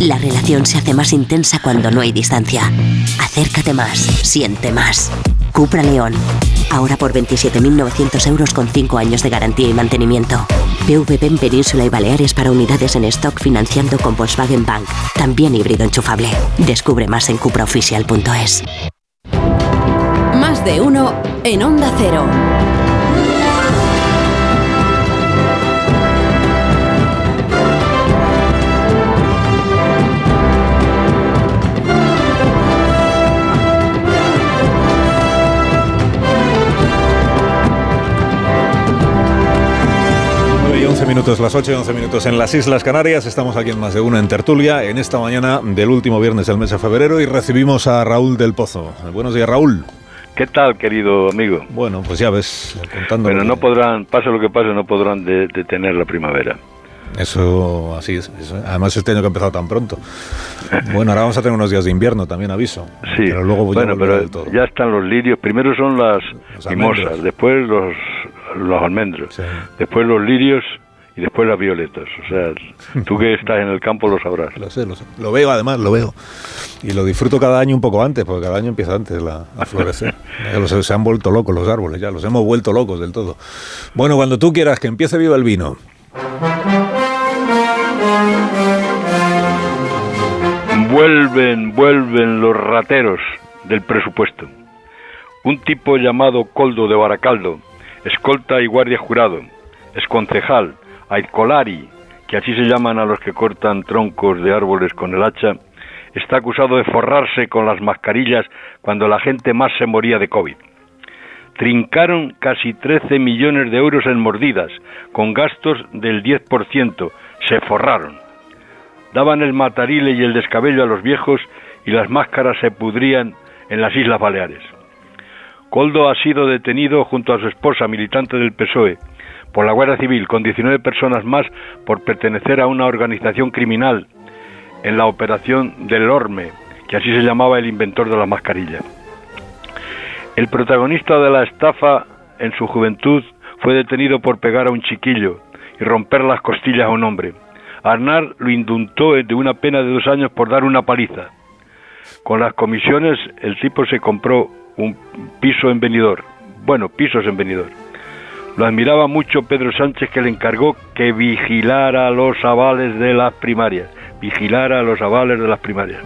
[0.00, 2.70] La relación se hace más intensa cuando no hay distancia.
[3.18, 5.10] Acércate más, siente más.
[5.52, 6.12] Cupra León.
[6.70, 10.46] Ahora por 27.900 euros con 5 años de garantía y mantenimiento.
[10.86, 14.86] PVP en Península y Baleares para unidades en stock financiando con Volkswagen Bank.
[15.14, 16.28] También híbrido enchufable.
[16.58, 18.64] Descubre más en cupraoficial.es.
[20.34, 22.26] Más de uno en Onda Cero.
[41.06, 43.26] 11 minutos, las 8 y 11 minutos en las Islas Canarias.
[43.26, 46.58] Estamos aquí en más de una en Tertulia, en esta mañana del último viernes del
[46.58, 48.92] mes de febrero y recibimos a Raúl del Pozo.
[49.12, 49.84] Buenos días, Raúl.
[50.34, 51.64] ¿Qué tal, querido amigo?
[51.70, 53.28] Bueno, pues ya ves, contando.
[53.28, 56.56] Bueno, no podrán, pase lo que pase, no podrán de- detener la primavera.
[57.18, 58.30] Eso, así es.
[58.40, 58.60] eso.
[58.66, 59.98] Además, este año que ha empezado tan pronto.
[60.92, 62.84] Bueno, ahora vamos a tener unos días de invierno, también aviso.
[63.16, 64.46] Sí, Pero luego ya bueno, volverá pero del todo.
[64.52, 65.38] ya están los lirios.
[65.38, 66.18] Primero son las
[66.68, 67.22] mimosas, almendros.
[67.22, 67.94] después los,
[68.56, 69.40] los almendros,
[69.78, 70.64] después los lirios
[71.16, 72.04] y después las violetas.
[72.24, 74.56] O sea, tú que estás en el campo lo sabrás.
[74.58, 75.04] Lo sé, lo sé.
[75.18, 76.14] Lo veo, además, lo veo.
[76.82, 79.64] Y lo disfruto cada año un poco antes, porque cada año empieza antes la, a
[79.64, 80.14] florecer.
[80.52, 83.36] Ya los- se han vuelto locos los árboles, ya los hemos vuelto locos del todo.
[83.94, 85.76] Bueno, cuando tú quieras que empiece viva el vino.
[90.90, 93.20] Vuelven, vuelven los rateros
[93.64, 94.46] del presupuesto.
[95.44, 97.58] Un tipo llamado Coldo de Baracaldo,
[98.04, 99.40] escolta y guardia jurado,
[99.94, 100.74] exconcejal,
[101.08, 101.88] aizcolari,
[102.26, 105.52] que así se llaman a los que cortan troncos de árboles con el hacha,
[106.14, 108.46] está acusado de forrarse con las mascarillas
[108.80, 110.56] cuando la gente más se moría de COVID.
[111.56, 114.70] Trincaron casi 13 millones de euros en mordidas,
[115.12, 117.10] con gastos del 10%.
[117.48, 118.26] Se forraron
[119.16, 121.40] daban el matarile y el descabello a los viejos
[121.86, 123.32] y las máscaras se pudrían
[123.70, 124.62] en las Islas Baleares.
[125.70, 128.98] Coldo ha sido detenido junto a su esposa, militante del PSOE,
[129.56, 131.46] por la Guardia Civil, con 19 personas más
[131.86, 134.06] por pertenecer a una organización criminal
[134.82, 136.50] en la operación del Orme,
[136.86, 138.80] que así se llamaba el inventor de la mascarilla.
[140.36, 142.04] El protagonista de la estafa
[142.38, 143.24] en su juventud
[143.60, 145.40] fue detenido por pegar a un chiquillo
[145.80, 147.32] y romper las costillas a un hombre.
[147.82, 151.30] Arnar lo indultó de una pena de dos años por dar una paliza.
[152.22, 154.94] Con las comisiones el tipo se compró un
[155.40, 156.26] piso en Benidorm.
[156.66, 157.85] Bueno, pisos en Benidorm.
[158.56, 163.90] Lo admiraba mucho Pedro Sánchez que le encargó que vigilara los avales de las primarias.
[164.18, 166.02] Vigilara los avales de las primarias.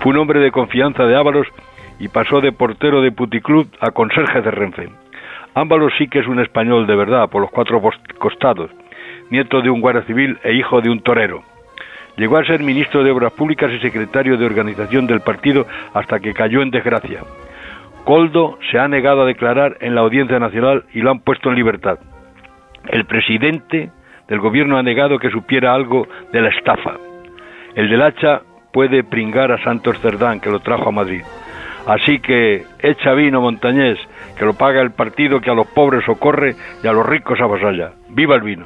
[0.00, 1.46] Fue un hombre de confianza de Ábalos
[1.98, 4.88] y pasó de portero de puticlub a conserje de Renfe.
[5.54, 7.82] Ábalos sí que es un español de verdad, por los cuatro
[8.18, 8.70] costados,
[9.28, 11.42] nieto de un guardia civil e hijo de un torero.
[12.16, 16.32] Llegó a ser ministro de Obras Públicas y secretario de organización del partido hasta que
[16.32, 17.20] cayó en desgracia.
[18.04, 21.56] Coldo se ha negado a declarar en la Audiencia Nacional y lo han puesto en
[21.56, 21.98] libertad.
[22.88, 23.90] El presidente
[24.28, 26.96] del gobierno ha negado que supiera algo de la estafa.
[27.74, 31.22] El del hacha puede pringar a Santos Cerdán, que lo trajo a Madrid.
[31.86, 33.98] Así que echa vino, montañés,
[34.38, 37.92] que lo paga el partido que a los pobres socorre y a los ricos avasalla.
[38.08, 38.64] ¡Viva el vino!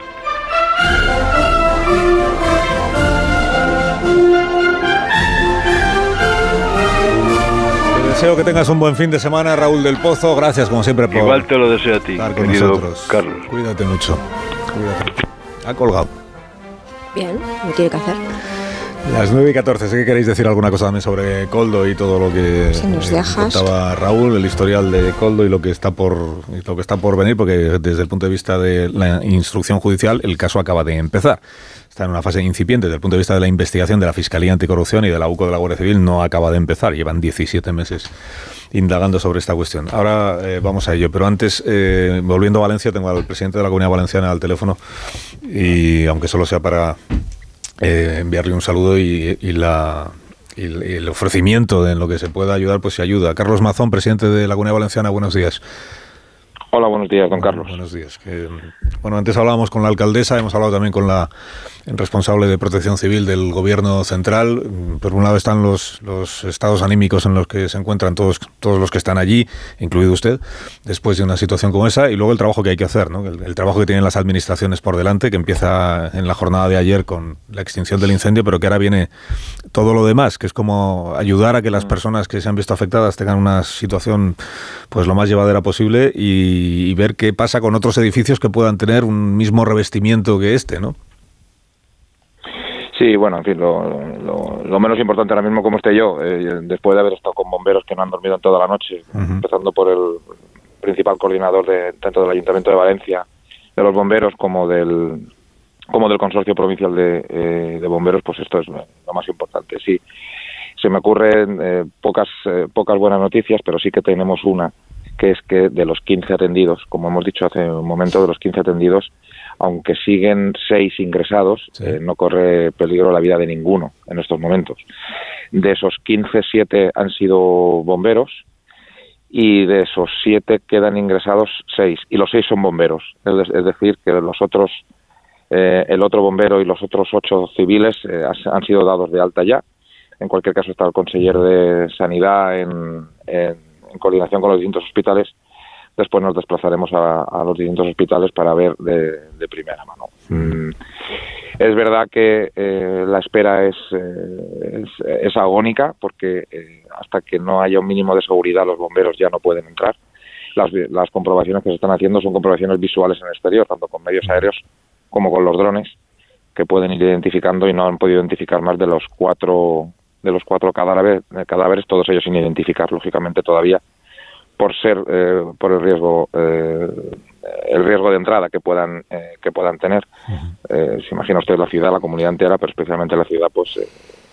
[8.17, 10.35] Deseo que tengas un buen fin de semana, Raúl del Pozo.
[10.35, 13.05] Gracias, como siempre, por Igual te lo deseo a ti, estar con querido nosotros.
[13.09, 13.47] Carlos.
[13.47, 14.19] Cuídate mucho.
[14.73, 15.29] Cuídate.
[15.67, 16.09] Ha colgado.
[17.15, 18.15] Bien, lo tiene que hacer.
[19.13, 22.19] Las 9 y 14, sé que queréis decir alguna cosa también sobre Coldo y todo
[22.19, 26.17] lo que eh, contaba Raúl, el historial de Coldo y lo que está por
[26.49, 30.21] lo que está por venir, porque desde el punto de vista de la instrucción judicial
[30.23, 31.41] el caso acaba de empezar.
[31.89, 34.13] Está en una fase incipiente desde el punto de vista de la investigación de la
[34.13, 37.23] Fiscalía Anticorrupción y de la UCO de la Guardia Civil no acaba de empezar, llevan
[37.23, 38.11] 17 meses
[38.73, 39.89] indagando sobre esta cuestión.
[39.93, 43.65] Ahora eh, vamos a ello, pero antes, eh, volviendo a Valencia, tengo al presidente de
[43.65, 44.77] la Comunidad Valenciana al teléfono
[45.43, 46.97] y aunque solo sea para
[47.81, 50.11] eh, enviarle un saludo y, y la,
[50.57, 53.35] y el, ofrecimiento de en lo que se pueda ayudar, pues se ayuda.
[53.35, 55.61] Carlos Mazón, presidente de la Comunidad Valenciana, buenos días.
[56.71, 57.69] Hola, buenos días, don Carlos.
[57.69, 58.19] Buenos días.
[59.03, 61.29] Bueno, antes hablábamos con la alcaldesa, hemos hablado también con la
[61.87, 64.63] responsable de protección civil del gobierno central.
[65.01, 68.81] Por un lado están los, los estados anímicos en los que se encuentran todos, todos
[68.81, 69.49] los que están allí,
[69.79, 70.41] incluido usted,
[70.85, 73.27] después de una situación como esa, y luego el trabajo que hay que hacer, ¿no?
[73.27, 76.77] el, el trabajo que tienen las administraciones por delante, que empieza en la jornada de
[76.77, 79.09] ayer con la extinción del incendio, pero que ahora viene
[79.71, 82.75] todo lo demás, que es como ayudar a que las personas que se han visto
[82.75, 84.37] afectadas tengan una situación
[84.89, 88.79] pues lo más llevadera posible y, y ver qué pasa con otros edificios que puedan
[88.79, 90.97] tener un mismo revestimiento que este, ¿no?
[92.99, 93.83] Sí, bueno, en fin, lo,
[94.25, 97.51] lo- lo menos importante ahora mismo como esté yo, eh, después de haber estado con
[97.51, 99.03] bomberos que no han dormido en toda la noche,
[99.35, 99.99] empezando por el
[100.81, 103.27] principal coordinador de, tanto del Ayuntamiento de Valencia,
[103.77, 105.29] de los bomberos, como del
[105.91, 109.77] como del Consorcio Provincial de, eh, de Bomberos, pues esto es lo más importante.
[109.85, 110.01] Sí,
[110.81, 114.73] se me ocurren eh, pocas, eh, pocas buenas noticias, pero sí que tenemos una,
[115.17, 118.39] que es que de los 15 atendidos, como hemos dicho hace un momento, de los
[118.41, 119.13] 15 atendidos,
[119.59, 124.79] aunque siguen seis ingresados, eh, no corre peligro la vida de ninguno en estos momentos.
[125.53, 128.31] De esos 15, siete han sido bomberos
[129.29, 133.03] y de esos siete quedan ingresados seis y los seis son bomberos.
[133.25, 134.71] Es, de- es decir, que los otros,
[135.51, 139.43] eh, el otro bombero y los otros ocho civiles eh, han sido dados de alta
[139.45, 139.63] ya.
[140.19, 142.71] En cualquier caso está el consejero de Sanidad en,
[143.27, 145.29] en- en coordinación con los distintos hospitales.
[145.97, 150.07] Después nos desplazaremos a, a los distintos hospitales para ver de, de primera mano.
[150.29, 150.71] Mm,
[151.59, 157.39] Es verdad que eh, la espera es, eh, es, es agónica porque eh, hasta que
[157.39, 159.97] no haya un mínimo de seguridad los bomberos ya no pueden entrar.
[160.55, 164.03] Las, las comprobaciones que se están haciendo son comprobaciones visuales en el exterior, tanto con
[164.03, 164.63] medios aéreos
[165.11, 165.89] como con los drones,
[166.55, 169.89] que pueden ir identificando y no han podido identificar más de los cuatro
[170.23, 173.81] de los cuatro cadáveres, cadáveres todos ellos sin identificar, lógicamente todavía
[174.57, 176.89] por ser eh, por el riesgo eh,
[177.69, 180.07] el riesgo de entrada que puedan eh, que puedan tener.
[180.69, 183.89] Eh, se imagina usted la ciudad la comunidad entera pero especialmente la ciudad pues eh,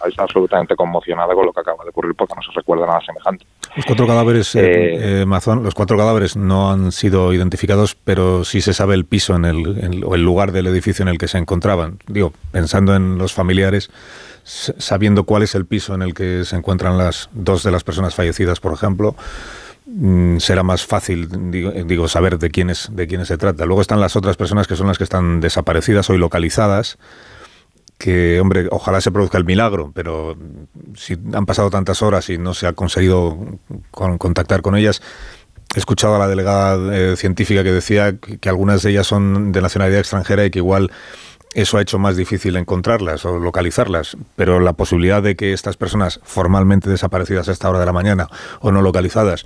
[0.08, 3.46] está absolutamente conmocionada con lo que acaba de ocurrir porque no se recuerda nada semejante.
[3.76, 8.60] Los cuatro cadáveres, eh, eh, Mazón, los cuatro cadáveres no han sido identificados, pero sí
[8.62, 11.28] se sabe el piso en el, en- o el lugar del edificio en el que
[11.30, 12.00] se encontraban.
[12.08, 13.90] Digo, pensando en los familiares,
[14.44, 18.14] sabiendo cuál es el piso en el que se encuentran las dos de las personas
[18.14, 19.16] fallecidas, por ejemplo,
[20.40, 23.66] será más fácil, digo, eh, digo, saber de quiénes, de quiénes se trata.
[23.66, 26.98] Luego están las otras personas que son las que están desaparecidas o localizadas
[27.98, 30.36] que, hombre, ojalá se produzca el milagro, pero
[30.96, 33.38] si han pasado tantas horas y no se ha conseguido
[33.92, 35.02] con- contactar con ellas,
[35.76, 39.62] he escuchado a la delegada eh, científica que decía que algunas de ellas son de
[39.62, 40.92] nacionalidad extranjera y que igual
[41.54, 46.20] eso ha hecho más difícil encontrarlas o localizarlas, pero la posibilidad de que estas personas
[46.24, 48.28] formalmente desaparecidas a esta hora de la mañana
[48.62, 49.46] o no localizadas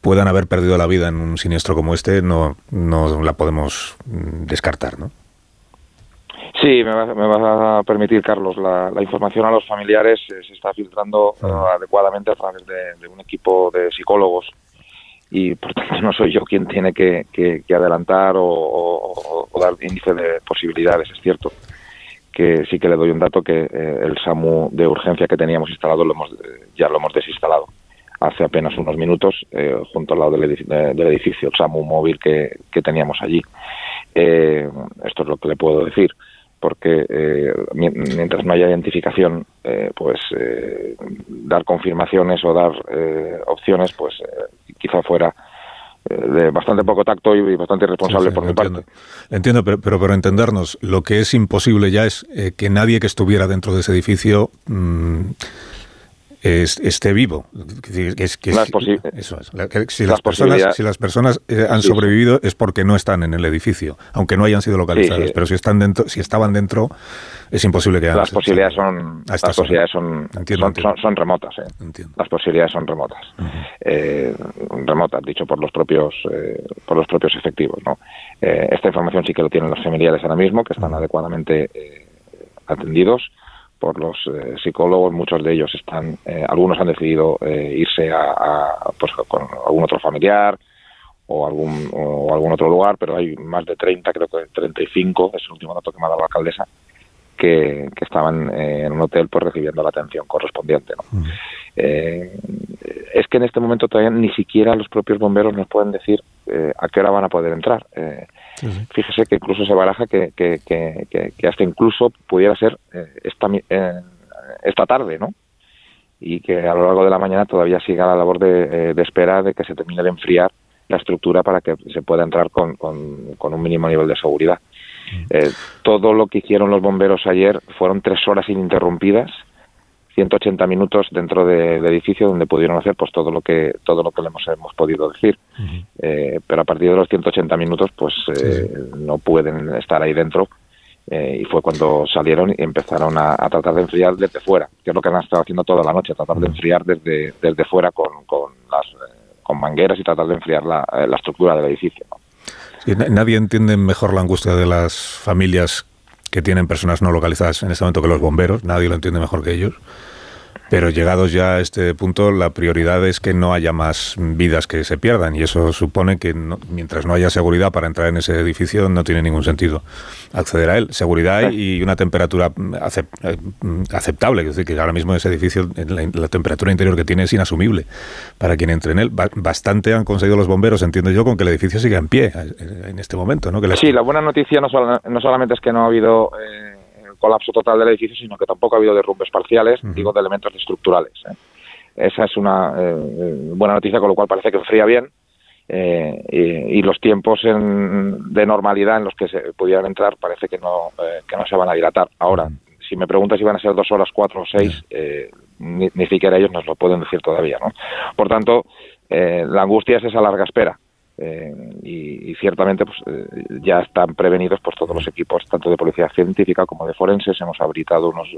[0.00, 4.46] puedan haber perdido la vida en un siniestro como este no, no la podemos mm,
[4.46, 5.10] descartar, ¿no?
[6.60, 8.56] Sí, me vas, me vas a permitir, Carlos.
[8.56, 12.94] La, la información a los familiares eh, se está filtrando eh, adecuadamente a través de,
[13.00, 14.50] de un equipo de psicólogos
[15.34, 20.40] y por tanto no soy yo quien tiene que, que- adelantar o, dar índice de
[20.46, 21.08] posibilidades.
[21.10, 21.50] Es cierto
[22.32, 25.70] que sí que le doy un dato que eh, el SAMU de urgencia que teníamos
[25.70, 27.66] instalado lo hemos, eh, ya lo hemos desinstalado
[28.20, 31.82] hace apenas unos minutos eh, junto al lado del, edifi- eh, del edificio, el SAMU
[31.84, 33.40] móvil que, que teníamos allí.
[34.14, 36.10] Esto es lo que le puedo decir
[36.62, 40.94] porque eh, mi- mientras no haya identificación, eh, pues eh,
[41.28, 45.34] dar confirmaciones o dar eh, opciones, pues eh, quizá fuera
[46.08, 48.68] de bastante poco tacto y bastante irresponsable Sí, sí, por mi parte.
[48.80, 48.92] entiendo.
[49.30, 52.26] Entiendo, pero, pero para entendernos, lo que es imposible ya es
[52.56, 55.20] que nadie que estuviera dentro de ese edificio mm,
[56.42, 57.46] es- esté vivo.
[57.82, 58.68] Que que Las
[59.14, 59.50] eso es.
[59.88, 63.22] Si, las las personas, si las personas eh, han Sí, sobrevivido es porque no están
[63.22, 65.22] en el edificio, aunque no hayan sido localizadas.
[65.22, 65.32] Sí, sí.
[65.34, 66.88] Pero si están dentro, si estaban dentro,
[67.50, 70.80] es imposible que Las se- posibilidades son, las posibilidades son, Entiendo, son, entiendo.
[70.82, 71.54] son- son remotas.
[71.58, 72.04] ¿eh?
[72.16, 73.22] Las posibilidades son remotas.
[73.80, 74.34] Eh,
[74.86, 77.78] remotas, dicho por los propios eh, por los propios efectivos.
[77.86, 77.98] ¿no?
[78.40, 82.06] Eh, esta información sí que lo tienen los familiares ahora mismo, que están adecuadamente eh,
[82.66, 83.22] atendidos
[83.82, 88.78] por los eh, psicólogos, muchos de ellos están, eh, algunos han decidido eh, irse a,
[88.96, 90.56] pues, con algún otro familiar
[91.26, 95.42] o algún, o algún otro lugar, pero hay más de 30, creo que 35, es
[95.46, 96.64] el último dato que me ha dado la alcaldesa,
[97.36, 100.94] que, estaban en un hotel pues recibiendo la atención correspondiente.
[101.74, 106.22] es que en este momento todavía ni siquiera los propios bomberos nos pueden decir
[106.78, 107.84] a qué hora van a poder entrar.
[108.94, 114.00] Fíjese que incluso se baraja que, que, que, hasta incluso pudiera ser eh, esta, eh,
[114.62, 115.34] esta tarde, ¿no?
[116.20, 119.02] Y que a lo largo de la mañana todavía siga la labor de, eh, de
[119.02, 120.52] espera de que se termine de enfriar
[120.88, 124.60] la estructura para que se pueda entrar con, con, con un mínimo nivel de seguridad.
[125.12, 125.48] Mm.
[125.82, 129.30] todo lo que hicieron los bomberos ayer fueron tres horas ininterrumpidas
[130.14, 134.22] 180 minutos dentro del edificio donde pudieron hacer pues todo lo que todo lo que
[134.22, 135.38] le hemos, hemos podido decir.
[135.98, 140.48] Eh, pero a partir de los 180 minutos pues eh, no pueden estar ahí dentro
[141.10, 144.94] eh, y fue cuando salieron y empezaron a, tratar de enfriar desde fuera que es
[144.94, 148.24] lo que han estado haciendo toda la noche tratar de enfriar desde desde fuera con,
[148.24, 148.86] con las
[149.42, 152.06] con mangueras y tratar de enfriar la, la estructura del edificio
[152.86, 155.86] nadie entiende mejor la angustia de las familias
[156.32, 159.44] que tienen personas no localizadas en este momento que los bomberos, nadie lo entiende mejor
[159.44, 159.74] que ellos.
[160.72, 164.84] Pero llegados ya a este punto, la prioridad es que no haya más vidas que
[164.84, 168.88] se pierdan y eso supone que mientras no haya seguridad para entrar en ese edificio
[168.88, 169.82] no tiene ningún sentido
[170.32, 170.86] acceder a él.
[170.88, 173.36] Seguridad y una temperatura eh,
[173.92, 177.84] aceptable, es decir, que ahora mismo ese edificio, la, temperatura interior que tiene es inasumible
[178.38, 179.10] para quien entre en él.
[179.12, 182.86] Bastante han conseguido los bomberos, entiendo yo, con que el edificio siga en pie eh,
[182.88, 183.52] en este momento.
[183.52, 183.60] ¿no?
[183.60, 186.30] Que Sí, la buena noticia no, no solamente es que no ha habido...
[186.42, 186.81] Eh
[187.22, 191.12] colapso total del edificio, sino que tampoco ha habido derrumbes parciales, digo, de elementos estructurales.
[191.30, 191.34] ¿eh?
[191.94, 192.94] Esa es una eh,
[193.54, 195.08] buena noticia, con lo cual parece que enfría bien.
[195.68, 200.90] Eh, y, los tiempos de normalidad en los que se pudieran entrar parece que no,
[201.26, 202.08] que no se van a dilatar.
[202.18, 202.48] Ahora,
[202.86, 204.84] si me preguntas si van a ser dos horas, cuatro o seis,
[205.60, 207.58] ni, ni, siquiera ellos nos lo pueden decir todavía.
[207.60, 207.70] ¿no?
[208.16, 208.66] Por tanto,
[209.08, 210.78] la angustia es esa larga espera.
[211.24, 216.08] Eh, y, ciertamente pues, eh, ya están prevenidos pues, todos los equipos, tanto de policía
[216.08, 217.40] científica como de forenses.
[217.40, 218.28] Hemos habilitado unos,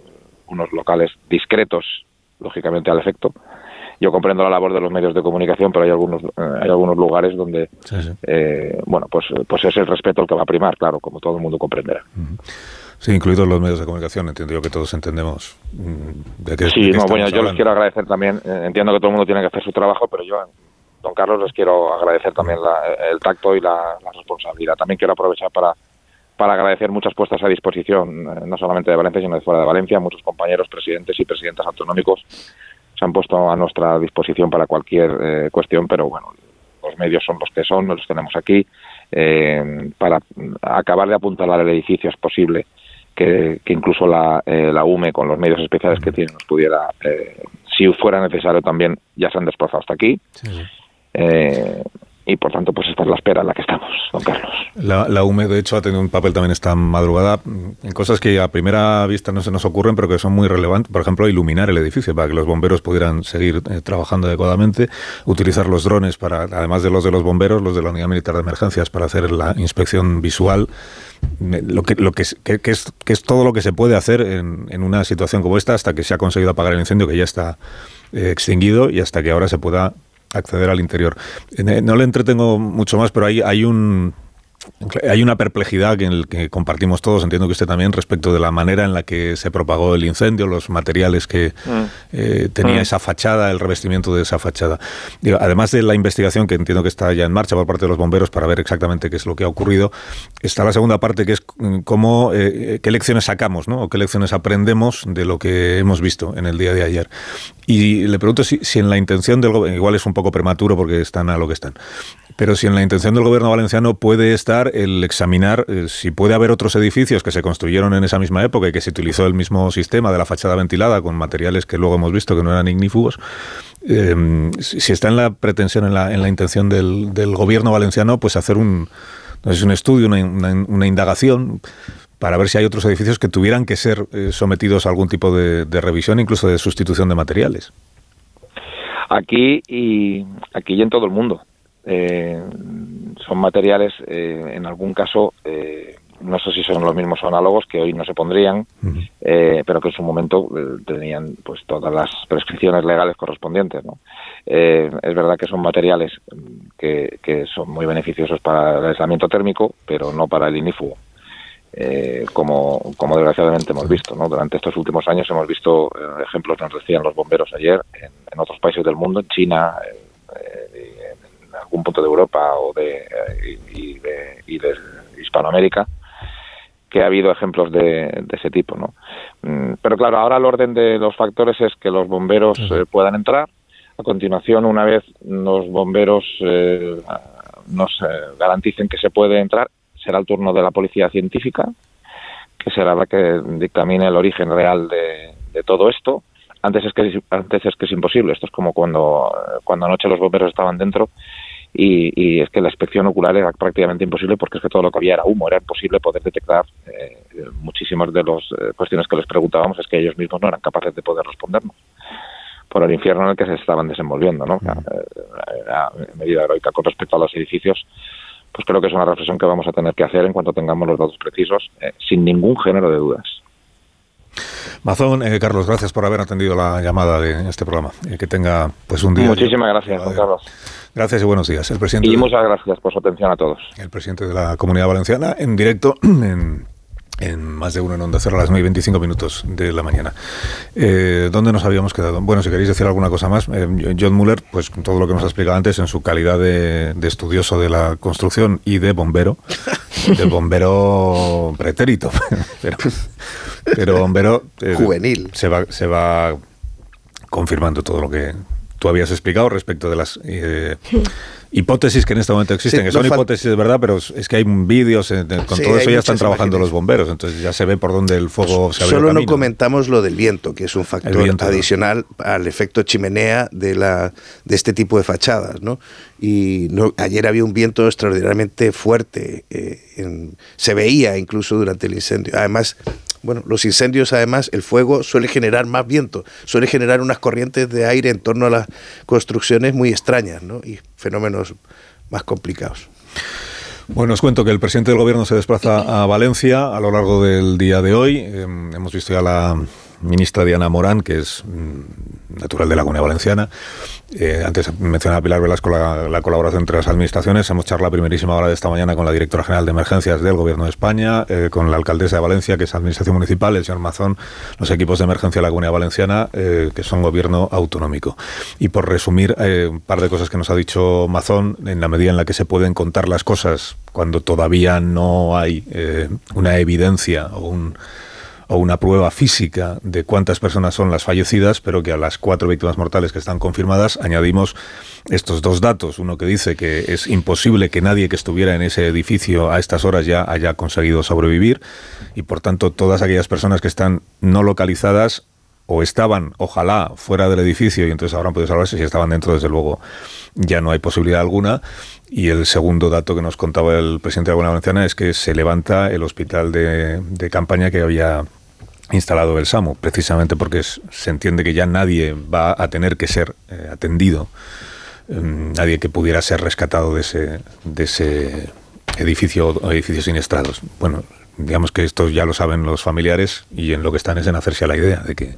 [0.48, 2.04] unos locales discretos,
[2.40, 3.32] lógicamente al efecto.
[4.00, 6.96] Yo comprendo la labor de los medios de comunicación, pero hay algunos, eh, hay algunos
[6.96, 7.70] lugares donde,
[8.84, 11.42] bueno, pues, pues es el respeto el que va a primar, claro, como todo el
[11.42, 12.02] mundo comprenderá.
[12.98, 16.90] Sí, incluidos los medios de comunicación, entiendo yo que todos entendemos mm, de qué Sí,
[17.08, 19.72] bueno, yo les quiero agradecer también, entiendo que todo el mundo tiene que hacer su
[19.72, 20.36] trabajo, pero yo
[21.04, 22.58] don Carlos, les quiero agradecer también
[23.10, 24.74] el tacto y la, responsabilidad.
[24.74, 25.74] También quiero aprovechar para,
[26.36, 29.66] para agradecer muchas puestas a disposición, eh, no solamente de Valencia, sino de fuera de
[29.66, 30.00] Valencia.
[30.00, 32.24] Muchos compañeros, presidentes y presidentas autonómicos
[32.98, 36.28] se han puesto a nuestra disposición para cualquier eh, cuestión, pero bueno,
[36.82, 38.66] los medios son los que son, los tenemos aquí.
[39.12, 40.18] Eh, para
[40.62, 42.66] acabar de apuntalar el edificio es posible
[43.14, 46.88] que, incluso la, la UME, con los medios especiales que tiene, nos pudiera,
[47.76, 50.18] si fuera necesario también, ya se han desplazado hasta aquí.
[51.14, 51.82] Eh,
[52.26, 54.50] y por tanto, pues esta es la espera en la que estamos, don Carlos.
[54.76, 58.40] La, la UME, de hecho, ha tenido un papel también esta madrugada en cosas que
[58.40, 60.90] a primera vista no se nos ocurren, pero que son muy relevantes.
[60.90, 64.88] Por ejemplo, iluminar el edificio para que los bomberos pudieran seguir eh, trabajando adecuadamente,
[65.26, 68.34] utilizar los drones para, además de los de los bomberos, los de la Unidad Militar
[68.34, 70.68] de Emergencias para hacer la inspección visual.
[71.40, 74.22] Lo que, lo que, es, que, es, que es todo lo que se puede hacer
[74.22, 77.16] en, en, una situación como esta hasta que se ha conseguido apagar el incendio que
[77.16, 77.56] ya está
[78.12, 79.94] eh, extinguido y hasta que ahora se pueda
[80.34, 81.16] acceder al interior.
[81.56, 84.14] Eh, no le entretengo mucho más, pero hay, hay un
[85.08, 88.40] hay una perplejidad que, en el que compartimos todos, entiendo que usted también, respecto de
[88.40, 91.82] la manera en la que se propagó el incendio, los materiales que mm.
[92.12, 92.80] eh, tenía mm.
[92.80, 94.78] esa fachada, el revestimiento de esa fachada.
[95.40, 97.98] además de la investigación que entiendo que está ya en marcha por parte de los
[97.98, 99.92] bomberos para ver exactamente qué es lo que ha ocurrido,
[100.40, 103.82] está la segunda parte que es mm, cómo, eh, qué lecciones sacamos, ¿no?
[103.82, 107.08] O qué lecciones aprendemos de lo que hemos visto en el día de ayer.
[107.66, 110.76] Y le pregunto si, si en la intención del gobierno, igual es un poco prematuro
[110.76, 111.74] porque están a lo que están,
[112.36, 116.34] pero si en la intención del gobierno valenciano puede estar el examinar eh, si puede
[116.34, 119.34] haber otros edificios que se construyeron en esa misma época y que se utilizó el
[119.34, 122.68] mismo sistema de la fachada ventilada con materiales que luego hemos visto que no eran
[122.68, 123.18] ignífugos,
[123.86, 128.36] eh, si está en la pretensión, en la, en la intención del, gobierno valenciano, pues
[128.36, 128.88] hacer un,
[129.44, 131.60] un estudio, una, indagación
[132.18, 135.36] para ver si hay otros edificios que tuvieran que ser eh, sometidos a algún tipo
[135.36, 137.72] de, de revisión, incluso de sustitución de materiales.
[139.10, 140.24] Aquí y
[140.54, 141.42] aquí y en todo el mundo
[141.86, 142.42] eh,
[143.26, 147.80] son materiales, eh, en algún caso, eh, no sé si son los mismos análogos que
[147.80, 148.66] hoy no se pondrían,
[149.20, 150.48] eh, pero que en su momento
[150.86, 153.84] tenían pues todas las prescripciones legales correspondientes.
[153.84, 153.98] ¿no?
[154.46, 156.12] es verdad que son materiales
[156.78, 160.96] que, que, son muy beneficiosos para el aislamiento térmico, pero no para el inífugo.
[161.76, 164.14] eh, como, como desgraciadamente hemos visto.
[164.14, 164.28] ¿no?
[164.28, 168.58] Durante estos últimos años hemos visto eh, ejemplos, nos decían los bomberos ayer, en, otros
[168.60, 169.74] países del mundo, en China,
[171.74, 173.04] algún punto de Europa o de,
[173.72, 174.74] y, de, y de
[175.20, 175.86] Hispanoamérica,
[176.88, 178.76] que ha habido ejemplos de, ese tipo.
[178.76, 178.94] ¿no?
[179.42, 182.58] Mm, pero claro, ahora el orden de los factores es que los bomberos
[182.90, 183.48] puedan entrar.
[183.98, 186.24] A continuación, una vez los bomberos
[187.68, 187.98] nos
[188.38, 191.68] garanticen que se puede entrar, será el turno de la policía científica,
[192.58, 196.22] que será la que dictamine el origen real de, todo esto.
[196.62, 198.32] Antes es que antes es que es imposible.
[198.32, 199.30] Esto es como cuando
[199.62, 201.08] cuando anoche los bomberos estaban dentro
[201.76, 204.98] y, es que la inspección ocular era prácticamente imposible porque es que todo lo que
[204.98, 205.48] había era humo.
[205.48, 207.24] Era imposible poder detectar eh,
[207.60, 210.94] muchísimas de las eh, cuestiones que les preguntábamos es que ellos mismos no eran capaces
[210.94, 211.74] de poder respondernos
[212.68, 214.56] por el infierno en el que se estaban desenvolviendo, ¿no?
[214.56, 217.86] Eh, medida heroica con respecto a los edificios
[218.54, 220.86] pues creo que es una reflexión que vamos a tener que hacer en cuanto tengamos
[220.86, 223.24] los datos precisos, eh, sin ningún género de dudas.
[224.84, 227.90] Mazón, eh, Carlos, gracias por haber atendido la llamada de este programa.
[228.08, 229.26] Eh, que tenga pues un día.
[229.26, 230.42] Muchísimas gracias, Juan Carlos.
[230.94, 231.70] Gracias y buenos días.
[231.70, 233.58] El presidente y muchas gracias por su atención a todos.
[233.76, 236.66] El presidente de la Comunidad Valenciana en directo en
[237.20, 239.82] en más de uno en Onda Cero a las 9 y 25 minutos de la
[239.82, 240.12] mañana.
[240.74, 242.20] Eh, ¿Dónde nos habíamos quedado?
[242.20, 245.22] Bueno, si queréis decir alguna cosa más, eh, John Muller, pues todo lo que nos
[245.22, 249.36] ha explicado antes en su calidad de, estudioso de la construcción y de bombero,
[250.18, 252.10] de bombero pretérito,
[253.64, 255.30] pero, bombero eh, juvenil.
[255.34, 256.34] Se va, se va
[257.30, 258.34] confirmando todo lo que
[258.84, 260.20] tú habías explicado respecto de las
[261.50, 264.44] hipótesis que en este momento existen, que son hipótesis de verdad, pero es que hay
[264.44, 267.92] vídeos, eh, con todo eso ya están trabajando los bomberos, entonces ya se ve por
[267.92, 268.96] dónde el fuego se abre.
[268.96, 273.74] Solo no comentamos lo del viento, que es un factor adicional al efecto chimenea de,
[273.74, 274.12] la,
[274.44, 275.62] de este tipo de fachadas.
[275.62, 275.80] ¿no?
[276.20, 282.34] Y no, ayer había un viento extraordinariamente fuerte, eh, se veía incluso durante el incendio.
[282.36, 282.76] Además,
[283.24, 287.86] bueno, los incendios además, el fuego suele generar más viento, suele generar unas corrientes de
[287.86, 288.66] aire en torno a las
[289.06, 290.60] construcciones muy extrañas ¿no?
[290.62, 291.54] y fenómenos
[292.10, 292.88] más complicados.
[293.88, 297.22] Bueno, os cuento que el presidente del gobierno se desplaza a Valencia a lo largo
[297.22, 298.18] del día de hoy.
[298.18, 299.56] Em, hemos visto ya la
[300.04, 303.48] ministra Diana Morán, que es mm, natural de la Comunidad Valenciana.
[304.16, 307.48] Eh, antes mencionaba Pilar Velasco la, la, colaboración entre las administraciones.
[307.50, 310.34] Hemos charlado la primerísima hora de esta mañana con la directora general de emergencias del
[310.34, 313.80] Gobierno de España, eh, con la alcaldesa de Valencia, que es Administración Municipal, el señor
[313.80, 314.16] Mazón,
[314.58, 318.16] los equipos de emergencia de la Comunidad Valenciana, eh, que son Gobierno autonómico.
[318.58, 319.34] Y por resumir,
[319.70, 322.32] un par de cosas que nos ha dicho Mazón, en la medida en la que
[322.32, 325.64] se pueden contar las cosas cuando todavía no hay
[326.34, 327.76] una evidencia o un
[328.48, 332.48] o una prueba física de cuántas personas son las fallecidas, pero que a las cuatro
[332.48, 334.56] víctimas mortales que están confirmadas añadimos
[335.10, 335.98] estos dos datos.
[335.98, 339.84] Uno que dice que es imposible que nadie que estuviera en ese edificio a estas
[339.84, 341.60] horas ya haya conseguido sobrevivir
[342.14, 345.24] y por tanto todas aquellas personas que están no localizadas
[345.66, 349.48] o estaban, ojalá, fuera del edificio y entonces habrán podido salvarse, si estaban dentro, desde
[349.48, 349.80] luego,
[350.34, 351.62] ya no hay posibilidad alguna.
[352.08, 355.34] Y el segundo dato que nos contaba el presidente de la Valenciana es que se
[355.34, 358.24] levanta el hospital de, campaña que había
[358.92, 363.34] instalado el SAMU, precisamente porque se entiende que ya nadie va a tener que ser
[363.48, 364.28] eh, atendido,
[365.08, 368.50] em, nadie que pudiera ser rescatado de ese, de ese
[368.98, 370.60] edificio edificios siniestrados.
[370.78, 371.02] Bueno,
[371.36, 374.36] digamos que esto ya lo saben los familiares y en lo que están es en
[374.36, 375.36] hacerse a la idea de que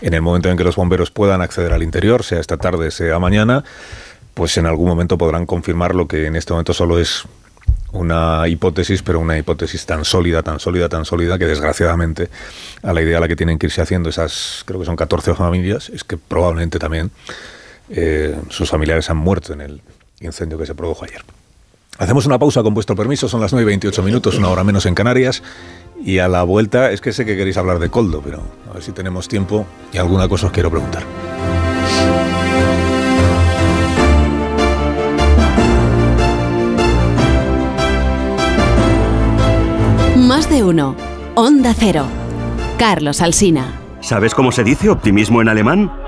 [0.00, 3.18] en el momento en que los bomberos puedan acceder al interior, sea esta tarde, sea
[3.18, 3.64] mañana,
[4.34, 7.24] pues en algún momento podrán confirmar lo que en este momento solo es
[7.92, 12.28] una hipótesis, pero una hipótesis tan sólida, tan sólida, tan sólida, que desgraciadamente
[12.82, 15.34] a la idea a la que tienen que irse haciendo esas, creo que son 14
[15.34, 17.10] familias, es que probablemente también
[17.88, 19.82] eh, sus familiares han muerto en el
[20.20, 21.22] incendio que se produjo ayer.
[21.98, 24.84] Hacemos una pausa con vuestro permiso, son las 9 y 28 minutos, una hora menos
[24.86, 25.42] en Canarias.
[26.04, 28.82] Y a la vuelta, es que sé que queréis hablar de Coldo, pero a ver
[28.82, 31.04] si tenemos tiempo y alguna cosa os quiero preguntar.
[40.16, 40.96] Más de uno.
[41.34, 42.04] Onda Cero.
[42.78, 43.72] Carlos Alsina.
[44.00, 45.90] ¿Sabes cómo se dice optimismo en alemán?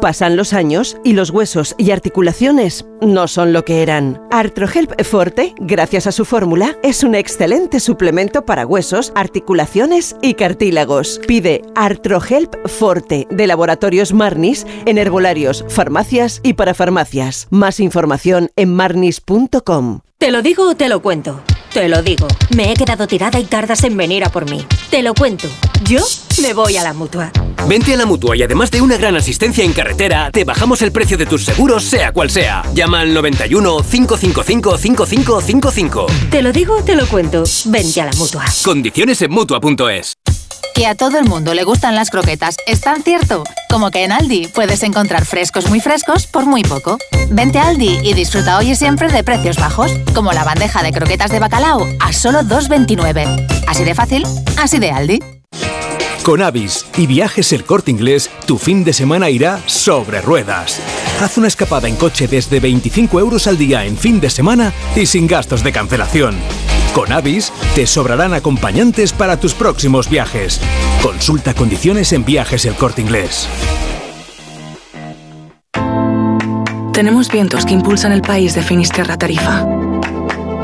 [0.00, 4.18] Pasan los años y los huesos y articulaciones no son lo que eran.
[4.30, 11.20] Artrohelp Forte, gracias a su fórmula, es un excelente suplemento para huesos, articulaciones y cartílagos.
[11.26, 17.46] Pide Artrohelp Forte de Laboratorios Marnis en herbolarios, farmacias y para farmacias.
[17.50, 20.00] Más información en marnis.com.
[20.16, 21.42] ¿Te lo digo o te lo cuento?
[21.72, 22.26] Te lo digo.
[22.56, 24.66] Me he quedado tirada y tardas en venir a por mí.
[24.90, 25.48] Te lo cuento.
[25.84, 26.04] Yo
[26.42, 27.30] me voy a la mutua.
[27.68, 30.90] Vente a la mutua y además de una gran asistencia en carretera, te bajamos el
[30.90, 32.64] precio de tus seguros, sea cual sea.
[32.74, 36.06] Llama al 91 555 5555.
[36.30, 37.44] Te lo digo te lo cuento.
[37.66, 38.44] Vente a la mutua.
[38.64, 40.14] Condiciones en mutua.es.
[40.74, 44.10] Que a todo el mundo le gustan las croquetas es tan cierto como que en
[44.10, 46.98] Aldi puedes encontrar frescos muy frescos por muy poco.
[47.30, 50.90] Vente a Aldi y disfruta hoy y siempre de precios bajos, como la bandeja de
[50.90, 53.46] croquetas de bacalao a solo 2,29.
[53.66, 54.24] Así de fácil,
[54.56, 55.20] así de Aldi.
[56.22, 60.80] Con Avis y Viajes El Corte Inglés, tu fin de semana irá sobre ruedas.
[61.20, 65.06] Haz una escapada en coche desde 25 euros al día en fin de semana y
[65.06, 66.36] sin gastos de cancelación.
[66.94, 70.60] Con Avis te sobrarán acompañantes para tus próximos viajes.
[71.02, 73.48] Consulta condiciones en Viajes El Corte Inglés.
[76.92, 79.66] Tenemos vientos que impulsan el país de Finisterra Tarifa.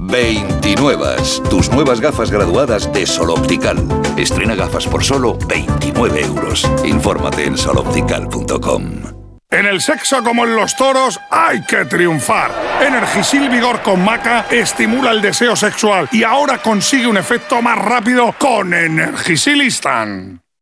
[0.00, 1.16] 29.
[1.48, 3.76] Tus nuevas gafas graduadas de Sol Optical.
[4.16, 6.70] Estrena gafas por solo 29 euros.
[6.84, 9.20] Infórmate en soloptical.com.
[9.50, 12.52] En el sexo como en los toros hay que triunfar.
[12.80, 18.32] Energisil Vigor con Maca estimula el deseo sexual y ahora consigue un efecto más rápido
[18.38, 20.40] con Energisil Instant.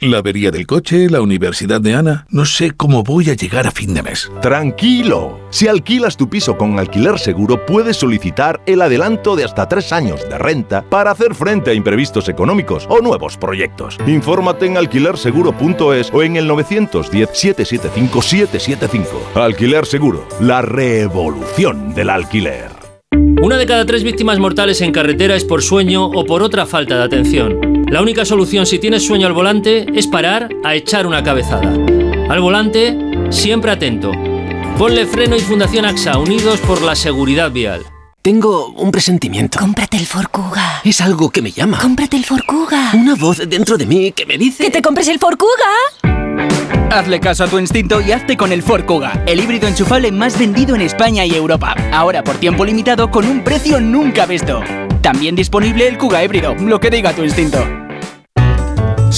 [0.00, 2.24] La avería del coche, la universidad de Ana.
[2.30, 4.30] No sé cómo voy a llegar a fin de mes.
[4.40, 5.40] Tranquilo.
[5.50, 10.20] Si alquilas tu piso con alquiler seguro, puedes solicitar el adelanto de hasta tres años
[10.28, 13.98] de renta para hacer frente a imprevistos económicos o nuevos proyectos.
[14.06, 19.04] Infórmate en alquilerseguro.es o en el 910-775-775.
[19.34, 22.70] Alquiler Seguro, la revolución del alquiler.
[23.42, 26.98] Una de cada tres víctimas mortales en carretera es por sueño o por otra falta
[26.98, 27.77] de atención.
[27.90, 31.72] La única solución si tienes sueño al volante es parar a echar una cabezada.
[32.28, 32.94] Al volante,
[33.30, 34.12] siempre atento.
[34.76, 37.86] Ponle freno y Fundación AXA, unidos por la seguridad vial.
[38.20, 39.58] Tengo un presentimiento.
[39.58, 40.82] Cómprate el Forcuga.
[40.84, 41.78] Es algo que me llama.
[41.78, 42.90] Cómprate el Forcuga.
[42.92, 44.64] Una voz dentro de mí que me dice...
[44.64, 45.48] ¡Que te compres el Forcuga!
[46.90, 50.38] Hazle caso a tu instinto y hazte con el Ford Kuga, el híbrido enchufable más
[50.38, 51.74] vendido en España y Europa.
[51.92, 54.62] Ahora por tiempo limitado con un precio nunca visto.
[55.02, 57.77] También disponible el Kuga híbrido, lo que diga tu instinto.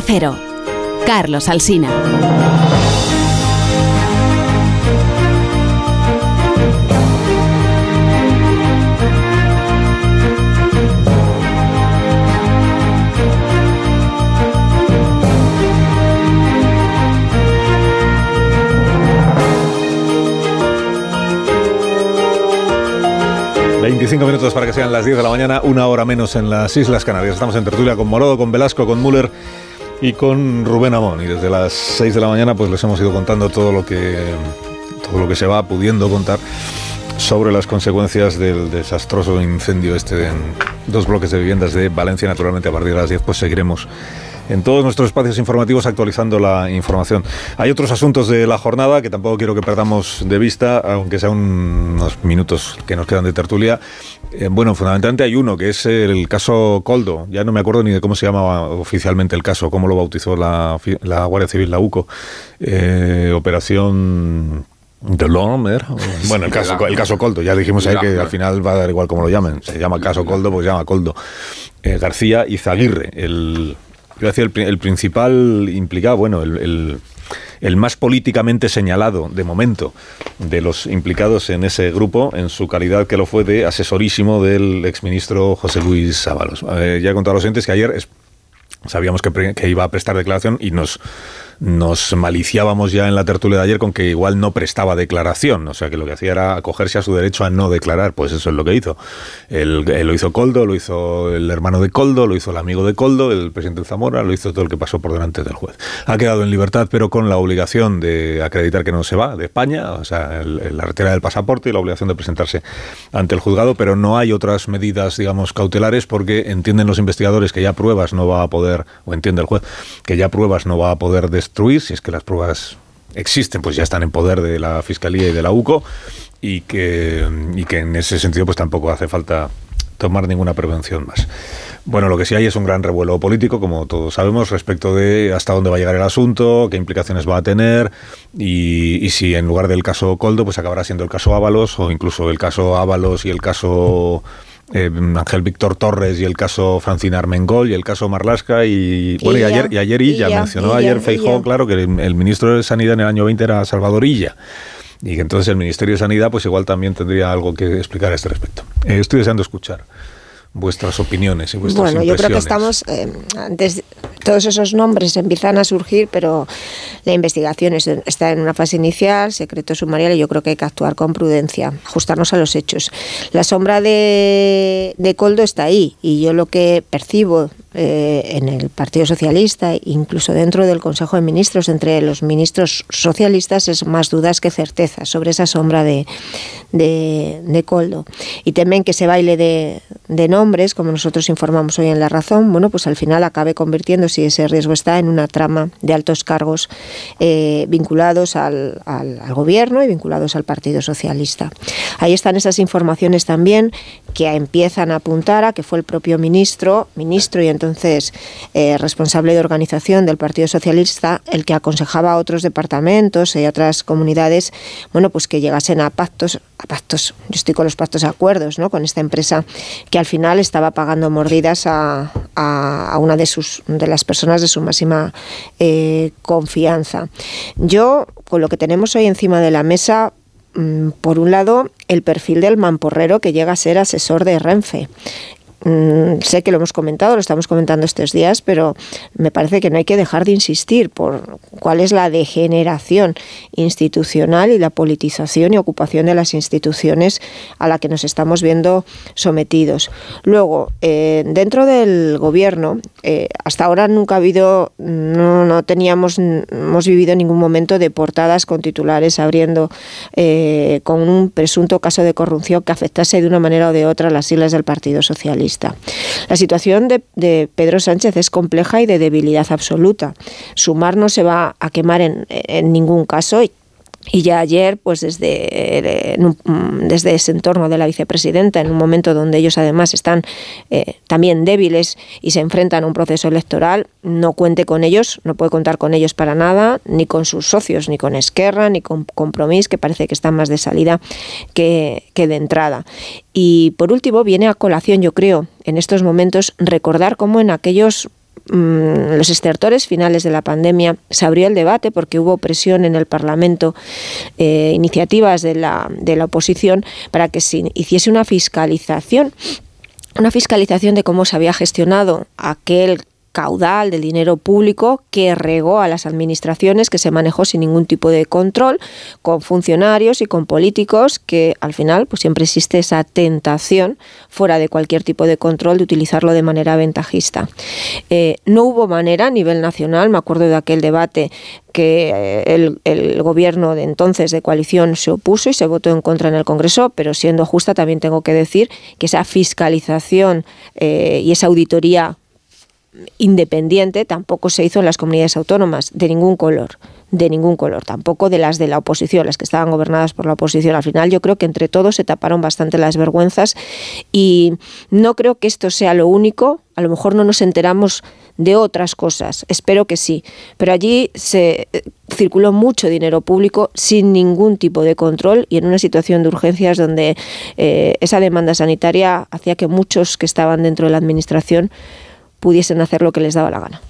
[0.00, 0.36] Cero,
[1.06, 1.90] Carlos Alsina.
[24.12, 26.76] Cinco minutos para que sean las 10 de la mañana, una hora menos en las
[26.76, 27.32] Islas Canarias.
[27.32, 29.30] Estamos en tertulia con Morodo, con Velasco, con Müller
[30.02, 31.22] y con Rubén Amón.
[31.22, 34.18] Y desde las 6 de la mañana pues les hemos ido contando todo lo que,
[35.08, 36.38] todo lo que se va pudiendo contar
[37.16, 40.34] sobre las consecuencias del desastroso incendio este en
[40.88, 42.28] dos bloques de viviendas de Valencia.
[42.28, 43.88] Naturalmente a partir de las 10 pues seguiremos
[44.48, 47.24] en todos nuestros espacios informativos actualizando la información.
[47.56, 51.32] Hay otros asuntos de la jornada que tampoco quiero que perdamos de vista, aunque sean
[51.32, 53.80] unos minutos que nos quedan de tertulia.
[54.32, 57.26] Eh, bueno, fundamentalmente hay uno, que es el caso Coldo.
[57.30, 60.36] Ya no me acuerdo ni de cómo se llamaba oficialmente el caso, cómo lo bautizó
[60.36, 60.78] la,
[61.26, 62.06] Guardia Civil, la UCO.
[62.60, 64.64] Eh, operación
[65.00, 65.84] de Lomer.
[66.28, 68.90] Bueno, el caso, el caso Coldo, ya dijimos ahí que al final va a dar
[68.90, 69.62] igual como lo llamen.
[69.62, 71.14] Se llama caso Coldo, pues se llama Coldo.
[71.82, 73.76] Eh, García y Zaguirre, el,
[74.20, 76.98] yo decía, el, principal implicado, bueno, el,
[77.60, 79.92] el, más políticamente señalado de momento
[80.38, 84.84] de los implicados en ese grupo, en su calidad que lo fue de asesorísimo del
[84.84, 86.64] exministro José Luis Ábalos.
[86.72, 88.06] Eh, ya he contado a los oyentes que ayer
[88.86, 90.98] sabíamos que iba a prestar declaración y nos
[91.62, 95.74] nos maliciábamos ya en la tertulia de ayer con que igual no prestaba declaración, o
[95.74, 98.50] sea que lo que hacía era acogerse a su derecho a no declarar, pues eso
[98.50, 98.96] es lo que hizo.
[99.48, 102.94] Él, lo hizo Coldo, lo hizo el hermano de Coldo, lo hizo el amigo de
[102.94, 105.78] Coldo, el presidente Zamora, lo hizo todo el que pasó por delante del juez.
[106.06, 109.44] Ha quedado en libertad, pero con la obligación de acreditar que no se va de
[109.44, 112.64] España, o sea, la retirada del pasaporte y la obligación de presentarse
[113.12, 117.62] ante el juzgado, pero no hay otras medidas, digamos, cautelares porque entienden los investigadores que
[117.62, 119.62] ya pruebas no va a poder, o entiende el juez,
[120.04, 122.76] que ya pruebas no va a poder destruir si es que las pruebas
[123.14, 125.84] existen, pues ya están en poder de la Fiscalía y de la UCO,
[126.40, 129.50] y que, y que en ese sentido pues tampoco hace falta
[129.98, 131.28] tomar ninguna prevención más.
[131.84, 135.32] Bueno, lo que sí hay es un gran revuelo político, como todos sabemos, respecto de
[135.32, 137.92] hasta dónde va a llegar el asunto, qué implicaciones va a tener
[138.36, 141.90] y, y, si en lugar del caso Coldo, pues acabará siendo el caso Ábalos o
[141.90, 144.22] incluso el caso Ábalos y el caso
[144.72, 149.38] eh, Ángel Víctor Torres y el caso Francina Armengol y el caso Marlasca y, bueno,
[149.38, 153.00] y ayer, y ayer Illa, mencionó ayer Feijó, claro, que el, ministro de Sanidad en
[153.00, 154.36] el año 20 era Salvador Illa.
[155.02, 158.14] Y que entonces el Ministerio de Sanidad pues igual también tendría algo que explicar a
[158.14, 158.62] este respecto.
[158.84, 159.84] Eh, estoy deseando escuchar
[160.54, 163.82] vuestras opiniones y vuestras Bueno, yo creo que estamos, eh, antes
[164.24, 166.46] todos esos nombres empiezan a surgir, pero
[167.04, 170.64] la investigación está en una fase inicial, secreto sumarial, y yo creo que hay que
[170.64, 172.90] actuar con prudencia, ajustarnos a los hechos.
[173.32, 178.68] La sombra de, de Coldo está ahí, y yo lo que percibo eh, en el
[178.68, 184.42] Partido Socialista, incluso dentro del Consejo de Ministros, entre los ministros socialistas, es más dudas
[184.42, 186.06] que certezas sobre esa sombra de,
[186.72, 188.04] de, Coldo.
[188.44, 192.52] Y temen que ese baile de, de, nombres, como nosotros informamos hoy en La Razón,
[192.52, 193.54] bueno, pues al final acabe
[194.12, 196.68] convirtiendo, si ese riesgo está, en una trama de altos cargos
[197.18, 201.50] eh, vinculados al, al, gobierno y vinculados al Partido Socialista.
[201.98, 203.72] Ahí están esas informaciones también
[204.14, 208.12] que empiezan a apuntar a que fue el propio ministro, ministro y entonces
[208.54, 213.48] eh, responsable de organización del Partido Socialista, el que aconsejaba a otros departamentos y a
[213.48, 214.52] otras comunidades,
[214.92, 218.58] bueno, pues que llegasen a pactos, a pactos, yo estoy con los pactos de acuerdos,
[218.58, 218.68] ¿no?
[218.68, 219.44] Con esta empresa
[219.90, 224.48] que al final estaba pagando mordidas a, a, una de sus de las personas de
[224.48, 225.12] su máxima
[225.58, 227.08] eh, confianza.
[227.56, 230.12] Yo, con lo que tenemos hoy encima de la mesa,
[230.54, 234.88] Mm, por un lado, el perfil del mamporrero que llega a ser asesor de Renfe,
[235.64, 238.74] Mm, sé que lo hemos comentado, lo estamos comentando estos días, pero
[239.14, 243.14] me parece que no hay que dejar de insistir por cuál es la degeneración
[243.54, 247.20] institucional y la politización y ocupación de las instituciones
[247.58, 248.84] a la que nos estamos viendo
[249.14, 249.90] sometidos.
[250.24, 256.86] Luego, eh, dentro del gobierno, eh, hasta ahora nunca ha habido, no, no, teníamos, hemos
[256.86, 259.70] vivido ningún momento de portadas con titulares abriendo
[260.16, 264.10] eh, con un presunto caso de corrupción que afectase de una manera o de otra
[264.10, 265.51] las islas del Partido Socialista.
[266.28, 270.14] La situación de, Pedro Sánchez es compleja y de debilidad absoluta.
[270.54, 273.50] Sumar no se va a quemar en, en ningún caso y
[274.10, 279.38] ya ayer, pues desde, mm, desde ese entorno de la vicepresidenta, en un momento donde
[279.38, 280.22] ellos además están
[280.70, 285.34] eh, también débiles y se enfrentan a un proceso electoral, no cuente con ellos, no
[285.34, 289.04] puede contar con ellos para nada, ni con sus socios, ni con Esquerra, ni con
[289.14, 291.00] Compromís, que parece que están más de salida
[291.54, 292.84] que, que de entrada.
[293.32, 298.10] Y por último, viene a colación, yo creo, en estos momentos, recordar cómo en aquellos
[298.50, 302.96] Mm, los estertores finales de la pandemia se abrió el debate porque hubo presión en
[302.96, 303.74] el Parlamento,
[304.38, 309.32] eh, iniciativas de la, de la oposición para que se hiciese una fiscalización
[310.18, 315.88] una fiscalización de cómo se había gestionado aquel caudal del dinero público que regó a
[315.88, 318.78] las administraciones, que se manejó sin ningún tipo de control,
[319.22, 324.68] con funcionarios y con políticos, que al final pues siempre existe esa tentación, fuera de
[324.68, 327.48] cualquier tipo de control, de utilizarlo de manera ventajista.
[328.10, 331.30] Eh, no hubo manera a nivel nacional, me acuerdo de aquel debate
[331.72, 336.28] que eh, el, gobierno de entonces de coalición se opuso y se votó en contra
[336.28, 340.44] en el Congreso, pero siendo justa también tengo que decir que esa fiscalización
[340.74, 342.18] eh, y esa auditoría
[343.18, 346.78] independiente tampoco se hizo en las comunidades autónomas, de ningún color,
[347.10, 350.34] de ningún color, tampoco de las de la oposición, las que estaban gobernadas por la
[350.34, 350.74] oposición.
[350.76, 353.54] Al final yo creo que entre todos se taparon bastante las vergüenzas
[354.12, 354.54] y
[354.90, 358.02] no creo que esto sea lo único, a lo mejor no nos enteramos
[358.38, 360.24] de otras cosas, espero que sí,
[360.56, 361.82] pero allí se eh,
[362.14, 366.78] circuló mucho dinero público sin ningún tipo de control y en una situación de urgencias
[366.78, 367.14] donde
[367.58, 371.70] eh, esa demanda sanitaria hacía que muchos que estaban dentro de la administración
[372.42, 373.80] pudiesen hacer lo que les daba la gana.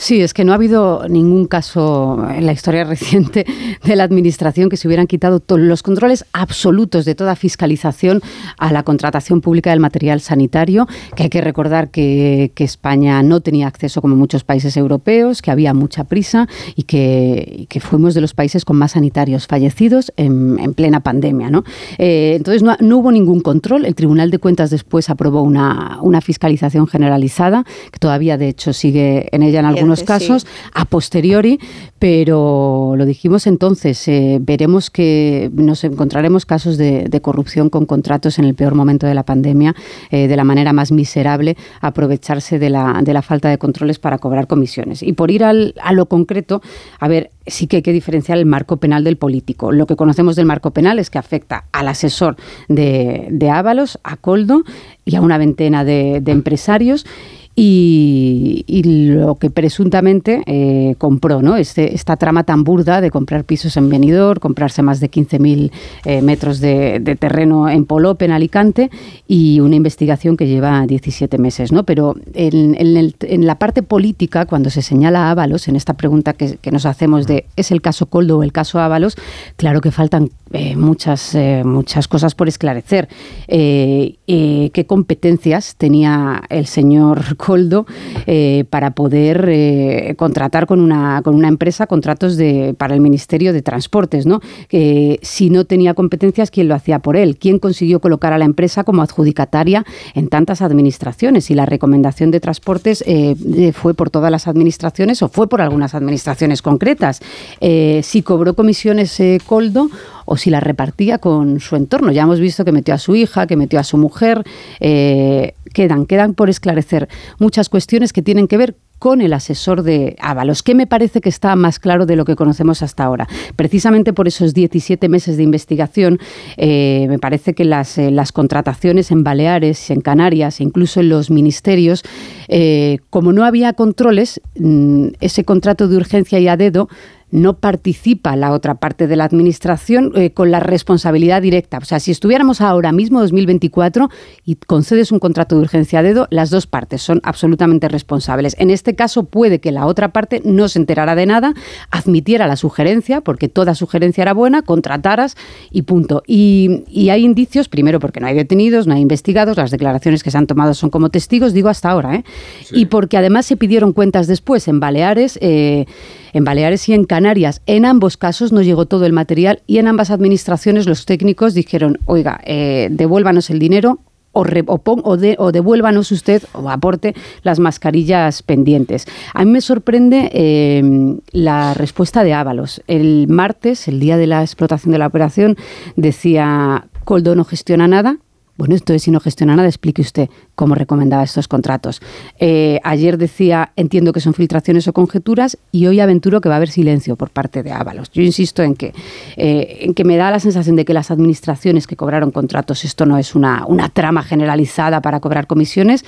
[0.00, 3.44] Sí, es que no ha habido ningún caso en la historia reciente
[3.84, 8.22] de la Administración que se hubieran quitado los controles absolutos de toda fiscalización
[8.58, 10.86] a la contratación pública del material sanitario,
[11.16, 15.72] que hay que recordar que, España no tenía acceso como muchos países europeos, que había
[15.72, 16.46] mucha prisa
[16.76, 21.50] y que, fuimos de los países con más sanitarios fallecidos en, plena pandemia.
[21.50, 21.64] ¿no?
[21.96, 23.86] Eh, entonces no, hubo ningún control.
[23.86, 29.28] El Tribunal de Cuentas después aprobó una, una fiscalización generalizada, que todavía de hecho sigue
[29.32, 31.58] en ella en algunos casos, a posteriori,
[31.98, 38.44] pero lo dijimos entonces, eh, veremos que nos encontraremos casos de, corrupción con contratos en
[38.44, 39.74] el peor momento de la pandemia,
[40.10, 44.18] eh, de la manera más miserable, aprovecharse de la, de la falta de controles para
[44.18, 45.02] cobrar comisiones.
[45.02, 46.62] Y por ir al, a lo concreto,
[47.00, 49.72] a ver, sí que hay que diferenciar el marco penal del político.
[49.72, 52.36] Lo que conocemos del marco penal es que afecta al asesor
[52.68, 54.62] de, de Ábalos, a Coldo
[55.04, 57.06] y a una veintena de, de empresarios
[57.60, 61.56] y, lo que presuntamente eh, compró, ¿no?
[61.56, 65.72] Este, esta trama tan burda de comprar pisos en Benidorm, comprarse más de 15.000
[66.04, 68.90] eh, metros de, terreno en Polop, en Alicante,
[69.26, 71.82] y una investigación que lleva 17 meses, ¿no?
[71.82, 76.86] Pero en, la parte política, cuando se señala a Ábalos, en esta pregunta que, nos
[76.86, 79.16] hacemos de ¿es el caso Coldo o el caso Ábalos?
[79.56, 83.08] Claro que faltan eh, muchas, muchas cosas por esclarecer.
[83.48, 87.36] ¿Qué competencias tenía el señor
[88.26, 93.52] eh, para poder eh, contratar con una, con una empresa contratos de, para el Ministerio
[93.52, 94.26] de Transportes.
[94.26, 94.40] ¿no?
[95.22, 97.38] si no tenía competencias, ¿quién lo hacía por él?
[97.38, 101.50] ¿Quién consiguió colocar a la empresa como adjudicataria en tantas administraciones?
[101.50, 103.34] Y la recomendación de Transportes eh,
[103.72, 107.20] fue por todas las administraciones o fue por algunas administraciones concretas.
[107.60, 109.88] si cobró comisiones Coldo
[110.30, 112.12] o si la repartía con su entorno.
[112.12, 114.44] Ya hemos visto que metió a su hija, que metió a su mujer.
[114.78, 120.16] Eh, quedan, quedan por esclarecer muchas cuestiones que tienen que ver con el asesor de
[120.20, 123.28] Ábalos, que me parece que está más claro de lo que conocemos hasta ahora.
[123.56, 126.18] Precisamente por esos 17 meses de investigación,
[126.56, 131.08] eh, me parece que las, eh, las, contrataciones en Baleares, en Canarias, e incluso en
[131.08, 132.02] los ministerios,
[133.10, 136.88] como no había controles, mm, ese contrato de urgencia y a dedo
[137.30, 141.78] no participa la otra parte de la administración eh, con la responsabilidad directa.
[141.78, 144.08] O sea, si estuviéramos ahora mismo, 2024,
[144.44, 148.56] y concedes un contrato de urgencia a dedo, las dos partes son absolutamente responsables.
[148.58, 151.54] En este caso puede que la otra parte no se enterara de nada,
[151.90, 155.36] admitiera la sugerencia, porque toda sugerencia era buena, contrataras
[155.70, 156.22] y punto.
[156.26, 160.38] Y, hay indicios, primero porque no hay detenidos, no hay investigados, las declaraciones que se
[160.38, 162.24] han tomado son como testigos, digo hasta ahora, ¿eh?
[162.72, 165.38] y porque además se pidieron cuentas después en Baleares.
[165.40, 165.86] Eh,
[166.34, 169.88] en Baleares y en Canarias, en ambos casos no llegó todo el material y en
[169.88, 174.00] ambas administraciones los técnicos dijeron, oiga, eh, devuélvanos el dinero
[174.38, 179.06] o, devuélvanos usted o aporte las mascarillas pendientes.
[179.34, 180.82] A mí me sorprende eh,
[181.32, 182.82] la respuesta de Ábalos.
[182.86, 185.56] El martes, el día de la explotación de la operación,
[185.96, 188.18] decía, Coldo no gestiona nada,
[188.58, 192.02] bueno, entonces si no gestiona nada, explique usted cómo recomendaba estos contratos.
[192.40, 196.58] Eh, ayer decía, entiendo que son filtraciones o conjeturas, y hoy aventuro que va a
[196.58, 198.10] haber silencio por parte de Ábalos.
[198.10, 198.92] Yo insisto en que,
[199.36, 203.06] eh, en que me da la sensación de que las administraciones que cobraron contratos, esto
[203.06, 206.04] no es una, una trama generalizada para cobrar comisiones,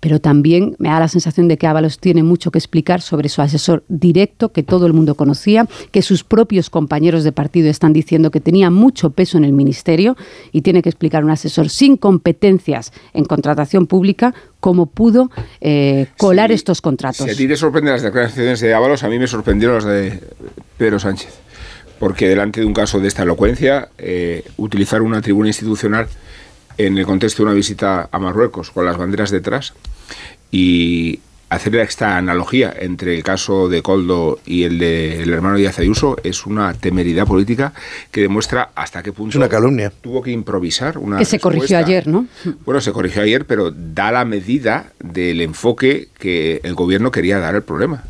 [0.00, 3.42] pero también me da la sensación de que Ábalos tiene mucho que explicar sobre su
[3.42, 8.30] asesor directo, que todo el mundo conocía, que sus propios compañeros de partido están diciendo
[8.30, 10.16] que tenía mucho peso en el ministerio
[10.52, 15.30] y tiene que explicar un asesor sin competencias en contratación pública cómo pudo
[15.60, 17.26] eh, colar estos contratos.
[17.26, 20.20] Si a ti te sorprenden las declaraciones de Ábalos, a mí me sorprendieron las de
[20.76, 21.30] Pedro Sánchez,
[21.98, 26.08] porque delante de un caso de esta elocuencia, eh, utilizar una tribuna institucional
[26.86, 29.74] en el contexto de una visita a Marruecos con las banderas detrás
[30.50, 36.16] y, hacer esta analogía entre el caso de Coldo y el del hermano Díaz Ayuso
[36.22, 37.72] es una temeridad política
[38.12, 39.92] que demuestra hasta qué punto una calumnia.
[40.00, 42.26] tuvo que improvisar una que se corrigió ayer, ¿no?
[42.64, 47.56] Bueno, se corrigió ayer, pero da la medida del enfoque que el gobierno quería dar
[47.56, 48.04] al problema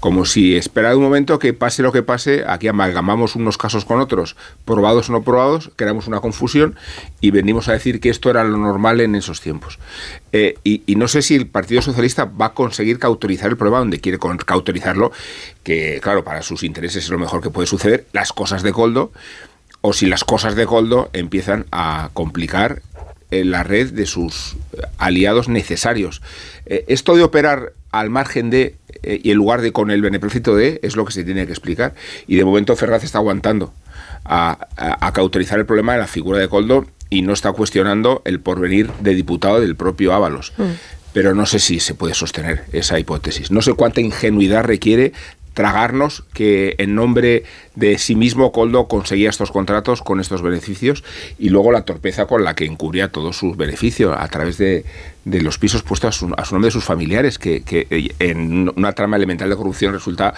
[0.00, 4.00] como si esperara un momento que pase lo que pase, aquí amalgamamos unos casos con
[4.00, 6.74] otros, probados o no probados, creamos una confusión
[7.20, 9.78] y venimos a decir que esto era lo normal en esos tiempos.
[10.32, 14.00] Eh, y, no sé si el Partido Socialista va a conseguir cautorizar el problema donde
[14.00, 15.12] quiere cautorizarlo,
[15.62, 19.12] que claro, para sus intereses es lo mejor que puede suceder, las cosas de Coldo,
[19.82, 22.82] o si las cosas de Coldo empiezan a complicar
[23.30, 24.56] eh, la red de sus
[24.98, 26.22] aliados necesarios.
[26.64, 30.54] Eh, esto de operar al margen de eh, y en lugar de con el beneplácito
[30.54, 31.94] de, es lo que se tiene que explicar.
[32.26, 33.72] Y de momento Ferraz está aguantando
[34.24, 38.40] a, a, cauterizar el problema de la figura de Coldo y no está cuestionando el
[38.40, 40.52] porvenir de diputado del propio Ábalos.
[40.56, 40.62] Mm.
[41.12, 43.50] Pero no sé si se puede sostener esa hipótesis.
[43.50, 45.12] No sé cuánta ingenuidad requiere
[45.60, 51.04] tragarnos que en nombre de sí mismo Coldo conseguía estos contratos con estos beneficios
[51.38, 54.86] y luego la torpeza con la que encubría todos sus beneficios a través de,
[55.26, 57.62] los pisos puestos a su, nombre de sus familiares, que,
[58.20, 60.32] en una trama elemental de corrupción resulta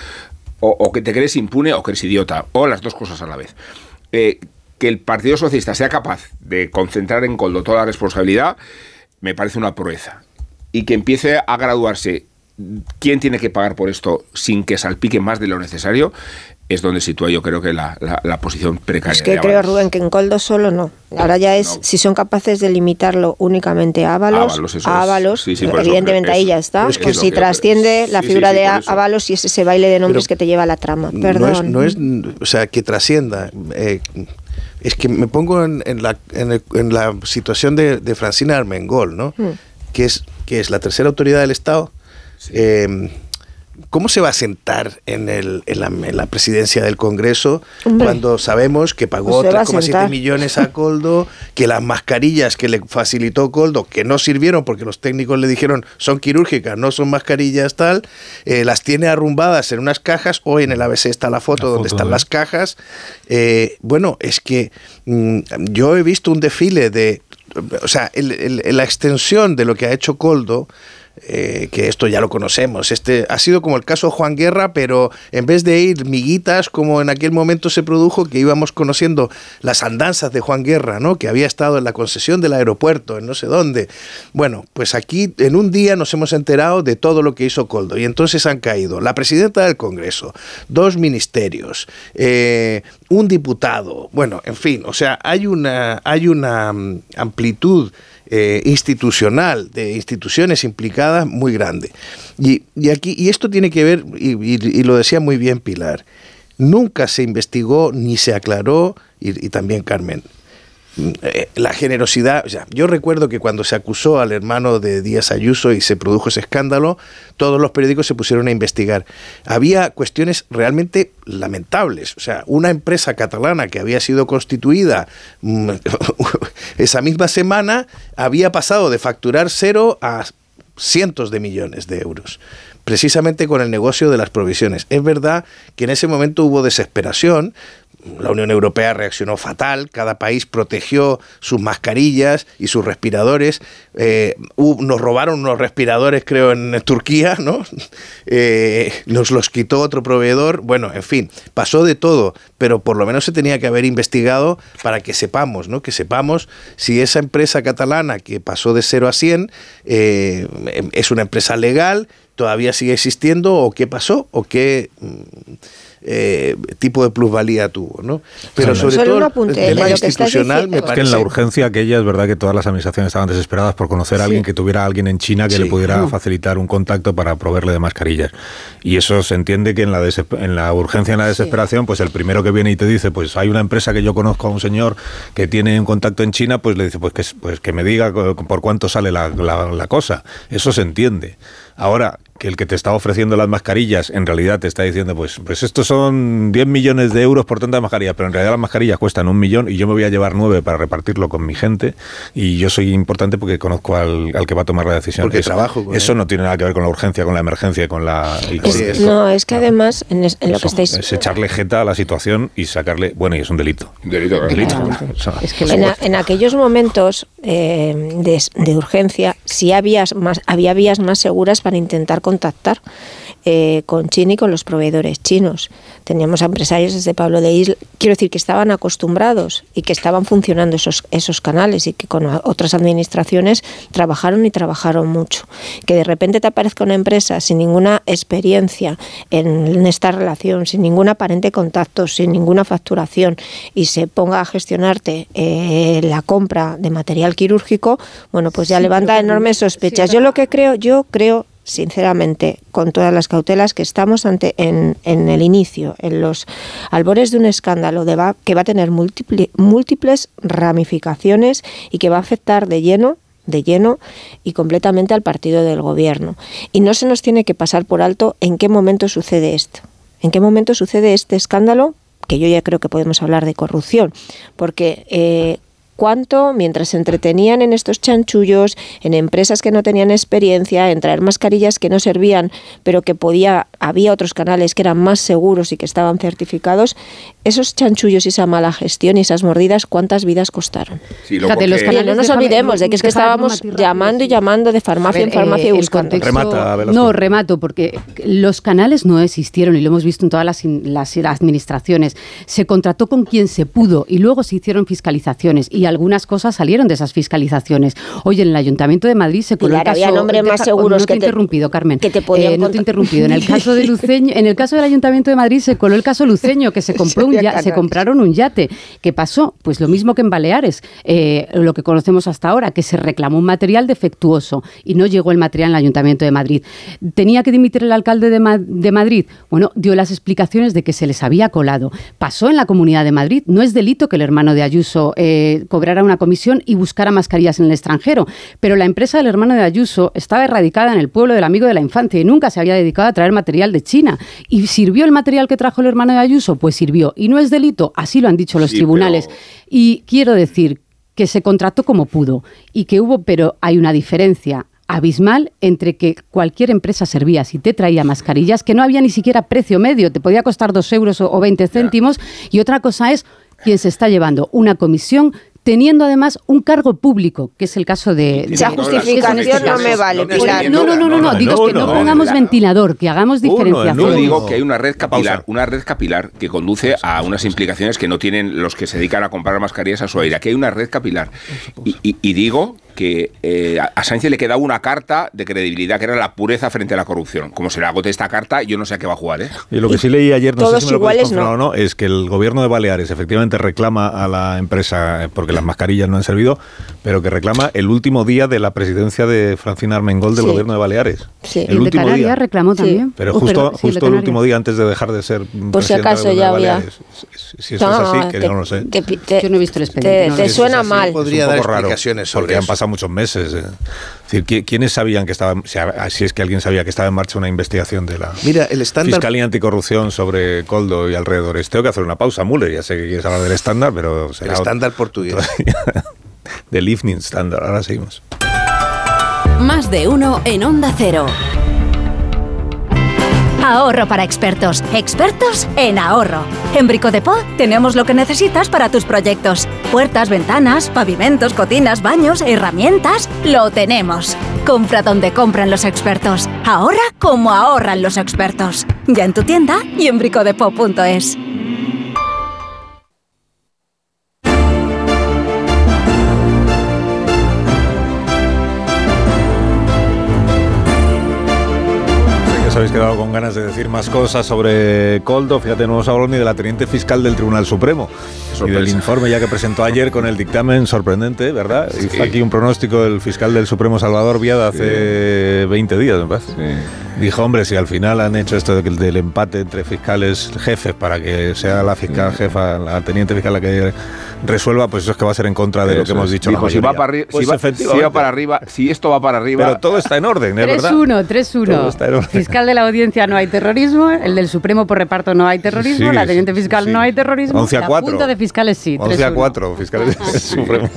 [0.59, 3.37] o, que te crees impune o que eres idiota, o las dos cosas a la
[3.37, 3.55] vez.
[4.11, 4.41] Eh,
[4.79, 8.57] que el Partido Socialista sea capaz de concentrar en Coldo toda la responsabilidad,
[9.21, 10.25] me parece una proeza.
[10.73, 12.27] Y que empiece a graduarse
[12.99, 16.13] quién tiene que pagar por esto sin que salpique más de lo necesario,
[16.69, 17.99] es donde sitúa yo creo que la,
[18.41, 19.13] posición precaria.
[19.13, 20.91] Es que creo, Rubén, que en Coldo solo no.
[21.17, 26.47] Ahora ya es, si son capaces de limitarlo únicamente a Ábalos, a Ábalos, evidentemente ahí
[26.47, 26.89] ya está.
[27.03, 30.47] pues si trasciende la figura de Ábalos y es ese baile de nombres que te
[30.47, 31.11] lleva a la trama.
[31.21, 31.73] Perdón.
[31.73, 31.97] No es,
[32.41, 33.51] o sea, que trascienda.
[33.75, 34.01] Eh,
[34.81, 39.35] es que me pongo en, la, en, la situación de, Francina Armengol, ¿no?
[39.37, 39.53] Hmm.
[39.93, 41.93] Que, es, que es la tercera autoridad del Estado
[42.51, 43.09] Em,
[43.89, 49.09] ¿Cómo se va a sentar en, el, en, la, presidencia del Congreso cuando sabemos que
[49.09, 54.19] pagó 3,7 pues millones a Coldo, que las mascarillas que le facilitó Coldo, que no
[54.19, 58.03] sirvieron porque los técnicos le dijeron son quirúrgicas, no son mascarillas tal,
[58.45, 61.89] eh, las tiene arrumbadas en unas cajas, hoy en el ABC está la foto donde
[61.89, 62.77] están las cajas.
[63.29, 64.71] Eh, bueno, es que
[65.07, 65.41] mm,
[65.71, 67.23] yo he visto un desfile de,
[67.83, 70.69] o sea, la extensión de lo que ha hecho Coldo,
[71.29, 72.91] eh, que esto ya lo conocemos.
[72.91, 77.03] Este ha sido como el caso Juan Guerra, pero en vez de ir miguitas como
[77.03, 81.17] en aquel momento se produjo, que íbamos conociendo las andanzas de Juan Guerra, ¿no?
[81.17, 83.89] que había estado en la concesión del aeropuerto, en no sé dónde.
[84.33, 87.99] Bueno, pues aquí en un día nos hemos enterado de todo lo que hizo Coldo
[87.99, 90.33] y entonces han caído la presidenta del Congreso,
[90.69, 97.03] dos ministerios, eh, un diputado, bueno, en fin, o sea, hay una, hay una mm,
[97.17, 97.93] amplitud
[98.27, 101.91] eh, institucional, de instituciones implicadas muy grande.
[102.39, 106.05] Y, aquí, y esto tiene que ver, y, lo decía muy bien Pilar,
[106.59, 110.23] nunca se investigó ni se aclaró, y también Carmen,
[111.23, 115.81] eh, la generosidad, yo recuerdo que cuando se acusó al hermano de Díaz Ayuso y
[115.81, 116.99] se produjo ese escándalo,
[117.39, 119.07] todos los periódicos se pusieron a investigar.
[119.47, 125.09] Había cuestiones realmente lamentables, o sea, una empresa catalana que había sido constituida
[125.41, 125.71] mm,
[126.79, 130.25] esa misma semana había pasado de facturar cero a
[130.77, 132.39] cientos de millones de euros
[132.85, 134.87] precisamente con el negocio de las provisiones.
[134.91, 135.45] Es verdad
[135.77, 137.55] que en ese momento hubo desesperación,
[138.19, 143.61] la Unión Europea reaccionó fatal, cada país protegió sus mascarillas y sus respiradores.
[143.95, 147.65] Eh, nos robaron unos respiradores, creo, en Turquía, ¿no?
[148.27, 150.63] Eh, nos los quitó otro proveedor.
[150.63, 154.59] Bueno, en fin, pasó de todo, pero por lo menos se tenía que haber investigado
[154.83, 155.83] para que sepamos, ¿no?
[155.83, 159.51] Que sepamos si esa empresa catalana que pasó de 0 a 100
[159.85, 160.49] eh,
[160.93, 165.53] es una empresa legal, todavía sigue existiendo o qué pasó o qué mm,
[166.05, 168.23] eh, tipo de plusvalía tuvo, ¿no?
[168.55, 170.95] Pero sobre todo el tema institucional me parece...
[170.95, 174.21] que en la urgencia aquella es verdad que todas las administraciones estaban desesperadas por conocer
[174.21, 177.37] a alguien que tuviera a alguien en China que le pudiera facilitar un contacto para
[177.37, 178.33] proveerle de mascarillas.
[178.83, 180.03] Y eso se entiende que en la,
[180.39, 183.37] en la urgencia, en la desesperación, pues el primero que viene y te dice, pues
[183.37, 184.97] hay una empresa que yo conozco a un señor
[185.35, 188.13] que tiene un contacto en China, pues le dice, pues que, pues que me diga
[188.13, 190.25] por cuánto sale la, la cosa.
[190.51, 191.37] Eso se entiende.
[191.77, 195.41] Ahora, que el que te está ofreciendo las mascarillas en realidad te está diciendo, pues,
[195.47, 198.99] pues estos son 10 millones de euros por tantas mascarillas, pero en realidad las mascarillas
[198.99, 201.95] cuestan un millón y yo me voy a llevar nueve para repartirlo con mi gente
[202.35, 205.25] y yo soy importante porque conozco al, que va a tomar la decisión.
[205.25, 205.95] Porque trabajo.
[205.95, 208.41] eso no tiene nada que ver con la urgencia, con la emergencia, con la...
[208.99, 210.95] no, es que además en, lo que estáis...
[210.95, 213.13] Es echarle jeta a la situación y sacarle...
[213.15, 213.93] Bueno, y es un delito.
[214.03, 214.91] Delito, delito.
[215.43, 215.65] es que
[216.01, 222.21] en, aquellos momentos eh, de, urgencia sí había, más, había vías más seguras para intentar
[222.33, 222.81] contactar
[223.45, 225.69] eh, con China y con los proveedores chinos.
[226.05, 230.25] Teníamos a empresarios desde Pablo de Isla, quiero decir que estaban acostumbrados y que estaban
[230.25, 235.45] funcionando esos, esos canales y que con otras administraciones trabajaron y trabajaron mucho.
[235.87, 238.97] Que de repente te aparezca una empresa sin ninguna experiencia
[239.31, 243.37] en, esta relación, sin ningún aparente contacto, sin ninguna facturación
[243.75, 247.99] y se ponga a gestionarte eh, la compra de material quirúrgico,
[248.31, 250.13] bueno, pues ya levanta enormes sospechas.
[250.13, 254.97] yo lo que creo, yo creo sinceramente, con todas las cautelas, que estamos ante en,
[255.05, 256.47] en el inicio, en los
[256.91, 262.17] albores de un escándalo de va, que va a tener múltiples ramificaciones y que va
[262.17, 263.17] a afectar de lleno
[263.47, 263.99] de lleno
[264.45, 266.37] y completamente al partido del gobierno.
[266.73, 269.81] Y no se nos tiene que pasar por alto en qué momento sucede esto.
[270.21, 271.95] ¿En qué momento sucede este escándalo?
[272.29, 274.13] Que yo ya creo que podemos hablar de corrupción,
[274.55, 275.59] porque eh,
[275.97, 281.21] cuánto, mientras se entretenían en estos chanchullos, en empresas que no tenían experiencia, en traer
[281.21, 282.51] mascarillas que no servían,
[282.83, 286.97] pero que podía, había otros canales que eran más seguros y que estaban certificados,
[287.45, 291.01] esos chanchullos y esa mala gestión y esas mordidas, ¿cuántas vidas costaron?
[291.25, 294.81] Fíjate, los canales no nos olvidemos de que es que estábamos llamando y llamando de
[294.81, 296.17] farmacia en farmacia y buscando.
[296.87, 301.17] no, remato, porque los canales no existieron y lo hemos visto en todas las, las,
[301.17, 302.17] administraciones.
[302.47, 306.89] Se contrató con quien se pudo y luego se hicieron fiscalizaciones y algunas cosas salieron
[306.89, 307.95] de esas fiscalizaciones.
[308.25, 309.93] Oye, en el Ayuntamiento de Madrid se coló el caso...
[309.93, 311.99] Había nombres más seguros no que te he interrumpido, Carmen.
[311.99, 313.27] Que te eh, no te he interrumpido.
[313.27, 316.03] En el caso de Luceño, en el caso del Ayuntamiento de Madrid se coló el
[316.03, 317.29] caso Luceño, que se compró
[317.63, 318.71] se compraron un yate.
[319.01, 319.55] ¿Qué pasó?
[319.63, 323.39] Pues lo mismo que en Baleares, eh, lo que conocemos hasta ahora, que se reclamó
[323.39, 326.63] un material defectuoso y no llegó el material en el Ayuntamiento de Madrid.
[327.15, 328.41] ¿Tenía que dimitir el alcalde de,
[328.93, 329.27] Madrid?
[329.51, 331.91] Bueno, dio las explicaciones de que se les había colado.
[332.19, 333.43] Pasó en la Comunidad de Madrid.
[333.47, 337.59] No es delito que el hermano de Ayuso eh, cobrara una comisión y buscara mascarillas
[337.59, 338.27] en el extranjero,
[338.61, 341.73] pero la empresa del hermano de Ayuso estaba erradicada en el pueblo del amigo de
[341.73, 344.19] la infancia y nunca se había dedicado a traer material de China.
[344.51, 346.57] ¿Y sirvió el material que trajo el hermano de Ayuso?
[346.57, 347.15] Pues sirvió.
[347.17, 349.31] Y no es delito, así lo han dicho los tribunales.
[349.67, 350.83] Y quiero decir
[351.15, 352.45] que se contrató como pudo
[352.75, 357.73] y que hubo, pero hay una diferencia abismal entre que cualquier empresa servía si te
[357.73, 361.41] traía mascarillas, que no había ni siquiera precio medio, te podía costar dos euros o,
[361.41, 362.21] veinte céntimos,
[362.51, 363.25] y otra cosa es
[363.63, 368.15] quien se está llevando una comisión teniendo además un cargo público, que es el caso
[368.15, 368.49] de...
[368.51, 370.27] Esa justificación no me vale,
[370.71, 373.97] No, no, no, no, no, digo que no pongamos ventilador, que hagamos diferenciación.
[373.97, 377.99] No digo que hay una red capilar, una red capilar que conduce a unas implicaciones
[377.99, 380.37] que no tienen los que se dedican a comprar mascarillas a su aire.
[380.37, 381.31] Aquí hay una red capilar.
[381.85, 386.35] y digo que eh, a Sánchez le quedaba una carta de credibilidad que era la
[386.35, 387.51] pureza frente a la corrupción.
[387.51, 389.43] Como se le agote esta carta, yo no sé a qué va a jugar.
[389.43, 389.51] ¿eh?
[389.71, 391.75] Y lo que sí leí ayer, no sé si me lo puedes confirmar o no,
[391.75, 396.09] es que el gobierno de Baleares efectivamente reclama a la empresa, eh, porque las mascarillas
[396.09, 396.59] no han servido,
[397.03, 400.79] pero que reclama el último día de la presidencia de Francina Armengol del gobierno de
[400.79, 401.29] Baleares.
[401.43, 401.67] Sí.
[401.69, 403.13] El, último de día reclamó también.
[403.17, 406.51] Pero justo, justo el, último día antes de dejar de ser Por si acaso ya
[406.51, 406.83] había.
[407.59, 408.85] Si, eso es así, que no lo sé.
[408.89, 410.43] yo no he visto el expediente.
[410.43, 411.13] Te, suena mal.
[411.13, 413.55] Podría dar explicaciones porque han pasado muchos meses.
[413.55, 413.63] Eh.
[414.33, 415.61] Es decir, ¿quiénes sabían que estaba,
[416.09, 418.81] si es que alguien sabía que estaba en marcha una investigación de la Mira, el
[418.81, 419.17] estándar...
[419.17, 421.69] Fiscalía Anticorrupción sobre Coldo y alrededores?
[421.69, 424.53] Tengo que hacer una pausa, Müller, ya sé que quieres hablar del estándar, pero será...
[424.53, 425.37] El estándar portugués.
[426.71, 428.23] del evening standard, ahora seguimos.
[429.61, 431.27] Más de uno en Onda Cero.
[433.63, 434.83] Ahorro para expertos.
[434.93, 436.45] Expertos en ahorro.
[436.75, 439.69] En Brico de Po tenemos lo que necesitas para tus proyectos.
[439.93, 443.29] Puertas, ventanas, pavimentos, cocinas, baños, herramientas.
[443.45, 444.37] Lo tenemos.
[444.67, 446.49] Compra donde compran los expertos.
[446.65, 448.85] Ahorra como ahorran los expertos.
[449.07, 451.39] Ya en tu tienda y en bricodepo.es.
[462.77, 465.61] habéis quedado con ganas de decir más cosas sobre Coldo.
[465.61, 468.09] Fíjate, no hemos hablado ni de la teniente fiscal del Tribunal Supremo
[468.67, 471.91] y del informe ya que presentó ayer con el dictamen sorprendente, ¿verdad?
[471.99, 476.53] Hizo aquí un pronóstico del fiscal del Supremo Salvador Viada hace 20 días, me parece.
[477.21, 481.55] Dijo, hombre, si al final han hecho esto del empate entre fiscales jefes para que
[481.55, 483.93] sea la fiscal jefa, la teniente fiscal la que
[484.47, 486.51] resuelva, pues eso es que va a ser en contra de lo que hemos dicho.
[486.69, 487.51] si va para arriba, pues si,
[488.01, 489.67] va, para arriba, si esto va para arriba.
[489.67, 490.93] Pero todo está en orden, ¿es verdad?
[490.93, 492.29] 3-1, 3-1.
[492.29, 496.13] Fiscal de la audiencia no hay terrorismo, el del Supremo por reparto no hay terrorismo,
[496.13, 497.61] la teniente fiscal no hay terrorismo.
[497.61, 498.07] 11 a 4.
[498.07, 498.99] La punta de fiscales sí.
[499.01, 500.91] 11 a 4, fiscales del Supremo.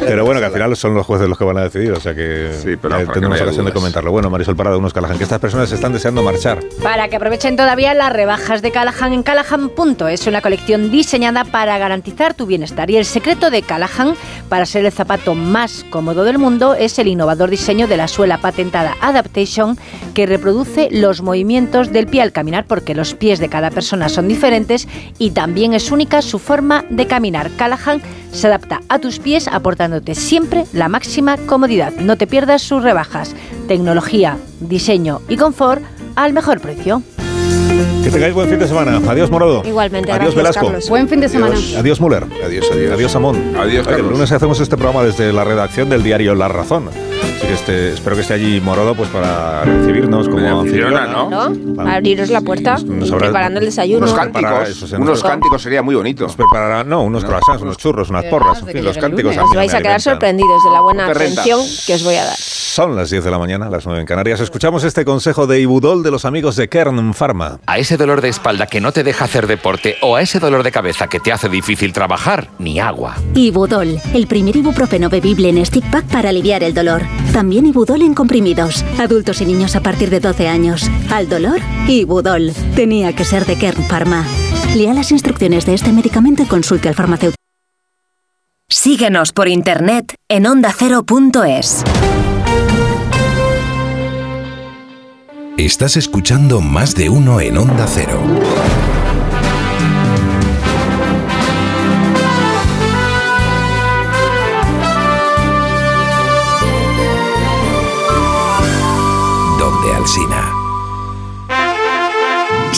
[0.00, 2.14] Pero bueno, que al final son los jueces los que van a decidir, o sea
[2.14, 4.10] que sí, pero tendremos ocasión de comentarlo.
[4.10, 6.60] Bueno, Marisol Parada, unos Callahan, que estas personas están deseando marchar.
[6.82, 12.32] Para que aprovechen todavía las rebajas de Callahan en Callahan.es, una colección diseñada para garantizar
[12.32, 12.90] tu bienestar.
[12.90, 14.14] Y el secreto de Callahan
[14.48, 18.38] para ser el zapato más cómodo del mundo es el innovador diseño de la suela
[18.38, 19.76] patentada Adaptation
[20.14, 24.28] que reproduce los movimientos del pie al caminar porque los pies de cada persona son
[24.28, 26.59] diferentes y también es única su forma
[26.90, 27.50] de caminar.
[27.56, 28.00] Callahan
[28.32, 31.92] se adapta a tus pies aportándote siempre la máxima comodidad.
[31.94, 33.34] No te pierdas sus rebajas.
[33.68, 35.82] Tecnología, diseño y confort
[36.16, 37.02] al mejor precio.
[38.02, 39.00] Que tengáis buen fin de semana.
[39.10, 39.62] Adiós, Morodo.
[39.64, 40.66] Igualmente, Adiós, gracias, Velasco.
[40.66, 40.88] Carlos.
[40.88, 41.54] Buen fin de semana.
[41.78, 42.24] Adiós, Muller.
[42.44, 42.92] Adiós, adiós.
[42.92, 43.54] Adiós, Amón.
[43.58, 46.90] Adiós, Oye, El lunes hacemos este programa desde la redacción del diario La Razón.
[47.40, 51.06] Así que este, espero que esté allí Morodo pues para recibirnos como anfitriona, anfitriona.
[51.06, 51.48] ¿no?
[51.48, 51.90] ¿No?
[51.90, 54.04] Abriros la puerta, Nos habrá- preparando el desayuno.
[54.04, 56.24] Unos cánticos, eso, unos nos- cánticos sería muy bonito.
[56.24, 59.34] Nos preparará, no, unos croissants, unos churros, unas porras, en de fin, los cánticos.
[59.38, 62.36] Os vais a quedar sorprendidos de la buena atención que os voy a dar.
[62.36, 64.38] Son las 10 de la mañana, las 9 en Canarias.
[64.40, 67.58] Escuchamos este consejo de Ibudol de los amigos de Kern Pharma.
[67.66, 70.62] A ese dolor de espalda que no te deja hacer deporte o a ese dolor
[70.62, 73.16] de cabeza que te hace difícil trabajar, ni agua.
[73.34, 77.02] Ibudol, el primer ibuprofeno bebible en stick pack para aliviar el dolor.
[77.32, 78.84] También Ibudol en comprimidos.
[78.98, 80.90] Adultos y niños a partir de 12 años.
[81.10, 82.52] Al dolor, Ibudol.
[82.74, 84.24] Tenía que ser de Kern Pharma.
[84.74, 87.36] Lea las instrucciones de este medicamento y consulte al farmacéutico.
[88.68, 91.84] Síguenos por internet en ondacero.es.
[95.56, 98.20] Estás escuchando más de uno en Onda Cero.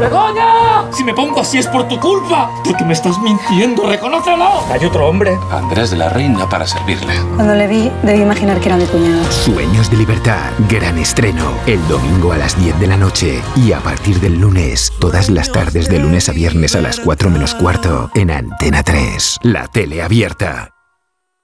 [0.00, 0.90] ¡Begoña!
[0.92, 2.50] Si me pongo así es por tu culpa.
[2.64, 4.64] Porque me estás mintiendo, reconócelo.
[4.70, 5.38] Hay otro hombre.
[5.50, 7.14] Andrés de la Reina para servirle.
[7.34, 9.24] Cuando le vi, debí imaginar que era mi cuñado.
[9.30, 13.80] Sueños de libertad, gran estreno, el domingo a las 10 de la noche y a
[13.80, 18.10] partir del lunes, todas las tardes de lunes a viernes a las 4 menos cuarto
[18.14, 20.71] en Antena 3, la tele abierta.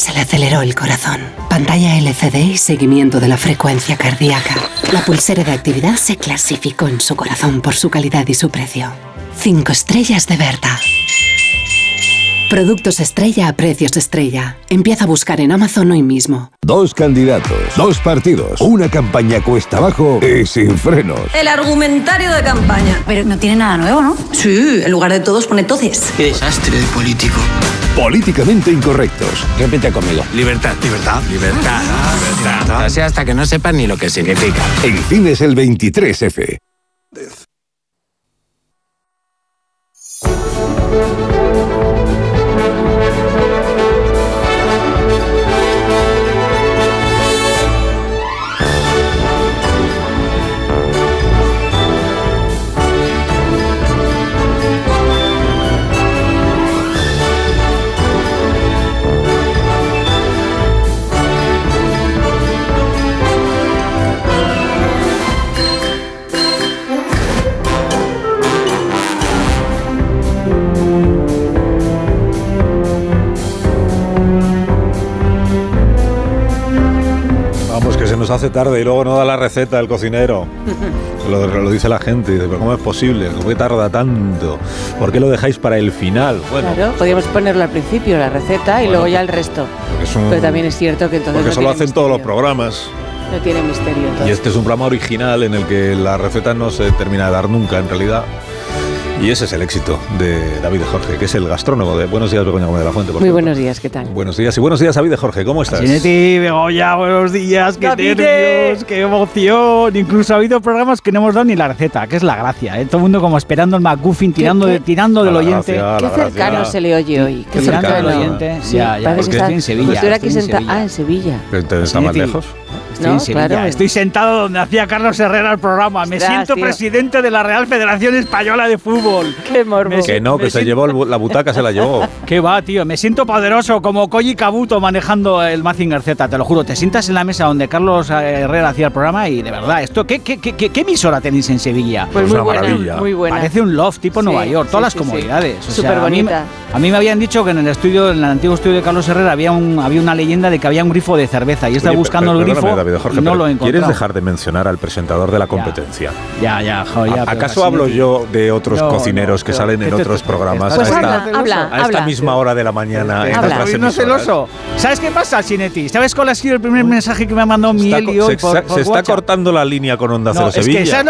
[0.00, 1.20] se le aceleró el corazón.
[1.50, 4.54] Pantalla LCD y seguimiento de la frecuencia cardíaca.
[4.92, 8.90] La pulsera de actividad se clasificó en su corazón por su calidad y su precio.
[9.38, 10.80] Cinco estrellas de Berta.
[12.48, 14.56] Productos estrella a precios estrella.
[14.70, 16.50] Empieza a buscar en Amazon hoy mismo.
[16.62, 21.20] Dos candidatos, dos partidos, una campaña cuesta abajo y sin frenos.
[21.38, 23.00] El argumentario de campaña.
[23.06, 24.16] Pero no tiene nada nuevo, ¿no?
[24.32, 26.10] Sí, en lugar de todos pone todes.
[26.16, 27.38] Qué desastre de político.
[27.96, 29.46] Políticamente incorrectos.
[29.58, 30.24] Repite conmigo.
[30.34, 32.84] Libertad, libertad, libertad, libertad.
[32.84, 34.62] Así hasta que no sepan ni lo que significa.
[34.82, 36.58] En cines el 23F.
[78.30, 80.46] Nos hace tarde y luego no da la receta el cocinero.
[81.30, 83.28] Lo, lo dice la gente, dice, ¿pero ¿cómo es posible?
[83.28, 84.58] ¿Cómo que tarda tanto?
[84.98, 86.40] ¿Por qué lo dejáis para el final?
[86.50, 89.64] Bueno, Claro, podríamos ponerlo al principio, la receta, y Bueno, luego ya el resto.
[90.16, 92.88] un- Pero también es cierto que entonces porque no, eso lo hacen todos los programas.
[93.30, 94.08] no tiene misterio.
[94.26, 97.32] Y este es un programa original en el que la receta no se termina de
[97.32, 98.24] dar nunca, en realidad.
[99.22, 102.42] Y ese es el éxito de David Jorge, que es el gastrónomo de Buenos días,
[102.42, 103.12] Begoña Gómez de la Fuente.
[103.12, 104.06] Muy buenos días, ¿qué tal?
[104.06, 105.80] Buenos días y buenos días, David Jorge, ¿cómo estás?
[105.80, 109.94] Sí, Begoña, buenos días, qué nervios, qué emoción.
[109.94, 112.80] Incluso ha habido programas que no hemos dado ni la receta, que es la gracia.
[112.80, 112.86] ¿eh?
[112.86, 114.64] Todo el mundo como esperando el McGuffin, tirando.
[114.64, 115.74] De, tirando del oyente.
[115.74, 117.46] Gracia, qué cercano se le oye hoy.
[117.52, 117.96] Qué, cercano.
[117.96, 118.58] del oyente.
[118.62, 119.16] Sí, ya, ya.
[119.16, 119.92] Porque estoy en Sevilla.
[119.92, 120.60] Estoy aquí en Sevilla.
[120.66, 121.40] Ah, en Sevilla.
[121.52, 122.46] Está más lejos?
[122.92, 123.66] Estoy en Sevilla.
[123.66, 126.04] Estoy sentado donde hacía Carlos Herrera el programa.
[126.06, 129.34] Me siento presidente de la Real Federación Española de Fútbol.
[129.52, 130.02] Qué morbo.
[130.04, 132.06] Que no, que se llevó la butaca, se la llevó.
[132.26, 132.84] Qué va, tío.
[132.84, 136.28] Me siento poderoso como Koji Kabuto manejando el Mazinger Z.
[136.28, 136.64] Te lo juro.
[136.64, 139.82] Te sientas en la mesa donde Carlos eh, Herrera hacía el programa y de verdad,
[139.82, 142.08] esto ¿qué, qué, emisora tenéis en Sevilla?
[142.12, 143.30] Pues, muy una buena, maravilla.
[143.30, 144.68] Parece un loft tipo Nueva York.
[144.70, 145.64] Todas las comodidades.
[145.64, 146.44] Súper bonita.
[146.72, 149.08] A mí, me habían dicho que en el estudio, en el antiguo estudio de Carlos
[149.08, 151.96] Herrera había, un, había una leyenda de que había un grifo de cerveza y estaba
[151.96, 152.59] buscando el grifo
[153.22, 156.10] no lo he ¿quieres dejar de mencionar al presentador de la competencia?
[156.40, 160.16] Ya, ya, jo, ya ¿Acaso hablo yo de otros cocineros que salen en este- otros
[160.16, 163.28] este- programas pues a, esta, habla, a esta misma hora de la mañana?
[163.28, 163.64] En habla.
[163.78, 164.48] No celoso.
[164.76, 165.88] ¿Sabes qué pasa, Chinetti?
[165.88, 168.34] ¿Sabes cuál ha sido el primer mensaje que me ha mandado Miel y hoy?
[168.34, 171.04] Se, por, se, se está cortando la línea con Onda Cero Sevilla.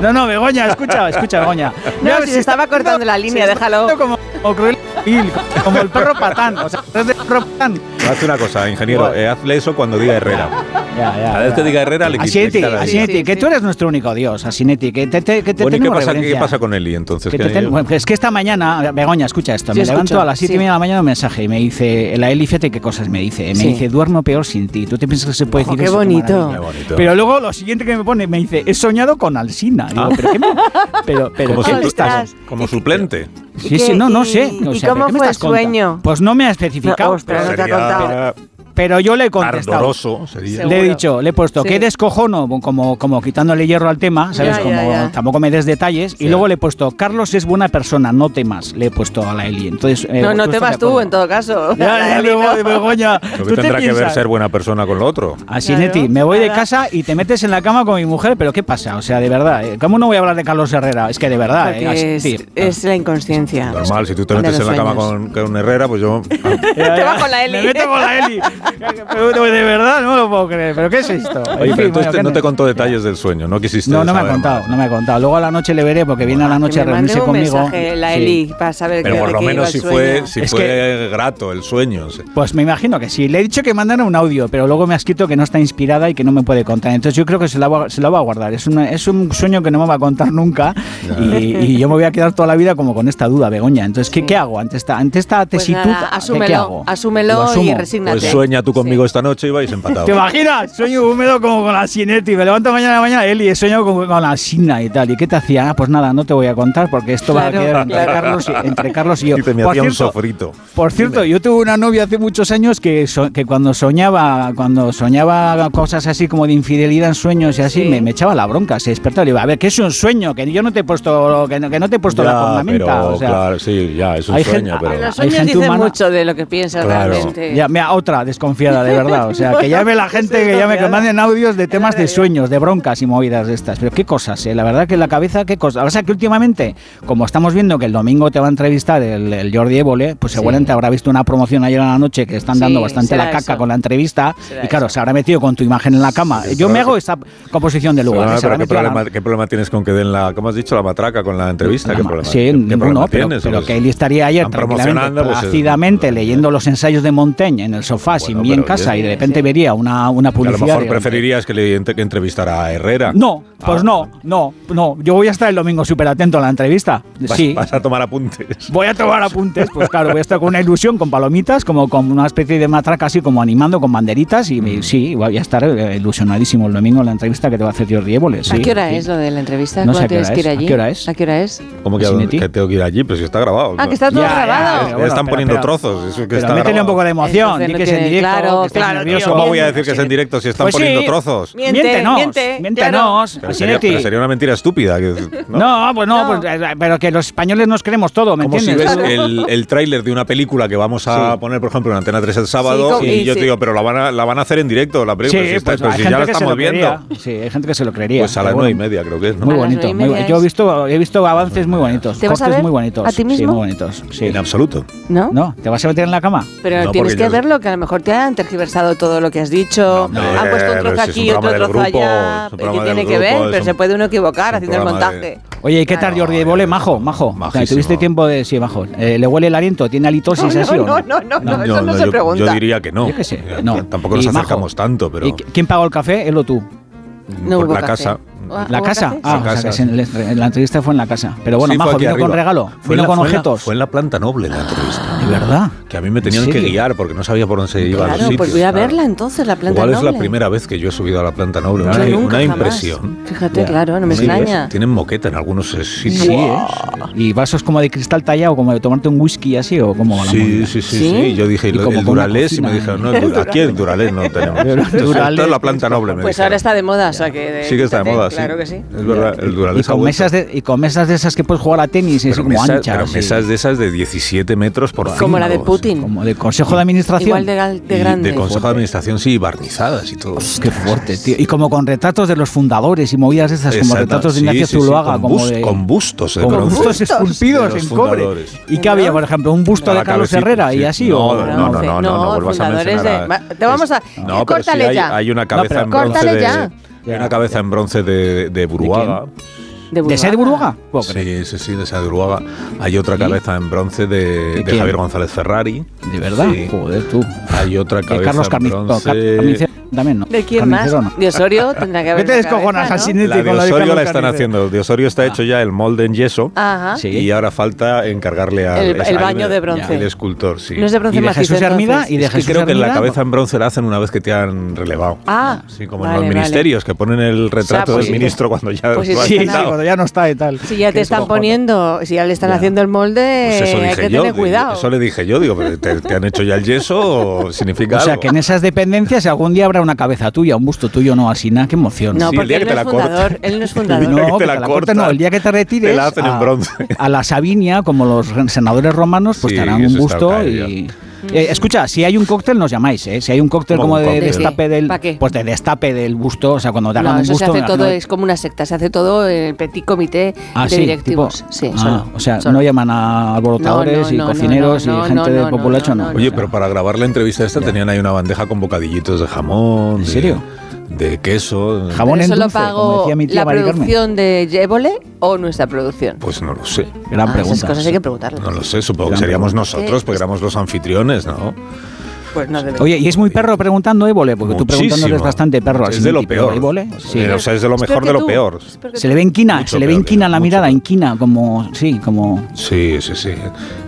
[0.00, 1.72] No, no, Begoña, escucha, escucha, Begoña.
[2.02, 3.88] No, si se estaba cortando la línea, déjalo.
[3.98, 4.18] Como,
[4.56, 5.30] cruel Gil,
[5.64, 6.58] como el perro patán.
[6.58, 7.80] O sea, es de perro patán.
[8.08, 10.48] Haz una cosa, ingeniero, eh, hazle eso cuando diga Herrera.
[10.96, 13.62] Ya, ya, Cada vez que diga Herrera le Asieti, Asieti, sí, sí, que tú eres
[13.62, 16.74] nuestro único dios, Asinetti, que te, te, que te bueno, qué, pasa, ¿qué, pasa, con
[16.74, 17.30] Eli entonces?
[17.30, 17.70] Que ten...
[17.70, 20.58] bueno, es que esta mañana, Begoña, escucha esto, me escucho, levanto a las 7 y
[20.58, 23.20] media de la mañana un mensaje y me dice, la Eli, fíjate qué cosas me
[23.20, 25.84] dice, me dice, duermo peor sin ti, ¿tú te piensas que se puede Ojo, decir
[25.84, 25.96] qué eso?
[25.96, 26.50] Bonito.
[26.52, 26.96] Qué bonito.
[26.96, 29.86] Pero luego lo siguiente que me pone, me dice, he soñado con Alsina.
[29.86, 30.08] Digo, ah.
[30.16, 30.46] pero, qué me...
[31.06, 32.34] pero, pero, como, ¿qué estás?
[32.48, 33.28] como suplente.
[33.60, 34.52] Sí, sí, no, no sé.
[34.66, 36.00] O sea, ¿Y cómo fue el sueño?
[36.02, 37.10] Pues no me ha especificado.
[37.10, 38.34] No, ostras, pero, no te ha contado.
[38.34, 39.78] Pero, pero yo le he contestado.
[39.78, 40.64] Ardoroso sería.
[40.64, 41.68] Le he dicho, le he puesto, sí.
[41.68, 42.48] ¿qué descojono?
[42.60, 44.56] Como, como quitándole hierro al tema, ¿sabes?
[44.56, 46.16] Ya, como tampoco me des detalles.
[46.18, 48.72] Y luego le he puesto, Carlos es buena persona, no temas.
[48.72, 49.68] Le he puesto a la Eli.
[49.68, 51.74] Entonces, eh, no, no temas tú, en todo caso.
[51.80, 52.20] Ya,
[52.94, 55.36] ya, que tendrá que ver ser buena persona con lo otro.
[55.46, 58.04] Así, claro, Neti, me voy de casa y te metes en la cama con mi
[58.04, 58.96] mujer, pero ¿qué pasa?
[58.96, 61.10] O sea, de verdad, eh, ¿cómo no voy a hablar de Carlos Herrera?
[61.10, 62.16] Es que de verdad, eh,
[62.54, 63.72] es, la inconsciencia.
[63.72, 66.22] Normal, si tú te metes en la cama con, con Herrera, pues yo.
[66.28, 67.58] te vas con la Eli.
[67.58, 71.42] Me meto con la Eli de verdad no lo puedo creer, pero ¿qué es esto?
[71.58, 73.90] Oye, pero tú no te contó detalles del sueño, no quisiste.
[73.90, 75.20] No, no me ha contado, no me ha contado.
[75.20, 77.70] Luego a la noche le veré porque viene a la noche a reunirse conmigo.
[77.70, 81.62] La Eli para saber pero que, por lo menos si fue, si fue grato el
[81.62, 82.08] sueño.
[82.34, 83.28] Pues me imagino que sí.
[83.28, 85.58] Le he dicho que mandara un audio, pero luego me ha escrito que no está
[85.58, 86.92] inspirada y que no me puede contar.
[86.92, 88.52] Entonces yo creo que se, la va, se lo va a guardar.
[88.54, 90.74] Es, una, es un sueño que no me va a contar nunca
[91.20, 93.84] y, yo me voy a quedar toda la vida como con esta duda, Begoña.
[93.84, 95.90] Entonces, ¿qué, ¿qué hago ante esta, ante esta pues tesitud?
[96.10, 96.84] Asúmelo, ¿qué hago?
[96.86, 98.18] asúmelo y resígnate.
[98.20, 98.30] Pues
[98.64, 100.06] Tú conmigo esta noche y vais empatados.
[100.06, 100.76] ¿Te imaginas?
[100.76, 102.36] Sueño húmedo como con la sinetti.
[102.36, 105.10] Me levanto mañana a la mañana, Eli, he soñado con, con, la sina y tal.
[105.10, 105.70] ¿Y qué te hacía?
[105.70, 108.48] Ah, pues nada, no te voy a contar porque esto va a quedar entre, Carlos
[108.48, 109.38] y, entre, Carlos y, yo.
[109.38, 110.52] Y te me por hacía cierto, un sofrito.
[110.74, 114.92] Por cierto, yo tuve una novia hace muchos años que, so, que cuando soñaba cuando
[114.92, 118.80] soñaba cosas así como de infidelidad en sueños y así, me, echaba la bronca.
[118.80, 120.80] Se despertaba y le iba, a ver, que es un sueño, que yo no te
[120.80, 123.16] he puesto, que no, te he puesto la fundamenta.
[123.18, 124.78] Pero, sí, ya, es un sueño.
[124.78, 125.00] Gente.
[125.00, 127.54] Los sueños dicen mucho de lo que piensas realmente.
[127.54, 129.28] Ya, mira, otra, desconfiada, de verdad.
[129.28, 132.48] O sea, que llame la gente, que llame, que manden audios de temas de sueños,
[132.48, 133.78] de broncas y movidas de estas.
[133.78, 134.54] Pero qué cosas, eh?
[134.54, 135.84] la verdad que en la cabeza, qué cosas.
[135.84, 139.50] O sea, que últimamente, como estamos viendo que el domingo te va a entrevistar el,
[139.52, 142.80] Jordi Évole, pues seguramente habrá visto una promoción ayer a la noche que están dando
[142.80, 144.34] bastante la caca con la entrevista.
[144.62, 146.42] Y claro, se habrá metido con tu imagen en la cama.
[146.56, 147.18] Yo me hago esta
[147.50, 148.38] composición de lugar.
[148.38, 149.10] ¿eh?
[149.12, 151.90] ¿qué, problema, tienes con que den la, como has dicho, la matraca con la entrevista?
[151.90, 151.96] Sí,
[152.32, 156.12] ¿qué, ninguno, problema pero, tienes, pero pues que él estaría ayer tranquilamente, pues, ácidamente, eh,
[156.12, 159.74] leyendo los ensayos de Montaigne en el sofá mí en casa y de repente vería
[159.74, 160.70] una, una publicidad.
[160.70, 163.12] A lo mejor preferirías que le entrevistara a Herrera.
[163.14, 164.96] No, ah, pues no, no, no.
[165.02, 167.02] Yo voy a estar el domingo súper atento a la entrevista.
[167.20, 167.52] Vas, sí.
[167.54, 168.70] vas a tomar apuntes.
[168.70, 171.88] Voy a tomar apuntes, pues claro, voy a estar con una ilusión, con palomitas, como
[171.88, 174.50] con una especie de matraca así, como animando con banderitas.
[174.50, 174.82] Y mm.
[174.82, 177.72] sí, voy a estar eh, ilusionadísimo el domingo en la entrevista que te va a
[177.72, 178.44] hacer Jordi Évole.
[178.44, 178.56] ¿sí?
[178.56, 179.84] ¿A qué hora es lo de la entrevista?
[179.84, 181.08] No sé a qué hora, es?
[181.08, 181.62] ¿A qué hora es?
[181.82, 183.04] ¿Cómo que, pues que tengo que ir allí?
[183.04, 183.74] Pero si está grabado.
[183.78, 184.98] Ah, que está todo grabado.
[184.98, 186.08] Ya, están poniendo trozos.
[186.08, 187.62] Eso que pero un poco de emoción.
[187.62, 189.04] Entonces, Claro, claro.
[189.04, 191.54] Tío, ¿Cómo voy a decir que es en directo si están pues poniendo trozos?
[191.54, 192.14] Miente, miéntenos.
[192.16, 193.32] Miente, miéntenos.
[193.32, 193.40] Claro.
[193.40, 194.98] Pero sería, sería, una mentira estúpida.
[195.48, 196.26] No, no pues no.
[196.26, 199.66] Pues, eh, pero que los españoles nos creemos todo, ¿me Como si ves el, el
[199.66, 203.02] tráiler de una película que vamos a poner, por ejemplo, en Antena 3 el sábado
[203.02, 205.16] y, yo te digo, pero la van a, la van a hacer en directo, la
[205.16, 205.42] película.
[205.42, 206.98] Sí, pues, pues, pues si ya la estamos viendo.
[207.18, 208.22] Sí, hay gente que se lo creería.
[208.22, 209.36] Pues a las nueve y media creo que es.
[209.38, 209.88] Muy bonito.
[210.28, 212.18] Yo he visto, he visto avances muy bonitos.
[212.18, 212.28] ¿Te
[212.62, 213.14] muy bonitos.
[213.14, 213.38] Ti mismo?
[213.38, 214.02] Sí, muy bonitos.
[214.20, 214.84] En absoluto.
[215.08, 215.30] ¿No?
[215.32, 216.44] No, ¿te vas a meter en la cama?
[216.62, 219.40] Pero tienes que verlo, que a lo mejor te que han tergiversado todo lo que
[219.40, 223.18] has dicho, no, han puesto un trozo aquí, otro trozo grupo, allá, que tiene que
[223.18, 225.16] ver, pero un, se puede uno equivocar haciendo el montaje.
[225.18, 225.38] De...
[225.62, 226.66] Oye, ¿y qué tal Jordi Evole?
[226.66, 227.36] Majo, majo.
[227.68, 228.44] ¿Tuviste tiempo de...?
[228.44, 228.84] Sí, majo.
[228.98, 229.88] Eh, ¿Le huele el aliento?
[229.88, 230.62] ¿Tiene halitosis no, ¿eh?
[230.62, 232.44] así no, no, no, no, no, eso no, se yo, pregunta.
[232.46, 233.08] Yo diría que no.
[233.08, 233.84] Yo qué sé, eh, no.
[233.84, 235.28] Tampoco nos acercamos majo, tanto, pero...
[235.28, 236.26] ¿Y ¿Quién pagó el café?
[236.26, 236.60] ¿Él o tú?
[237.44, 238.04] No Por hubo la café.
[238.04, 238.18] casa.
[238.68, 239.16] ¿La casa?
[239.22, 241.36] Ah, la, casa, o sea, que la entrevista fue en la casa.
[241.44, 242.26] Pero bueno, sí, Majo, vino arriba.
[242.26, 243.60] con regalo, fue vino la, con fue objetos.
[243.60, 245.70] La, fue en la planta noble la entrevista verdad.
[245.88, 247.98] Que a mí me tenían que guiar porque no sabía por dónde se iba.
[247.98, 248.86] Claro, los sitios, pues voy a claro.
[248.86, 250.08] verla entonces, la planta Igual noble.
[250.08, 251.84] es la primera vez que yo he subido a la planta noble.
[251.84, 253.18] Yo una, nunca, una impresión.
[253.24, 254.68] Fíjate, claro, no me extraña.
[254.68, 256.22] Tienen moqueta en algunos sitios.
[256.22, 256.48] Sí, ¿eh?
[256.98, 257.08] wow.
[257.14, 260.30] ¿Y vasos como de cristal tallado, como de tomarte un whisky así o como la
[260.30, 261.34] sí, sí, sí, sí.
[261.34, 264.28] Yo dije, y el, el Duralés, y me dijeron, no, el, aquí el Duralés no
[264.30, 264.64] tenemos.
[264.92, 267.64] Duralés, es la planta noble, Pues ahora está de moda, o sea que...
[267.68, 268.76] Sí que está de moda, Claro que sí.
[268.96, 271.62] Es verdad, el Duralés y con, mesas de, y con mesas de esas que puedes
[271.62, 272.96] jugar a tenis, es como anchas.
[272.96, 276.02] Pero mesas de esas de 17 metros por como la de Putin.
[276.02, 277.28] Como de Consejo de Administración.
[277.28, 278.30] Igual de, de grande.
[278.30, 280.38] De Consejo de Administración, sí, barnizadas y todo.
[280.60, 281.36] Qué fuerte, tío.
[281.38, 284.72] Y como con retratos de los fundadores y movidas esas, como retratos de Ignacio sí,
[284.72, 285.12] sí, Zuluaga.
[285.12, 286.34] Con, como bus, de, bustos.
[286.34, 287.04] De con bustos ¿eh?
[287.04, 288.46] esculpidos en cobre.
[288.68, 289.52] ¿Y qué había, por ejemplo?
[289.52, 291.08] ¿Un busto de Carlos Herrera y así?
[291.08, 293.42] No, no, no, no, no, vuelvas a mencionar.
[293.58, 293.98] Te vamos a...
[293.98, 294.62] Eh, no, pero
[295.14, 296.46] hay una cabeza en bronce de...
[296.46, 299.26] Hay una cabeza en bronce de Buruaga.
[299.90, 300.36] ¿De, ¿De Seth
[301.02, 302.42] Sí, sí, sí, de Seth Burbaga.
[302.78, 305.84] Hay otra cabeza en bronce de, Javier González Ferrari.
[306.12, 306.52] ¿De verdad?
[306.70, 307.24] Joder, tú.
[307.48, 309.36] Hay otra eh, cabeza Carlos en bronce...
[309.36, 310.26] Camice también, ¿no?
[310.26, 311.12] ¿De quién Carnicero, más?
[311.12, 311.18] No.
[311.18, 312.24] De Osorio tendrá que haber.
[312.24, 313.26] ¿Qué te descojonas así, ¿no?
[313.26, 314.68] La de Osorio la están haciendo.
[314.68, 315.26] De Osorio está ah.
[315.26, 316.52] hecho ya el molde en yeso.
[316.54, 316.96] Ajá.
[316.96, 317.08] Sí.
[317.08, 318.84] Y ahora falta encargarle al.
[318.84, 319.94] El, el baño de bronce.
[319.94, 320.76] El escultor, sí.
[320.76, 322.06] No es de bronce ¿Y de Jesús Armida?
[322.08, 324.32] Y de Jesús creo que la cabeza en bronce la hacen una vez que te
[324.32, 325.18] han relevado.
[325.26, 325.62] Ah.
[325.66, 329.10] Sí, como en los ministerios, que ponen el retrato del pues ministro cuando ya pues
[329.10, 330.58] cuando ya no está y tal.
[330.58, 334.08] Si ya te están poniendo, si ya le están haciendo el molde, pues hay que
[334.10, 334.74] tener cuidado.
[334.74, 338.16] Eso le dije yo, digo, ¿te, han hecho ya el yeso o significa O sea,
[338.16, 341.50] que en esas dependencias algún día habrá una cabeza tuya, un busto tuyo, no, así
[341.50, 342.18] nada, qué emoción.
[342.18, 344.08] No, sí, el día él, que te la fundador, él no es fundador.
[344.08, 344.46] No, que
[344.86, 346.70] te la, el día que te retires te la hacen a, en bronce.
[346.98, 350.88] a la Sabinia, como los senadores romanos, pues te harán un busto y...
[351.32, 353.20] Eh, escucha, si hay un cóctel, nos llamáis, ¿eh?
[353.20, 354.90] Si hay un cóctel como, de, destape del.
[355.00, 355.16] Qué?
[355.18, 357.38] Pues de destape del busto, o sea, cuando te hagan no, un busto.
[357.38, 360.66] Se hace todo, es como una secta, se hace todo en el petit comité ah,
[360.66, 361.44] de directivos.
[361.44, 365.94] Tipo, sí, ah, o sea, no llaman a alborotadores y cocineros y gente de populacho,
[365.94, 366.10] no.
[366.10, 370.00] Oye, pero para grabar la entrevista esta tenían ahí una bandeja con bocadillitos de jamón.
[370.00, 370.42] ¿En serio?
[370.90, 371.88] de queso.
[371.96, 374.16] ¿Jamón en dulce, pago como decía mi tía ¿La Mari producción Carmen?
[374.16, 376.16] de Évole o nuestra producción?
[376.18, 376.86] Pues no lo sé.
[377.10, 377.56] Gran ah, pregunta.
[377.56, 378.42] Esas cosas hay que preguntarlas.
[378.42, 381.54] No lo sé, supongo que seríamos nosotros, porque éramos los anfitriones, ¿no?
[382.78, 385.88] Oye, y es muy perro preguntando ébole, porque tú preguntando eres bastante perro.
[385.88, 386.54] Es de lo peor.
[386.54, 387.24] Ébole, sí.
[387.26, 388.58] O sea, es de lo mejor de lo peor.
[388.94, 392.48] Se le ve inquina, se le ve inquina la mirada, inquina, como, sí, como...
[392.54, 393.30] Sí, sí, sí.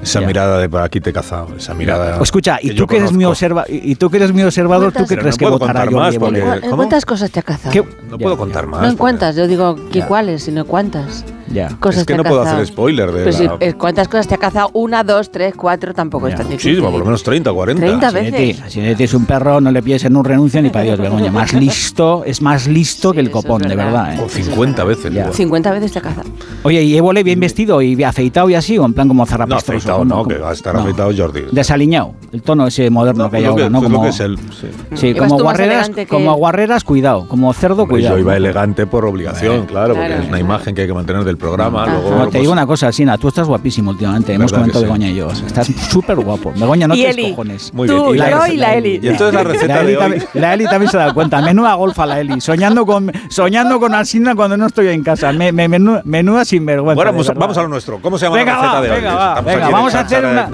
[0.02, 2.18] Esa mirada de por aquí te he cazado, esa mirada...
[2.18, 5.06] O escucha, y tú, que eres mi observa y tú que eres mi observador, ¿tú
[5.06, 6.42] qué crees que votará yo más, porque,
[6.74, 7.86] ¿Cuántas cosas te ha cazado?
[8.08, 8.82] No puedo contar más.
[8.82, 11.24] No en cuántas, yo digo, ¿qué cuáles, sino cuántas?
[11.52, 11.68] Ya.
[11.78, 13.58] Cosas es que, que no puedo hacer spoiler de pues la...
[13.60, 14.70] si, ¿Cuántas cosas te ha cazado?
[14.72, 16.72] Una, dos, tres, cuatro, tampoco es tan difícil.
[16.72, 17.86] Muchísimo, por lo menos 30, 40.
[17.86, 18.62] 30 veces.
[18.68, 21.30] Si Neti es un perro, no le pides en un renuncio ni para Dios, Begoña.
[21.30, 24.14] Más listo, es más listo sí, que el copón, de verdad.
[24.14, 24.20] ¿eh?
[24.24, 25.12] O 50 veces.
[25.12, 25.30] Ya.
[25.30, 26.28] 50 veces te ha cazado.
[26.62, 29.72] Oye, y Évole bien vestido y afeitado y así, o en plan como zarrapastroso.
[29.72, 30.80] No, afeitado no, como, que va a estar no.
[30.80, 31.42] afeitado Jordi.
[31.52, 33.82] Desaliñado, el tono ese moderno no, que hay ahora, ¿no?
[33.82, 34.66] Como, lo que es él, sí.
[34.90, 34.96] Mm.
[34.96, 38.16] sí como guarreras, como aguarreras, cuidado, como cerdo, cuidado.
[38.16, 41.36] Yo iba elegante por obligación, claro, porque es una imagen que hay que mantener del
[41.42, 41.86] programa.
[41.86, 44.32] Luego te pues digo una cosa, Sina, tú estás guapísimo últimamente.
[44.32, 45.12] Hemos comentado Begoña sí.
[45.12, 45.30] y yo.
[45.30, 46.52] Estás súper guapo.
[46.56, 47.74] Begoña, no te cojones.
[47.74, 48.14] Muy tú, bien.
[48.14, 49.00] Y la, yo y la Eli.
[49.02, 50.22] Y entonces la receta la Eli, de hoy.
[50.34, 51.42] La Eli también se da cuenta.
[51.42, 52.40] Menuda golfa la Eli.
[52.40, 55.32] Soñando con, soñando con Asina cuando no estoy en casa.
[55.32, 56.94] Me, me, menuda, menuda sinvergüenza.
[56.94, 58.00] Bueno, vamos, pues vamos, a lo nuestro.
[58.00, 59.02] ¿Cómo se llama la receta de hoy?
[59.04, 60.46] Va, venga vamos a hacer una...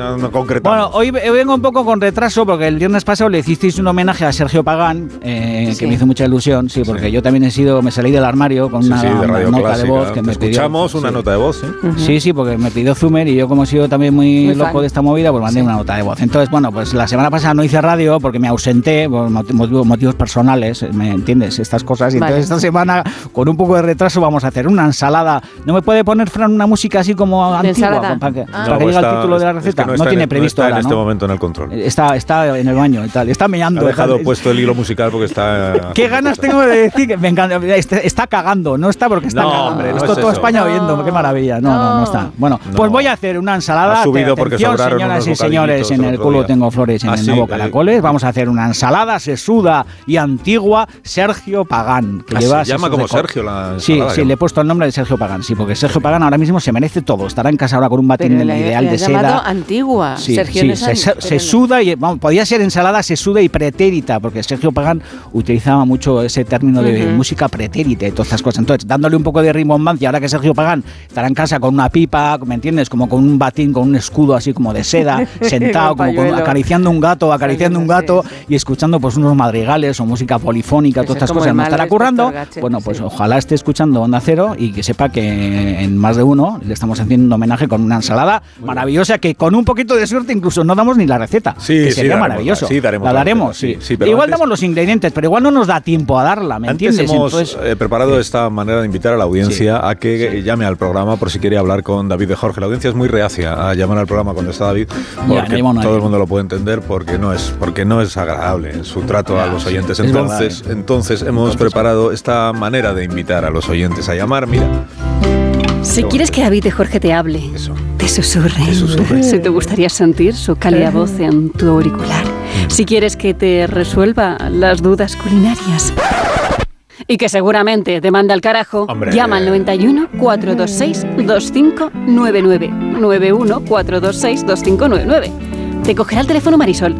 [0.62, 4.25] Bueno, hoy vengo un poco con retraso porque el viernes pasado le hicisteis un homenaje
[4.25, 6.70] a Sergio Pagán, eh, que me hizo mucha ilusión.
[6.70, 7.83] Sí, porque yo también he sido...
[7.83, 11.15] Me salí del armario con una, nota de voz que me pidió mandamos una sí.
[11.15, 11.62] nota de voz.
[11.62, 11.66] ¿eh?
[11.82, 11.98] Uh -huh.
[11.98, 14.73] Sí, sí, porque me pidió Zumer y yo, como he sido también muy, muy loco
[14.73, 14.81] fan.
[14.82, 15.65] de esta movida, pues mandé sí.
[15.66, 16.20] una nota de voz.
[16.20, 20.15] Entonces, bueno, pues la semana pasada no hice radio porque me ausenté por motivos, motivos
[20.15, 21.58] personales, ¿me entiendes?
[21.58, 22.15] Estas cosas.
[22.15, 22.32] Y vale.
[22.32, 25.42] entonces, esta semana, con un poco de retraso, vamos a hacer una ensalada.
[25.65, 28.18] ¿No me puede poner, Fran, una música así como de antigua ensalada.
[28.18, 28.47] para que, ah.
[28.52, 29.82] para no, que llegue está, el título de la receta?
[29.82, 31.31] Es que no, no tiene en, previsto este no está ahora, en este momento en
[31.31, 31.73] el control.
[31.73, 33.28] Está, está en el baño y tal.
[33.28, 33.81] Está meando.
[33.82, 35.90] Ha dejado puesto el hilo musical porque está.
[35.94, 37.18] ¿Qué ganas tengo de decir?
[37.18, 37.57] Me encanta.
[37.76, 39.73] Está, cagando, no está porque está no, cagando.
[39.73, 41.60] Hombre, Esto es toda España viendo, qué maravilla.
[41.60, 42.30] No, no, no, está.
[42.36, 44.00] Bueno, pues voy a hacer una ensalada.
[44.00, 46.47] Ha subido porque Atención, sobraron señoras unos y señores, en el culo día.
[46.47, 47.48] tengo flores, en Ah, el sí, nuevo eh.
[47.48, 48.02] caracoles.
[48.02, 52.22] Vamos a hacer una ensalada sesuda y antigua Sergio Pagán.
[52.28, 54.26] Que Ah, lleva se llama como Sergio la Sí, ensalada, sí, ¿no?
[54.28, 56.72] le he puesto el nombre de Sergio Pagán, sí, porque Sergio Pagán ahora mismo se
[56.72, 57.26] merece todo.
[57.26, 59.38] Estará en casa ahora con un batín Pero en le, el ideal le de seda.
[59.40, 60.16] antigua.
[60.16, 63.40] Sí, Sergio sí, se, an- se pero no- suda y vamos, podía ser ensalada sesuda
[63.40, 68.42] y pretérita, porque Sergio Pagán utilizaba mucho ese término de música pretérita y todas estas
[68.42, 68.58] cosas.
[68.60, 71.89] Entonces, dándole un poco de rimbombancia, ahora que Sergio Pagán estará en casa con una
[71.89, 72.89] pipa, ¿me entiendes?
[72.89, 76.91] Como con un batín, con un escudo así como de seda, sentado, como con- acariciando
[76.91, 81.23] un gato, acariciando un gato y escuchando pues unos madrigales o música polifónica, todas es
[81.23, 81.55] estas cosas.
[81.55, 82.33] No estará currando.
[82.61, 86.61] Bueno, pues ojalá esté escuchando Onda Cero y que sepa que en más de uno
[86.65, 90.33] le estamos haciendo un homenaje con una ensalada maravillosa que con un poquito de suerte
[90.33, 91.55] incluso no damos ni la receta.
[91.59, 92.65] Sí, que sí, sería daremos maravilloso.
[92.65, 93.81] la- sí, daremos la la daremos, receta, sí.
[93.81, 96.25] sí, sí, pero igual antes- damos los ingredientes, pero igual no nos da tiempo a
[96.25, 97.15] darla, ¿me Antes entiendes?
[97.15, 100.76] hemos Entonces, eh, preparado esta manera de invitar a la audiencia a que llame al
[100.76, 102.60] programa por si quiere hablar con David de Jorge.
[102.60, 104.89] La audiencia es muy reacia a llamar al programa cuando está David,
[105.26, 105.83] porque a nadie.
[105.83, 109.02] todo el mundo lo puede entender porque no es porque no es agradable en su
[109.02, 109.99] trato a Ya, los sí, oyentes.
[110.00, 110.78] es Entonces, verdad, ¿eh?
[110.78, 114.47] entonces hemos preparado esta manera de invitar a los oyentes a llamar.
[114.47, 114.67] Mira,
[115.83, 117.42] Si quieres que David de Jorge te hable,
[117.99, 118.75] te susurre,
[119.23, 122.25] si te gustaría sentir su cálida voz en tu auricular,
[122.68, 125.92] si quieres que te resuelva las dudas culinarias
[127.07, 129.12] y que seguramente te manda al carajo, Hombre.
[129.12, 135.33] llama al 91 426 2599 91 426 2599.
[135.85, 136.94] Te cogerá el teléfono Marisol,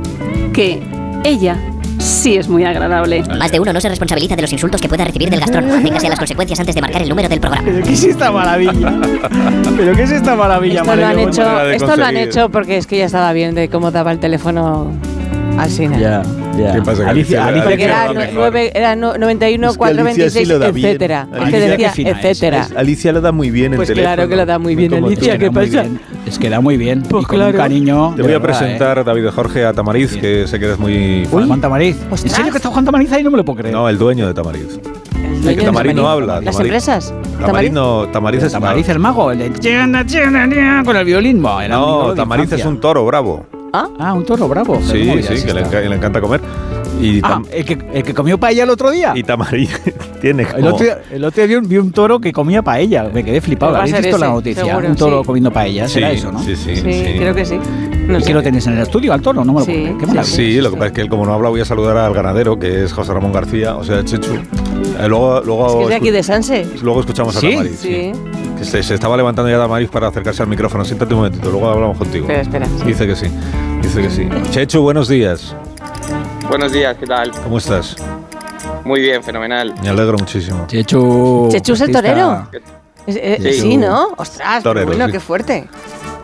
[0.53, 0.83] que
[1.25, 1.57] ella
[1.99, 3.23] sí es muy agradable.
[3.39, 5.83] Más de uno no se responsabiliza de los insultos que pueda recibir del gastrónomo.
[5.83, 7.65] Téngase a las consecuencias antes de marcar el número del programa.
[7.67, 8.95] ¿Pero qué es esta maravilla?
[9.77, 12.87] ¿Pero qué es esta maravilla, Esto lo han hecho, esto lo han hecho porque es
[12.87, 14.93] que ya estaba bien de cómo daba el teléfono
[15.59, 16.01] al cine.
[16.01, 16.23] Ya,
[16.59, 16.73] ya.
[16.75, 20.03] ¿Qué pasa, Alicia, Alicia- Alicia, Porque era, no- nueve- era no- 91, Es que Alicia
[20.05, 20.87] 426, sí lo da bien.
[20.87, 21.29] etcétera.
[21.33, 22.17] Alicia, decía, fina es.
[22.25, 22.61] etcétera.
[22.71, 24.15] es- Alicia lo da muy bien en Pues teléfono.
[24.15, 25.07] claro que lo da muy bien, como tú.
[25.09, 25.83] Alicia, ¿qué muy pasa?
[25.83, 26.01] bien.
[26.27, 27.03] Es que da muy bien.
[27.03, 27.59] Pues y con un claro.
[27.59, 28.11] cariño.
[28.11, 28.65] Te de voy a verdad, ¿eh?
[28.65, 31.47] presentar, David Jorge, a Tamariz, que sé que eres muy fan.
[31.47, 31.97] Juan Tamariz.
[32.07, 32.33] ¿En Ostras.
[32.35, 33.23] serio que está Juan Tamariz ahí?
[33.23, 33.75] No me lo puedo creer.
[33.75, 34.63] No, el dueño de Tamariz.
[34.69, 36.41] El que dueño de Tamariz no habla.
[36.41, 37.15] Las Tamariz- empresas.
[37.41, 39.47] Tamariz no, Tamariz es Tamariz el mago, el de
[40.85, 41.39] con el violín.
[41.45, 42.69] Era un No, de Tamariz es infancia.
[42.69, 43.47] un toro bravo.
[43.73, 44.81] Ah, un toro bravo.
[44.83, 46.41] Sí, ¿cómo dirás sí, que le, enca- le encanta comer.
[47.01, 49.13] Y, Ah, el que, el que comió paella el otro día.
[49.15, 49.71] y Tamariz
[50.21, 50.69] tiene El como...
[50.71, 53.05] otro, día- el otro día vi un, vi un toro que comía paella.
[53.13, 53.77] Me quedé flipado.
[53.77, 54.65] ¿Habéis visto la noticia?
[54.65, 55.27] seguro, un toro sí.
[55.27, 55.87] comiendo paella.
[55.87, 56.43] Sí, Será eso, ¿no?
[56.43, 57.15] Sí, sí, Sí, sí.
[57.19, 57.59] creo que sí.
[58.09, 58.29] No ¿Y sé.
[58.29, 59.45] qué lo tenéis en el estudio, al toro?
[59.45, 59.93] No me lo Sí.
[60.01, 62.15] Qué sí, lo que pasa es que él como no habla voy a saludar al
[62.15, 64.33] ganadero, que es José Ramón García, o sea, Chechu.
[64.35, 66.67] Eh, luego, luego, Es que es de aquí de Sanse.
[66.83, 67.51] luego escuchamos a ¿Sí?
[67.51, 67.79] Tamariz.
[67.79, 68.13] Sí.
[68.59, 70.85] Que se, se estaba levantando ya Tamariz para acercarse al micrófono.
[70.85, 72.29] Siéntate un momentito, luego hablamos contigo.
[72.29, 72.67] Espera, espera.
[72.67, 72.85] sí.
[72.85, 73.27] Dice que sí,
[73.83, 74.29] dice que sí.
[74.51, 75.55] Chechu, buenos días.
[76.49, 77.31] Buenos días, ¿qué tal?
[77.31, 77.97] ¿Cómo estás?
[78.85, 79.75] Muy bien, fenomenal.
[79.83, 80.65] Me alegro muchísimo.
[80.67, 81.49] Chechu.
[81.53, 82.49] Chechu es el torero.
[83.07, 83.61] Eh, Sí.
[83.61, 83.77] sí.
[83.79, 84.09] ¿no?
[84.19, 85.13] Ostras, Torero, bueno, sí.
[85.13, 85.67] qué fuerte.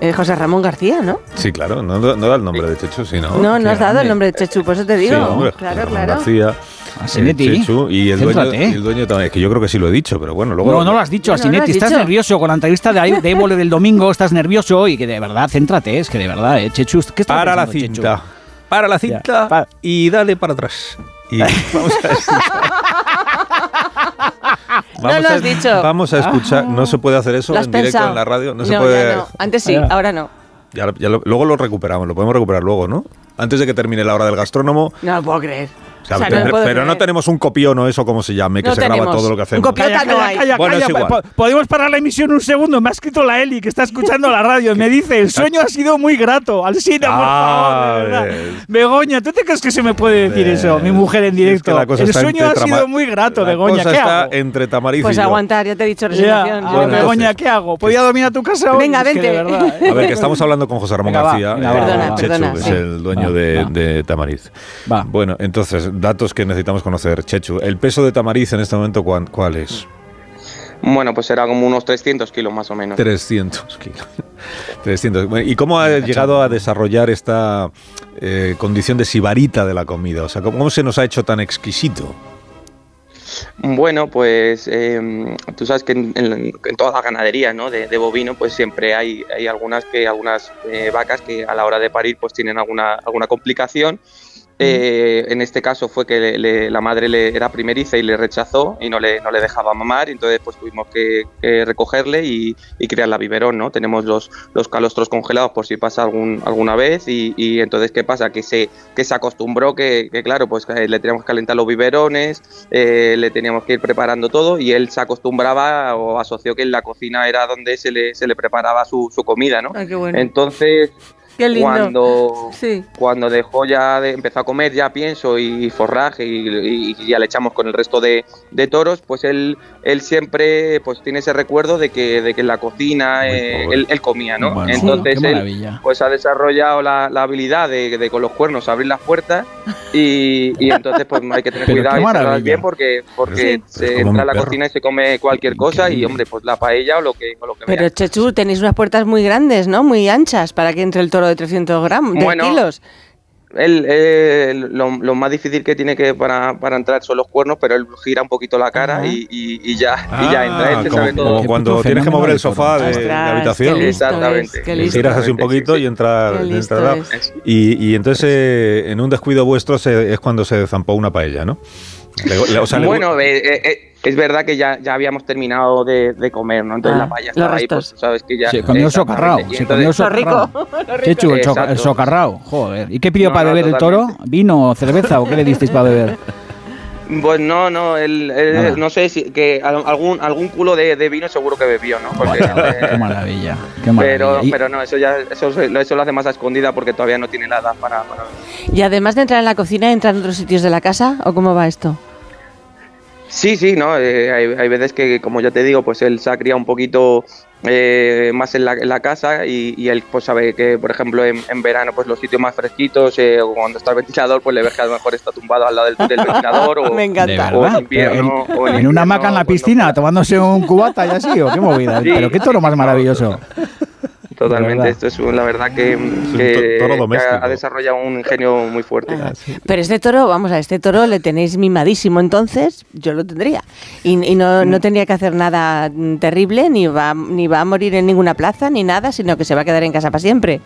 [0.01, 1.21] Eh, José Ramón García, ¿no?
[1.35, 3.39] Sí, claro, no, no da el nombre de Chechu, sí, ¿no?
[3.39, 5.17] No, has dado el nombre de Chechu, por eso te Sí, digo.
[5.25, 6.15] hombre, claro, José Ramón claro.
[6.15, 6.55] García,
[7.01, 7.49] Asinetti.
[7.49, 8.69] eh, Chechu y el dueño, Céntrate.
[8.69, 9.27] y el dueño también.
[9.27, 10.73] Es que yo creo que sí lo he dicho, pero bueno, luego...
[10.73, 11.71] No, no lo has dicho, No, no lo Asinetti.
[11.71, 11.99] has estás dicho.
[12.01, 14.11] nervioso con la entrevista de, de Évole del domingo.
[14.11, 15.99] Estás nervioso y que de verdad, céntrate.
[15.99, 17.01] Es que de verdad, eh, Chechu.
[17.15, 17.95] ¿Qué estás Para la Chechu?
[17.95, 18.23] cinta.
[18.69, 20.97] Para la cinta pa- y dale para atrás.
[21.31, 21.39] Y
[21.73, 22.09] vamos a
[25.03, 25.83] No lo has dicho.
[25.83, 26.65] Vamos a escuchar.
[26.67, 28.09] No se puede hacer eso en directo pensado.
[28.09, 28.55] en la radio.
[28.55, 29.17] No, No, se puede.
[29.17, 29.27] no.
[29.39, 29.87] Antes sí, Ah.
[29.91, 30.31] ahora no.
[30.73, 32.09] Ya lo- ya lo- luego lo recuperamos.
[32.09, 33.05] Lo podemos recuperar luego, ¿no?
[33.37, 34.93] Antes de que termine la hora del gastrónomo.
[35.03, 35.69] No lo puedo creer.
[36.05, 38.63] O sea, O sea, no pero no tenemos un copión o eso como se llame,
[38.63, 39.67] que No se graba todo lo que Un hacemos.
[39.69, 40.37] copión Calla, no calla, hay.
[40.37, 40.99] calla, Bueno, es calla.
[41.01, 41.23] igual.
[41.23, 42.81] Po- ¿Podemos parar la emisión un segundo?
[42.81, 44.77] Me ha escrito la Eli, que está escuchando la radio.
[44.77, 46.65] Me dice, el sueño ha sido muy grato.
[46.67, 48.25] Alsina, por Ah, favor, de verdad.
[48.55, 48.65] ves.
[48.69, 50.61] Begoña, ¿tú te crees que se me puede decir Ves.
[50.65, 50.79] eso?
[50.79, 51.75] Mi mujer en Si es que directo.
[51.79, 53.77] la cosa el está sueño ha sido muy grato, la Begoña.
[53.79, 54.33] cosa ¿Qué está hago?
[54.35, 56.65] entre Tamariz Pues aguantar, ya te he dicho resignación.
[56.67, 56.93] ah, Bueno.
[56.93, 57.79] Begoña, entonces- ¿qué hago?
[57.79, 58.79] ¿Podía dormir a tu casa hoy?
[58.79, 59.53] Venga, Es que de vente.
[59.53, 59.91] verdad, ¿eh?
[59.91, 63.03] A ver, que estamos hablando con José Ramón García, eh, Perdona, perdona, que es el
[63.03, 64.51] dueño de, Tamariz.
[64.91, 65.05] Va.
[65.07, 67.23] Bueno, entonces, datos que necesitamos conocer.
[67.25, 69.87] Chechu, ¿el peso de Tamariz en este momento cuán- cuál es?
[70.83, 72.97] Bueno, pues será como unos 300 kilos más o menos.
[72.97, 74.07] 300 kilos.
[74.85, 75.27] 300.
[75.29, 77.71] Bueno, ¿Y cómo ha llegado a desarrollar esta
[78.21, 80.23] eh, condición de sibarita de la comida?
[80.25, 82.15] O sea, ¿cómo se nos ha hecho tan exquisito?
[83.59, 87.71] Bueno, pues eh, tú sabes que en, en- en toda la ganadería ¿no?
[87.71, 91.65] de, de bovino, pues siempre hay, hay algunas que algunas eh, vacas que a la
[91.65, 93.99] hora de parir pues tienen alguna, alguna complicación
[94.59, 98.17] Eh, en este caso fue que le- le- la madre le, era primeriza y le
[98.17, 102.25] rechazó y no le, no le dejaba mamar, y entonces pues tuvimos que, que recogerle
[102.25, 103.71] y, y criarla a biberón, ¿no?
[103.73, 108.05] Tenemos los, los calostros congelados por si pasa algún, alguna vez y, y entonces ¿qué
[108.05, 108.31] pasa?
[108.31, 111.67] Que se, que se acostumbró que, que, claro, pues que le teníamos que calentar los
[111.67, 116.63] biberones, eh, le teníamos que ir preparando todo y él se acostumbraba o asoció que
[116.63, 119.73] en la cocina era donde se le, se le preparaba su, su comida, ¿no?
[119.73, 120.19] Qué bueno.
[120.19, 120.91] Entonces,
[121.37, 121.69] Qué lindo.
[121.69, 122.85] cuando, Sí.
[122.99, 127.27] cuando dejó ya de, empezó a comer ya pienso y forraje y, y ya le
[127.27, 131.79] echamos con el resto de, de toros, pues él, él siempre pues tiene ese recuerdo
[131.79, 134.53] de que, de que en la cocina eh, él, él comía, ¿no?
[134.55, 138.87] Bueno, Entonces él pues ha desarrollado la, la habilidad de, de con los cuernos abrir
[138.89, 139.47] las puertas
[139.93, 143.63] y, y entonces pues hay que tener cuidado y bien porque, porque Sí.
[143.67, 144.45] se entra a la perro.
[144.45, 147.47] cocina y se come cualquier cosa y hombre pues la paella o lo que, o
[147.47, 147.91] lo que Pero vea.
[147.91, 149.83] Chechu, tenéis unas puertas muy grandes, ¿no?
[149.83, 152.81] Muy anchas para que entre el toro de 300 gramos, de Bueno, kilos.
[153.57, 157.57] Él, eh, lo, lo más difícil que tiene que para, para entrar son los cuernos,
[157.61, 159.95] pero él gira un poquito la cara y, y- y ya,
[160.29, 160.71] y ya entra.
[160.71, 161.37] Él Ah, como, sabe todo.
[161.37, 163.75] como cuando tienes que mover el sofá de, de Ostras, habitación.
[163.79, 164.59] qué listo Exactamente.
[164.59, 164.99] es, qué listo.
[164.99, 166.33] Giras así un poquito y entra.
[166.37, 167.33] Qué entra es.
[167.45, 171.45] y, y entonces, eh, en un descuido vuestro, se- es cuando se zampó una paella,
[171.45, 171.59] ¿no?
[172.25, 175.25] Le- le- o sea, le- bueno, eh, eh, eh, es verdad que ya, ya habíamos
[175.25, 176.75] terminado de, de comer, ¿no?
[176.77, 177.91] Entonces Ah, la paella los estaba ahí, restos.
[177.91, 178.51] pues sabes que ya...
[178.51, 180.51] Se comió socarrao, se comió socarrao.
[181.05, 182.39] Qué chulo, el, socarrao.
[182.45, 182.91] Joder.
[182.93, 184.09] ¿Y qué pidió No, para no, beber el toro?
[184.27, 186.17] ¿Vino, cerveza o qué le disteis para beber?
[187.21, 188.77] Pues no, no, él, él- Nada.
[188.79, 192.09] no sé si que al- algún algún culo de, de vino seguro que bebió, ¿no?
[192.17, 193.57] Porque, eh, Qué maravilla.
[193.85, 194.19] Qué maravilla.
[194.19, 197.19] pero, Y- pero no, eso ya eso, eso lo hace más a escondida porque todavía
[197.19, 198.25] no tiene la edad para, para
[198.73, 201.19] Y además de entrar en la cocina, ¿entra en otros sitios de la casa?
[201.25, 201.99] ¿O cómo va esto?
[203.35, 203.99] Sí, sí, no.
[203.99, 206.65] eh, hay, hay veces que, como ya te digo, pues él se ha criado un
[206.65, 207.25] poquito
[207.65, 211.25] eh, más en la, en la casa y, y él pues sabe que, por ejemplo,
[211.25, 214.55] en, en verano pues los sitios más fresquitos, eh, o cuando está el ventilador, pues
[214.55, 217.05] le ves que a lo mejor está tumbado al lado del, del ventilador o, Me
[217.05, 217.51] encanta.
[217.51, 218.47] ¿De o en invierno.
[218.49, 221.41] ¿En, o en en una hamaca en la piscina tomándose un cubata y así?
[221.41, 222.01] ¿O qué movida?
[222.03, 222.11] Sí.
[222.15, 223.41] Pero qué toro más maravilloso.
[224.37, 224.89] Totalmente, verdad.
[224.91, 225.97] esto es un- la verdad que,
[226.37, 227.35] que- toro que doméstico.
[227.41, 229.17] ha, desarrollado un ingenio muy fuerte.
[229.67, 233.63] Pero este toro, vamos a este toro le tenéis mimadísimo, entonces yo lo tendría.
[234.03, 237.95] Y, y no, no tendría que hacer nada terrible, ni va, ni va a morir
[237.95, 240.61] en ninguna plaza, ni nada, sino que se va a quedar en casa para siempre.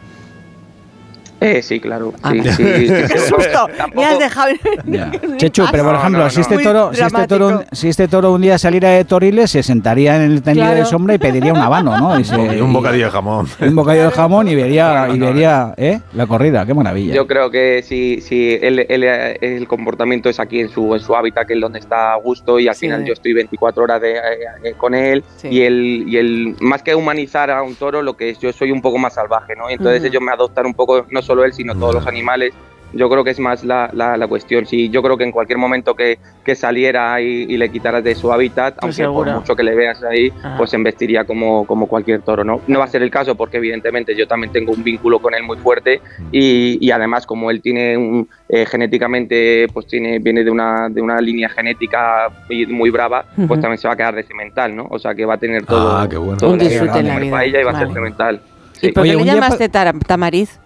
[1.40, 2.12] Eh, sí, claro.
[2.22, 3.68] Ah, Sí, sí, sí, ¡Qué susto!
[3.94, 4.50] Me has dejado...
[5.36, 8.32] Chechu, pero por No, ejemplo, no, si, este toro, si, este toro, si este toro
[8.32, 10.80] un día saliera de Toriles, se sentaría en el tendido Claro.
[10.80, 12.18] de sombra y pediría un habano, ¿no?
[12.18, 13.46] Y, se- y un bocadillo de jamón.
[13.60, 16.00] y un bocadillo de jamón y vería, y vería ¿eh?
[16.14, 16.66] la corrida.
[16.66, 17.14] Qué maravilla.
[17.14, 21.00] Yo creo que si, si él, él, eh, el comportamiento es aquí en su, en
[21.00, 22.86] su hábitat, que es donde está a gusto, y al Sí.
[22.86, 24.20] final yo estoy 24 horas de, eh,
[24.64, 25.48] eh, con él, Sí.
[25.50, 28.70] y él, y él, más que humanizar a un toro, lo que es, yo soy
[28.72, 29.70] un poco más salvaje, ¿no?
[29.70, 30.08] Y entonces Ujú.
[30.08, 32.52] ellos me adoptan un poco, no solo él, sino todos los animales.
[32.94, 34.64] Yo creo que es más la, la, la cuestión.
[34.64, 38.14] Sí, yo creo que en cualquier momento que, que saliera y, y le quitaras de
[38.14, 39.40] su hábitat, Pues aunque por seguro.
[39.40, 40.54] mucho que le veas ahí, Ah.
[40.56, 42.62] pues se embestiría como, como cualquier toro, ¿no?
[42.66, 45.42] No va a ser el caso porque evidentemente yo también tengo un vínculo con él
[45.42, 46.00] muy fuerte
[46.32, 51.02] y, y además como él tiene un, eh, genéticamente, pues tiene viene de una, de
[51.02, 54.86] una línea genética muy- muy brava, pues también se va a quedar de cemental, ¿no?
[54.88, 56.38] O sea que va a tener todo, Ah, qué bueno.
[56.38, 57.44] todo Un disfrute en la vida.
[57.44, 57.92] y va a ser Vale.
[57.92, 58.40] cemental.
[58.80, 58.92] ¿Y Sí.
[58.92, 60.58] por Oye, qué le llamaste tamariz?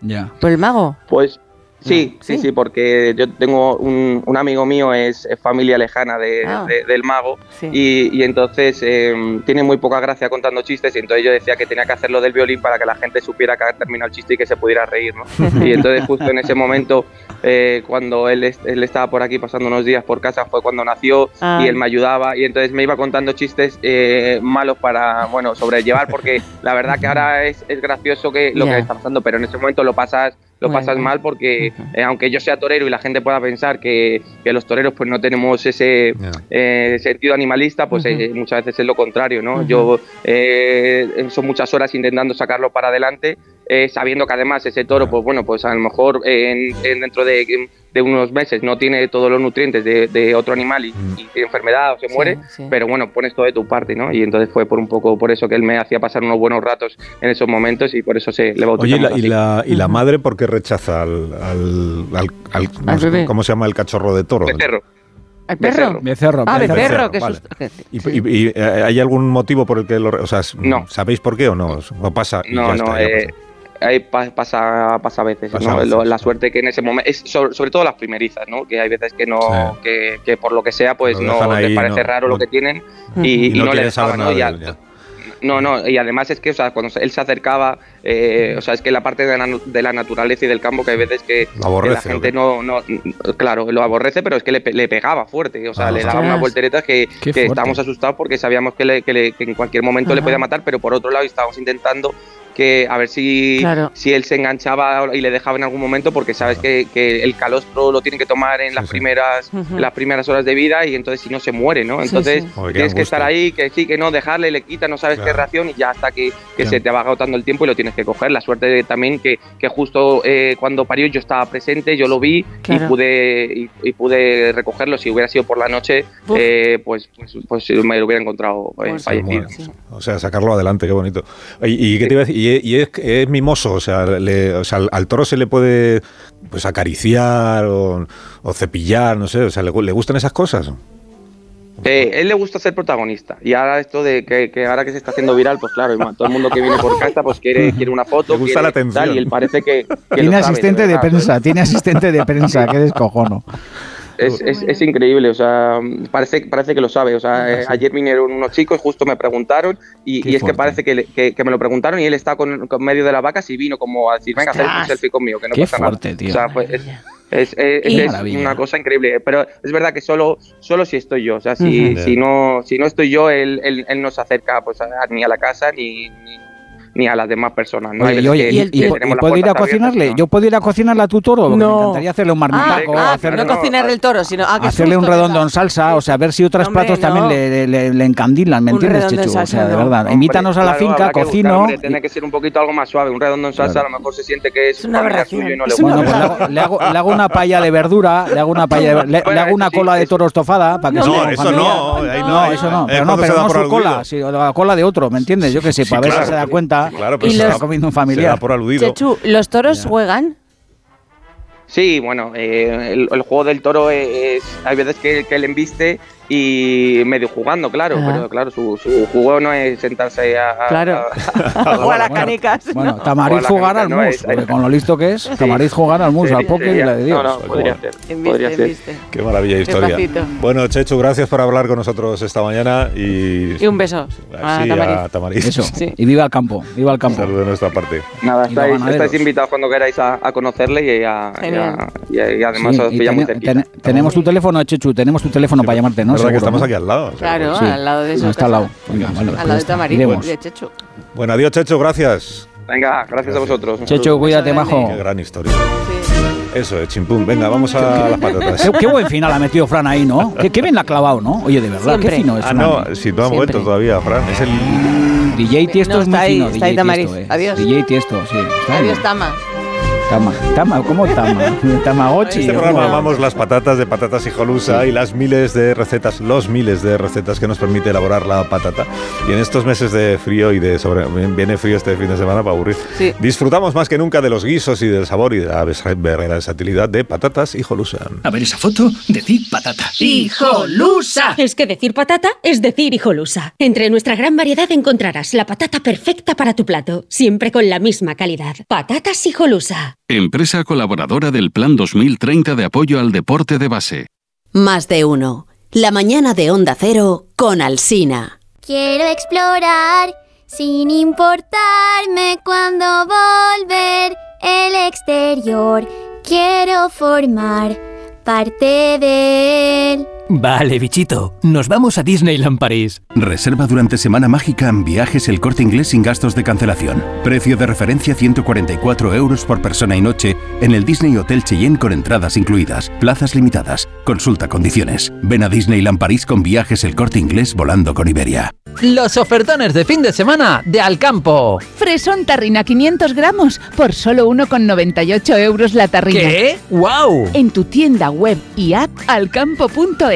[0.00, 0.32] Ya.
[0.40, 0.96] ¿Por el mago?
[1.08, 1.40] Pues
[1.88, 2.38] sí, sí, sí.
[2.38, 6.64] sí, porque yo tengo un, un amigo mío, es, es familia lejana de- Ah.
[6.68, 7.68] de- del mago, Sí.
[7.72, 9.14] y, y entonces eh,
[9.46, 12.32] tiene muy poca gracia contando chistes, y entonces yo decía que tenía que hacerlo del
[12.32, 14.86] violín para que la gente supiera que había terminado el chiste y que se pudiera
[14.86, 15.24] reír, ¿no?
[15.66, 17.04] Y entonces justo en ese momento,
[17.42, 21.30] eh, cuando él, él estaba por aquí pasando unos días por casa, fue cuando nació,
[21.40, 21.60] Ah.
[21.62, 26.08] y él me ayudaba, y entonces me iba contando chistes eh, malos para, bueno, sobrellevar,
[26.08, 29.44] porque la verdad que ahora es, es gracioso que lo que está pasando, pero en
[29.44, 32.98] ese momento lo pasas lo pasas mal porque eh, aunque yo sea torero y la
[32.98, 36.14] gente pueda pensar que, que los toreros pues no tenemos ese
[36.50, 39.66] eh, sentido animalista, pues eh, muchas veces es lo contrario, ¿no?
[39.66, 43.36] Yo eh, son muchas horas intentando sacarlo para adelante,
[43.68, 47.24] eh, sabiendo que además ese toro, pues bueno, pues a lo mejor en, en dentro
[47.24, 51.24] de, de unos meses no tiene todos los nutrientes de, de otro animal y, y
[51.32, 52.66] tiene enfermedad o se Sí, muere, sí.
[52.70, 54.12] pero bueno, pones todo de tu parte, ¿no?
[54.12, 56.62] Y entonces fue por un poco por eso que él me hacía pasar unos buenos
[56.62, 59.74] ratos en esos momentos y por eso se le Oye, ¿y la, y la, y
[59.74, 63.24] la madre por qué rechaza al, al, al- al- no sé, bebé.
[63.24, 64.46] ¿Cómo se llama el cachorro de toro?
[64.46, 64.82] Becerro.
[65.48, 66.00] ¿El perro?
[66.02, 66.44] Becerro.
[66.46, 66.74] Ah, becerro.
[66.74, 67.38] becerro, qué vale.
[67.92, 70.08] ¿Y, y- y, eh, hay algún motivo por el que lo.?
[70.10, 70.86] O sea, No.
[70.88, 71.78] ¿sabéis por qué o no?
[72.02, 72.42] ¿O pasa?
[72.44, 73.34] y No, ya no, está, ya eh,
[73.80, 75.70] ahí pa- pasa, pasa a veces, Pasa ¿no?
[75.72, 78.46] a veces, Lo- la suerte que en ese momento, es sobre, sobre todo las primerizas,
[78.48, 78.66] ¿no?
[78.66, 79.80] Que hay veces que no, Sí.
[79.82, 82.34] que, que por lo que sea, pues no dejan les ahí, parece no- raro no-
[82.34, 82.82] lo que tienen
[83.22, 84.36] y, Y y no les saber nada ¿no?
[84.58, 84.76] Ya.
[85.42, 88.72] No, no, y además es que, o sea, cuando él se acercaba, eh, o sea,
[88.72, 91.22] es que la parte de la, de la naturaleza y del campo que hay veces
[91.22, 92.78] que, Lo aborrece, que la gente no, no,
[93.36, 96.00] claro, lo aborrece, pero es que le, pe- le pegaba fuerte, o sea, Ah, le
[96.00, 96.24] daba ostras.
[96.24, 99.82] unas volteretas que, que estábamos asustados porque sabíamos que, le- que le- que en cualquier
[99.82, 102.14] momento le podía matar, pero por otro lado estábamos intentando
[102.56, 103.90] que a ver si, Claro.
[103.92, 107.36] si él se enganchaba y le dejaba en algún momento porque sabes que, que el
[107.36, 110.94] calostro lo tiene que tomar en las primeras en las primeras horas de vida y
[110.94, 112.02] entonces si no se muere, ¿no?
[112.02, 112.48] Entonces sí.
[112.54, 113.02] Tienes que angustia.
[113.02, 115.90] estar ahí, que sí, que no, dejarle, le quita, no sabes qué reacción y ya
[115.90, 118.30] hasta que, que se te va agotando el tiempo y lo tienes que coger.
[118.30, 122.18] La suerte de- también que, que justo eh, cuando parió yo estaba presente, yo lo
[122.18, 122.86] vi Claro.
[122.86, 124.96] y pude y, y pude recogerlo.
[124.96, 128.98] Si hubiera sido por la noche, eh, pues, pues, pues me lo hubiera encontrado eh,
[128.98, 129.46] fallecido.
[129.90, 131.22] O sea, sacarlo adelante, qué bonito.
[131.62, 132.45] ¿Y, y qué te iba a decir?
[132.46, 135.46] Y, y es, es mimoso, o sea, le- o sea, al, al toro se le
[135.46, 136.02] puede
[136.50, 138.06] pues acariciar o,
[138.42, 140.70] o cepillar, no sé, o sea, ¿le, gu- le gustan esas cosas?
[141.84, 144.96] Eh, él le gusta ser protagonista y ahora esto de que, que ahora que se
[144.96, 147.90] está haciendo viral, pues claro, todo el mundo que viene por casa pues quiere, quiere
[147.90, 149.04] una foto, Le gusta quiere la atención.
[149.04, 152.12] tal, y él parece que, que lo Tiene sabe, asistente de verdad, prensa, tiene asistente
[152.12, 153.44] de prensa, qué descojono.
[154.18, 155.80] Es, es, es increíble, o sea,
[156.10, 157.14] parece, parece que lo sabe.
[157.14, 160.82] O sea, eh, ayer vinieron unos chicos, justo me preguntaron, y, y es que parece
[160.84, 163.22] que, le- que, que me lo preguntaron y él está con, con medio de las
[163.22, 165.78] vacas y vino como a decir, venga, hacer un selfie conmigo, que no Qué pasa
[165.78, 166.18] fuerte, nada.
[166.18, 166.28] tío.
[166.28, 166.86] O sea, pues, es,
[167.30, 168.38] es, es- Qué es maravilla.
[168.40, 171.36] una cosa increíble, pero es verdad que solo, solo si estoy yo.
[171.36, 174.62] O sea, si, si, no, si no estoy yo, él, él, él no se acerca
[174.64, 176.38] pues, a- ni a la casa ni, ni,
[176.96, 177.92] ni a las demás personas.
[177.94, 178.04] ¿no?
[178.06, 180.10] Oye, y, oye, y- y- y puedo ir a abiertas, cocinarle?
[180.10, 180.16] ¿no?
[180.16, 181.42] ¿Yo puedo ir a cocinarle a tu toro?
[181.50, 181.68] Porque No.
[181.76, 183.44] me encantaría hacerle un marmitaco, Ah, hacerle...
[183.44, 184.44] no cocinar el toro, sino.
[184.44, 187.08] Ah, hacerle un redondo en salsa, o sea, a ver si otros Hombre, platos no.
[187.08, 189.38] también le, le- le encandilan, ¿me entiendes, Chechu?
[189.38, 191.58] O sea, de verdad, Hombre, invítanos a la claro, finca, buscar, cocino...
[191.60, 193.10] hombre, tiene que ser un poquito algo más suave.
[193.10, 193.88] Un redondo en salsa Claro.
[193.88, 195.42] a lo mejor se siente que es, Es una aberración.
[195.42, 195.82] suyo y no le gusta.
[195.82, 196.60] Bueno, pues le
[196.98, 200.06] hago, una paella de verdura, le hago una paella de- le, hago una cola de
[200.06, 203.68] toro estofada para que No, eso no, ahí no, eso no, eh, pero no, su
[203.68, 204.02] cola,
[204.32, 205.52] la cola de otro, ¿me entiendes?
[205.52, 207.54] Yo que sé, para ver si se da cuenta Claro, y pero se se está
[207.54, 208.38] da- comiendo un se da familiar.
[208.38, 208.86] por aludido.
[208.88, 210.36] Chechu, ¿los toros juegan?
[211.66, 215.98] Sí, bueno, eh, el, el juego del toro es, hay veces que, que él embiste
[216.28, 221.04] y medio jugando, claro, pero claro, su, su juego no es sentarse a, a- Claro.
[221.54, 222.64] a- O a las canicas.
[222.74, 223.02] Bueno, ¿no?
[223.02, 226.28] Tamariz jugar al no mus, es- con lo listo que es, Tamariz jugar al mus,
[226.28, 227.22] Sí, al sí, póker y la de Dios.
[227.22, 227.90] No, no, podría ser.
[228.24, 228.50] Podría.
[229.10, 229.96] Qué maravilla historia.
[229.96, 230.26] Despacito.
[230.40, 233.62] Bueno, Chechu, gracias por hablar con nosotros esta mañana y...
[233.62, 234.06] Y un beso
[234.36, 234.96] a Sí, Tamariz.
[234.96, 235.44] a Tamariz.
[235.46, 235.92] Eso, Sí.
[235.96, 237.18] y viva el campo, viva el Un campo.
[237.18, 238.02] saludo de nuestra parte.
[238.22, 241.76] Nada, estáis, invitados cuando queráis a, a conocerle y, a, y, Genial.
[241.78, 243.52] a- y a- y además Sí, os y pilla muy tene- cerquita.
[243.52, 246.15] tene- tenemos tu teléfono, Chechu, tenemos tu teléfono para llamarte, ¿no?
[246.16, 246.64] Es verdad que Seguro, estamos ¿no?
[246.64, 247.12] aquí al lado.
[247.12, 247.64] Claro, Sí.
[247.64, 248.70] al lado de No, su está al lado.
[248.88, 249.64] Venga, vale, pues Al lado de.
[249.66, 250.26] Tamariz, Iremos.
[250.26, 250.70] de Chechu.
[251.14, 252.48] Bueno, adiós, Chechu, gracias.
[252.68, 253.80] Venga, gracias a vosotros.
[253.84, 254.88] Chechu, cuídate, majo.
[254.88, 255.52] Qué gran historia.
[256.54, 257.26] Eso es, chimpum.
[257.26, 258.62] Venga, vamos a las patatas.
[258.62, 260.34] Qué, qué buen final ha metido Fran ahí, ¿no?
[260.34, 261.42] Qué, qué bien la ha clavado, ¿no?
[261.44, 262.10] Oye, de verdad, Siempre.
[262.10, 262.58] qué fino es Ah, Fran.
[262.58, 264.22] no, si no ha vuelto todavía, Fran.
[264.30, 265.36] Es el...
[265.36, 266.46] DJ Tiesto No, es muy ahí, fino.
[266.48, 267.06] está ahí DJ Tamariz.
[267.12, 267.26] Tiesto, eh.
[267.28, 267.58] Adiós.
[267.58, 268.36] DJ Tiesto, sí.
[268.60, 268.84] Está ahí.
[268.84, 269.34] Adiós, Tama.
[270.08, 271.58] Tama, Tama, ¿cómo Tama?
[271.84, 272.40] Tamagotchi.
[272.40, 272.94] Este ¿o programa cómo?
[272.94, 277.40] amamos las patatas de patatas hijolusa y las miles de recetas, los miles de recetas
[277.40, 278.86] que nos permite elaborar la patata.
[279.28, 281.04] Y en estos meses de frío y de sobre
[281.34, 282.76] viene frío este fin de semana para aburrir.
[282.96, 283.12] Sí.
[283.18, 286.88] Disfrutamos más que nunca de los guisos y del sabor y de la vers- versatilidad
[286.88, 287.98] de patatas hijolusa.
[288.22, 289.90] A ver esa foto, decir patata.
[289.98, 291.34] ¡Hijolusa!
[291.36, 293.54] Es que decir patata es decir hijolusa.
[293.58, 298.14] Entre nuestra gran variedad encontrarás la patata perfecta para tu plato, siempre con la misma
[298.14, 298.54] calidad.
[298.68, 299.95] Patatas hijolusa.
[300.08, 304.06] Empresa colaboradora del Plan 2030 de apoyo al deporte de base.
[304.52, 305.48] Más de uno.
[305.72, 308.38] La mañana de Onda Cero con Alsina.
[308.64, 310.14] Quiero explorar
[310.46, 315.88] sin importarme cuando volver el exterior.
[316.22, 317.76] Quiero formar
[318.22, 320.06] parte de él.
[320.28, 323.00] Vale, bichito, nos vamos a Disneyland París.
[323.14, 327.02] Reserva durante Semana Mágica en viajes el corte inglés sin gastos de cancelación.
[327.22, 331.92] Precio de referencia 144 euros por persona y noche en el Disney Hotel Cheyenne con
[331.92, 332.90] entradas incluidas.
[332.98, 333.88] Plazas limitadas.
[334.04, 335.12] Consulta condiciones.
[335.22, 338.50] Ven a Disneyland París con viajes el corte inglés volando con Iberia.
[338.82, 341.60] Los ofertones de fin de semana de Alcampo.
[341.76, 346.20] Fresón tarrina 500 gramos por solo 1,98 euros la tarrina.
[346.20, 346.58] ¿Qué?
[346.68, 347.30] ¡Wow!
[347.32, 350.15] En tu tienda web y app alcampo.es.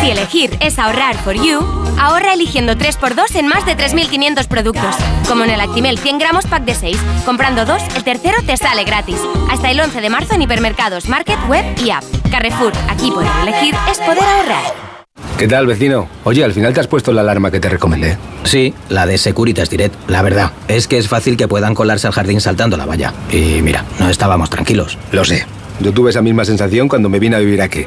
[0.00, 1.60] Si elegir es ahorrar for you,
[1.98, 4.94] ahorra eligiendo 3x2 en más de 3.500 productos.
[5.26, 6.96] Como en el Actimel 100 gramos pack de 6.
[7.24, 9.18] Comprando dos, el tercero te sale gratis.
[9.50, 12.04] Hasta el 11 de marzo en hipermercados, market, web y app.
[12.30, 14.74] Carrefour, aquí poder elegir es poder ahorrar.
[15.38, 16.08] ¿Qué tal, vecino?
[16.24, 18.16] Oye, al final te has puesto la alarma que te recomendé.
[18.44, 19.94] Sí, la de Securitas Direct.
[20.08, 23.12] La verdad, es que es fácil que puedan colarse al jardín saltando la valla.
[23.30, 24.96] Y mira, no estábamos tranquilos.
[25.12, 25.46] Lo sé.
[25.80, 27.86] Yo tuve esa misma sensación cuando me vine a vivir aquí.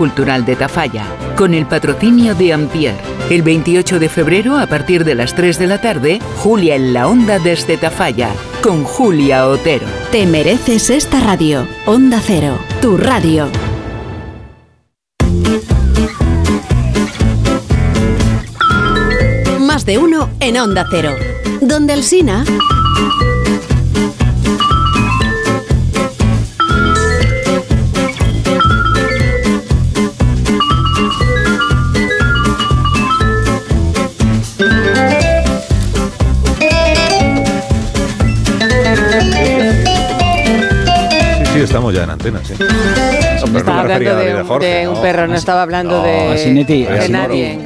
[0.00, 1.04] Cultural de Tafalla,
[1.36, 2.94] con el patrocinio de Ampier.
[3.28, 7.06] El 28 de febrero, a partir de las 3 de la tarde, Julia en la
[7.06, 8.30] Onda desde Tafalla,
[8.62, 9.86] con Julia Otero.
[10.10, 11.68] Te mereces esta radio.
[11.84, 13.46] Onda Cero, tu radio.
[19.58, 21.14] Más de uno en Onda Cero.
[21.60, 22.46] Donde el Sina.
[41.70, 42.54] Estamos ya en antena, sí.
[42.58, 45.00] No, no Estaba hablando de, un, Jorge, de un no.
[45.02, 47.58] perro, no estaba hablando de, Asinetti, de nadie.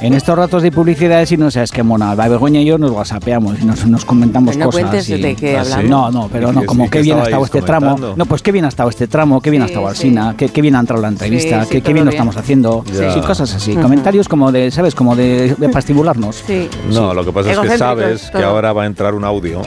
[0.00, 2.90] en estos ratos de publicidad, si no sabes qué mona, la Begoña y yo nos
[2.92, 4.82] whatsappeamos y nos, nos comentamos Pero no cosas.
[4.88, 5.72] cuentes y- de qué ¿Ah, sí?
[5.74, 5.90] hablamos.
[5.90, 7.96] No, no, pero ¿Y no, como y qué bien ha estado este tramo.
[8.16, 9.90] No, pues qué bien ha estado este tramo, qué bien ha Sí, estado sí.
[9.90, 12.36] Alsina, qué, qué bien ha entrado la entrevista, Sí, qué, sí, qué bien lo estamos
[12.38, 12.84] haciendo.
[12.90, 13.74] Sí, cosas así.
[13.74, 14.94] Comentarios como de, ¿sabes?
[14.94, 16.42] Como de, de pastibularnos.
[16.46, 16.68] Sí.
[16.90, 19.60] No, lo que pasa es que sabes que ahora va a entrar un audio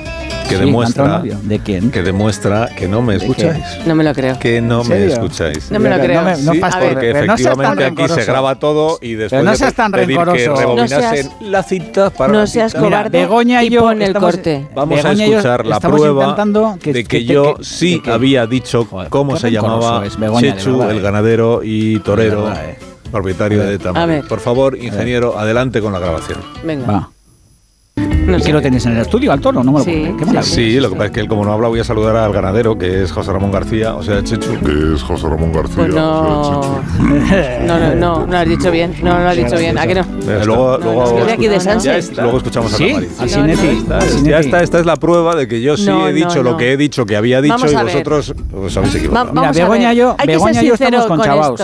[0.47, 1.39] que Sí, ¿ha entrado demuestra?
[1.43, 1.91] ¿De quién?
[1.91, 3.63] que demuestra que no me escucháis.
[3.85, 4.37] No me lo creo.
[4.39, 5.71] Que no ¿En me escucháis.
[5.71, 6.21] No me lo creo.
[6.21, 9.55] No, me- no Sí, porque pero no efectivamente aquí se graba todo y después no
[9.55, 12.81] seas tan pedir que rebobinasen No seas- la cita para no la seas cita.
[12.83, 14.67] Mira, cobarde Begoña y yo pon el corte.
[14.75, 18.11] Vamos Begoña a escuchar la prueba intentando que- de que, que- yo que- sí que-
[18.11, 20.03] había dicho Joder, cómo se llamaba
[20.39, 21.01] Chechu, el eh.
[21.01, 22.77] ganadero y torero, eh.
[23.11, 24.07] propietario de a Tamar.
[24.07, 24.27] ver.
[24.27, 26.39] Por favor, ingeniero, adelante con la grabación.
[26.63, 27.09] Venga.
[27.97, 28.47] No ¿Y sé.
[28.47, 29.63] qué lo tenéis en el estudio, al toro?
[29.63, 30.11] No me lo Sí.
[30.17, 32.33] Qué sí, lo que pasa es que él, como no habla, voy a saludar al
[32.33, 34.59] ganadero, que es José Ramón García, o sea, Chechu.
[34.59, 35.75] Que es José Ramón García.
[35.77, 36.61] Pues no,
[37.67, 38.95] no, no, no, no lo has dicho bien.
[39.03, 39.77] No, no lo has dicho bien.
[39.77, 40.01] ¿A que no?
[40.43, 41.59] Luego, luego, aquí de
[42.21, 42.87] luego escuchamos a ¿Sí?
[42.87, 43.07] Tamari.
[43.19, 44.29] Asinetti, Ya está, Asinetti.
[44.29, 46.57] ya está, esta es la prueba de que yo sí No, he dicho no, lo
[46.57, 47.93] que he dicho que había dicho Vamos y a ver.
[47.93, 49.25] vosotros os habéis Va- equivocado.
[49.25, 49.93] Mira, vamos a Begoña ver.
[49.93, 49.97] y
[50.67, 51.59] yo- estamos con chavaos,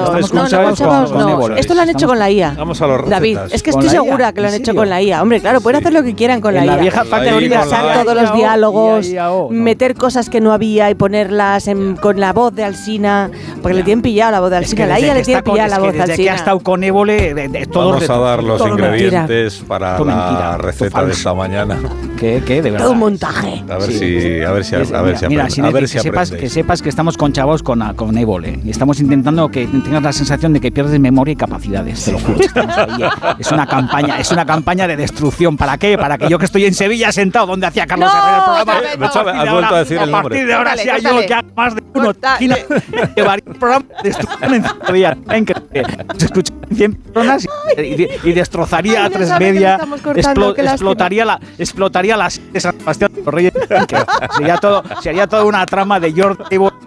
[1.57, 1.73] esto.
[1.73, 2.53] lo han hecho con la IA.
[2.55, 4.75] Vamos a los David, es que ¿Con estoy la segura que lo han ¿En hecho
[4.75, 5.21] con la IA.
[5.23, 6.82] Hombre, claro, pueden hacer lo que quieran con la En la IA.
[6.82, 7.09] vieja la
[7.61, 9.50] Pasar todos los diálogos, no.
[9.50, 13.32] meter cosas que no había y ponerlas en- con la voz de Alsina,
[13.64, 15.00] porque le tienen pillado la voz de Es que Alsina.
[15.00, 16.35] La IA le tiene es la voz de Desde que ha Alsina.
[16.35, 21.11] estado con Évole, de, de, todo Vamos a dar los ingredientes para la receta de
[21.11, 21.80] esta mañana.
[22.22, 22.61] ¿Qué, qué?
[22.61, 22.85] De verdad.
[22.85, 23.64] Todo un montaje.
[23.67, 23.98] A ver Sí.
[23.98, 25.27] si, a ver si, a ver si, mira, aprende.
[25.30, 28.59] mira, a ver si que, sepas, que sepas que estamos con chavos con, con Évole
[28.64, 32.19] y estamos intentando que tengas la sensación de que pierdes memoria y capacidades, te lo
[32.19, 32.40] juro.
[32.40, 33.09] Estamos ahí, eh.
[33.40, 35.58] Es una campaña, es una campaña de destrucción.
[35.58, 35.98] ¿Para qué?
[35.98, 38.82] Para que yo que estoy en Sevilla sentado donde hacía Carlos No, Herrera el programa.
[38.91, 39.06] De no.
[39.08, 40.22] hecho, a has de vuelto ahora- a decir el A nombre.
[40.30, 42.14] partir de ahora sea yo que haga más de uno.
[43.16, 45.17] Llevaría el programa de destrucción en cinco días.
[45.35, 46.06] Increíble.
[46.17, 49.80] Se escuchan 100 personas y, y- y destrozaría Ay, a tres media.
[50.03, 53.53] cortando, explotaría la explotaría las de San Sebastián de los Reyes.
[53.56, 54.06] Increíble.
[54.38, 56.43] Sería todo sería toda una trama de George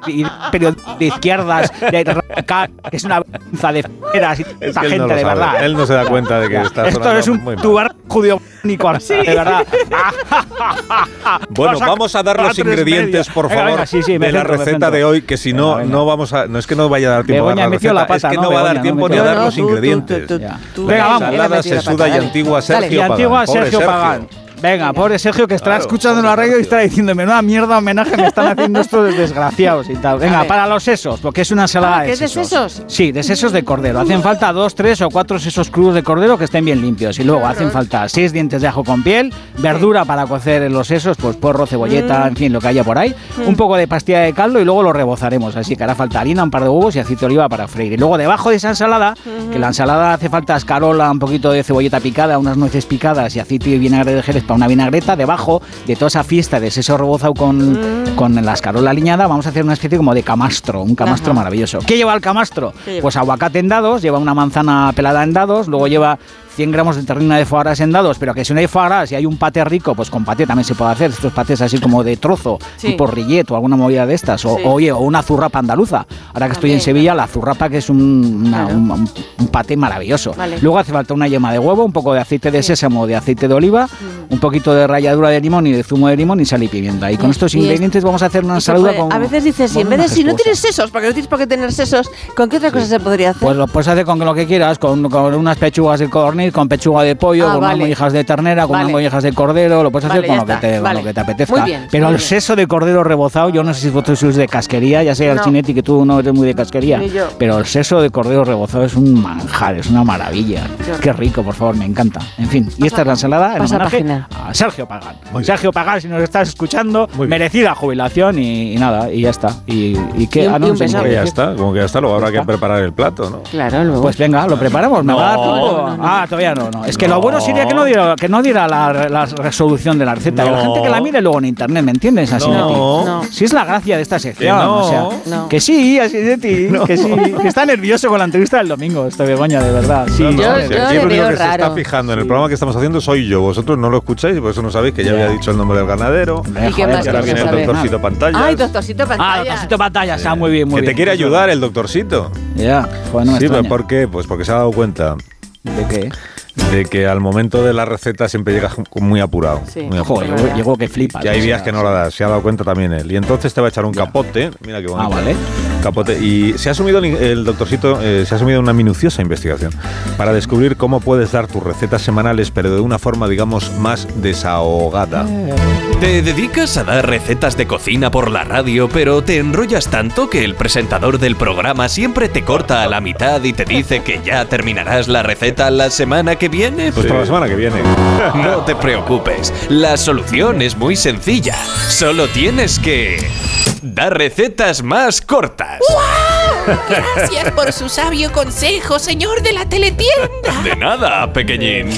[0.06, 4.86] y periodistas de izquierdas de que es una vergüenza de feras y Es esta que
[4.86, 5.34] él gente no de sabe.
[5.34, 5.64] verdad.
[5.64, 9.34] Él no se da cuenta de que está Esto es un tubar judío único, de
[9.34, 9.66] verdad.
[11.50, 14.90] Bueno, vamos a dar los ingredientes, por favor, venga, sí, sí, de la centro, receta
[14.90, 17.10] de hoy, que si no, Venga, no vamos a, no es que no vaya a
[17.12, 18.82] dar tiempo Begoña, a dar la receta, la pata, es que ¿no, va a dar
[18.82, 20.28] tiempo No, ni a dar los ingredientes.
[20.76, 21.34] Venga, vamos.
[21.34, 22.62] La sesuda y antigua.
[22.62, 24.28] Sergio Y antigua Sergio Pagán.
[24.64, 28.16] Venga, pobre Sergio que estará Claro, escuchando la radio y estará diciendo, menuda mierda homenaje
[28.16, 30.18] me están haciendo estos desgraciados y tal.
[30.18, 32.72] Venga, para los sesos, porque es una ensalada de ¿que es de sesos.
[32.72, 32.84] sesos?
[32.90, 34.00] Sí, de sesos de cordero.
[34.00, 37.18] Hacen falta dos, tres o cuatro sesos crudos de cordero que estén bien limpios.
[37.18, 40.86] Y luego hacen falta seis dientes de ajo con piel, verdura para cocer en los
[40.86, 42.28] sesos, pues porro, cebolleta, Mm.
[42.28, 43.14] en fin, lo que haya por ahí.
[43.46, 45.56] Un poco de pastilla de caldo y luego lo rebozaremos.
[45.56, 47.92] Así que hará falta harina, un par de huevos y aceite de oliva para freír.
[47.92, 49.12] Y luego debajo de esa ensalada,
[49.52, 53.40] que la ensalada hace falta escarola, un poquito de cebolleta picada, unas nueces picadas y
[53.40, 55.16] aceite y vinagre de jerez para una vinagreta.
[55.16, 57.78] Debajo de toda esa fiesta de seso rebozado con,
[58.16, 61.40] con la escarola aliñada, vamos a hacer una especie como de camastro, un camastro Ajá.
[61.40, 61.78] maravilloso.
[61.86, 62.72] ¿Qué lleva el camastro?
[63.00, 66.18] Pues aguacate en dados, lleva una manzana pelada en dados, luego lleva
[66.54, 68.86] 100 gramos de terrina de foie gras en dados, pero que si no hay foie
[68.86, 71.60] gras y hay un paté rico, pues con paté también se puede hacer, estos patés
[71.60, 72.88] así como de trozo, Sí.
[72.88, 74.62] tipo rillet o alguna movida de estas, o, Sí.
[74.64, 76.06] oye, o una zurrapa andaluza.
[76.32, 76.80] Ahora que estoy en.
[76.80, 78.74] Sevilla, la zurrapa que es un, una- Claro.
[78.78, 79.08] un, un-
[79.38, 80.34] un paté maravilloso.
[80.36, 80.58] Vale.
[80.60, 83.48] Luego hace falta una yema de huevo, un poco de aceite de sésamo, de aceite
[83.48, 83.88] de oliva,
[84.28, 87.10] un poquito de ralladura de limón y de zumo de limón y sal y pimienta.
[87.10, 89.12] Y con estos ingredientes vamos a hacer una ensalada con...
[89.12, 91.38] a veces dices, si en vez de si no tienes sesos, porque no tienes por
[91.38, 93.40] qué tener sesos, ¿con qué otra cosa se podría hacer?
[93.42, 96.08] Pues lo puedes hacer con lo que quieras, con, con unas pechugas de
[96.52, 97.74] con pechuga de pollo, Ah, con vale.
[97.74, 98.84] unas mollejas de ternera, con Vale.
[98.84, 101.20] unas mollejas de cordero, lo puedes hacer Vale, con, lo te, con lo que te
[101.20, 101.56] apetezca.
[101.60, 102.28] Muy bien, Pero muy el bien.
[102.28, 105.32] seso de cordero rebozado, yo no sé si vosotros sois de casquería, ya sé, No.
[105.32, 107.00] Alcinetti, que tú no eres muy de casquería,
[107.38, 110.66] pero el seso de cordero rebozado es un manjar, es una maravilla.
[110.84, 112.20] Qué Qué rico, por favor, me encanta.
[112.38, 114.28] En fin, y esta es la ensalada en homenaje página.
[114.46, 115.16] a Sergio Pagán.
[115.32, 117.30] Muy Sergio Pagán, si nos estás escuchando, Muy bien.
[117.30, 119.48] merecida jubilación y, y nada, y ya está.
[119.66, 122.82] Y, y ah, no, que ya está, como que ya está, luego habrá que preparar
[122.82, 123.42] el plato, ¿no?
[123.42, 124.02] Claro, luego.
[124.02, 125.96] Pues venga, lo preparamos, me va a dar tiempo.
[126.02, 126.84] Ah, todavía no, no.
[126.84, 127.20] Es que lo No.
[127.20, 130.44] bueno sería que no diera, que no diera la, la resolución de la receta.
[130.44, 132.32] Que la gente que la mire luego en internet, ¿me entiendes?
[132.32, 132.48] Así.
[132.48, 133.04] No.
[133.04, 133.24] No.
[133.30, 134.58] Si es la gracia de esta sección.
[134.58, 134.76] Que no.
[134.78, 135.48] o sea, No.
[135.48, 136.68] que sí, así de ti.
[136.86, 137.10] Que sí.
[137.40, 140.06] Que está nervioso con la entrevista del domingo, este Begoña, de verdad.
[140.16, 140.74] Sí, No, no, Yo- si sí.
[140.74, 143.40] yo el único que se está fijando en el programa que estamos haciendo soy yo.
[143.40, 145.78] Vosotros no lo escucháis y por eso no sabéis que ya había dicho el nombre
[145.78, 146.42] del ganadero.
[146.46, 148.38] ¿Y Y ahora viene el doctorcito pantalla.
[148.46, 149.38] Ay, doctorcito Ah, pantalla.
[149.44, 150.92] doctorcito pantalla, está muy bien, muy que bien.
[150.92, 152.30] te quiere ayudar el doctorcito.
[152.56, 153.68] Ya, joder, no me sí.
[153.68, 154.08] ¿por qué?
[154.08, 155.16] Pues porque se ha dado cuenta
[155.64, 156.10] ¿De qué?
[156.70, 159.62] de que al momento de la receta siempre llegas muy apurado.
[159.66, 159.82] Sí.
[159.82, 160.04] muy apurado.
[160.04, 161.20] Joder, llegó, llegó que flipa.
[161.20, 163.10] Que hay días que no la das, se ha dado cuenta también él.
[163.10, 165.06] Y entonces te va a echar un capote, mira qué bonito.
[165.06, 165.34] Ah, vale.
[165.84, 166.18] Capote.
[166.18, 169.70] Y se ha asumido el, el doctorcito, eh, se ha asumido una minuciosa investigación
[170.16, 175.26] para descubrir cómo puedes dar tus recetas semanales, pero de una forma, digamos, más desahogada.
[176.00, 180.42] Te dedicas a dar recetas de cocina por la radio, pero te enrollas tanto que
[180.44, 184.46] el presentador del programa siempre te corta a la mitad y te dice que ya
[184.46, 186.92] terminarás la receta la semana que viene.
[186.92, 187.76] Pues para la semana que viene.
[188.34, 191.56] No te preocupes, la solución es muy sencilla.
[191.88, 193.18] Solo tienes que
[193.82, 195.73] dar recetas más cortas.
[196.88, 200.62] Gracias por su sabio consejo, señor de la teletienda.
[200.62, 201.90] De nada, pequeñín.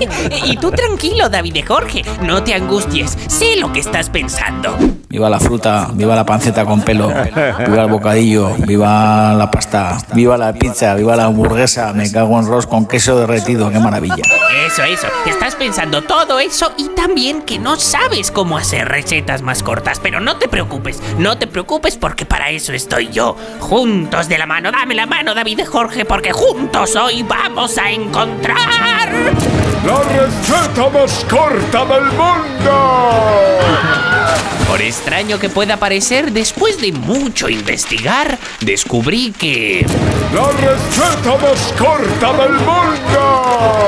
[0.44, 4.76] y tú tranquilo, David de Jorge, no te angusties, sé lo que estás pensando.
[5.16, 10.36] Viva la fruta, viva la panceta con pelo, viva el bocadillo, viva la pasta, viva
[10.36, 14.22] la pizza, viva la hamburguesa, me cago en ros con queso derretido, qué maravilla.
[14.66, 19.62] Eso, eso, estás pensando todo eso y también que no sabes cómo hacer recetas más
[19.62, 23.38] cortas, pero no te preocupes, no te preocupes porque para eso estoy yo.
[23.60, 27.90] Juntos de la mano, dame la mano, David de Jorge, porque juntos hoy vamos a
[27.90, 28.58] encontrar...
[29.82, 34.15] ¡La receta más corta del mundo!
[34.68, 39.86] Por extraño que pueda parecer, después de mucho investigar, descubrí que...
[40.34, 43.86] ¡La receta más corta del mundo!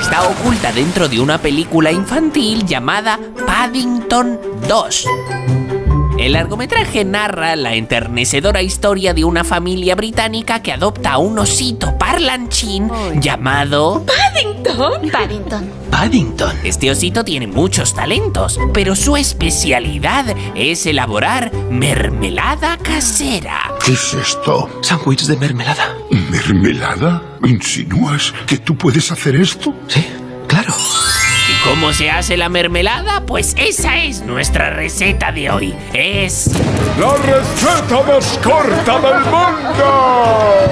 [0.00, 5.06] Está oculta dentro de una película infantil llamada Paddington 2.
[6.18, 11.96] El largometraje narra la enternecedora historia de una familia británica que adopta a un osito
[11.96, 12.90] parlanchín
[13.20, 14.04] llamado...
[14.04, 15.10] ¿Paddington?
[15.12, 15.70] Paddington.
[15.92, 16.56] Paddington.
[16.64, 23.72] Este osito tiene muchos talentos, pero su especialidad es elaborar mermelada casera.
[23.84, 24.68] ¿Qué es esto?
[24.82, 25.96] Sándwich de mermelada.
[26.10, 27.22] ¿Mermelada?
[27.44, 29.72] ¿Insinúas que tú puedes hacer esto?
[29.86, 30.04] Sí,
[30.48, 30.74] claro.
[31.48, 33.24] ¿Y cómo se hace la mermelada?
[33.24, 35.74] Pues esa es nuestra receta de hoy.
[35.94, 36.50] Es...
[37.00, 40.68] ¡La receta más corta del mundo!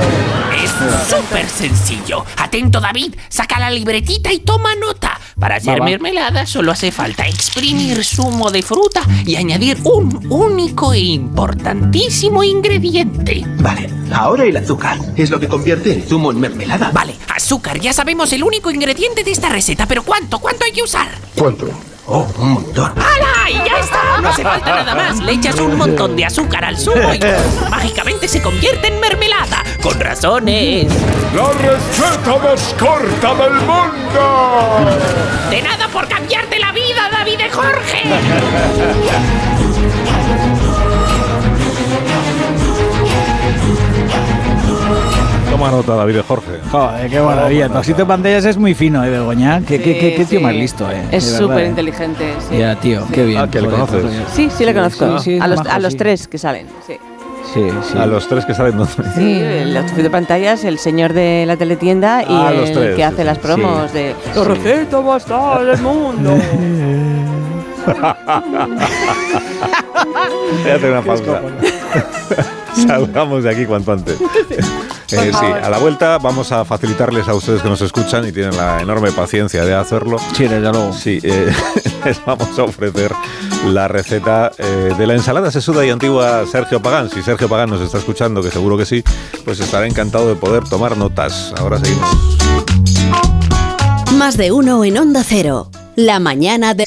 [0.62, 0.74] Es
[1.08, 2.26] súper sencillo.
[2.36, 5.15] Atento David, saca la libretita y toma nota.
[5.38, 11.00] Para hacer mermelada solo hace falta exprimir zumo de fruta y añadir un único e
[11.00, 13.44] importantísimo ingrediente.
[13.58, 16.90] Vale, ahora el azúcar es lo que convierte el zumo en mermelada.
[16.90, 20.38] Vale, azúcar, ya sabemos el único ingrediente de esta receta, pero ¿cuánto?
[20.38, 21.08] ¿Cuánto hay que usar?
[21.36, 21.68] ¿Cuánto?
[22.08, 22.92] Oh, un montón.
[22.96, 23.50] ¡Hala!
[23.50, 25.18] Y ya está, no hace falta nada más.
[25.18, 27.18] Le echas un montón de azúcar al zumo y
[27.70, 29.62] mágicamente se convierte en mermelada.
[29.82, 30.86] Con razones.
[31.34, 35.00] ¡La receta más corta del mundo!
[35.50, 38.02] De nada por cambiarte la vida, David de Jorge.
[45.56, 46.50] Toma nota, David de Jorge.
[46.70, 47.68] Joder, qué maravilla.
[47.68, 49.62] De pantallas es muy fino, ¿eh, Begoña?
[49.66, 51.02] ¿Qué, qué, qué, qué tío más listo, ¿eh?
[51.10, 51.68] Es súper ¿eh?
[51.68, 52.34] inteligente.
[52.50, 52.58] Sí.
[52.58, 53.40] Ya, tío, qué bien.
[53.40, 54.04] Ah, que le conoces.
[54.34, 55.18] Sí, sí le conozco.
[55.18, 55.98] sí, a los, majo, a los sí.
[55.98, 56.66] tres que salen.
[56.86, 56.98] Sí.
[57.54, 57.96] Sí, sí.
[57.96, 58.74] A los tres que salen.
[59.14, 62.96] Sí, el outfit de pantallas, el señor de la teletienda y Ah, los el tres,
[62.96, 63.96] que hace sí, las promos Sí.
[63.96, 66.36] de la receta más tal del mundo.
[70.62, 71.40] Voy a hacer una pausa.
[72.86, 74.18] Salgamos de aquí cuanto antes.
[75.12, 78.56] Eh, sí, a la vuelta vamos a facilitarles a ustedes que nos escuchan y tienen
[78.56, 80.18] la enorme paciencia de hacerlo.
[80.34, 80.92] Sí, desde luego.
[80.92, 81.52] Sí, eh,
[82.04, 83.12] les vamos a ofrecer
[83.66, 87.08] la receta eh, de la ensalada sesuda y antigua Sergio Pagán.
[87.10, 89.04] Si Sergio Pagán nos está escuchando, que seguro que sí,
[89.44, 91.52] pues estará encantado de poder tomar notas.
[91.56, 92.08] Ahora seguimos.
[94.16, 95.70] Más de uno en Onda Cero.
[95.94, 96.86] La mañana de...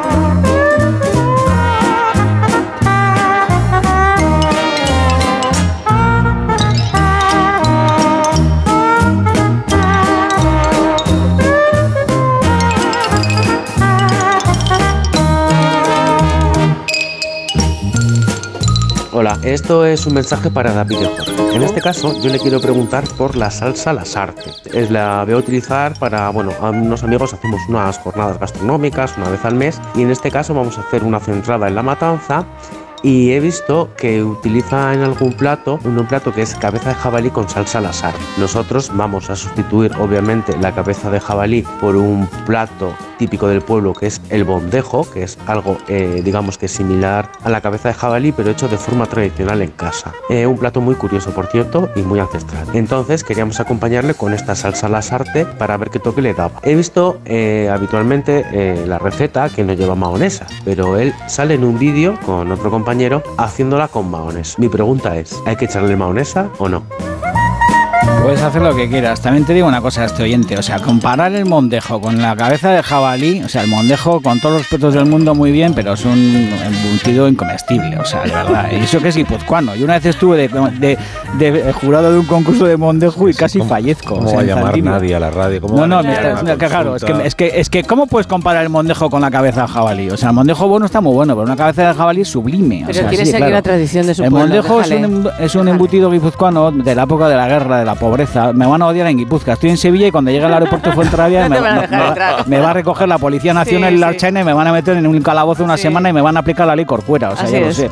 [19.21, 21.55] Hola, esto es un mensaje para David Jorge.
[21.55, 24.51] En este caso, yo le quiero preguntar por la salsa Lasarte.
[24.89, 29.45] La voy a utilizar para, bueno, a unos amigos hacemos unas jornadas gastronómicas una vez
[29.45, 32.47] al mes y en este caso vamos a hacer una centrada en la matanza
[33.03, 37.29] y he visto que utiliza en algún plato un plato que es cabeza de jabalí
[37.29, 38.13] con salsa lasar.
[38.37, 43.93] Nosotros vamos a sustituir obviamente la cabeza de jabalí por un plato típico del pueblo
[43.93, 47.93] que es el bondejo, que es algo eh, digamos que similar a la cabeza de
[47.93, 50.13] jabalí pero hecho de forma tradicional en casa.
[50.29, 52.67] Eh, un plato muy curioso por cierto y muy ancestral.
[52.73, 56.59] Entonces queríamos acompañarle con esta salsa lasarte para ver qué toque le daba.
[56.63, 61.63] He visto eh, habitualmente eh, la receta que no lleva mahonesa, pero él sale en
[61.63, 62.90] un vídeo con otro compañero
[63.37, 64.57] haciéndola con mahones.
[64.59, 66.83] Mi pregunta es, ¿hay que echarle mahonesa o no?
[68.23, 69.21] Puedes hacer lo que quieras.
[69.21, 70.57] También te digo una cosa a este oyente.
[70.57, 73.41] O sea, comparar el mondejo con la cabeza de jabalí.
[73.43, 76.49] O sea, el mondejo con todos los respetos del mundo muy bien, pero es un
[76.63, 77.97] embutido incomestible.
[77.97, 78.69] O sea, de verdad.
[78.71, 79.75] Y eso que es guipuzcoano.
[79.75, 80.47] Yo una vez estuve de,
[80.79, 80.97] de-
[81.37, 84.15] de jurado de un concurso de mondejo y casi fallezco.
[84.15, 85.61] ¿Cómo O sea, va a llamar nadie a la radio?
[85.61, 87.83] ¿Cómo No, no, me enviar está- una que claro, es que, es, que, es que
[87.83, 90.09] ¿cómo puedes comparar el mondejo con la cabeza de jabalí?
[90.09, 92.83] O sea, el mondejo bueno está muy bueno, pero una cabeza de jabalí es sublime.
[92.83, 93.53] o Pero sea, quiere sí, seguir claro.
[93.55, 94.47] la tradición de su El pueblo.
[94.47, 97.90] mondejo es un, es un embutido guipuzcoano de la época de la guerra, de la
[97.95, 98.53] pobreza.
[98.53, 99.53] Me van a odiar en Guipúzcoa.
[99.53, 101.97] Estoy en Sevilla y cuando llegue al aeropuerto de Fuenterrabía No me, me- me-
[102.47, 104.13] me va a recoger la Policía Nacional Sí, y la sí.
[104.15, 106.41] Archaina y me van a meter en un calabozo una semana y me van a
[106.41, 107.29] aplicar la ley corcuera.
[107.31, 107.89] O sea, Así ya lo sé.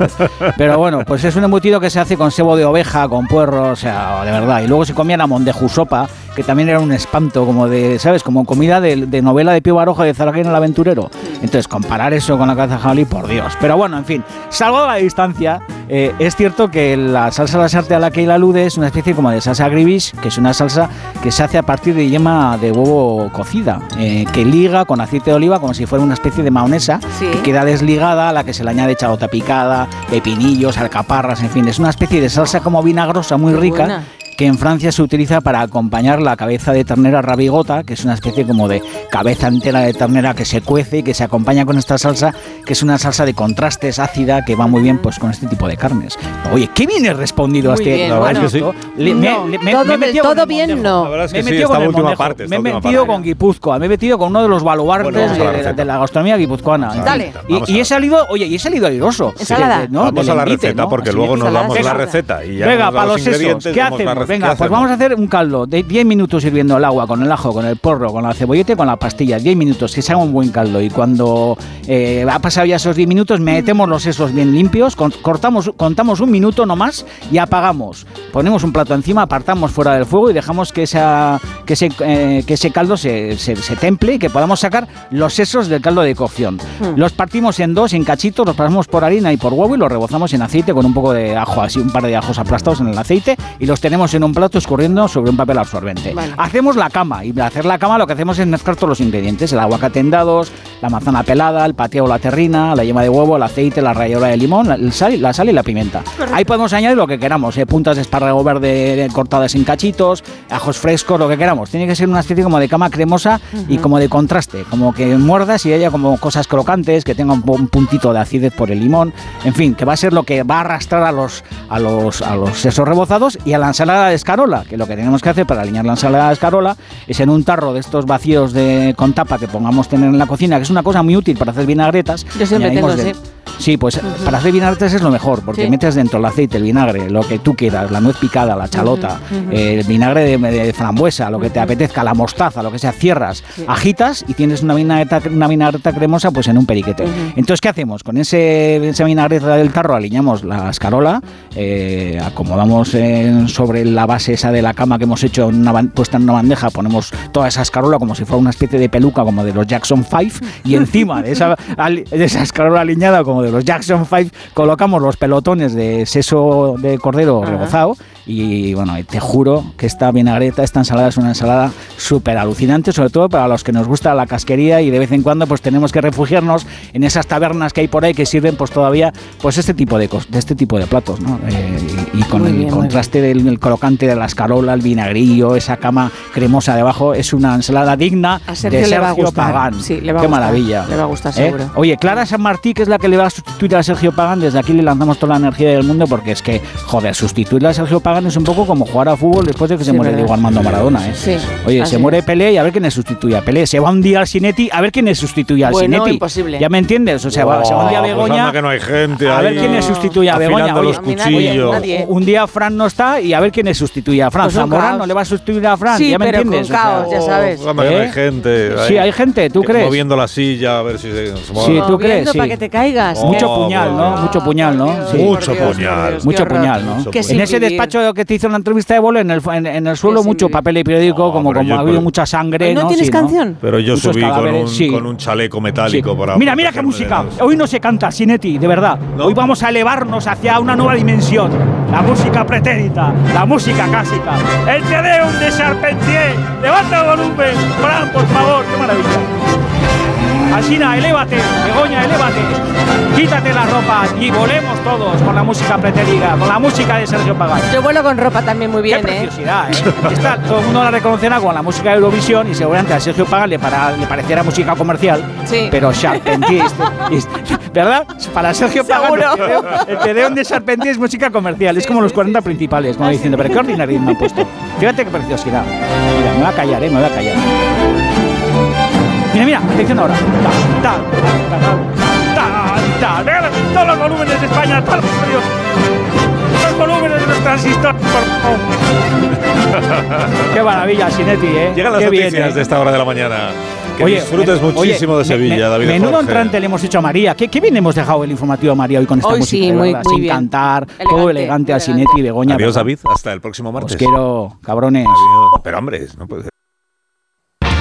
[0.57, 3.71] Pero bueno, pues es un embutido que se hace con sebo de oveja, con puerro,
[3.71, 4.61] o sea, de verdad.
[4.61, 6.07] Y luego se comía la mondejusopa,
[6.39, 8.23] que también era un espanto, como de, ¿sabes?
[8.23, 11.11] Como comida de, de novela de Pío Baroja de Zaragoza el aventurero.
[11.35, 13.51] Entonces, comparar eso con la cabeza de jabalí, por Dios.
[13.59, 15.59] Pero bueno, en fin, salgo a la distancia.
[15.89, 19.13] Eh, es cierto que la salsa lasarte a la que él alude es una especie
[19.13, 20.89] como de salsa gribish, que es una salsa
[21.21, 25.31] que se hace a partir de yema de huevo cocida, eh, que liga con aceite
[25.31, 27.25] de oliva como si fuera una especie de mahonesa, Sí.
[27.33, 31.67] que queda desligada, a la que se le añade chalota picada, pepinillos, alcaparras, en fin,
[31.67, 34.03] es una especie de salsa como vinagrosa muy Qué rica buena.
[34.39, 38.13] Que en Francia se utiliza para acompañar la cabeza de ternera rabigota, que es una
[38.13, 41.77] especie como de cabeza entera de ternera que se cuece y que se acompaña con
[41.77, 42.33] esta salsa,
[42.65, 45.67] que es una salsa de contrastes ácida que va muy bien pues con este tipo
[45.67, 46.17] de carnes.
[46.53, 48.45] Oye, qué bien he respondido Muy a este bien, a bueno.
[48.45, 48.73] esto.
[48.95, 51.03] Le- me- No, le- me- todo me con bien, no.
[51.03, 52.47] La verdad es Me he sí, metido con última parte.
[52.47, 53.07] me he metido parte.
[53.07, 56.37] con Guipúzcoa, me he metido con uno de los baluartes Bueno, la de, la gastronomía
[56.37, 56.95] guipuzcoana.
[56.95, 57.33] Dale.
[57.67, 59.33] Y, he salido, oye, y he salido airoso.
[59.37, 59.79] Ensalada.
[59.81, 60.03] De- de- ¿no?
[60.03, 60.87] Vamos a la receta ¿no?
[60.87, 63.81] porque Así luego nos damos la receta y ya Venga, para los sesos, ingredientes, ¿qué
[63.81, 64.28] hacemos?
[64.29, 67.23] Venga, ¿Qué pues vamos a hacer un caldo de 10 minutos hirviendo el agua con
[67.23, 69.39] el ajo, con el porro, con la cebolleta y con la pastilla.
[69.39, 70.79] 10 minutos, que se haga un buen caldo.
[70.83, 75.71] Y cuando eh, ha pasado ya esos 10 minutos, metemos los sesos bien limpios, cortamos,
[75.75, 78.05] contamos un minuto nomás y apagamos.
[78.31, 82.43] Ponemos un plato encima, apartamos fuera del fuego y dejamos que, esa, que, ese, eh,
[82.45, 86.01] que ese caldo se, se- se temple y que podamos sacar los sesos del caldo
[86.01, 86.57] de cocción.
[86.79, 86.97] Hmm.
[86.99, 89.89] Los partimos en dos, en cachitos, los pasamos por harina y por huevo y los
[89.91, 92.89] rebozamos en aceite con un poco de ajo, así un par de ajos aplastados en
[92.89, 96.13] el aceite y los tenemos en en un plato escurriendo sobre un papel absorbente.
[96.13, 96.33] Vale.
[96.37, 98.99] Hacemos la cama y para hacer la cama lo que hacemos es mezclar todos los
[99.01, 103.01] ingredientes, el aguacate en dados, la manzana pelada, el pateo o la terrina, la yema
[103.01, 106.03] de huevo, el aceite, la ralladura de limón, la, sal, la sal y la pimienta.
[106.33, 110.23] Ahí podemos añadir lo que queramos, eh, puntas de espárrago verde eh, cortadas en cachitos,
[110.49, 111.69] ajos frescos, lo que queramos.
[111.69, 115.17] Tiene que ser una especie como de cama cremosa y como de contraste, como que
[115.17, 118.79] muerdas y haya como cosas crocantes, que tenga un, un puntito de acidez por el
[118.79, 119.13] limón,
[119.45, 122.21] en fin, que va a ser lo que va a arrastrar a los a los
[122.21, 125.29] a los sesos rebozados y a la ensalada de escarola, que lo que tenemos que
[125.29, 126.75] hacer para alinear la ensalada de escarola
[127.07, 130.25] es en un tarro de estos vacíos de con tapa que pongamos tener en la
[130.27, 132.25] cocina, que es una cosa muy útil para hacer vinagretas.
[132.39, 133.19] Yo siempre tengo, de- sí.
[133.57, 135.69] Sí, pues para hacer vinagretas es lo mejor, porque Sí.
[135.69, 139.19] metes dentro el aceite, el vinagre, lo que tú quieras, la nuez picada, la chalota,
[139.29, 139.51] ujú.
[139.51, 142.93] eh, el vinagre de, de frambuesa, lo que te apetezca, la mostaza, lo que sea,
[142.93, 147.03] cierras, agitas y tienes una vinagreta, una vinagreta cremosa pues en un periquete.
[147.35, 148.01] Entonces, ¿qué hacemos?
[148.03, 151.21] Con ese, esa vinagreta del tarro alineamos la escarola,
[151.55, 155.83] eh, acomodamos en- sobre la base esa de la cama que hemos hecho en una
[155.89, 159.23] puesta en una bandeja, ponemos toda esa escarola como si fuera una especie de peluca
[159.23, 163.51] como de los Jackson 5 y encima de esa, de esa escarola alineada como de
[163.51, 167.51] los Jackson 5 colocamos los pelotones de seso de cordero Ajá.
[167.51, 167.95] rebozado
[168.25, 173.09] y bueno, te juro que esta vinagreta, esta ensalada es una ensalada súper alucinante, sobre
[173.09, 175.91] todo para los que nos gusta la casquería y de vez en cuando pues tenemos
[175.91, 179.11] que refugiarnos en esas tabernas que hay por ahí que sirven pues todavía
[179.41, 181.39] pues este tipo de, de este tipo de platos, ¿no?
[181.47, 185.77] Eh, y, y con el contraste del el crocante de la escarola, el vinagrillo, esa
[185.77, 189.53] cama cremosa debajo, es una ensalada digna A Sergio de le va a Sergio gustar.
[189.53, 189.81] Pagán.
[189.81, 190.41] Sí, le va a Qué gustar.
[190.41, 190.85] maravilla.
[190.89, 191.35] Le va a gustar, ¿Eh?
[191.35, 191.71] seguro.
[191.75, 194.41] Oye, Clara San Martí, que es la que le va a sustituir a Sergio Pagán,
[194.41, 197.73] desde aquí le lanzamos toda la energía del mundo porque es que, joder, sustituirle a
[197.73, 200.13] Sergio Pagán es un poco como jugar a fútbol después de que se Sí, muere.
[200.15, 201.07] Diego Armando Maradona.
[201.07, 201.13] ¿eh?
[201.15, 202.21] Sí, Oye, se muere.
[202.21, 203.65] Pelé y a ver quién le sustituye a Pelé.
[203.65, 206.59] Se va un día al Cinetti a ver quién le sustituye al Bueno, imposible.
[206.59, 207.23] ¿Ya me entiendes?
[207.25, 208.41] O sea, va- se va un día a Pues Begoña.
[208.47, 210.75] anda que no hay gente A ver ahí quién le sustituye a Begoña.
[210.75, 211.71] Oye, los cuchillos.
[211.71, 212.05] nadie.
[212.07, 214.45] un día Fran no está y a ver quién le sustituye a Fran.
[214.45, 215.97] Pues Zamorano le va a sustituir a Fran.
[215.97, 216.67] Sí, ¿Ya me pero entiendes?
[216.71, 217.65] con caos, ya sabes.
[217.65, 218.01] Anda que no ¿Eh?
[218.01, 218.71] hay gente.
[218.87, 219.85] Sí, hay gente, ¿tú crees?
[219.85, 221.81] Moviendo la silla a ver si se, se Sí, mueve.
[221.87, 222.29] ¿tú crees?
[222.31, 222.37] Sí.
[222.37, 223.23] para que te caigas.
[223.23, 224.17] Mucho Oh, puñal, ¿no?
[224.17, 225.07] Mucho puñal, ¿no?
[225.11, 225.17] Sí.
[225.17, 226.17] Mucho puñal.
[226.23, 226.57] Mucho qué horror.
[226.59, 226.95] puñal, ¿no?
[226.95, 229.87] Mucho en ese despacho que te hizo la entrevista de bolo, en el, en, en
[229.87, 232.73] el suelo, mucho papel y periódico, No, como, como yo- ha habido mucha sangre.
[232.73, 233.57] ¿no tienes canción?
[233.61, 236.37] Pero yo Muchos subí con un, con un chaleco metálico para.
[236.37, 237.23] Mira, mira qué música.
[237.41, 238.97] Hoy no se canta, Sinetti, de verdad.
[239.19, 241.78] Hoy vamos a elevarnos hacia una nueva dimensión.
[241.91, 244.37] La música pretérita, la música clásica.
[244.67, 246.35] El Te Deum de Charpentier.
[246.61, 247.55] Levanta el volumen.
[247.81, 249.68] Fran, por favor, qué maravilla.
[250.53, 251.37] Alsina, elévate.
[251.65, 252.39] Begoña, elévate.
[253.15, 257.35] Quítate la ropa y volemos todos con la música pretérita, con la música de Sergio
[257.35, 257.61] Pagán.
[257.73, 259.19] Yo vuelo con ropa también muy bien, Qué ¿eh?
[259.21, 259.93] preciosidad, ¿eh?
[260.11, 263.25] Esta, todo el mundo la reconocerá con la música de Eurovisión y seguramente a Sergio
[263.25, 265.67] Pagan le, para- le pareciera música comercial, Sí.
[265.69, 266.65] pero Charpentier,
[267.73, 268.05] ¿verdad?
[268.33, 269.19] Para Sergio Pagan,
[269.87, 273.49] el Tedeum de Charpentier es música comercial, es como los 40 principales, como diciendo, pero
[273.51, 274.47] qué ordinario me han puesto.
[274.79, 275.63] Fíjate qué preciosidad.
[275.65, 276.89] Mira, me voy a callar, ¿eh?
[276.89, 277.35] Me voy a callar.
[279.45, 280.13] Mira, mira, atención ahora.
[280.13, 280.19] Ta,
[280.81, 280.95] ta,
[281.49, 281.57] ta,
[282.35, 282.45] ta,
[282.99, 283.49] ta, ta, ta.
[283.73, 285.43] Todos los volúmenes de España, todos los radios.
[286.63, 288.59] Los volúmenes de los transistores, por favor.
[290.53, 291.71] Qué maravilla, Sinetti, ¿eh?
[291.75, 292.53] Llegan las Qué bien, noticias ¿eh?
[292.55, 293.49] de esta hora de la mañana.
[293.97, 296.21] Que disfrutes muchísimo oye, de Sevilla, me- me- David Menudo Jorge.
[296.25, 297.35] entrante le hemos hecho a María.
[297.35, 299.65] ¿Qué, qué bien hemos dejado el informativo a María hoy con esta Hoy música?
[299.65, 300.33] sí, muy- muy sin bien.
[300.35, 301.79] cantar, todo Elegante, elegante a.
[301.81, 302.55] Sinetti y Begoña.
[302.55, 302.79] Adiós, ¿verdad?
[302.81, 302.99] David.
[303.13, 303.91] Hasta el próximo martes.
[303.93, 305.05] Os quiero, cabrones.
[305.05, 305.61] Adiós.
[305.63, 306.51] Pero, hombre, no puede ser.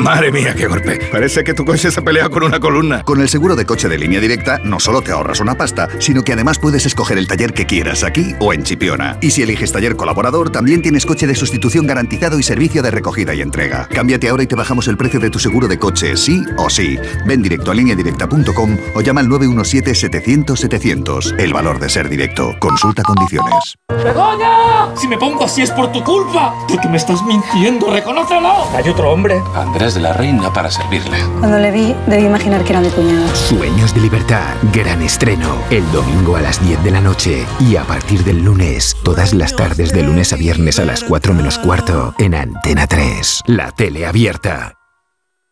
[0.00, 0.98] Madre mía, qué golpe.
[1.12, 3.02] Parece que tu coche se pelea con una columna.
[3.02, 6.22] Con el seguro de coche de línea directa, no solo te ahorras una pasta, sino
[6.22, 9.18] que además puedes escoger el taller que quieras aquí o en Chipiona.
[9.20, 13.34] Y si eliges taller colaborador, también tienes coche de sustitución garantizado y servicio de recogida
[13.34, 13.86] y entrega.
[13.88, 16.98] Cámbiate ahora y te bajamos el precio de tu seguro de coche, sí o sí.
[17.26, 21.38] Ven directo a lineadirecta.com o llama al 917-700-700.
[21.38, 22.54] El valor de ser directo.
[22.58, 23.76] Consulta condiciones.
[23.88, 24.96] ¡Begoña!
[24.96, 26.54] Si me pongo así es por tu culpa.
[26.68, 28.70] Porque me estás mintiendo, reconócelo.
[28.74, 29.42] Hay otro hombre.
[29.54, 31.18] Andrés de la reina para servirle.
[31.38, 33.34] Cuando le vi, debí imaginar que era mi cuñado.
[33.34, 37.84] Sueños de libertad, gran estreno, el domingo a las 10 de la noche y a
[37.84, 42.14] partir del lunes, todas las tardes de lunes a viernes a las 4 menos cuarto
[42.18, 44.74] en Antena 3, la tele abierta.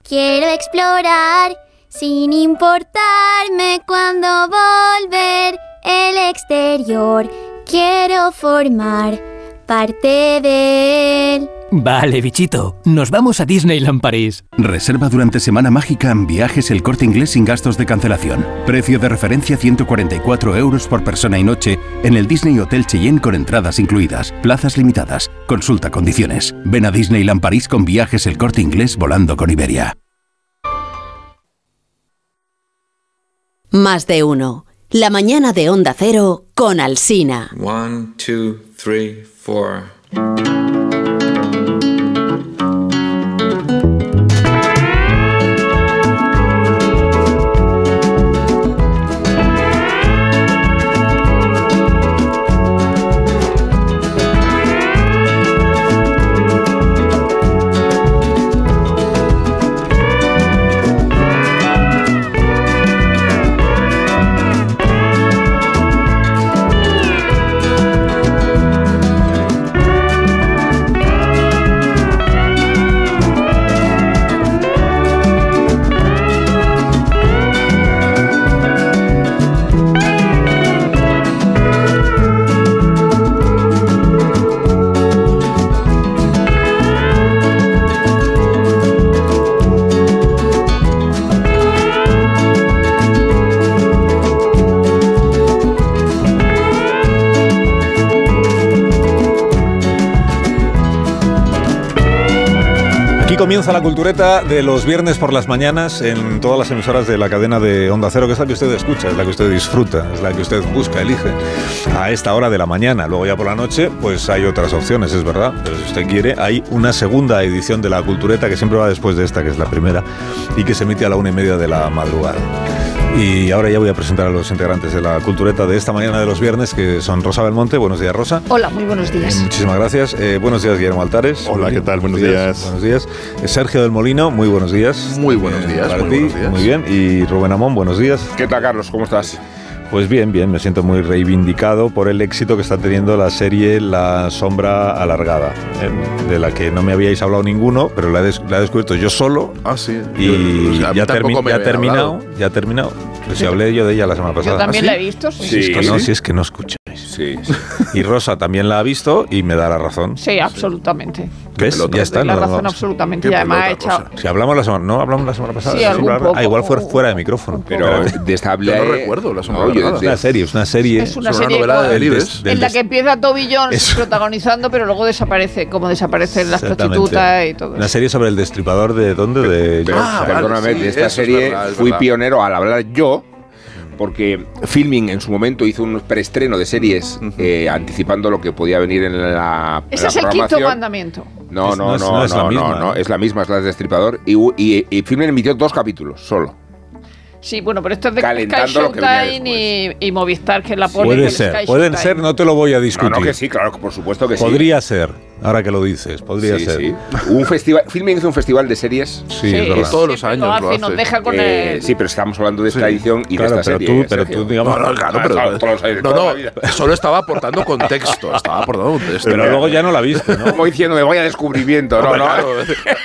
[0.03, 1.57] Quiero explorar
[1.89, 7.31] sin importarme cuando volver el exterior.
[7.67, 9.21] Quiero formar
[9.67, 11.51] parte de él.
[11.71, 14.43] Vale, bichito, nos vamos a Disneyland París.
[14.57, 18.47] Reserva durante Semana Mágica en viajes el corte inglés sin gastos de cancelación.
[18.65, 23.35] Precio de referencia 144 euros por persona y noche en el Disney Hotel Cheyenne con
[23.35, 24.33] entradas incluidas.
[24.43, 25.31] Plazas limitadas.
[25.47, 26.55] Consulta condiciones.
[26.65, 29.95] Ven a Disneyland París con viajes el corte inglés volando con Iberia.
[33.71, 34.65] Más de uno.
[34.89, 37.51] La mañana de Onda Cero con Alsina.
[37.61, 39.85] One, two, three, four.
[103.69, 107.29] Comienza la cultureta de los viernes por las mañanas en todas las emisoras de la
[107.29, 110.11] cadena de Onda Cero, que es la que usted escucha, es la que usted disfruta,
[110.15, 111.29] es la que usted busca, elige
[111.95, 113.07] a esta hora de la mañana.
[113.07, 115.53] Luego ya por la noche, pues hay otras opciones, es verdad.
[115.65, 119.19] Pero si usted quiere, hay una segunda edición de la cultureta que siempre va después
[119.19, 120.03] de esta, que es la primera,
[120.57, 122.39] y que se emite a la una y media de la madrugada.
[123.17, 126.21] Y ahora ya voy a presentar a los integrantes de la cultureta de esta mañana
[126.21, 127.77] de los viernes, que son Rosa Belmonte.
[127.77, 128.43] Buenos días, Rosa.
[128.49, 129.35] Hola, muy buenos días.
[129.37, 130.15] Muchísimas gracias.
[130.15, 131.47] Eh, buenos días, Guillermo Altares.
[131.49, 131.99] Hola, ¿qué tal?
[131.99, 132.63] Buenos días.
[132.63, 133.09] Buenos días.
[133.43, 135.17] Eh, Sergio del Molino, muy buenos días.
[135.19, 135.89] Muy buenos días.
[135.89, 136.51] Para muy ti, buenos días.
[136.51, 136.85] muy bien.
[136.89, 138.21] Y Rubén Amón, buenos días.
[138.37, 138.89] ¿Qué tal, Carlos?
[138.91, 139.39] ¿Cómo estás?
[139.91, 143.81] Pues bien, bien, me siento muy reivindicado por el éxito que está teniendo la serie
[143.81, 145.55] La Sombra Alargada,
[146.29, 148.95] de la que no me habíais hablado ninguno, pero la he, des- la he descubierto
[148.95, 149.55] yo solo.
[149.65, 149.99] Ah, sí.
[150.19, 150.33] Y Yo-
[150.73, 152.39] o sea, a mí ya, termi- ya ha terminado, hablado.
[152.39, 152.93] ya ha terminado.
[153.27, 154.57] Pues si hablé yo de ella la semana pasada.
[154.57, 154.99] Yo también ¿Ah, la sí?
[155.01, 155.49] he visto, sí.
[155.49, 156.05] Si es que Sí, no, sí.
[156.05, 156.43] si es que no
[157.07, 157.37] Sí.
[157.95, 160.17] Y Rosa también la ha visto y me da la razón.
[160.17, 161.29] Sí, absolutamente.
[161.57, 161.75] ¿Ves?
[161.75, 161.97] pelota.
[161.97, 162.25] Ya está.
[162.25, 162.69] la no, razón no.
[162.69, 163.29] absolutamente.
[163.29, 164.11] Y además ha pelota, echado...
[164.17, 165.79] Si hablamos la semana, no hablamos la semana pasada.
[165.79, 166.33] Sí, algún poco.
[166.37, 167.63] Ah, igual fuera fuera de micrófono.
[167.67, 168.77] Pero de esta hablé...
[168.77, 169.97] Yo no recuerdo la yo alargada.
[169.97, 171.03] es una serie, es una serie.
[171.03, 174.71] Es una Es una serie novela de del en la que empieza Toby Jones protagonizando,
[174.71, 179.15] pero luego desaparece, como desaparecen las prostitutas y todo Una serie sobre el destripador de
[179.15, 181.99] dónde de Pero, Ah, perdóname, sí, de esta serie fui verdad.
[181.99, 183.25] pionero al hablar yo,
[183.99, 188.79] porque Filming en su momento hizo un preestreno de series eh, anticipando lo que podía
[188.79, 191.27] venir en la, Ese la es el quinto mandamiento.
[191.51, 193.01] No, Es- no, no es- no, no no, es la no, misma, no, ¿eh?
[193.01, 194.21] es la misma, es la de Destripador.
[194.25, 196.55] Y, y, y Filming emitió dos capítulos solo.
[197.41, 199.49] Sí, bueno, pero esto es de Calentando Sky Showtime
[200.01, 201.07] y, y Movistar, que la pone.
[201.07, 202.03] Puede ser, Sky pueden Showtime.
[202.03, 203.11] ser, no te lo voy a discutir.
[203.13, 204.43] No, no, que sí, claro, por supuesto que sí.
[204.45, 205.11] Podría ser,
[205.43, 206.77] ahora que lo dices, podría Sí, ser.
[206.79, 206.95] sí.
[207.29, 209.25] Un festival, Filming hizo un festival de series.
[209.29, 209.91] Sí, es verdad.
[209.91, 211.83] todos los años lo hace, nos deja con Eh, el...
[211.83, 214.03] Sí, pero estamos hablando de esta edición y Claro, de esta pero serie.
[214.03, 214.43] tú- pero Sergio.
[214.43, 217.65] tú, digamos- No, no, claro, pero todos los años, No, la no, solo estaba aportando
[217.65, 218.35] contexto.
[218.35, 219.31] Estaba aportando contexto.
[219.31, 220.51] Pero luego ya no la viste, ¿no?
[220.51, 222.01] Como diciendo, me voy a descubrimiento.
[222.03, 222.27] No, no.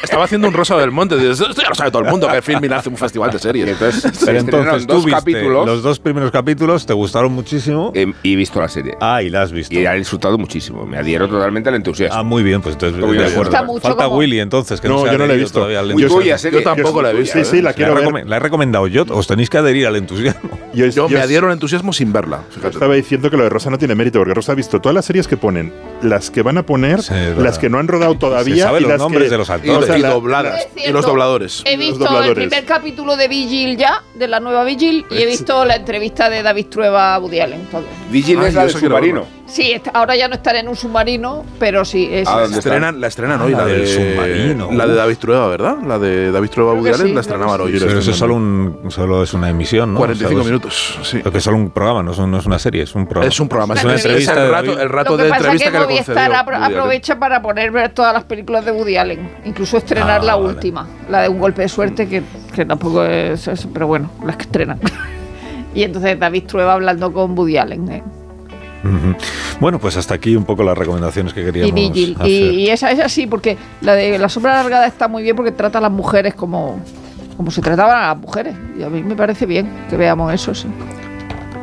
[0.03, 1.15] estaba haciendo un Rosa del Monte.
[1.15, 3.67] Esto ya lo sabe todo el mundo que Filmin hace un festival de Y series.
[3.69, 7.31] entonces, se Pero estrenaron entonces tú dos viste capítulos los dos primeros capítulos, te gustaron
[7.33, 7.91] muchísimo.
[7.95, 8.97] eh, y he visto la serie.
[8.99, 9.73] Ah, y la has visto.
[9.73, 10.85] Y he disfrutado muchísimo.
[10.85, 12.22] Me adhiero totalmente al entusiasmo.
[12.23, 13.31] Ah, muy bien, pues entonces Muy de bien.
[13.33, 13.51] acuerdo.
[13.51, 15.67] Gusta mucho Falta como- Willy entonces, que no, No, yo no la he visto.
[16.07, 16.59] tuya, serie.
[16.59, 17.33] Yo tampoco la he visto.
[17.33, 17.45] Sí, ¿eh?
[17.45, 20.49] sí, la La he, recome- la he recomendado yo, os tenéis que adherir al entusiasmo.
[20.73, 22.41] Yo, Yo me adhiero al entusiasmo sin verla.
[22.49, 22.69] Fíjate.
[22.73, 25.05] Estaba diciendo que lo de Rosa no tiene mérito, porque Rosa ha visto todas las
[25.05, 25.71] series que ponen,
[26.01, 28.81] las que van a poner, Sí, las que no han rodado todavía Se sabe y
[28.83, 29.83] los las nombres que, de los Y, actores.
[29.83, 30.67] O sea, y la- dobladas.
[30.87, 31.61] Y los dobladores.
[31.65, 35.63] He visto el primer capítulo de Vigil ya, de la nueva Vigil, y he visto
[35.65, 37.67] la entrevista de David Trueba a Woody Allen.
[38.11, 39.25] Vigil es la yo del quiero submarino.
[39.53, 42.31] Sí, está- ahora ya no estaré en un submarino, pero sí, esa.
[42.31, 44.71] Ah, La ¿dónde estrenan, la estrenan Ah, hoy, la la, del de, submarino.
[44.71, 45.77] La de David Trueba, ¿verdad?
[45.85, 47.71] La de David Trueba Allen sí, la estrenaban hoy.
[47.79, 49.99] Pero eso es solo, un, solo es una emisión, ¿no?
[49.99, 51.21] 45 O sea, minutos, sí.
[51.23, 53.27] Lo que es solo un programa, no es, no es una serie, es un programa.
[53.31, 54.31] Es un programa, es es una entrevista.
[54.31, 56.35] es el de rato- el rato Lo que de pasa es entrevista que que le
[56.35, 60.35] apro- aprovecha para poner ver todas las películas de Woody Allen, incluso estrenar Ah, la
[60.35, 60.47] vale.
[60.47, 62.23] última, la de Un golpe de suerte, que,
[62.55, 64.79] que tampoco es, es- pero bueno, las que estrenan.
[65.75, 67.91] y entonces David Trueba hablando con Woody Allen.
[67.91, 68.03] ¿eh?
[69.59, 72.15] Bueno, pues hasta aquí un poco las recomendaciones que Y queríamos Vigil.
[72.15, 72.29] hacer.
[72.29, 75.51] Y, y esa es así, porque la de La sombra alargada está muy bien porque
[75.51, 76.79] trata a las mujeres como,
[77.37, 78.55] como se trataban a las mujeres.
[78.77, 80.67] Y a mí me parece bien que veamos eso, sí.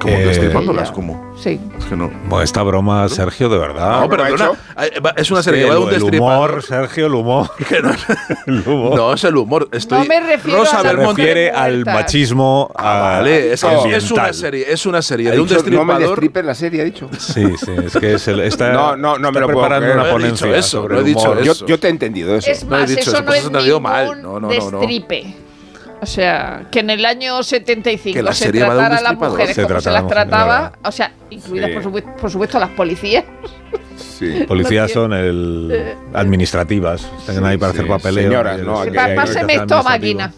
[0.01, 0.95] Como Eh, destripándolas, ya.
[0.95, 1.35] como.
[1.39, 1.61] Sí.
[1.79, 2.11] Es que no.
[2.27, 4.01] Bueno, esta broma, Sergio, de verdad.
[4.01, 6.51] No, pero perdona, eh, es una serie que va de un el destripador.
[6.51, 7.51] humor, Sergio, el humor.
[7.69, 7.91] que no,
[8.47, 8.97] El humor.
[8.97, 9.69] no, es el humor.
[9.73, 14.11] Estoy, No me refiero Rosa a Se refiere al machismo Ah, vale, es, que es-
[14.11, 16.09] una serie, es una serie Ha de un dicho, no me destripador.
[16.09, 17.09] destripes la serie, ha dicho.
[17.19, 19.85] Sí, sí, es que es el, está, No, no, no me está lo puedo preparando
[19.87, 19.97] creer.
[19.97, 21.43] una No he ponencia dicho eso, sobre no he dicho humor.
[21.43, 21.67] Yo, eso.
[21.67, 22.51] yo te he entendido eso.
[22.51, 24.23] Es No he más, dicho eso eso, no pues es ningún mal.
[24.23, 24.81] No, no, no, no.
[26.03, 29.55] O sea, que en el año 75 Que la se de tratara a las mujeres
[29.55, 31.75] Se como se trataba las a mujeres, trataba, o sea, incluidas Sí.
[31.75, 33.25] por, supuesto, por supuesto las policías.
[33.97, 34.45] Sí.
[34.49, 38.25] Policías No son el administrativas, están ahí para sí, hacer papeleo.
[38.31, 38.75] señoras, y ¿no?
[39.15, 39.83] Páseme esto, administrativo.
[39.83, 40.33] máquina.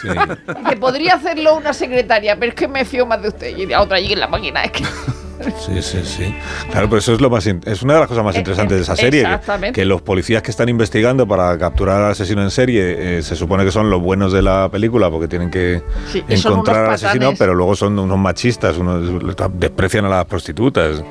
[0.00, 0.08] Sí.
[0.70, 3.56] Que podría hacerlo una secretaria, pero es que me fío más de usted.
[3.56, 4.64] Y a otra allí en la máquina.
[4.64, 4.84] Es que
[5.58, 6.34] Sí, sí, sí.
[6.70, 8.82] Claro, pero eso es lo más es una de las cosas más Eh, interesantes de
[8.82, 9.80] esa eh, serie, que, exactamente.
[9.80, 13.64] que los policías que están investigando para capturar al asesino en serie eh, se supone
[13.64, 17.38] que son los buenos de la película porque tienen que Sí, encontrar al asesino, patanes.
[17.38, 19.02] pero luego son unos machistas, unos
[19.54, 21.02] desprecian a las prostitutas.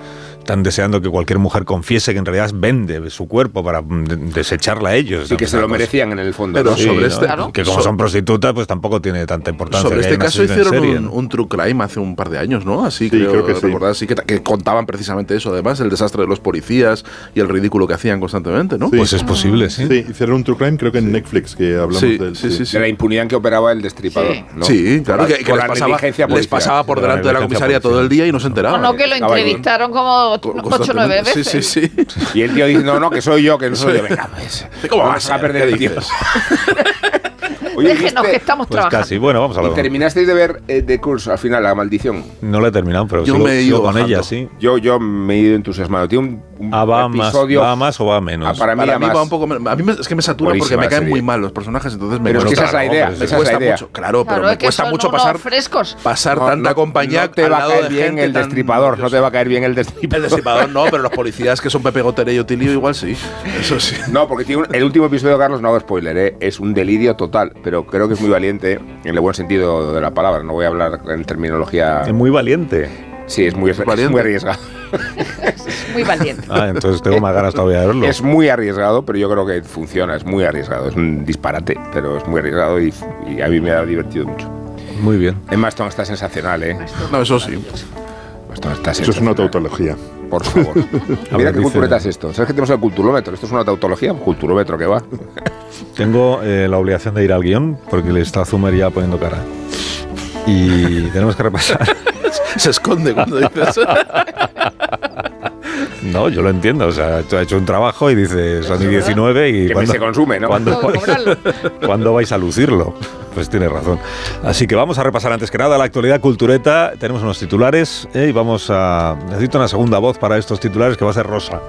[0.45, 4.15] Están deseando que cualquier mujer confiese que en realidad vende su cuerpo para mm, de-
[4.17, 5.27] desecharla a ellos.
[5.27, 6.59] Sí, que se lo merecían en el fondo.
[6.59, 6.77] Pero ¿no?
[6.77, 7.07] Sí, sobre ¿no?
[7.07, 7.51] este- Claro.
[7.51, 9.89] Que como so- son prostitutas, pues tampoco tiene tanta importancia.
[9.89, 11.11] Sobre que este caso hicieron serie, un, ¿no?
[11.13, 12.85] un true crime hace un par de años, ¿no?
[12.85, 13.61] Así Sí, creo, creo que sí.
[13.65, 17.49] recordar, sí, que, que contaban precisamente eso, además, el desastre de los policías y el
[17.49, 18.91] ridículo que hacían constantemente, ¿no?
[18.91, 18.97] Sí.
[18.97, 19.87] Pues es posible, sí.
[19.87, 22.35] Sí, hicieron un True Crime, creo que en Netflix, que hablamos Sí, del.
[22.35, 22.73] sí, sí, sí.
[22.73, 24.31] De la impunidad en que operaba el destripador.
[24.35, 24.45] Sí.
[24.55, 24.65] ¿no?
[24.65, 25.97] Sí, claro, que, que por les, la pasaba,
[26.35, 28.45] les pasaba por De la delante de la comisaría todo el día y no se
[28.45, 28.79] o enteraban.
[28.83, 31.33] no, que lo entrevistaron como Co- 8 o 9 constantemente.
[31.35, 31.47] veces.
[31.47, 32.07] Sí, sí, sí.
[32.33, 34.03] Y el tío dice, no, no, que soy yo, que no soy yo.
[34.03, 34.65] Venga, pues.
[34.89, 36.01] ¿Cómo va a perder ¿Qué el tiempo.
[37.79, 38.29] Oye, Déjenos ¿viste?
[38.31, 39.03] que estamos Pues trabajando.
[39.03, 39.17] casi.
[39.17, 39.75] Bueno, vamos a ¿Y hablar.
[39.81, 42.23] terminasteis de ver eh, The Curse al final, La Maldición?
[42.41, 44.07] No la he terminado, pero Yo sigo, me he ido con bajando.
[44.15, 44.47] ella, sí.
[44.59, 46.07] Yo, yo me he ido entusiasmado.
[46.07, 47.61] Tiene un, un Ah, va más, episodio.
[47.61, 48.47] va más o va menos.
[48.47, 49.65] Ah, para mí, Para mí va un poco menos.
[49.67, 51.11] A mí me- es que me satura Buenísima porque me caen serie.
[51.11, 53.23] muy mal los personajes, entonces me Pero es que esa es la idea, Me esa
[53.25, 53.71] es la cuesta idea.
[53.73, 55.97] mucho, claro, pero Claro, me cuesta mucho pasar, frescos.
[56.03, 58.99] pasar tanta compañía No te va a caer de bien el destripador.
[58.99, 60.21] No te va a caer bien el El destripador.
[60.23, 63.15] destripador no, pero los policías que son Pepe Gotere y Otilio igual sí.
[63.59, 63.95] Eso sí.
[64.11, 66.37] No, porque tiene un- el último episodio, Carlos, no hago spoiler, ¿eh?
[66.39, 69.99] es un delirio total, pero creo que es muy valiente en el buen sentido de
[69.99, 70.43] la palabra.
[70.43, 72.03] No voy a hablar en terminología.
[72.05, 72.87] Es muy valiente.
[73.25, 74.11] Sí, es muy, es Valiente.
[74.11, 74.59] muy arriesgado.
[75.93, 76.45] Muy valiente.
[76.47, 78.05] Ah, entonces tengo más ganas todavía de verlo.
[78.05, 80.15] Es muy arriesgado, pero yo creo que funciona.
[80.15, 80.89] Es muy arriesgado.
[80.89, 82.93] Es un disparate, pero es muy arriesgado y,
[83.27, 84.47] y a mí me ha divertido mucho.
[85.01, 85.35] Muy bien.
[85.49, 86.77] Emma Stone está sensacional, ¿eh?
[87.11, 87.57] No, eso sí.
[88.55, 89.95] Está Eso es una tautología.
[90.29, 90.73] Por favor.
[91.37, 92.33] Mira qué cultureta es esto.
[92.33, 93.33] ¿Sabes que tenemos el culturómetro?
[93.33, 94.13] ¿Esto es una tautología?
[94.13, 95.03] Culturómetro que va.
[95.95, 99.37] Tengo eh, la obligación de ir al guion porque le está Zumer ya poniendo cara.
[100.47, 101.85] Y tenemos que repasar.
[102.57, 103.79] Se esconde cuando dices.
[106.03, 106.87] No, yo lo entiendo.
[106.87, 109.91] O sea, tú has hecho un trabajo y dices, son y 19 y Que ¿cuándo-
[109.91, 110.47] se consume, ¿no?
[110.47, 111.37] ¿cuándo, Tengo que cobrarlo.
[111.85, 112.93] ¿Cuándo vais a lucirlo?
[113.35, 113.99] Pues tienes razón.
[114.43, 116.93] Así que vamos a repasar antes que nada la actualidad cultureta.
[116.97, 119.17] Tenemos unos titulares eh, y vamos a...
[119.27, 121.59] Necesito una segunda voz para estos titulares que va a ser Rosa.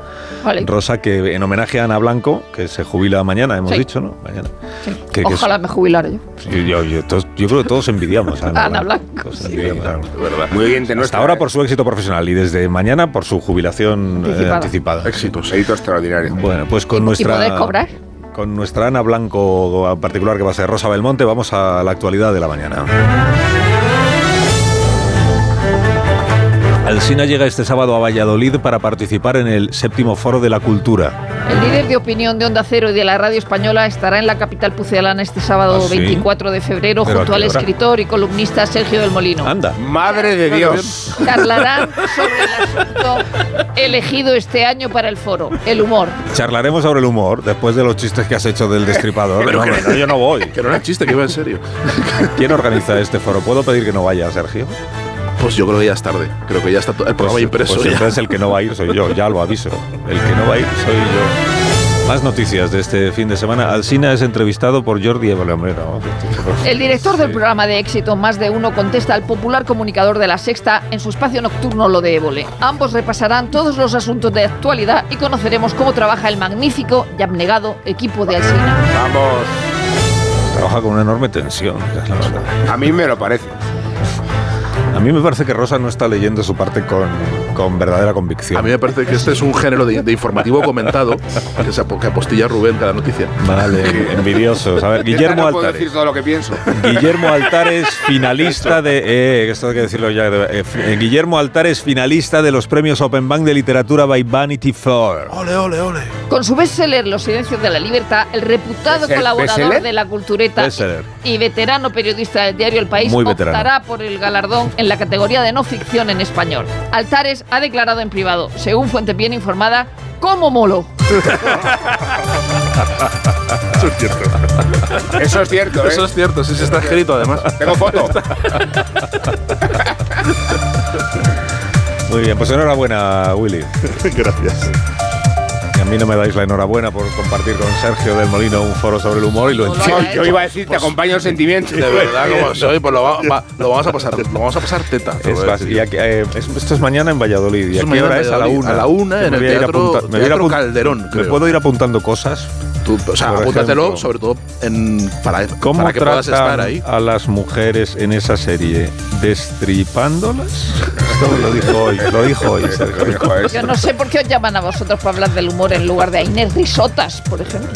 [0.44, 0.62] Vale.
[0.64, 3.78] Rosa que en homenaje a Ana Blanco, que se jubila mañana, hemos Sí.
[3.78, 4.14] dicho, ¿no?
[4.22, 4.48] Mañana.
[4.84, 4.92] Sí.
[5.12, 6.18] Que- que es- Ojalá me jubilara yo.
[6.38, 9.04] Sí, yo, yo- todos- yo creo que todos envidiamos a Ana, Ana Blanco.
[9.14, 9.46] Blanco, sí.
[9.46, 10.54] envidiamos Blanco.
[10.54, 11.18] Muy bien, Hasta nuestra.
[11.18, 14.54] ahora por su éxito profesional y desde mañana por su jubilación eh, Anticipada.
[14.54, 15.08] anticipada.
[15.08, 15.50] Éxitos.
[15.50, 16.32] Mérito extraordinario.
[16.36, 17.34] Bueno, pues con ¿Y nuestra...
[17.34, 17.88] poder cobrar?
[18.36, 22.34] Con nuestra Ana Blanco particular, que va a ser Rosa Belmonte, vamos a la actualidad
[22.34, 22.84] de la mañana.
[26.86, 31.46] Alsina llega este sábado a Valladolid para participar en el séptimo Foro de la Cultura.
[31.50, 34.38] El líder de opinión de Onda Cero y de la radio española estará en la
[34.38, 35.98] capital pucelana este sábado ¿Ah, sí?
[35.98, 39.46] 24 de febrero ¿Pero a junto al escritor y columnista Sergio del Molino.
[39.48, 39.72] Anda.
[39.80, 41.16] Madre de Dios.
[41.24, 43.18] Charlarán sobre el asunto
[43.74, 46.08] elegido este año para el foro, el humor.
[46.34, 49.44] Charlaremos sobre el humor después de los chistes que has hecho del destripador.
[49.44, 50.46] Pero No, que- no, yo no voy.
[50.50, 51.58] Que no era chiste, que iba en serio.
[52.36, 53.40] ¿Quién organiza este foro?
[53.40, 54.66] ¿Puedo pedir que no vaya, Sergio?
[55.46, 56.28] Pues yo creo que ya es tarde.
[56.48, 57.74] Creo que ya está todo el programa Pues- impreso.
[57.74, 57.92] pues ya.
[57.92, 59.70] entonces el que no va a ir soy yo, ya lo aviso.
[60.08, 62.08] El que no va a ir soy yo.
[62.08, 63.70] Más noticias de este fin de semana.
[63.70, 66.00] Alsina es entrevistado por Jordi no,
[66.64, 70.38] El director del programa de éxito Más de Uno contesta al popular comunicador de La
[70.38, 72.44] Sexta en su espacio nocturno Lo de Évole.
[72.58, 77.76] Ambos repasarán todos los asuntos de actualidad y conoceremos cómo trabaja el magnífico y abnegado
[77.84, 78.76] equipo de Alsina.
[78.94, 79.46] Vamos.
[80.56, 82.42] Trabaja con una enorme tensión, es la verdad.
[82.68, 83.46] A mí me lo parece.
[84.96, 87.06] A mí me parece que Rosa no está leyendo su parte con,
[87.54, 88.58] con verdadera convicción.
[88.58, 91.84] A mí me parece que este es un género de, de informativo comentado que, se,
[92.00, 93.26] que apostilla Rubén cada noticia.
[93.46, 93.84] Vale,
[94.14, 94.82] envidiosos.
[94.82, 95.74] A ver, Guillermo no puedo Altares.
[95.80, 96.54] decir todo lo que pienso.
[96.82, 99.02] Guillermo Altares, finalista de.
[99.04, 100.28] Eh, esto hay que decirlo ya.
[100.28, 105.28] eh, eh, Guillermo Altares, finalista de los premios Open Bank de Literatura by Vanity Fair.
[105.30, 106.00] Ole, ole, ole.
[106.30, 109.82] Con su bestseller Los Silencios de la Libertad, el reputado colaborador ¿Bestseller?
[109.82, 111.04] de la cultureta Bestseller.
[111.22, 113.56] y veterano periodista del diario El País Muy veterano.
[113.56, 116.66] optará por el galardón en la categoría de no ficción en español.
[116.92, 119.86] Altares ha declarado en privado, según fuente bien informada,
[120.20, 120.86] como molo.
[123.76, 124.30] Eso es cierto.
[125.20, 125.88] Eso es cierto, ¿eh?
[125.88, 127.40] Eso es cierto, sí, sí está escrito además.
[127.58, 128.08] Tengo foto.
[132.10, 133.64] Muy bien, pues enhorabuena, Willy.
[134.16, 134.70] Gracias.
[135.76, 138.72] Y a mí no me dais la enhorabuena por compartir con Sergio del Molino un
[138.74, 140.00] foro sobre el humor y lo entiendo.
[140.02, 141.74] Yo, yo iba a decir, te acompaño el sentimiento.
[141.76, 144.60] De verdad, como soy, pues lo, va- va- lo vamos a pasar, lo vamos a
[144.60, 145.12] pasar teta.
[145.18, 147.70] te Es más, y aquí, eh, es- esto es mañana en Valladolid.
[147.70, 148.28] ¿Y a es qué hora es?
[148.30, 148.70] A la una.
[148.70, 151.24] A la una, en me el voy a ir Teatro- apunta- me Teatro Calderón, ¿Me
[151.24, 152.48] puedo ir apuntando cosas?
[152.86, 153.96] Tú, o sea, Por apúntatelo, ejemplo.
[154.00, 156.80] sobre todo en, para, ¿Cómo para que puedas estar ahí.
[156.86, 158.88] a las mujeres en esa serie?
[159.20, 160.72] ¿Destripándolas?
[161.12, 162.62] Esto lo dijo hoy, lo dijo hoy.
[162.70, 163.48] Sergio.
[163.48, 166.10] Yo no sé por qué os llaman a vosotros para hablar del humor en lugar
[166.12, 167.70] de a Inés Risotas, por ejemplo.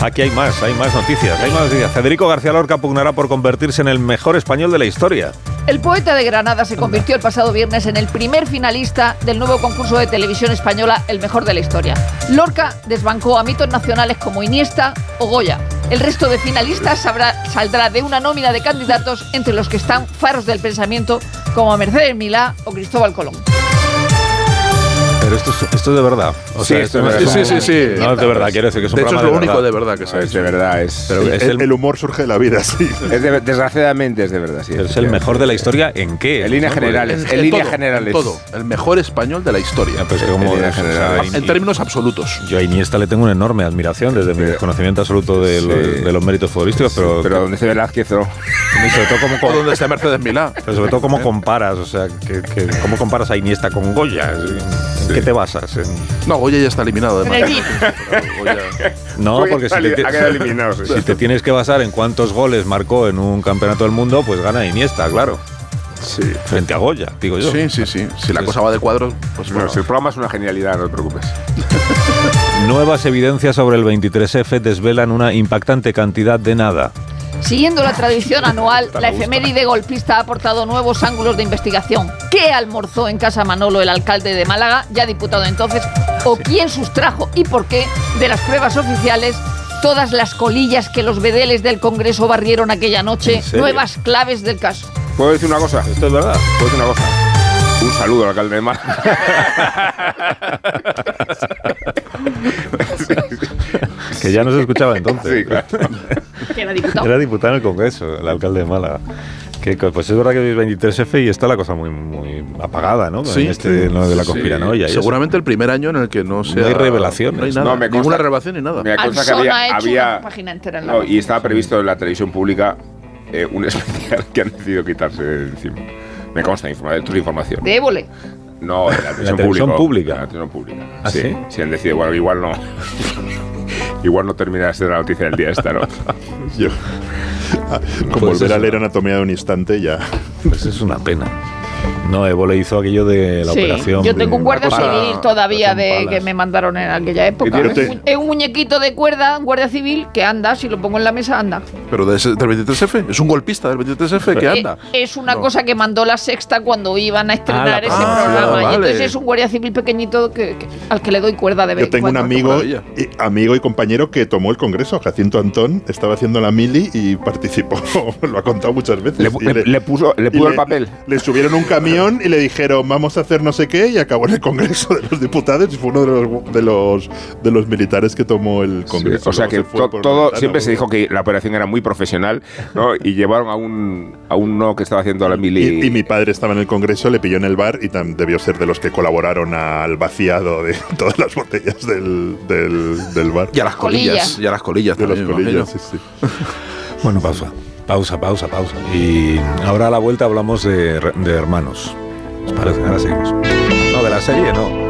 [0.00, 1.90] Aquí hay más, hay más noticias, hay más noticias.
[1.92, 5.32] Federico García Lorca pugnará por convertirse en el mejor español de la historia.
[5.66, 9.58] El poeta de Granada se convirtió el pasado viernes en el primer finalista del nuevo
[9.60, 11.94] concurso de televisión española El Mejor de la Historia.
[12.30, 15.58] Lorca desbancó a mitos nacionales como Iniesta o Goya.
[15.90, 20.46] El resto de finalistas saldrá de una nómina de candidatos entre los que están faros
[20.46, 21.20] del pensamiento
[21.54, 23.34] como Mercedes Milá o Cristóbal Colón.
[25.26, 26.32] Pero esto es, esto es de verdad.
[26.54, 27.36] O Sí, sea, esto no es es verdad.
[27.40, 28.00] un- Sí, sí, sí.
[28.00, 29.70] No es de verdad, quiero decir que es un De hecho, es lo único de
[29.72, 29.98] verdad.
[29.98, 31.06] que se ha Es de verdad, es.
[31.08, 32.88] Pero El, es el, el humor surge de la vida, sí.
[33.10, 34.74] es de- desgraciadamente es de verdad, sí.
[34.74, 36.44] es el mejor de la historia en qué?
[36.44, 37.26] En líneas generales.
[37.32, 38.06] En, líneas generales.
[38.06, 38.40] en todo.
[38.54, 39.94] El mejor español de la historia.
[39.96, 42.40] Ya, pues, como- En términos absolutos.
[42.48, 46.02] Yo a Iniesta le tengo una enorme admiración desde mi desconocimiento absoluto de, lo- Sí.
[46.04, 48.20] de los méritos futbolísticos, pero, Pero donde se Velázquez no.
[48.86, 50.52] y sobre todo cómo, O donde está Mercedes Milá.
[50.64, 52.06] pero sobre todo cómo comparas, o sea,
[52.82, 54.32] cómo comparas a Iniesta con Goya.
[55.08, 55.74] ¿En qué te basas?
[55.78, 57.24] En- No, Goya ya está eliminado.
[57.24, 57.46] Pero
[58.38, 60.92] Goya- No, Goya porque si, te, quedado eliminado, sí.
[60.94, 64.40] si te tienes que basar en cuántos goles marcó en un campeonato del mundo, pues
[64.42, 65.38] gana Iniesta, claro.
[66.02, 66.22] Sí.
[66.44, 67.50] Frente a Goya, digo yo.
[67.50, 68.06] Sí, sí, sí.
[68.18, 69.72] Si la cosa va de cuadros, pues Bueno, bueno.
[69.72, 71.26] si el programa es una genialidad, no te preocupes.
[72.68, 76.92] Nuevas evidencias sobre el 23F desvelan una impactante cantidad de nada.
[77.40, 82.10] Siguiendo la tradición anual, la efeméride golpista ha aportado nuevos ángulos de investigación.
[82.30, 85.82] ¿Qué almorzó en Casa Manolo el alcalde de Málaga, ya diputado entonces?
[86.24, 87.86] ¿O quién sustrajo y por qué
[88.18, 89.36] de las pruebas oficiales
[89.82, 93.42] todas las colillas que los vedeles del Congreso barrieron aquella noche?
[93.52, 94.90] Nuevas claves del caso.
[95.16, 95.84] ¿Puedo decir una cosa?
[95.88, 96.36] Esto es verdad.
[96.58, 97.02] ¿Puedo decir una cosa?
[97.82, 99.02] Un saludo al alcalde de Málaga.
[104.22, 105.38] Que ya no se escuchaba entonces.
[105.40, 105.66] Sí, claro.
[106.54, 107.06] Que era diputado.
[107.06, 109.00] Era diputado en el Congreso, el alcalde de Málaga.
[109.60, 113.24] Que, pues es verdad que es 23F y está la cosa muy, muy apagada, ¿no?
[113.24, 114.30] Sí, en este, lo de la sí.
[114.30, 114.86] conspiranoia.
[114.86, 114.94] eso.
[115.00, 117.40] Seguramente el primer año en el que no se No hay revelaciones.
[117.40, 117.64] No hay nada.
[117.70, 118.84] No, me ninguna consta- revelación ni nada.
[118.84, 121.42] Me consta que había, ha hecho había- una página entera en la no, y estaba
[121.42, 122.76] previsto en la televisión pública
[123.32, 125.76] eh, un especial que han decidido quitarse de encima.
[126.32, 127.64] Me consta, esto es información.
[127.64, 128.06] De Évole.
[128.60, 130.10] No, de la televisión, televisión pública.
[130.14, 130.82] la televisión pública.
[131.02, 131.36] ¿Ah, sí?
[131.48, 132.52] Sí, han decidido, bueno, igual no.
[134.06, 135.80] Igual no termina de ser la noticia del día esta, ¿no?
[136.58, 136.68] Yo,
[138.10, 139.98] con Pues volver a leer Anatomía de un instante ya.
[140.42, 141.26] Pues es una pena.
[142.10, 144.04] No, Evo le hizo aquello de la Sí, operación.
[144.04, 146.14] yo tengo un guardia civil todavía operación de Palas.
[146.14, 147.58] que me mandaron en aquella época.
[147.60, 150.98] Es un- Es un muñequito de cuerda, un guardia civil que anda, si lo pongo
[150.98, 151.62] en la mesa anda.
[151.90, 153.04] Pero de ese- del 23F.
[153.10, 154.78] Es un golpista del 23F que Eh, anda.
[154.92, 155.40] Es una No.
[155.40, 158.22] cosa que mandó la sexta cuando iban a estrenar la ese producción.
[158.24, 158.56] programa.
[158.68, 161.66] Ah, Y entonces es un guardia civil pequeñito que, que- al que le doy cuerda
[161.66, 162.52] de vez Yo tengo en un cuando.
[162.52, 162.62] amigo
[162.96, 167.16] y, amigo y compañero que tomó el Congreso, Jacinto Antón, estaba haciendo la mili y
[167.16, 167.82] participó.
[168.22, 169.18] Lo ha contado muchas veces.
[169.18, 170.88] Le, le- le puso, le puso el papel.
[171.08, 174.26] Le subieron un camión y le dijeron, vamos a hacer no sé qué, y acabó
[174.28, 177.10] en el Congreso de los Diputados y fue uno de los, de los,
[177.42, 179.30] de los militares que tomó el Congreso.
[179.30, 181.80] o sea que se to- todo ventana, siempre se dijo que la operación era muy
[181.80, 182.42] profesional,
[182.74, 182.94] ¿no?
[182.96, 185.80] Y llevaron a un a uno que estaba haciendo la mili.
[185.80, 188.16] Y, y mi padre estaba en el Congreso, le pilló en el bar y tam-
[188.16, 193.30] debió ser de los que colaboraron al vaciado de todas las botellas del, del, del
[193.30, 193.48] bar.
[193.52, 194.38] Y a las colillas.
[194.38, 195.98] Y a las colillas De las también, me colillas, sí, sí.
[197.02, 197.52] Bueno, pausa.
[197.86, 198.74] Pausa, pausa, pausa.
[198.92, 201.94] Y ahora a la vuelta hablamos de, de hermanos.
[202.44, 202.80] ¿Os parece?
[202.82, 203.32] Ahora seguimos.
[203.32, 204.86] No, de la serie no.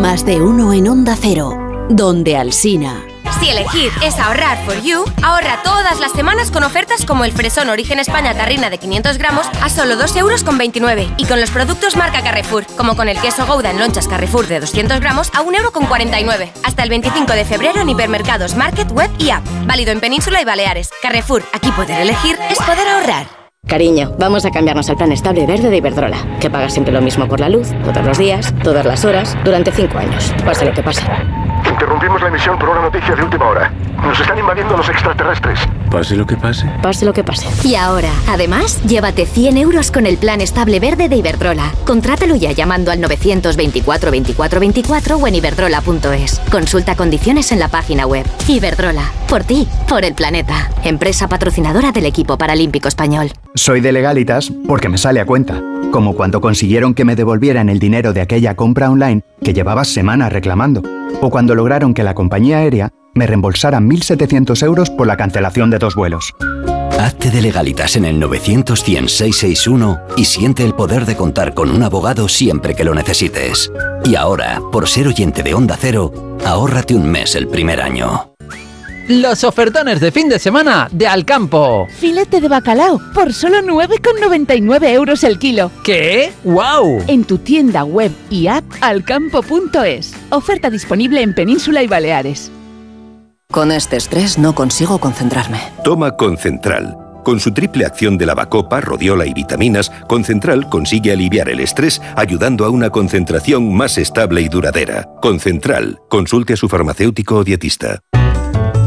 [0.00, 3.07] Más de uno en Onda Cero, donde Alsina.
[3.40, 7.68] Si elegir es ahorrar for you, ahorra todas las semanas con ofertas como el fresón
[7.68, 12.22] origen España tarrina de 500 gramos a solo 2,29 euros y con los productos marca
[12.22, 16.52] Carrefour, como con el queso Gouda en lonchas Carrefour de 200 gramos a 1,49 euro.
[16.64, 19.44] Hasta el 25 de febrero en hipermercados, market, web y app.
[19.66, 20.90] Válido en Península y Baleares.
[21.00, 23.38] Carrefour, aquí poder elegir es poder ahorrar.
[23.68, 27.28] Cariño, vamos a cambiarnos al plan estable verde de Iberdrola, que paga siempre lo mismo
[27.28, 30.82] por la luz, todos los días, todas las horas, durante cinco años, pase lo que
[30.82, 31.02] pase.
[31.78, 33.72] Interrumpimos la emisión por una noticia de última hora.
[34.02, 35.60] Nos están invadiendo los extraterrestres.
[35.92, 36.68] Pase lo que pase.
[36.82, 37.46] Pase lo que pase.
[37.62, 41.70] Y ahora, además, llévate 100 euros con el plan estable verde de Iberdrola.
[41.86, 46.40] Contrátalo ya llamando al 924 24 24 o en iberdrola.es.
[46.50, 48.26] Consulta condiciones en la página web.
[48.48, 50.70] Iberdrola, por ti, por el planeta.
[50.82, 53.30] Empresa patrocinadora del equipo paralímpico español.
[53.54, 55.62] Soy de legalitas porque me sale a cuenta.
[55.92, 60.32] Como cuando consiguieron que me devolvieran el dinero de aquella compra online que llevaba semanas
[60.32, 60.82] reclamando.
[61.20, 65.78] O cuando lograron que la compañía aérea me reembolsara 1.700 euros por la cancelación de
[65.78, 66.32] dos vuelos.
[66.98, 71.68] Hazte de legalitas en el 900 100 661 y siente el poder de contar con
[71.68, 73.70] un abogado siempre que lo necesites.
[74.06, 78.27] Y ahora, por ser oyente de Onda Cero, ahórrate un mes el primer año.
[79.08, 81.86] Los ofertones de fin de semana de Alcampo.
[81.98, 85.70] Filete de bacalao por solo 9,99 euros el kilo.
[85.82, 86.30] ¿Qué?
[86.44, 87.04] ¡Wow!
[87.06, 90.14] En tu tienda web y app alcampo.es.
[90.28, 92.50] Oferta disponible en Península y Baleares.
[93.50, 95.58] Con este estrés no consigo concentrarme.
[95.82, 96.98] Toma Concentral.
[97.24, 102.64] Con su triple acción de lavacopa, rodiola y vitaminas, Concentral consigue aliviar el estrés ayudando
[102.64, 105.08] a una concentración más estable y duradera.
[105.20, 105.98] Concentral.
[106.08, 108.00] Consulte a su farmacéutico o dietista.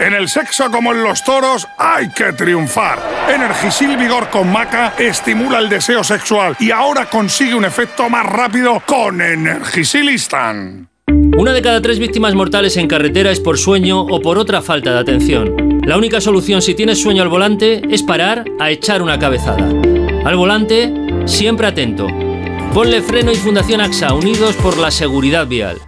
[0.00, 3.00] En el sexo como en los toros hay que triunfar.
[3.34, 8.80] Energisil Vigor con Maca estimula el deseo sexual y ahora consigue un efecto más rápido
[8.86, 10.88] con Energisilistan.
[11.36, 14.92] Una de cada tres víctimas mortales en carretera es por sueño o por otra falta
[14.92, 15.80] de atención.
[15.84, 19.68] La única solución si tienes sueño al volante es parar a echar una cabezada.
[20.24, 20.94] Al volante,
[21.24, 22.06] siempre atento.
[22.72, 25.87] Ponle freno y Fundación AXA, unidos por la seguridad vial.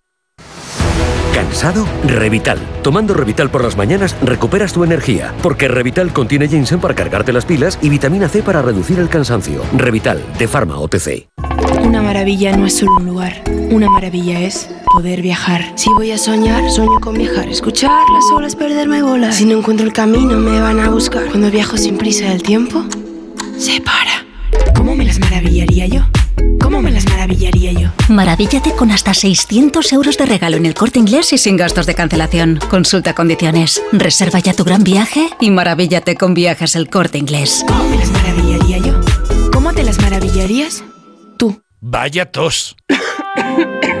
[1.33, 1.87] ¿Cansado?
[2.05, 2.59] Revital.
[2.83, 7.45] Tomando Revital por las mañanas recuperas tu energía, porque Revital contiene ginseng para cargarte las
[7.45, 9.61] pilas y vitamina C para reducir el cansancio.
[9.77, 11.27] Revital, de Pharma OTC.
[11.83, 15.71] Una maravilla no es solo un lugar, una maravilla es poder viajar.
[15.75, 19.35] Si voy a soñar, sueño con viajar, escuchar las olas, perderme bolas.
[19.35, 21.25] Si no encuentro el camino, me van a buscar.
[21.27, 22.83] Cuando viajo sin prisa del tiempo,
[23.57, 24.25] se para.
[24.75, 26.01] ¿Cómo me las maravillaría yo?
[26.61, 27.89] ¿Cómo me las maravillaría yo?
[28.09, 31.95] Maravíllate con hasta 600 euros de regalo en el corte inglés y sin gastos de
[31.95, 32.59] cancelación.
[32.69, 33.81] Consulta condiciones.
[33.91, 37.63] Reserva ya tu gran viaje y maravíllate con viajes el corte inglés.
[37.67, 39.01] ¿Cómo me las maravillaría yo?
[39.51, 40.83] ¿Cómo te las maravillarías?
[41.83, 42.75] Vaya tos.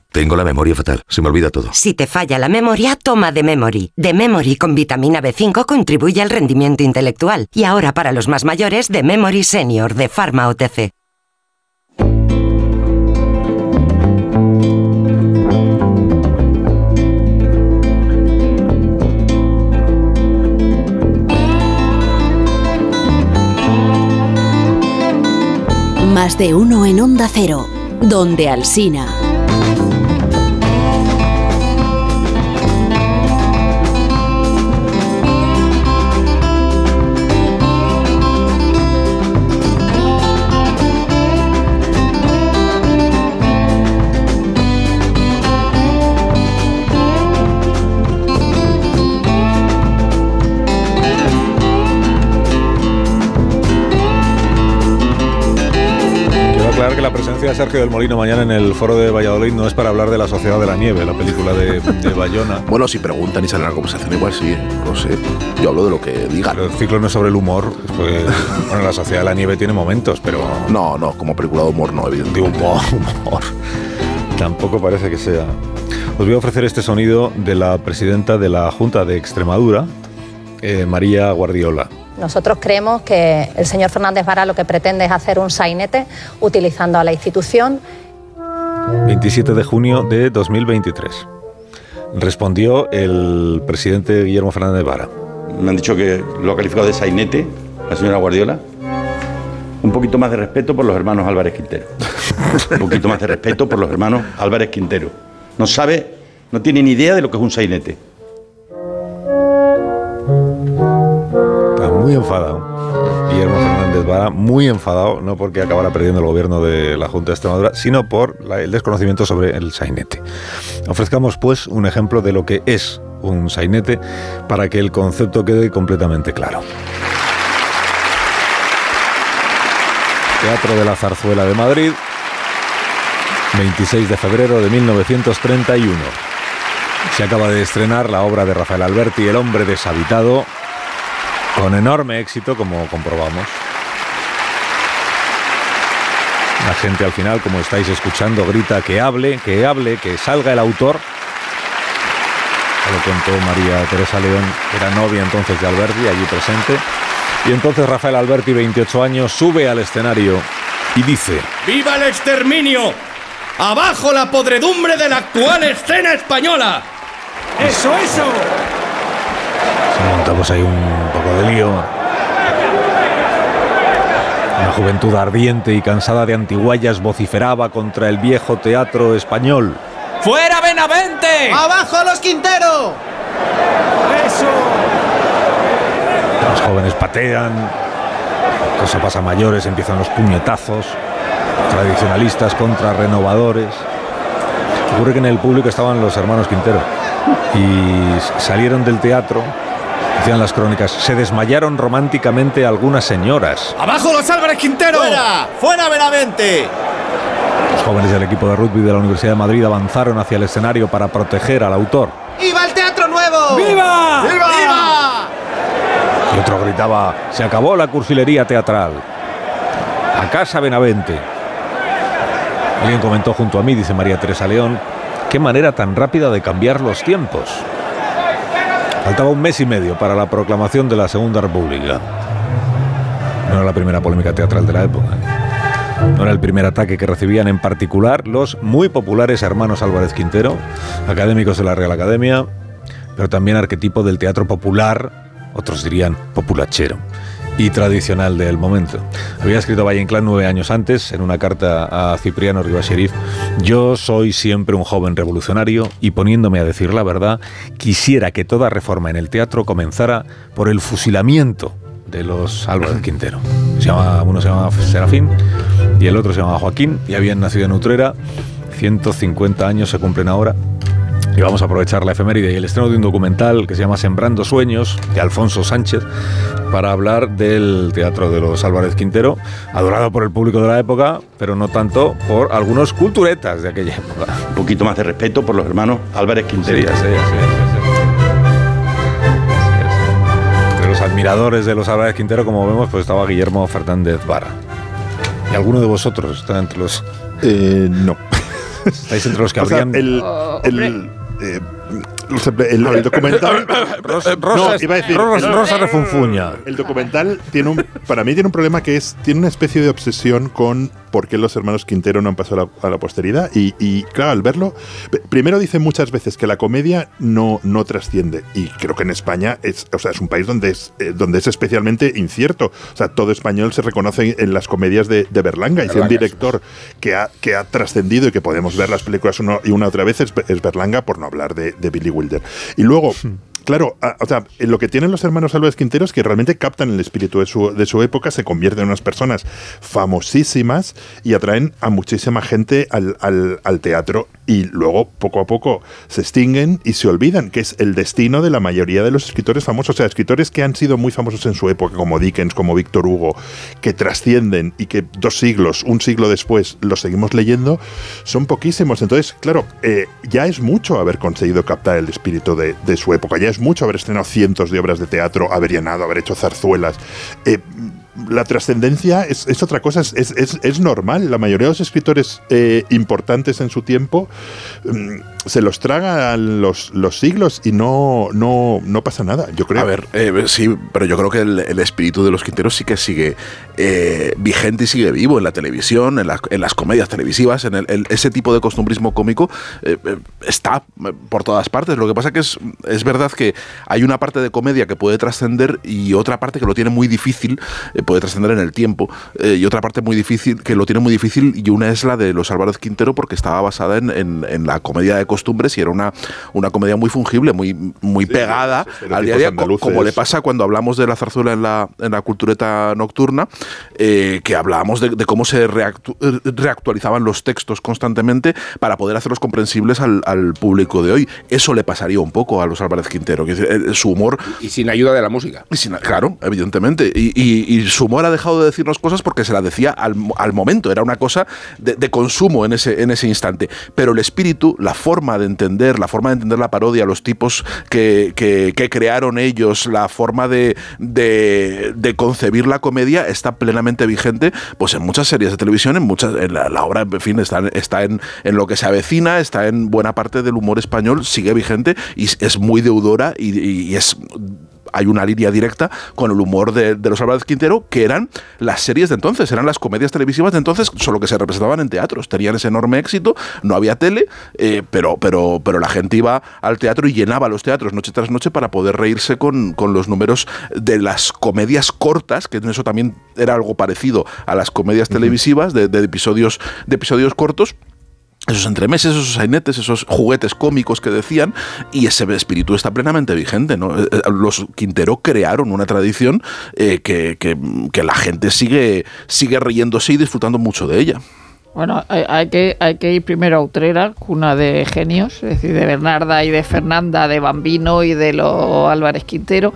[0.11, 1.69] Tengo la memoria fatal, se me olvida todo.
[1.71, 3.93] Si te falla la memoria, toma de Memory.
[3.95, 7.47] De Memory con vitamina B5 contribuye al rendimiento intelectual.
[7.53, 10.91] Y ahora para los más mayores, de Memory Senior de Pharma OTC.
[26.13, 27.65] Más de uno en Onda Cero,
[28.01, 29.20] donde Alsina.
[57.41, 59.67] Aclarar que la presencia de Sergio del Molino mañana en el foro de Valladolid no
[59.67, 62.59] es para hablar de La Sociedad de la Nieve, la película de, de Bayona.
[62.67, 64.55] Bueno, si preguntan y salen a la conversación, igual sí,
[64.85, 65.17] no sé.
[65.61, 66.55] Yo hablo de lo que digan.
[66.55, 68.23] Pero el ciclo no es sobre el humor, porque
[68.69, 70.39] bueno, La Sociedad de la Nieve tiene momentos, pero...
[70.69, 72.59] No, no, como película de humor no, evidentemente.
[72.59, 72.81] De humor,
[73.25, 73.41] humor.
[74.37, 75.45] Tampoco parece que sea.
[76.19, 79.85] Os voy a ofrecer este sonido de la presidenta de la Junta de Extremadura,
[80.61, 81.89] eh, María Guardiola.
[82.21, 86.05] Nosotros creemos que el señor Fernández Vara lo que pretende es hacer un sainete
[86.39, 87.79] utilizando a la institución
[89.07, 91.27] 27 de junio de 2023.
[92.13, 95.09] Respondió el presidente Guillermo Fernández Vara.
[95.59, 97.47] Me han dicho que lo ha calificado de sainete,
[97.89, 98.59] la señora Guardiola.
[99.81, 101.85] Un poquito más de respeto por los hermanos Álvarez Quintero.
[102.69, 105.09] Un poquito más de respeto por los hermanos Álvarez Quintero.
[105.57, 106.13] No sabe,
[106.51, 107.97] no tiene ni idea de lo que es un sainete.
[111.89, 113.29] Muy enfadado.
[113.29, 117.33] Guillermo Fernández Vara, muy enfadado, no porque acabara perdiendo el gobierno de la Junta de
[117.33, 120.21] Extremadura, sino por el desconocimiento sobre el sainete.
[120.87, 123.99] Ofrezcamos, pues, un ejemplo de lo que es un sainete
[124.47, 126.61] para que el concepto quede completamente claro.
[130.41, 131.91] Teatro de la Zarzuela de Madrid,
[133.57, 135.95] 26 de febrero de 1931.
[137.15, 140.45] Se acaba de estrenar la obra de Rafael Alberti, El hombre deshabitado,
[141.55, 143.45] con enorme éxito, como comprobamos.
[146.67, 150.59] La gente al final, como estáis escuchando, grita que hable, que hable, que salga el
[150.59, 150.99] autor.
[152.85, 154.43] Ya Lo contó María Teresa León,
[154.75, 156.77] era novia entonces de Alberti, allí presente.
[157.45, 160.39] Y entonces Rafael Alberti, 28 años, sube al escenario
[160.95, 161.41] y dice...
[161.65, 162.93] ¡Viva el exterminio!
[163.57, 166.81] ¡Abajo la podredumbre de la actual escena española!
[167.59, 168.25] ¡Eso, eso!
[170.09, 171.00] montamos ahí un
[171.31, 171.69] poco de lío.
[174.59, 179.75] Una juventud ardiente y cansada de antiguallas vociferaba contra el viejo teatro español.
[180.21, 181.51] ¡Fuera Benavente!
[181.51, 182.93] ¡Abajo los Quintero!
[184.25, 184.45] ¡Eso!
[186.51, 187.51] Los jóvenes patean,
[188.79, 190.85] cosa pasa a mayores, empiezan los puñetazos,
[191.71, 193.73] tradicionalistas contra renovadores.
[194.95, 196.79] Ocurre que en el público estaban los hermanos Quintero
[197.55, 199.41] y salieron del teatro,
[200.21, 203.75] decían las crónicas, se desmayaron románticamente algunas señoras.
[203.79, 204.99] ¡Abajo los Álvarez Quintero!
[204.99, 205.47] ¡Fuera!
[205.59, 206.67] ¡Fuera Benavente!
[207.73, 210.87] Los jóvenes del equipo de rugby de la Universidad de Madrid avanzaron hacia el escenario
[210.87, 212.09] para proteger al autor.
[212.39, 213.55] ¡Viva el Teatro Nuevo!
[213.55, 214.21] ¡Viva!
[214.21, 214.47] ¡Viva!
[214.59, 215.27] ¡Viva!
[216.35, 218.91] Y otro gritaba, se acabó la cursilería teatral.
[220.21, 221.17] A casa Benavente.
[222.83, 224.79] Alguien comentó junto a mí, dice María Teresa León,
[225.31, 227.49] qué manera tan rápida de cambiar los tiempos.
[229.03, 231.99] Faltaba un mes y medio para la proclamación de la Segunda República.
[233.49, 235.17] No era la primera polémica teatral de la época.
[236.15, 240.55] No era el primer ataque que recibían en particular los muy populares hermanos Álvarez Quintero,
[241.07, 242.45] académicos de la Real Academia,
[243.15, 245.11] pero también arquetipo del teatro popular,
[245.53, 246.97] otros dirían populachero,
[247.61, 248.97] y tradicional del momento.
[249.39, 253.11] Había escrito Valle Inclán nueve años antes, en una carta a Cipriano Rivas Sheriff,
[253.61, 257.39] yo soy siempre un joven revolucionario y poniéndome a decir la verdad,
[257.77, 261.75] quisiera que toda reforma en el teatro comenzara por el fusilamiento
[262.07, 263.39] de los Álvarez Quintero.
[263.77, 265.29] Se llama, uno se llamaba Serafín
[265.99, 268.15] y el otro se llamaba Joaquín y habían nacido en Utrera.
[268.79, 270.55] 150 años se cumplen ahora
[271.35, 273.95] Y vamos a aprovechar la efeméride y el estreno de un documental que se llama
[273.97, 276.03] Sembrando Sueños, de Alfonso Sánchez,
[276.71, 279.37] para hablar del Teatro de los Álvarez Quintero,
[279.73, 283.95] adorado por el público de la época, pero no tanto por algunos culturetas de aquella
[283.95, 284.25] época.
[284.49, 286.77] Un poquito más de respeto por los hermanos Álvarez Quintero.
[286.77, 287.51] Sí, ya sé, ya sé, ya sé.
[290.75, 294.47] Entre los admiradores de los Álvarez Quintero, como vemos, pues estaba Guillermo Fernández Vara.
[295.51, 297.03] ¿Y alguno de vosotros está entre los...?
[297.41, 298.17] no.
[298.85, 299.95] ¿Estáis entre los que O sea, habrían...?
[299.95, 300.23] el,
[300.63, 301.09] el,
[301.41, 301.59] eh,
[302.29, 303.65] los- el- el documental.
[304.03, 306.53] Rosa- No, Rosa- iba a decir- Rosa- el- Rosa refunfuña.
[306.65, 309.89] El documental tiene un, para mí tiene un problema que es tiene una especie de
[309.89, 313.51] obsesión con por qué los hermanos Quintero no han pasado a la, a la posteridad.
[313.53, 314.73] Y, y, claro al verlo
[315.29, 318.43] primero dicen muchas veces que la comedia no no trasciende.
[318.53, 321.39] Y creo que en España es o sea es un país donde es eh, donde
[321.39, 322.71] es especialmente incierto.
[322.93, 325.85] O sea todo español se reconoce en las comedias de, de Berlanga.
[325.85, 326.61] Y si un director
[326.99, 330.03] que ha que ha trascendido y que podemos ver las películas una y una otra
[330.03, 332.41] vez es, es Berlanga por no hablar de, de Billy Wilder.
[332.77, 333.13] Y luego
[333.63, 336.99] Claro, o sea, lo que tienen los hermanos Álvarez Quintero es que realmente captan el
[336.99, 339.45] espíritu de su, de su época, se convierten en unas personas
[339.81, 345.81] famosísimas y atraen a muchísima gente al, al- al teatro y luego poco a poco
[346.09, 349.63] se extinguen y se olvidan, que es el destino de la mayoría de los escritores
[349.63, 352.75] famosos, o sea, escritores que han sido muy famosos en su época, como Dickens, como
[352.75, 353.33] Víctor Hugo,
[353.79, 357.79] que trascienden y que dos siglos, un siglo después, los seguimos leyendo,
[358.25, 359.01] son poquísimos.
[359.01, 363.47] Entonces, claro, eh, ya es mucho haber conseguido captar el espíritu de, su época, ya
[363.47, 366.97] es mucho haber estrenado cientos de obras de teatro, haber llenado, haber hecho zarzuelas.
[367.45, 367.59] Eh,
[368.29, 370.13] la trascendencia es, otra cosa, es-
[370.61, 371.31] es normal.
[371.31, 374.27] La mayoría de los escritores eh, importantes en su tiempo
[374.83, 379.81] mm, se los tragan los, los siglos y no, no, no pasa nada, yo creo.
[379.81, 382.83] A ver, eh, sí, pero yo creo que el, el espíritu de los Quinteros sí
[382.83, 383.35] que sigue
[383.77, 387.75] eh, vigente y sigue vivo en la televisión, en, la- en las comedias televisivas, en
[387.75, 389.49] el- el- ese tipo de costumbrismo cómico
[389.81, 391.97] eh, eh, está eh, por todas partes.
[391.97, 393.55] Lo que pasa que es, es verdad que
[393.87, 397.07] hay una parte de comedia que puede trascender y otra parte que lo tiene muy
[397.07, 397.59] difícil,
[397.93, 399.09] eh, puede trascender en el tiempo,
[399.43, 402.33] y otra parte muy difícil que lo tiene muy difícil y una es la de
[402.33, 405.89] los Álvarez Quintero porque estaba basada en, en- en la comedia de costumbres y era
[405.89, 406.11] una,
[406.53, 409.49] una comedia muy fungible, muy, muy pegada estereotipos al día a día,
[409.79, 413.47] como le pasa cuando hablamos de la zarzuela en la, en la cultureta nocturna,
[413.97, 419.15] eh, que hablábamos de, de cómo se reactu- eh, reactualizaban los textos constantemente para poder
[419.15, 421.29] hacerlos comprensibles al, al público de hoy.
[421.49, 424.37] Eso le pasaría un poco a los Álvarez Quintero, que decir, eh, su humor...
[424.59, 425.65] Y sin ayuda de la música.
[425.71, 427.11] Y sin- claro, evidentemente.
[427.15, 430.15] Y, y- y su humor ha dejado de decirnos cosas porque se la decía al,
[430.35, 430.91] al momento.
[430.91, 431.47] Era una cosa
[431.77, 433.69] de, de consumo en ese, en ese instante.
[433.95, 437.63] Pero el espíritu, la forma de entender, la forma de entender la parodia, los tipos
[437.89, 444.93] que, que- crearon ellos, la forma de, de- concebir la comedia está plenamente vigente pues
[444.95, 448.19] en muchas series de televisión, en muchas, la, la obra, en fin, está, está en,
[448.43, 452.25] en lo que se avecina, está en buena parte del humor español, sigue vigente y
[452.25, 454.17] es- muy deudora y es
[454.91, 458.81] hay una línea directa con el humor de, de los Álvarez Quintero, que eran las
[458.81, 462.29] series de entonces, eran las comedias televisivas de entonces, solo que se representaban en teatros.
[462.29, 464.25] Tenían ese enorme éxito, no había tele,
[464.57, 468.29] eh, pero, pero, pero la gente iba al teatro y llenaba los teatros noche tras
[468.31, 472.83] noche para poder reírse con, con los números de las comedias cortas, que en eso
[472.83, 477.75] también era algo parecido a las comedias televisivas, de, de episodios, de episodios cortos
[478.47, 481.53] esos entremeses, esos sainetes, esos juguetes cómicos que decían,
[481.91, 483.77] y ese espíritu está plenamente vigente.
[483.77, 483.97] ¿no?
[483.99, 486.41] Eh, eh, Los Quintero crearon una tradición
[486.75, 491.21] eh, que, que- la gente sigue, sigue riéndose y disfrutando mucho de ella.
[491.75, 495.73] Bueno, hay, hay que, hay que ir primero a Utrera, cuna de genios, es decir,
[495.73, 499.71] de Bernarda y de Fernanda, de Bambino y de los Álvarez Quintero,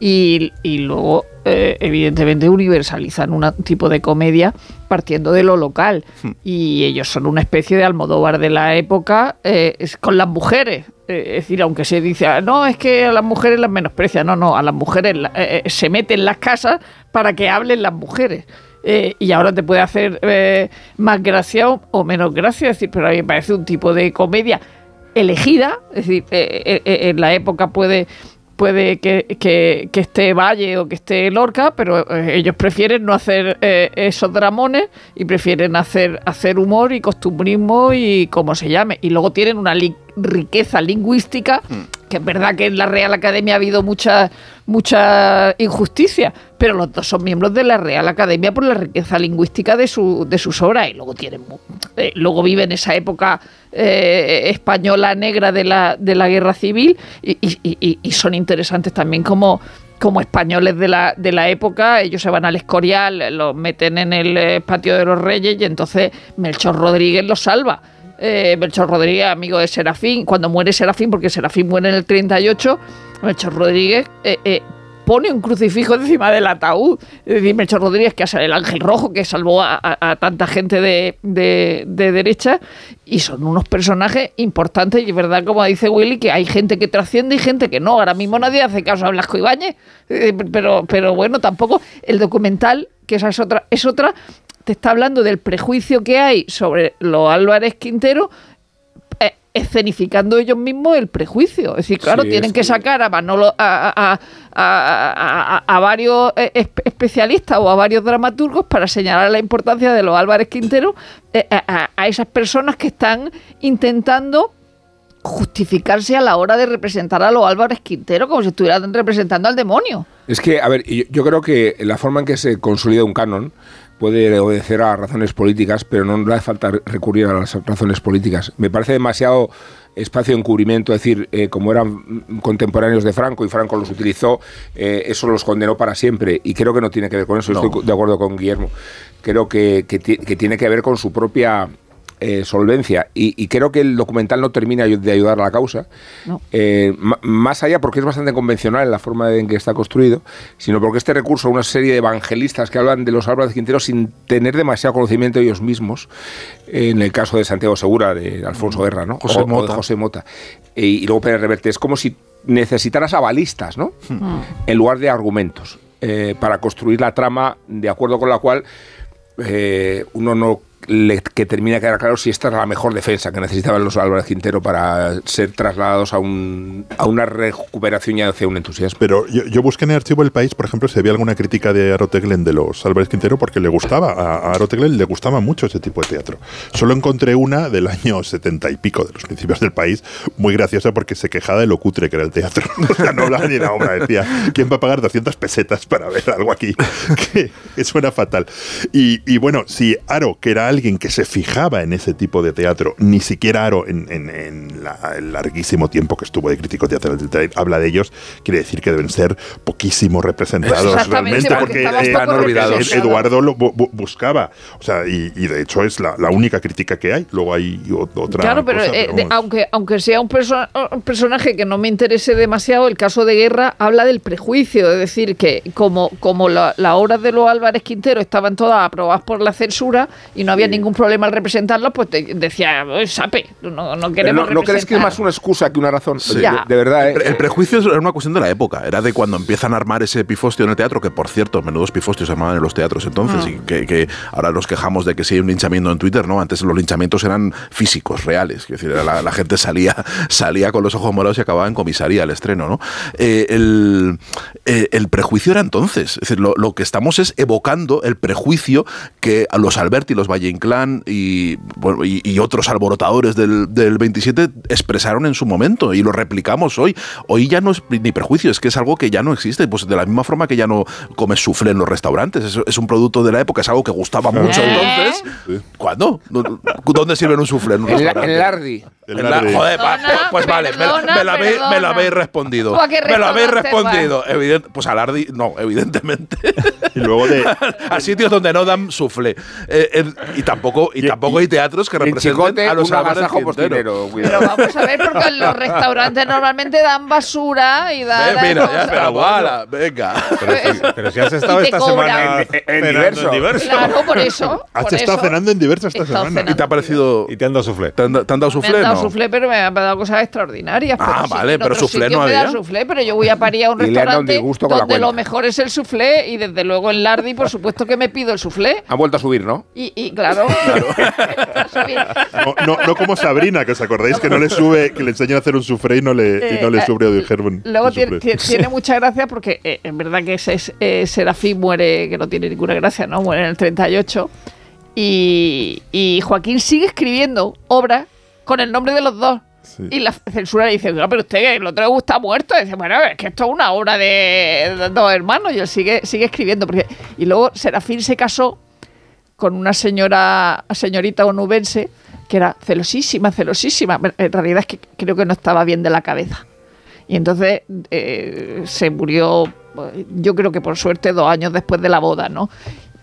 [0.00, 4.52] y, y luego, eh, evidentemente, universalizan un tipo de comedia
[4.88, 6.04] partiendo de lo local.
[6.42, 10.86] Y ellos son una especie de Almodóvar de la época eh, es con las mujeres.
[11.08, 14.24] Eh, es decir, aunque se dice, "Ah, no, es que a las mujeres las menosprecia,
[14.24, 16.80] no, no, a las mujeres la- eh, eh, se meten en las casas
[17.12, 18.46] para que hablen las mujeres.
[18.86, 22.90] Eh, y ahora te puede hacer eh, más gracia o, o menos gracia, es decir,
[22.90, 24.60] pero a mí me parece un tipo de comedia
[25.14, 28.06] elegida, es decir, eh, en la época puede
[28.56, 33.12] puede que, que- que esté Valle o que esté Lorca, pero eh, ellos prefieren no
[33.12, 38.98] hacer eh, esos dramones y prefieren hacer, hacer humor y costumbrismo y como se llame.
[39.00, 41.62] Y luego tienen una li- riqueza lingüística,
[42.08, 44.30] que es verdad que en la Real Academia ha habido mucha,
[44.66, 49.76] mucha injusticia, pero los dos son miembros de la Real Academia por la riqueza lingüística
[49.76, 51.42] de, su, de sus obras y luego tienen
[51.96, 53.40] eh, luego viven esa época
[53.72, 59.60] eh, española negra de la, de la guerra civil y- y son interesantes también como
[59.98, 64.12] como españoles de la, de la época, ellos se van al Escorial, los meten en
[64.12, 67.80] el eh, patio de los Reyes y entonces Melchor Rodríguez los salva.
[68.18, 72.78] eh, Melchor Rodríguez, amigo de Serafín, cuando muere Serafín, porque Serafín muere en el 38,
[73.22, 74.62] Melchor Rodríguez eh, eh,
[75.04, 76.98] pone un crucifijo encima del ataúd.
[77.26, 81.18] Es decir, Melchor Rodríguez, que es el ángel rojo que salvó a, tanta gente de,
[81.22, 82.58] de- de derecha,
[83.04, 86.88] y son unos personajes importantes, y es verdad, como dice Willy, que hay gente que
[86.88, 87.92] trasciende y gente que no.
[87.92, 89.76] Ahora mismo nadie hace caso a Blasco Ibáñez,
[90.08, 94.14] eh, pero, pero bueno, tampoco el documental, que esa es otra, es otra,
[94.64, 98.30] te está hablando del prejuicio que hay sobre los Álvarez Quintero,
[99.54, 101.70] escenificando ellos mismos el prejuicio.
[101.70, 104.20] Es decir, claro, Sí, tienen que que- sacar a Manolo, a, a-
[104.52, 110.02] a- a- varios eh, espe- especialistas o a varios dramaturgos para señalar la importancia de
[110.02, 110.94] los Álvarez Quintero
[111.32, 114.50] eh, a esas personas que están intentando
[115.22, 119.56] justificarse a la hora de representar a los Álvarez Quintero como si estuvieran representando al
[119.56, 120.04] demonio.
[120.26, 123.14] Es que, a ver, yo, yo creo que la forma en que se consolida un
[123.14, 123.52] canon
[123.98, 128.52] puede obedecer a razones políticas, pero no le hace falta recurrir a las razones políticas.
[128.58, 129.50] Me parece demasiado
[129.96, 134.40] espacio de encubrimiento, es decir, eh, como eran contemporáneos de Franco y Franco los utilizó,
[134.74, 136.40] eh, eso los condenó para siempre.
[136.42, 138.70] Y creo que no tiene que ver con eso, estoy de acuerdo con Guillermo.
[139.22, 141.68] Creo que, que tiene que ver con su propia
[142.20, 143.08] eh, solvencia.
[143.14, 145.86] Y, y creo que el documental no termina de ayudar a la causa.
[146.26, 146.40] No.
[146.52, 150.22] Eh, más allá porque es bastante convencional en la forma en que está construido,
[150.58, 153.80] sino porque este recurso a una serie de evangelistas que hablan de los Álvarez Quintero
[153.80, 156.08] sin tener demasiado conocimiento ellos mismos,
[156.66, 159.18] eh, en el caso de Santiago Segura, de Alfonso Guerra, ¿no?
[159.20, 159.74] José O- o de Mota.
[159.74, 160.24] José Mota.
[160.76, 161.68] Y luego Pérez Reverte.
[161.68, 162.16] Es como si
[162.46, 163.92] necesitaras avalistas, ¿no?
[164.66, 168.64] En lugar de argumentos, eh, para construir la trama de acuerdo con la cual
[169.38, 173.32] eh, uno no le, que termina de quedar claro si esta era la mejor defensa
[173.32, 178.48] que necesitaban los Álvarez Quintero para ser trasladados a, un, a una recuperación y hacia
[178.48, 178.98] un entusiasmo.
[178.98, 181.72] Pero yo, yo busqué en el archivo del país, por ejemplo, si había alguna crítica
[181.72, 185.66] de Aroteglen de los Álvarez Quintero porque le gustaba, a, a Aroteglen le gustaba mucho
[185.66, 186.38] ese tipo de teatro.
[186.72, 190.02] Solo encontré una del año setenta y pico, de los principios del país,
[190.36, 192.64] muy graciosa porque se quejaba de lo cutre que era el teatro.
[192.94, 196.08] O sea, no hablaba ni la obra, decía, ¿quién va a pagar 200 pesetas para
[196.10, 196.74] ver algo aquí?
[197.32, 197.50] que
[197.84, 198.46] suena fatal.
[198.92, 202.52] Y, y bueno, si Aro, que era alguien que se fijaba en ese tipo de
[202.52, 206.86] teatro, ni siquiera Aro, en, en- en la- el larguísimo tiempo que estuvo de crítico
[206.88, 207.18] teatral
[207.56, 208.12] habla de ellos,
[208.44, 212.92] quiere decir que deben ser poquísimo representados realmente, porque porque, poco representados.
[212.92, 214.50] Eduardo lo bu- bu- buscaba.
[214.78, 217.26] O sea, y, y de hecho es la, la única crítica que hay.
[217.30, 217.80] Luego hay
[218.14, 218.40] otra.
[218.40, 221.88] Claro, pero, cosa, eh, pero aunque, aunque sea un, perso- un personaje que no me
[221.88, 226.74] interese demasiado, el caso de Guerra habla del prejuicio, es decir, que como, como la-
[226.76, 230.63] las obras de los Álvarez Quintero estaban todas aprobadas por la censura y no había
[230.68, 234.84] ningún problema al representarlas, pues te decía, "Eh, sape, no, no queremos no, ¿no crees
[234.86, 235.02] que es representar".
[235.02, 236.20] más una excusa que una razón?
[236.20, 236.36] Sí.
[236.38, 237.24] De, de verdad, El, ¿eh?
[237.26, 240.24] el prejuicio era una cuestión de la época, era de cuando empiezan a armar ese
[240.24, 243.44] pifostio en el teatro, que por cierto, menudos pifostios se armaban en los teatros entonces,
[243.44, 243.48] Mm.
[243.48, 246.40] y que, que ahora nos quejamos de que si hay un linchamiento en Twitter, ¿no?
[246.40, 249.94] Antes los linchamientos eran físicos, reales, es decir, la, la gente salía,
[250.28, 252.80] salía con los ojos morados y acababa en comisaría al estreno, ¿no?
[253.18, 254.18] Eh, el,
[254.66, 258.84] eh, el prejuicio era entonces, es decir, lo, lo que estamos es evocando el prejuicio
[259.20, 263.98] que a los Alberti, los Valle Inclán y, bueno, y, y otros alborotadores del, del
[263.98, 266.96] 27 expresaron en su momento y lo replicamos hoy.
[267.28, 269.66] Hoy ya no es ni prejuicio, es que es algo que ya no existe.
[269.68, 270.84] Pues de la misma forma que ya no
[271.16, 272.44] comes soufflé en los restaurantes.
[272.44, 275.12] Es, es un producto de la época, es algo que gustaba mucho ¿Eh?
[275.46, 275.62] entonces.
[275.76, 276.20] ¿Cuándo?
[276.30, 278.84] ¿Dónde sirven un soufflé en un la- Lardi.
[279.06, 279.52] El En la- Lardi.
[279.52, 281.88] joder, Perdona, pues vale, me, perdona, me lo habéis, me perdona.
[281.90, 282.72] habéis respondido.
[282.74, 284.24] ¿Tú a qué Me lo habéis respondido.
[284.24, 286.38] Evident- pues a Lardi, no, evidentemente.
[286.94, 287.44] Y luego de.
[287.90, 289.36] a sitios donde no dan soufflé.
[289.68, 292.90] Eh, en- y tampoco, y tampoco hay teatros que En representen Chicote, a los
[293.44, 298.36] postinero, Pero vamos a ver, porque en los restaurantes normalmente dan basura y dan...
[298.42, 300.14] Mira, ya, pero voilà, venga.
[300.44, 303.26] Pues, Pero si has estado Y esta semana En- en diverso.
[303.26, 303.68] en diverso.
[303.68, 304.64] Claro, por eso.
[304.72, 305.26] Has por estado eso.
[305.26, 306.50] cenando en diversas esta semana.
[306.50, 307.26] ¿Y te ha parecido.
[307.28, 307.92] Y te han dado soufflé.
[307.92, 309.00] ¿Te han, te han dado Me han dado No.
[309.00, 310.98] soufflé, pero me han dado cosas extraordinarias.
[311.00, 312.50] Ah, pero vale, pero sitios no había.
[312.50, 314.68] soufflé, pero yo voy a París a un Y le han dado un restaurante disgusto
[314.68, 317.86] con la donde lo mejor es el soufflé y desde luego en Lardi, por supuesto
[317.86, 318.84] que me pido el soufflé.
[318.88, 319.66] Han vuelto a subir, ¿no?
[319.74, 320.33] Y, y claro,
[322.44, 325.36] No, no, no como Sabrina, que os acordáis que no le sube, que le enseñan
[325.36, 327.62] a hacer un soufflé y no le, y no le Eh, sube a Herman.
[327.64, 331.60] Luego el tiene, tiene mucha gracia porque eh, en verdad que ese es, eh, Serafín
[331.60, 333.22] muere, que no tiene ninguna gracia, ¿no?
[333.22, 334.30] Muere en el 38.
[334.94, 338.06] Y, y Joaquín sigue escribiendo obras
[338.44, 339.40] con el nombre de los dos.
[339.90, 342.54] Y la censura le dice, no, pero usted, el otro está muerto.
[342.60, 345.52] Y dice, bueno, es que esto es una obra de, de dos hermanos.
[345.54, 346.66] Y él sigue, sigue escribiendo.
[346.66, 346.86] Porque,
[347.16, 348.58] y luego Serafín se casó
[349.36, 351.90] con una señora, señorita onubense
[352.28, 354.00] que era celosísima, celosísima.
[354.16, 356.46] En realidad es que creo que no estaba bien de la cabeza.
[357.06, 359.44] Y entonces eh, se murió,
[360.16, 362.48] yo creo que por suerte, dos años después de la boda, ¿no?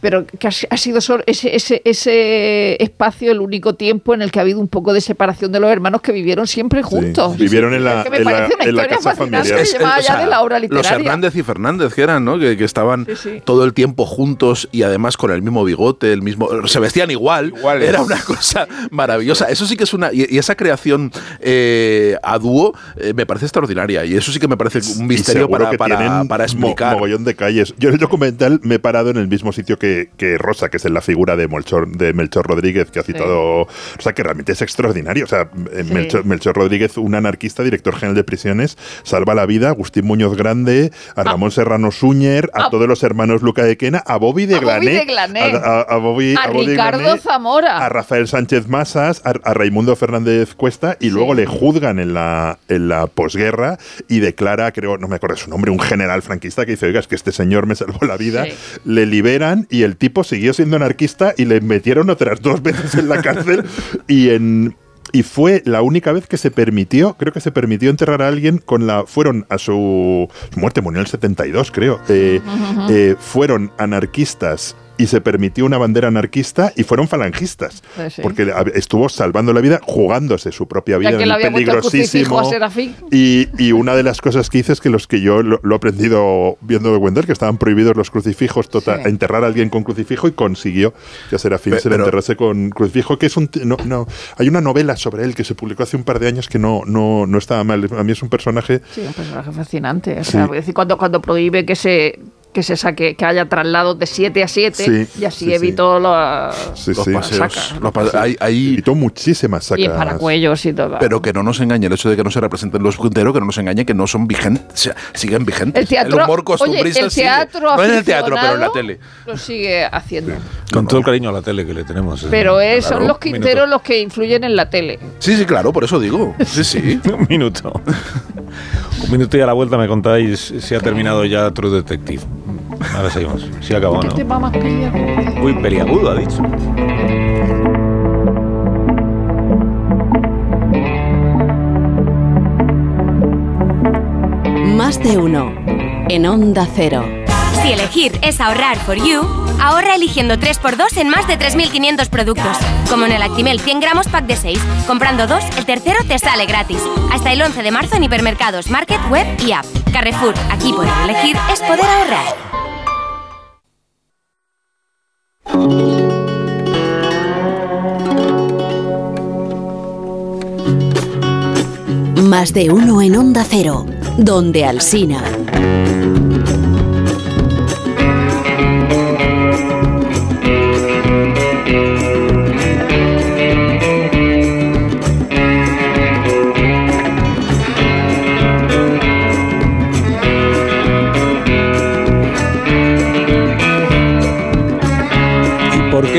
[0.01, 4.21] Pero que ha, si- ha sido solo ese, ese, ese espacio el único tiempo en
[4.21, 7.37] el que ha habido un poco de separación de los hermanos que vivieron siempre juntos.
[7.37, 9.43] vivieron en la- Es que me en la- parece una en la historia casa familiar.
[9.57, 10.91] que lleva o allá sea, de la obra Los.
[10.91, 12.37] Hernández y Fernández, que eran, ¿no?
[12.39, 13.41] Que, que estaban sí.
[13.45, 16.49] todo el tiempo juntos y además con el mismo bigote, el mismo.
[16.67, 17.53] Se vestían igual.
[17.55, 17.89] Iguales.
[17.89, 19.45] Era una cosa maravillosa.
[19.49, 20.11] Eso sí que es una.
[20.11, 24.05] Y, y esa creación eh, a dúo eh, me parece extraordinaria.
[24.05, 26.93] Y eso sí que me parece un misterio para, que para, para mo- explicar.
[26.93, 27.73] mogollón de calles.
[27.77, 30.77] Yo en el documental me he parado en el mismo sitio que, que Rosa, que
[30.77, 33.61] es en la figura de Melchor, de Melchor Rodríguez, que ha citado.
[33.61, 33.67] O
[33.99, 35.25] sea, que realmente es extraordinario.
[35.25, 35.93] O sea, eh, Sí.
[35.93, 40.35] Melchor, Melchor Rodríguez, un anarquista, director general de prisiones, salva la vida a Agustín Muñoz
[40.37, 42.69] Grande, a Ramón Serrano Suñer, a, Ah.
[42.69, 45.03] todos los hermanos Luca de Quena, a Bobby de Glané.
[45.53, 47.77] A, a- a Bobby, a Bobby Ricardo Glané, Zamora.
[47.85, 52.87] a Rafael Sánchez Masas, a, Raimundo Fernández Cuesta, y luego le juzgan en la, en
[52.87, 56.85] la posguerra y declara, creo, no me acuerdo su nombre, un general franquista que dice,
[56.85, 58.45] oiga, es que este señor me salvó la vida.
[58.85, 63.09] Le liberan y el tipo siguió siendo anarquista y le metieron otras dos veces en
[63.09, 63.63] la cárcel
[64.07, 64.75] y en...
[65.13, 68.59] Y fue la única vez que se permitió, creo que se permitió enterrar a alguien
[68.59, 69.03] con la.
[69.05, 71.99] Fueron a su, su muerte, murió en el 72, creo.
[72.07, 72.39] eh,
[72.89, 77.81] eh, fueron anarquistas y se permitió una bandera anarquista y fueron falangistas.
[77.95, 78.21] Pues sí.
[78.21, 82.39] Porque estuvo salvando la vida, jugándose su propia vida que en le el había peligrosísimo.
[82.39, 82.71] a.
[83.11, 85.75] Y, y una de las cosas que hice es que los que yo lo, lo
[85.75, 89.09] he aprendido viendo documental, que estaban prohibidos los crucifijos, total, Sí.
[89.09, 90.93] enterrar a alguien con crucifijo y consiguió
[91.29, 93.49] que a Serafín se le pero- enterrase con crucifijo, que es un...
[93.65, 96.47] No, no, hay una novela sobre él que se publicó hace un par de años
[96.47, 97.87] que no, no, no estaba mal.
[97.97, 98.81] A mí es un personaje...
[98.91, 100.19] Sí, un personaje fascinante.
[100.19, 102.19] O sea, decir, cuando, cuando prohíbe que se
[102.53, 105.99] que se saque, que haya traslados de 7 a 7 Sí, y así sí, evitó
[105.99, 107.11] los, Sí, los sí.
[107.13, 107.75] pasacas.
[107.81, 109.97] Los pa- hay- hay- Evitó muchísimas y sacas.
[109.97, 110.97] paracuellos y todo.
[110.99, 113.39] Pero que no nos engañe el hecho de que no se representen los Quintero, que
[113.39, 115.81] no nos engañe que no son vigentes, o sea, siguen vigentes.
[115.81, 118.99] el teatro, humor oye, costumbrista el teatro No en el teatro, pero en la tele.
[119.25, 120.33] Lo sigue haciendo.
[120.73, 122.23] Con todo el cariño a la tele que le tenemos.
[122.23, 122.27] ¿eh?
[122.29, 122.99] Pero es- Claro.
[122.99, 123.17] son los.
[123.19, 124.99] Quinteros los que influyen en la tele.
[125.19, 126.35] Sí, sí, claro, por eso digo.
[126.45, 126.99] Sí, sí.
[127.13, 127.71] Un minuto.
[129.03, 132.21] Un minuto y a la vuelta me contáis si ha terminado ya True Detective.
[132.95, 133.43] Ahora seguimos.
[133.75, 134.13] Acabado, ¿Qué ¿no?
[134.15, 135.43] tema más peliagudo?
[135.43, 136.41] Uy, peliagudo, ha dicho.
[144.75, 145.53] Más de uno.
[146.09, 147.03] En Onda Cero.
[147.61, 149.21] Si elegir es ahorrar for you,
[149.61, 152.57] ahorra eligiendo 3x2 en más de 3.500 productos.
[152.89, 154.59] Como en el Actimel 100 gramos pack de 6.
[154.87, 156.79] Comprando dos, el tercero te sale gratis.
[157.11, 159.65] Hasta el 11 de marzo en hipermercados, market, web y app.
[159.93, 162.50] Carrefour, aquí poder elegir es poder ahorrar.
[172.15, 173.85] Más de uno en Onda Cero.
[174.17, 175.21] Donde Alsina.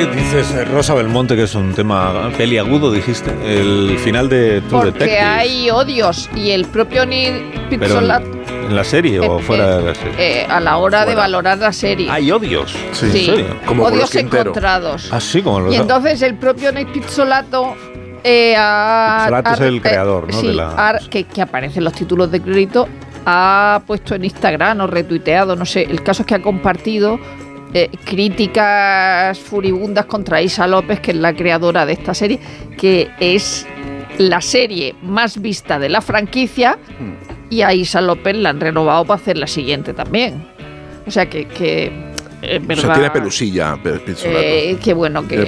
[0.02, 3.30] ¿Y por qué dices eh, Rosa Belmonte que es un tema peliagudo, dijiste?
[3.44, 5.20] El final de True Porque Detective.
[5.20, 9.82] hay odios y el propio Neil Pizzolat en, la serie o Eh, fuera eh, de
[9.84, 10.14] la serie.
[10.42, 12.10] eh, a la hora de valorar la serie.
[12.10, 12.72] Hay odios.
[12.92, 13.06] Sí.
[13.06, 13.46] ¿En serio?
[13.80, 15.12] odios encontrados.
[15.12, 17.74] Así como los Y entonces el propio Neil Pizzolato
[18.24, 20.40] eh, es el eh, creador, ¿no?
[20.40, 20.68] sí, de la...
[20.88, 22.88] ha- que, que aparece en los títulos de crédito,
[23.26, 25.82] ha puesto en Instagram o retuiteado, no sé.
[25.82, 27.18] El caso es que ha compartido
[27.74, 32.38] eh, críticas furibundas contra Isa López, que es la creadora de esta serie,
[32.76, 33.66] que es
[34.18, 36.78] la serie más vista de la franquicia
[37.48, 40.46] y a Isa López la han renovado para hacer la siguiente también.
[41.06, 43.78] O sea que, que es O sea, tiene pelusilla.
[44.24, 45.46] Eh, qué bueno que, Tiene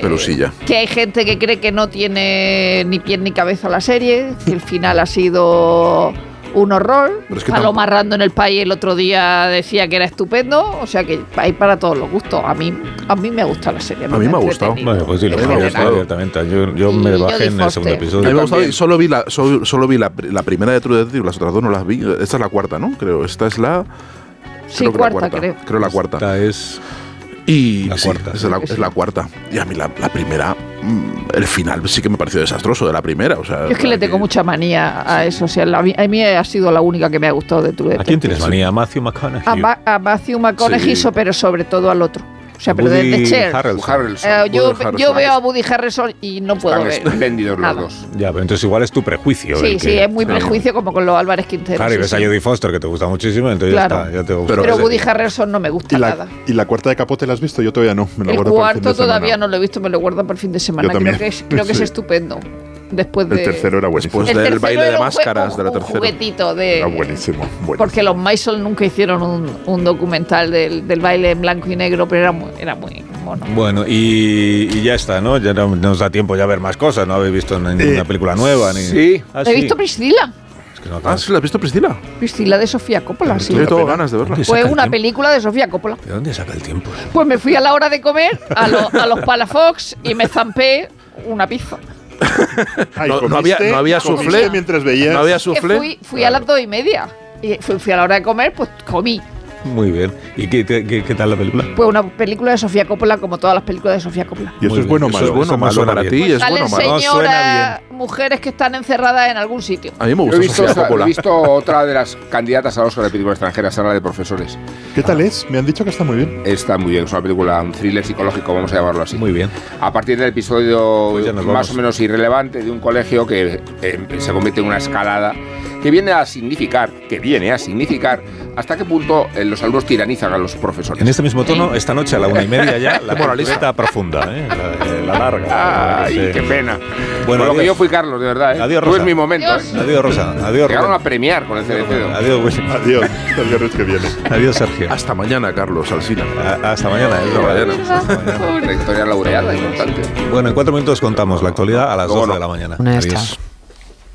[0.67, 4.53] que hay gente que cree que no tiene ni pie ni cabeza la serie, que
[4.53, 6.13] el final ha sido
[6.55, 7.23] un horror.
[7.29, 10.05] Pero es que Paloma tampoco- Rando en el país el otro día decía que era
[10.05, 12.41] estupendo, o sea que hay para todos los gustos.
[12.45, 12.73] A mí,
[13.09, 14.07] a mí me gusta la serie.
[14.07, 14.75] A mí me ha gustado.
[14.83, 15.85] Bueno, pues sí, lo A mí me ha podría gustado.
[15.85, 15.87] estar
[16.21, 16.51] abiertamente.
[16.51, 17.93] Yo, yo me bajé en el segundo Foster.
[17.93, 18.29] A episodio.
[18.29, 20.81] mí me ha gustado y solo vi, la, solo, solo vi la, la primera de
[20.81, 22.01] True Detective, las otras dos no las vi.
[22.21, 22.93] Esta es la cuarta, ¿no?
[22.99, 23.25] Creo.
[23.25, 23.85] Esta es la.
[24.67, 25.39] Sí, creo que cuarta, la cuarta.
[25.41, 25.57] creo.
[25.67, 26.17] Creo la cuarta.
[26.17, 26.81] Esta es
[27.47, 28.49] Y La sí, cuarta, es, sí.
[28.49, 29.29] la, es la cuarta.
[29.53, 32.93] Y a mí la, la primera, mm, el final sí que me pareció desastroso de
[32.93, 33.39] la primera.
[33.39, 35.45] O sea, Yo es que le tengo mucha manía a eso.
[35.45, 37.91] O sea, la- a mí ha sido la única que me ha gustado de tu
[37.93, 38.69] ¿A quién tienes manía?
[38.69, 39.43] ¿A Matthew McConaughey?
[39.47, 41.09] A, Ma- a Matthew McConaughey, Sí.
[41.13, 42.25] pero sobre todo al otro.
[42.65, 43.55] O sea, pero Woody Cher.
[43.55, 44.31] Harrelson.
[44.31, 44.97] Eh, yo, Harrelson.
[44.97, 47.13] yo veo a Woody Harrison y no puedo Están ver.
[47.15, 47.87] espléndidos nada.
[48.17, 49.57] Ya, pero entonces igual es tu prejuicio.
[49.59, 51.77] Sí, el sí, que- es muy prejuicio como con los Álvarez Quintero.
[51.77, 52.17] Claro, y ves sí.
[52.17, 53.97] a Jodie Foster que te gusta muchísimo, entonces Claro.
[53.97, 54.57] ya está, ya te gusta.
[54.63, 56.29] Pero Woody Harrelson no me gusta ¿Y la, nada.
[56.47, 57.61] ¿Y la cuarta de capote la has visto?
[57.61, 58.09] Yo todavía no.
[58.17, 59.15] Me la El guardo para el fin de cuarto semana.
[59.19, 60.89] todavía no lo he visto, me lo guardo para el fin de semana.
[60.89, 61.19] Creo también.
[61.19, 62.41] que, es, creo que es estupendo.
[62.91, 63.37] Después de.
[63.37, 64.23] El tercero era buenísimo.
[64.25, 65.99] Después El del baile de máscaras de la tercera.
[65.99, 66.79] juguetito de.
[66.79, 67.39] Era buenísimo.
[67.39, 67.77] buenísimo.
[67.77, 72.07] Porque los Mason nunca hicieron un, un documental del, del baile en blanco y negro,
[72.09, 73.45] pero era muy, era muy mono.
[73.55, 75.39] Bueno, y, y ya está, ¿no?
[75.39, 78.05] Ya no no nos da tiempo ya a ver más cosas, no habéis visto ninguna
[78.05, 78.73] película nueva.
[78.73, 78.81] Ni...
[78.83, 79.23] sí.
[79.33, 80.33] Ah, He visto Priscila.
[81.03, 81.97] Ah, ¿sí la has visto, Priscila?
[82.19, 83.55] Priscila de Sofía Coppola, sí.
[83.55, 84.37] Yo tengo ganas de verla.
[84.45, 85.97] Fue una película de Sofía Coppola.
[86.05, 86.91] ¿De dónde saca el tiempo?
[87.11, 90.29] Pues me fui a la hora de comer a, lo- a los Palafox y me
[90.29, 90.91] zampé
[91.27, 91.79] una pizza.
[92.97, 94.51] Ay, No, había, no había ¿Comiste soufflé.
[94.51, 95.13] mientras veías?
[95.15, 95.77] No había Que soufflé.
[95.77, 97.09] fui, fui a las dos y media.
[97.43, 99.21] Y fui, fui a la hora de comer, pues comí.
[99.65, 100.13] Muy bien.
[100.37, 101.65] ¿Y qué, qué- qué- tal la película?
[101.75, 104.53] Pues una película de Sofía Coppola, como todas las películas de Sofía Coppola.
[104.61, 105.25] ¿Y eso Muy es bueno o malo?
[105.25, 106.25] Eso es bueno malo suena para bien.
[106.27, 106.33] ti.
[106.33, 106.85] Es bueno o malo.
[106.85, 109.93] No, suena señoras, mujeres que están encerradas en algún sitio.
[109.99, 113.05] A mí me gusta he visto, Sofía he visto otra de las candidatas al Oscar
[113.05, 114.59] de película extranjera, Sala de Profesores.
[114.95, 115.47] ¿Qué tal es?
[115.49, 116.43] Me han dicho que está muy bien.
[116.45, 119.17] Está muy bien, es una película, un thriller psicológico, vamos a llamarlo así.
[119.17, 119.49] Muy bien.
[119.81, 121.71] A partir del episodio Pues más vamos.
[121.71, 125.33] o menos irrelevante de un colegio que eh, se convierte en una escalada
[125.83, 128.23] que viene a significar, que viene a significar
[128.57, 131.01] hasta qué punto eh, los alumnos tiranizan a los profesores.
[131.03, 134.29] En este mismo tono, esta noche a la una y media ya, la moralista profunda,
[134.31, 134.49] ¿eh?
[134.49, 136.05] la, la larga.
[136.05, 136.79] Ay, qué pena.
[137.27, 137.67] Bueno, Con lo que adiós.
[137.67, 138.57] yo fui Carlos, de verdad.
[138.57, 138.63] ¿eh?
[138.63, 138.99] Adiós, Tú Rosa.
[139.01, 139.47] es mi momento.
[139.47, 139.75] Adiós.
[139.75, 139.79] ¿eh?
[139.81, 140.31] Adiós, Rosa.
[140.47, 142.15] Adiós, Llegaron a premiar con el CDC.
[142.15, 142.71] Adiós, Willy.
[142.71, 143.11] Adiós.
[143.39, 144.09] El viernes que viene.
[144.31, 144.93] Adiós, Sergio.
[144.93, 146.23] Hasta mañana, Carlos Alsina.
[146.63, 147.17] A- hasta mañana.
[147.17, 147.67] ¿eh?
[147.89, 148.61] Hasta mañana.
[148.63, 150.03] Trayectoria laureada, importante.
[150.31, 152.35] Bueno, en cuatro minutos contamos la actualidad a las Luego 12 no.
[152.35, 152.77] de la mañana.
[152.99, 153.39] Adiós.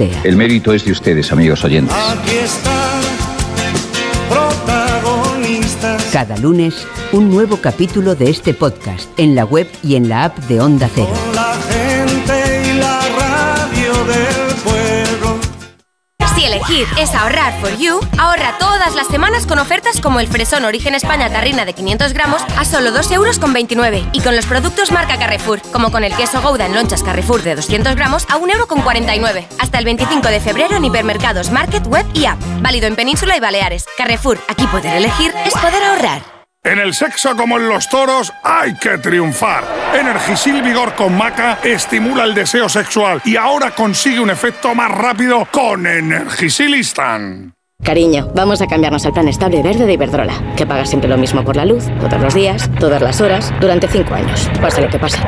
[0.00, 1.96] El mérito es de ustedes, amigos oyentes.
[1.96, 3.00] Aquí están
[4.28, 6.04] protagonistas.
[6.12, 10.38] Cada lunes, un nuevo capítulo de este podcast en la web y en la app
[10.44, 11.27] de Onda Cero.
[16.58, 20.94] Elegir es ahorrar for you, ahorra todas las semanas con ofertas como el fresón Origen
[20.94, 25.60] España Tarrina de 500 gramos a solo 2,29 euros y con los productos marca Carrefour,
[25.72, 29.46] como con el queso Gouda en lonchas Carrefour de 200 gramos a 1,49 euro.
[29.58, 32.38] Hasta el 25 de febrero en hipermercados, market, web y app.
[32.60, 33.86] Válido en Península y Baleares.
[33.96, 36.37] Carrefour, aquí poder elegir es poder ahorrar.
[36.64, 39.64] En el sexo como en los toros hay que triunfar.
[39.98, 45.46] Energisil Vigor con Maca estimula el deseo sexual y ahora consigue un efecto más rápido
[45.50, 47.54] con Energisilistan.
[47.82, 51.44] Cariño, vamos a cambiarnos al plan estable verde de Iberdrola, que paga siempre lo mismo
[51.44, 54.98] por la luz, todos los días, todas las horas, durante cinco años, pase lo que
[54.98, 55.18] pase.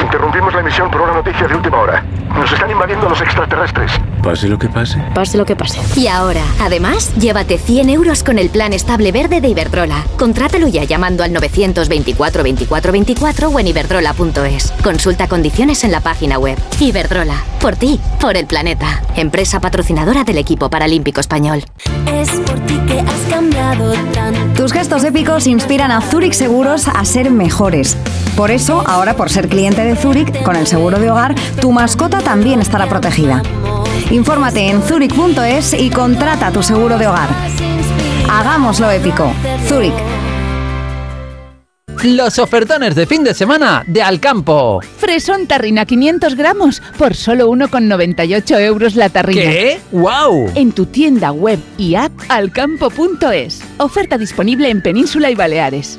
[0.00, 2.04] Interrumpimos la emisión por una noticia de última hora.
[2.34, 3.92] Nos están invadiendo los extraterrestres.
[4.22, 4.98] Pase lo que pase.
[5.14, 5.78] Pase lo que pase.
[6.00, 10.04] Y ahora, además, llévate 100 euros con el plan estable verde de Iberdrola.
[10.18, 14.72] Contrátalo ya llamando al 924 24 24 o en iberdrola.es.
[14.82, 16.58] Consulta condiciones en la página web.
[16.80, 19.02] Iberdrola, por ti, por el planeta.
[19.14, 21.64] Empresa patrocinadora del equipo paralímpico español.
[22.06, 24.62] Es por ti que has cambiado tanto.
[24.62, 27.96] Tus gestos épicos inspiran a Zurich Seguros a ser mejores.
[28.36, 32.18] Por eso, ahora por ser cliente de Zurich, con el seguro de hogar, tu mascota
[32.18, 33.42] también estará protegida.
[34.10, 37.28] Infórmate en zurich.es y contrata tu seguro de hogar.
[38.28, 39.32] Hagámoslo épico.
[39.68, 39.94] Zurich.
[42.02, 44.80] Los ofertones de fin de semana de Alcampo.
[44.98, 49.42] Fresón tarrina 500 gramos por solo 1,98 euros la tarrina.
[49.42, 49.80] ¿Qué?
[49.92, 50.50] ¡Wow!
[50.54, 53.62] En tu tienda web y app alcampo.es.
[53.78, 55.98] Oferta disponible en Península y Baleares.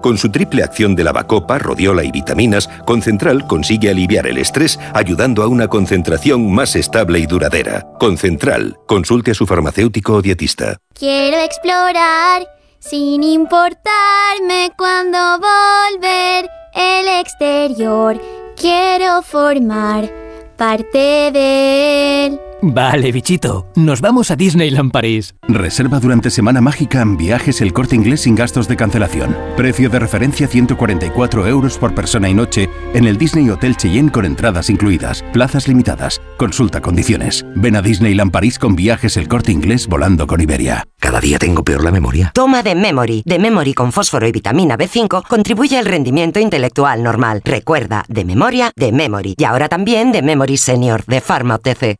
[0.00, 5.42] Con su triple acción de lavacopa, rodiola y vitaminas, Concentral consigue aliviar el estrés ayudando
[5.42, 7.86] a una concentración más estable y duradera.
[7.98, 8.78] Concentral.
[8.86, 10.78] Consulte a su farmacéutico o dietista.
[10.94, 12.46] Quiero explorar
[12.78, 18.20] sin importarme cuando volver el exterior.
[18.56, 20.10] Quiero formar
[20.56, 22.47] parte de él.
[22.60, 25.32] Vale, bichito, nos vamos a Disneyland París.
[25.46, 29.36] Reserva durante Semana Mágica en viajes el corte inglés sin gastos de cancelación.
[29.56, 34.24] Precio de referencia 144 euros por persona y noche en el Disney Hotel Cheyenne con
[34.24, 35.22] entradas incluidas.
[35.32, 36.20] Plazas limitadas.
[36.36, 37.46] Consulta condiciones.
[37.54, 40.84] Ven a Disneyland París con viajes el corte inglés volando con Iberia.
[40.98, 42.32] Cada día tengo peor la memoria.
[42.34, 43.22] Toma de Memory.
[43.24, 47.40] De Memory con fósforo y vitamina B5 contribuye al rendimiento intelectual normal.
[47.44, 49.34] Recuerda, de memoria, de Memory.
[49.38, 51.98] Y ahora también de Memory Senior, de Pharma OTC.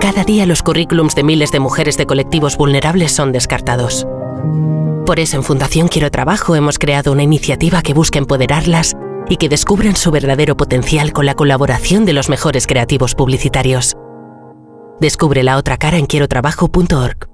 [0.00, 4.06] Cada día los currículums de miles de mujeres de colectivos vulnerables son descartados.
[5.06, 8.94] Por eso en Fundación Quiero Trabajo hemos creado una iniciativa que busca empoderarlas
[9.28, 13.96] y que descubran su verdadero potencial con la colaboración de los mejores creativos publicitarios.
[15.00, 17.33] Descubre la otra cara en quierotrabajo.org.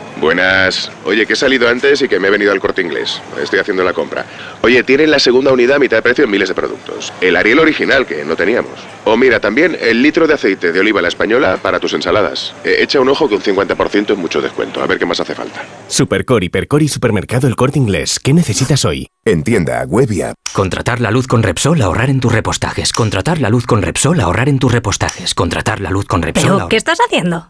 [0.21, 0.91] Buenas.
[1.03, 3.19] Oye, que he salido antes y que me he venido al corte inglés.
[3.41, 4.23] Estoy haciendo la compra.
[4.61, 7.11] Oye, tienen la segunda unidad a mitad de precio en miles de productos.
[7.21, 8.71] El Ariel original, que no teníamos.
[9.03, 12.53] O mira, también el litro de aceite de oliva la española para tus ensaladas.
[12.63, 14.83] Eh, echa un ojo que un 50% es mucho descuento.
[14.83, 15.65] A ver qué más hace falta.
[15.87, 18.19] Supercor, Hipercor y Supermercado El Corte Inglés.
[18.19, 19.07] ¿Qué necesitas hoy?
[19.25, 20.35] En tienda, web y app.
[20.53, 22.93] Contratar la luz con Repsol, ahorrar en tus repostajes.
[22.93, 25.33] Contratar la luz con Repsol, ahorrar en tus repostajes.
[25.33, 26.57] Contratar la luz con Repsol.
[26.57, 27.49] ¿Pero qué estás haciendo?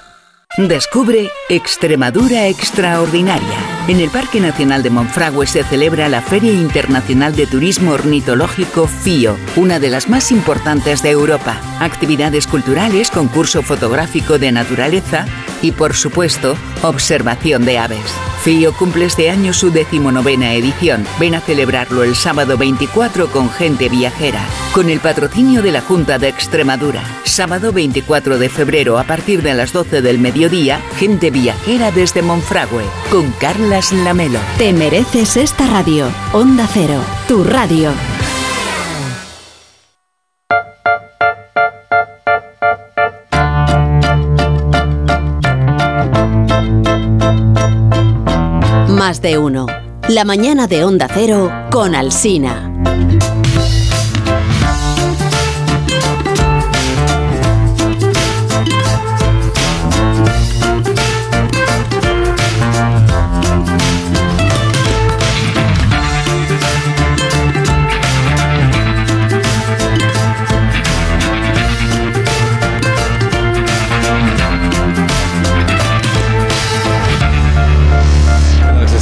[0.57, 3.57] Descubre Extremadura Extraordinaria.
[3.87, 9.37] En el Parque Nacional de Monfragüe se celebra la Feria Internacional de Turismo Ornitológico FIO,
[9.55, 11.57] una de las más importantes de Europa.
[11.79, 15.25] Actividades culturales, concurso fotográfico de naturaleza
[15.61, 18.13] y, por supuesto, observación de aves.
[18.43, 21.05] FIO cumple este año su decimonovena edición.
[21.19, 26.17] Ven a celebrarlo el sábado 24 con gente viajera, con el patrocinio de la Junta
[26.17, 27.03] de Extremadura.
[27.23, 30.40] Sábado 24 de febrero a partir de las 12 del mediodía,
[30.97, 34.39] gente viajera desde Monfragüe, con Carlas Lamelo.
[34.57, 36.07] Te mereces esta radio.
[36.33, 37.91] Onda Cero, tu radio.
[48.87, 49.67] Más de uno.
[50.09, 52.71] La mañana de Onda Cero con Alsina.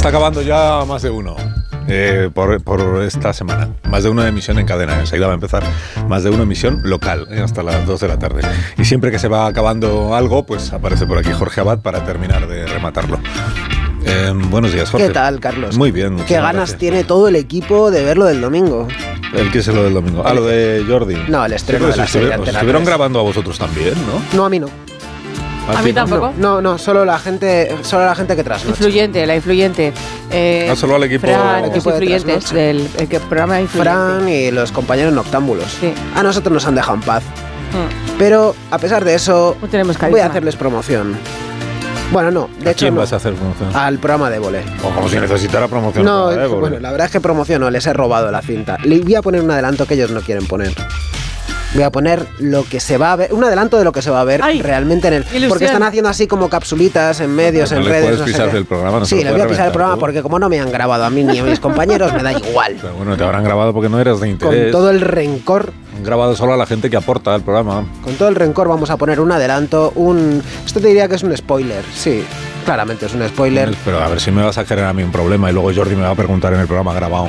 [0.00, 1.36] Está acabando ya más de uno.
[1.86, 3.68] eh, por, por esta semana.
[3.90, 4.98] Más de una emisión en cadena.
[4.98, 5.62] Enseguida va a empezar
[6.08, 8.40] más de una emisión local, eh, hasta las 2 de la tarde.
[8.78, 12.46] Y siempre que se va acabando algo, pues aparece por aquí Jorge Abad para terminar
[12.48, 13.18] de rematarlo.
[14.06, 15.08] Eh, buenos días, Jorge.
[15.08, 15.76] ¿Qué tal, Carlos?
[15.76, 16.16] Muy bien.
[16.26, 16.78] Qué ganas gracias.
[16.78, 18.88] tiene todo el equipo de verlo del domingo.
[19.34, 20.22] ¿El qué es lo del domingo?
[20.24, 21.16] Ah, lo de Jordi.
[21.28, 22.88] No, el estreno Sí, de la pues serie estuvieron- Antena estuvieron 3.
[22.88, 24.22] grabando a vosotros también, ¿no?
[24.38, 24.68] No, a mí no.
[25.78, 26.32] ¿A ti no?
[26.36, 28.70] No, no, solo la gente, solo la gente que trasnocha.
[28.76, 29.92] Influyente, la influyente.
[30.30, 32.54] Eh, Ah, solo al equipo- Fran, El los equipo de influyentes trasnoche.
[32.56, 33.90] del el programa influyente.
[33.90, 35.78] Fran y los compañeros noctámbulos.
[36.14, 37.22] A nosotros nos han dejado en paz.
[37.24, 38.18] Mm.
[38.18, 41.16] Pero a pesar de eso, tenemos voy a hacerles promoción.
[42.12, 43.00] Bueno, no, de ¿A hecho quién no.
[43.00, 43.70] vas a hacer promoción?
[43.72, 44.62] al programa de vole.
[44.82, 46.04] O como si necesitara promoción.
[46.04, 46.24] No,
[46.58, 48.76] bueno, la verdad es que promociono, les he robado la cinta.
[48.82, 50.74] Le voy a poner un adelanto que ellos no quieren poner.
[51.72, 54.10] Voy a poner lo que se va a ver, un adelanto de lo que se
[54.10, 55.22] va a ver realmente en el.
[55.22, 55.48] ilusión.
[55.48, 58.02] Porque están haciendo así como capsulitas en medios, No en redes.
[58.02, 59.94] puedes no sé pisar el programa, no sí, lo le voy a pisar el programa
[59.94, 60.00] tú.
[60.00, 62.76] porque como no me han grabado a mí ni a mis compañeros, me da igual.
[62.80, 64.72] Pero bueno, te habrán grabado porque no eras de Con interés.
[64.72, 67.84] todo el rencor Han grabado solo a la gente que aporta al programa.
[68.02, 70.42] Con todo el rencor vamos a poner un adelanto, un...
[70.66, 72.24] Esto te diría que es un spoiler, sí,
[72.64, 73.72] claramente es un spoiler.
[73.84, 75.94] Pero a ver si me vas a generar a mí un problema y luego Jordi
[75.94, 77.28] me va a preguntar en el programa grabado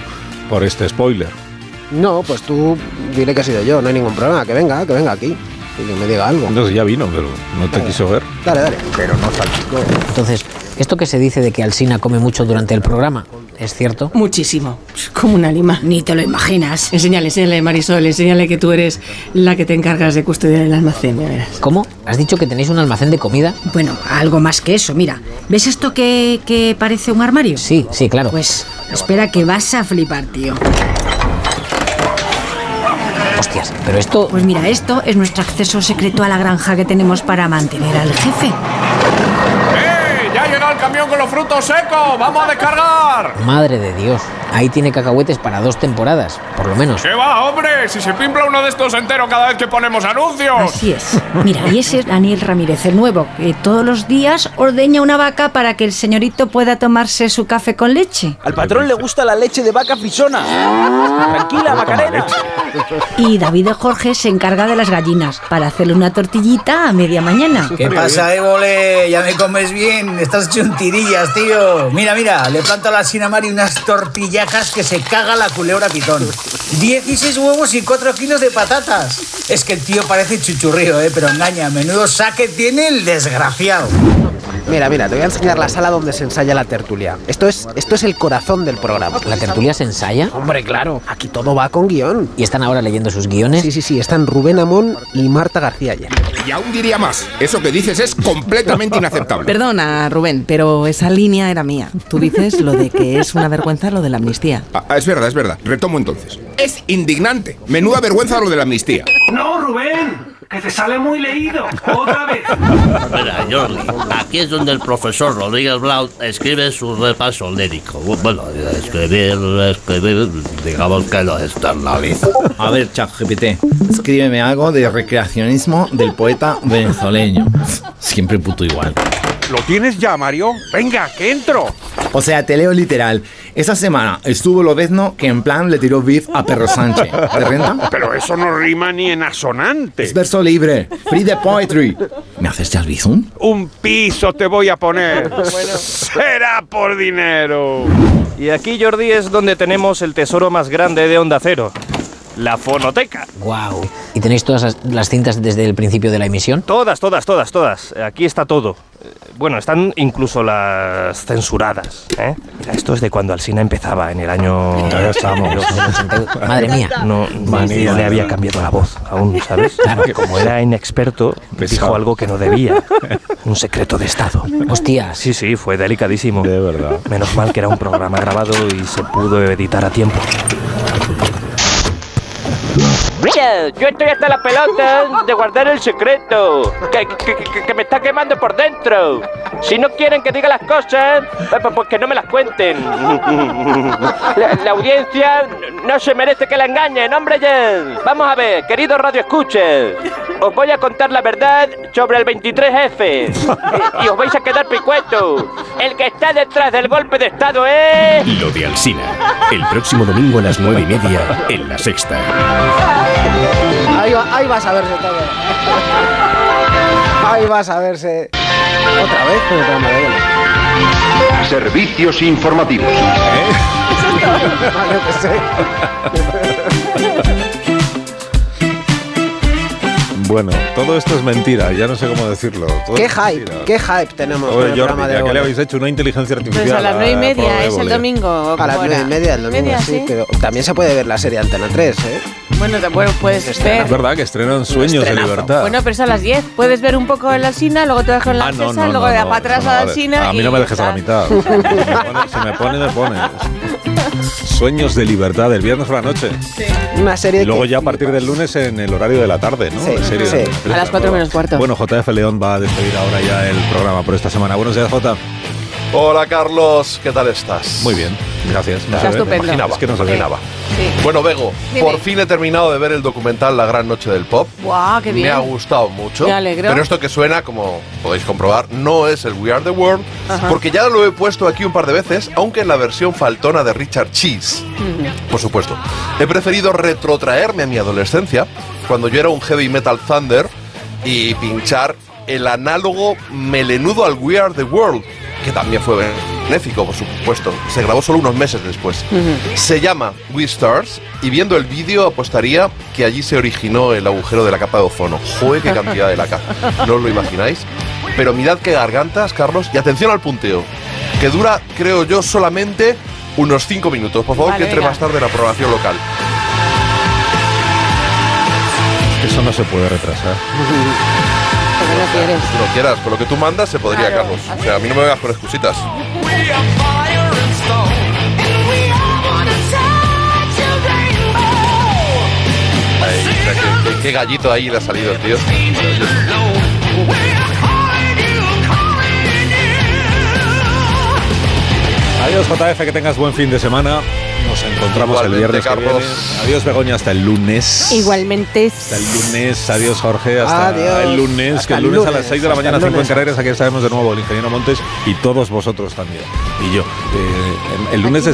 [0.49, 1.29] por este spoiler.
[1.91, 2.77] No, pues tú
[3.15, 5.35] dile que he sido yo, no hay ningún problema, que venga, que venga aquí
[5.77, 6.47] y que me diga algo.
[6.47, 7.27] Entonces ya vino, pero
[7.59, 8.23] no te quiso ver.
[8.45, 8.77] Dale, dale.
[8.95, 9.77] Pero no salpicó.
[10.07, 10.45] Entonces,
[10.77, 13.25] esto que se dice de que Alsina come mucho durante el programa,
[13.59, 14.09] ¿es cierto?
[14.13, 14.79] Muchísimo.
[15.13, 15.79] Como una lima.
[15.83, 16.93] Ni te lo imaginas.
[16.93, 18.99] Enséñale, enséñale, Marisol, enséñale que tú eres
[19.33, 21.59] la que te encargas de custodiar el almacén, ya verás.
[21.59, 21.85] ¿Cómo?
[22.05, 23.53] ¿Has dicho que tenéis un almacén de comida?
[23.73, 25.21] Bueno, algo más que eso, mira.
[25.49, 27.57] ¿Ves esto que, que parece un armario?
[27.57, 28.31] Sí, sí, claro.
[28.31, 30.55] Pues espera que vas a flipar, tío.
[33.41, 34.27] Hostias, pero esto...
[34.27, 38.13] Pues mira, esto es nuestro acceso secreto a la granja que tenemos para mantener al
[38.13, 38.45] jefe.
[38.45, 38.51] ¡Eh!
[40.31, 42.19] ¡Ya ha llegado el camión con los frutos secos!
[42.19, 43.33] ¡Vamos a descargar!
[43.43, 44.21] Madre de Dios.
[44.51, 47.01] Ahí tiene cacahuetes para dos temporadas, por lo menos.
[47.01, 47.87] ¿Qué va, hombre?
[47.87, 50.55] Si se pimpla uno de estos entero cada vez que ponemos anuncios.
[50.59, 51.17] Así es.
[51.43, 55.49] Mira, y ese es Daniel Ramírez, el nuevo, que todos los días ordeña una vaca
[55.49, 58.37] para que el señorito pueda tomarse su café con leche.
[58.43, 60.43] Al patrón le gusta la leche de vaca frisona.
[61.33, 62.25] Tranquila, Macarena.
[63.17, 67.21] Y David de Jorge se encarga de las gallinas para hacerle una tortillita a media
[67.21, 67.69] mañana.
[67.77, 69.09] ¿Qué pasa, Évole?
[69.09, 70.19] Ya me comes bien.
[70.19, 71.89] Estás hecho un tirillas, tío.
[71.91, 73.75] Mira, mira, le planto a la Sinamari unas
[74.41, 76.27] tortillacas que se caga la culebra pitón.
[76.79, 79.49] 16 huevos y 4 kilos de patatas.
[79.49, 81.11] Es que el tío parece chuchurrío, ¿eh?
[81.13, 83.87] Pero engaña, menudo saque tiene el desgraciado.
[84.69, 87.17] Mira, mira, te voy a enseñar la sala donde se ensaya la tertulia.
[87.27, 89.17] Esto es, esto es el corazón del programa.
[89.25, 90.29] ¿La tertulia se ensaya?
[90.33, 92.29] Hombre, claro, aquí todo va con guion.
[92.37, 93.63] ¿Y están ahora leyendo sus guiones?
[93.63, 96.09] Sí, sí, sí, están Rubén Amón y Marta García ayer.
[96.45, 99.45] Y aún diría más, eso que dices es completamente inaceptable.
[99.45, 101.89] Perdona, Rubén, pero esa línea era mía.
[102.09, 104.63] Tú dices lo de que es una vergüenza lo de la amnistía.
[104.73, 105.59] Ah, es verdad, es verdad.
[105.65, 106.39] Retomo entonces.
[106.57, 107.59] Es indignante.
[107.67, 109.03] Menuda vergüenza lo de la amnistía.
[109.31, 111.65] No, Rubén, que te sale muy leído.
[111.85, 112.43] Otra vez.
[113.13, 113.77] Mira, Jordi,
[114.15, 117.99] aquí es donde el profesor Rodríguez Blau escribe su repaso lírico.
[117.99, 119.37] Bueno, escribir,
[119.69, 120.29] escribir,
[120.63, 122.27] digamos que lo externaliza.
[122.57, 127.47] A ver, ChatGPT, escríbeme algo de recreacionismo del poeta venezolano.
[127.99, 128.93] Siempre puto igual.
[129.51, 130.53] ¿Lo tienes ya, Mario?
[130.71, 131.67] Venga, que entro.
[132.13, 133.21] O sea, te leo literal.
[133.53, 137.11] Esta semana estuvo Lobezno que en plan le tiró beef a Perro Sánchez.
[137.11, 137.89] ¿Te renta?
[137.91, 140.03] Pero eso no rima ni en asonante.
[140.03, 140.87] Es verso libre.
[141.09, 141.97] Free the poetry.
[142.39, 143.25] ¿Me haces ya el bizum?
[143.39, 145.29] Un piso te voy a poner.
[145.45, 147.85] Será por dinero.
[148.39, 151.73] Y aquí, Jordi, es donde tenemos el tesoro más grande de Onda Cero.
[152.37, 153.27] La fonoteca.
[153.39, 153.87] Wow.
[154.13, 156.61] ¿Y tenéis todas las- las cintas desde el principio de la emisión?
[156.61, 157.93] Todas, todas, todas, todas.
[157.97, 158.75] Aquí está todo.
[159.03, 162.05] Eh, Bueno, están incluso las censuradas.
[162.17, 162.35] ¿eh?
[162.59, 164.87] Mira, esto es de cuando Alsina empezaba en el año.
[164.89, 165.55] Ya estamos.
[166.47, 166.89] Madre mía.
[167.05, 169.77] No, no le había cambiado la voz aún, ¿sabes?
[169.81, 170.03] Claro.
[170.13, 172.83] Como era inexperto, dijo algo que no debía.
[173.45, 174.43] Un secreto de Estado.
[174.69, 175.17] Hostias.
[175.17, 176.43] Sí, sí, fue delicadísimo.
[176.43, 176.99] De verdad.
[177.09, 180.19] Menos mal que era un programa grabado y se pudo editar a tiempo.
[182.77, 183.10] Yeah.
[183.77, 188.35] Yo estoy hasta la pelota de guardar el secreto, que, que- que- me está quemando
[188.37, 189.21] por dentro.
[189.61, 192.83] Si no quieren que diga las cosas, eh, pues, pues que no me las cuenten.
[194.63, 195.47] La, audiencia
[195.85, 197.39] no se merece que la engañen, hombre.
[198.03, 199.25] Vamos a ver, queridos Radio
[200.41, 202.99] os voy a contar la verdad sobre el 23F
[204.01, 205.45] y, y os vais a quedar picuetos.
[205.79, 208.25] El que está detrás del golpe de Estado es...
[208.39, 209.03] Lo de Alsina.
[209.51, 212.17] El próximo domingo a las nueve y media en La Sexta.
[214.01, 215.17] Ahí, va- ahí vas a verse todo.
[217.31, 218.29] Ahí vas a verse
[219.03, 220.13] otra vez con el programa de hoy.
[221.49, 222.87] Servicios informativos.
[225.07, 225.31] Qué sé.
[230.31, 232.65] Bueno, todo esto es mentira, ya no sé cómo decirlo.
[232.85, 233.35] Todo ¿Qué hype?
[233.39, 233.65] mentira.
[233.65, 235.33] ¿Qué hype tenemos Oye, con el Jordi, programa de ¿a qué hoy?
[235.33, 235.75] le habéis hecho?
[235.77, 236.63] Una inteligencia artificial.
[236.67, 238.27] Pues a las nueve y media, es el domingo.
[238.29, 239.07] ¿o A las cómo nueve y era?
[239.07, 242.21] media del domingo, Media, sí, pero también se puede ver la serie Antena 3, ¿eh?
[242.59, 243.81] Bueno, te- bueno, puedes ver.
[243.81, 245.15] Es verdad que estrenan Sueños de.
[245.15, 245.61] Libertad.
[245.61, 246.45] Bueno, pero es a las 10.
[246.55, 248.85] Puedes ver un poco en la Alsina, luego te dejo en la Ah, no, Cesa,
[248.85, 249.89] no, luego no, de para atrás a la vale.
[249.91, 250.29] Alsina.
[250.29, 251.27] A mí no me ya dejes a la mitad.
[251.29, 253.19] Se me pone, se me pone, me pone.
[254.45, 256.29] Sueños de libertad, el viernes por la noche.
[256.97, 259.39] Una serie Y luego que- ya a partir del lunes en el horario de la
[259.39, 259.79] tarde, ¿no?
[259.81, 260.37] Sí, Sí.
[260.71, 261.17] A las cuatro nueva.
[261.17, 261.57] menos cuarto.
[261.57, 264.55] Bueno, JF León va a despedir ahora ya el programa por esta semana.
[264.55, 265.15] Buenos días, J.
[265.93, 267.81] Hola Carlos, ¿qué tal estás?
[267.83, 268.17] Muy bien,
[268.49, 268.83] gracias.
[268.83, 269.43] Está estupendo.
[269.45, 270.17] imaginaba, Es que no se ve.
[270.17, 270.23] Sí.
[271.03, 271.81] Bueno, Bego, Dime.
[271.85, 274.47] por fin he terminado de ver el documental La Gran Noche del Pop.
[274.61, 275.27] ¡Guau, qué bien!
[275.27, 276.25] Me ha gustado mucho.
[276.27, 276.69] Me alegro.
[276.69, 280.47] Pero esto que suena, como podéis comprobar, no es el We Are the World, Ajá.
[280.49, 283.63] porque ya lo he puesto aquí un par de veces, aunque en la versión faltona
[283.63, 284.63] de Richard Cheese.
[285.29, 285.75] Por supuesto.
[286.19, 288.45] He preferido retrotraerme a mi adolescencia,
[288.87, 290.47] cuando yo era un heavy metal thunder,
[291.03, 291.95] y pinchar
[292.27, 295.03] el análogo melenudo al We Are the World,
[295.43, 296.05] que también fue
[296.51, 297.53] benéfico, por supuesto.
[297.73, 299.05] Se grabó solo unos meses después.
[299.55, 304.43] Se llama We Stars y viendo el vídeo apostaría que allí se originó el agujero
[304.43, 305.17] de la capa de ozono.
[305.39, 306.39] Joder, qué cantidad de laca.
[306.85, 307.59] No os lo imagináis.
[308.17, 310.63] Pero mirad qué gargantas, Carlos, y atención al punteo,
[311.21, 312.97] que dura, creo yo, solamente
[313.37, 314.25] unos 5 minutos.
[314.25, 314.89] Por favor, Vale, que entre venga.
[314.89, 315.95] más tarde en la programación local.
[319.25, 320.35] Eso no se puede retrasar.
[321.91, 322.41] Porque no quieres.
[322.51, 324.39] Si no quieras, con lo que tú mandas se podría, Claro, Carlos.
[324.59, 325.75] O sea, a mí no me vengas con excusitas.
[333.03, 335.37] Ay, mira, qué, qué- qué gallito ahí le ha salido el tío.
[342.23, 344.01] Adiós, JF, que tengas buen fin de semana.
[344.63, 345.97] Nos encontramos Igualmente, el viernes que Carlos.
[346.03, 346.43] viene.
[346.43, 347.91] Adiós, Begoña, hasta el lunes.
[347.91, 348.67] Igualmente.
[348.67, 349.69] Hasta el lunes.
[349.69, 350.39] Adiós, Jorge.
[350.39, 350.99] Hasta Adiós.
[351.03, 351.55] el lunes.
[351.55, 353.07] Hasta que el lunes, a las 6 de la mañana, el 5 en.
[353.07, 353.37] Canarias.
[353.39, 356.23] Aquí estaremos de nuevo el ingeniero Montes y todos vosotros también.
[356.69, 356.81] Y yo.
[356.81, 358.23] Eh, el, el lunes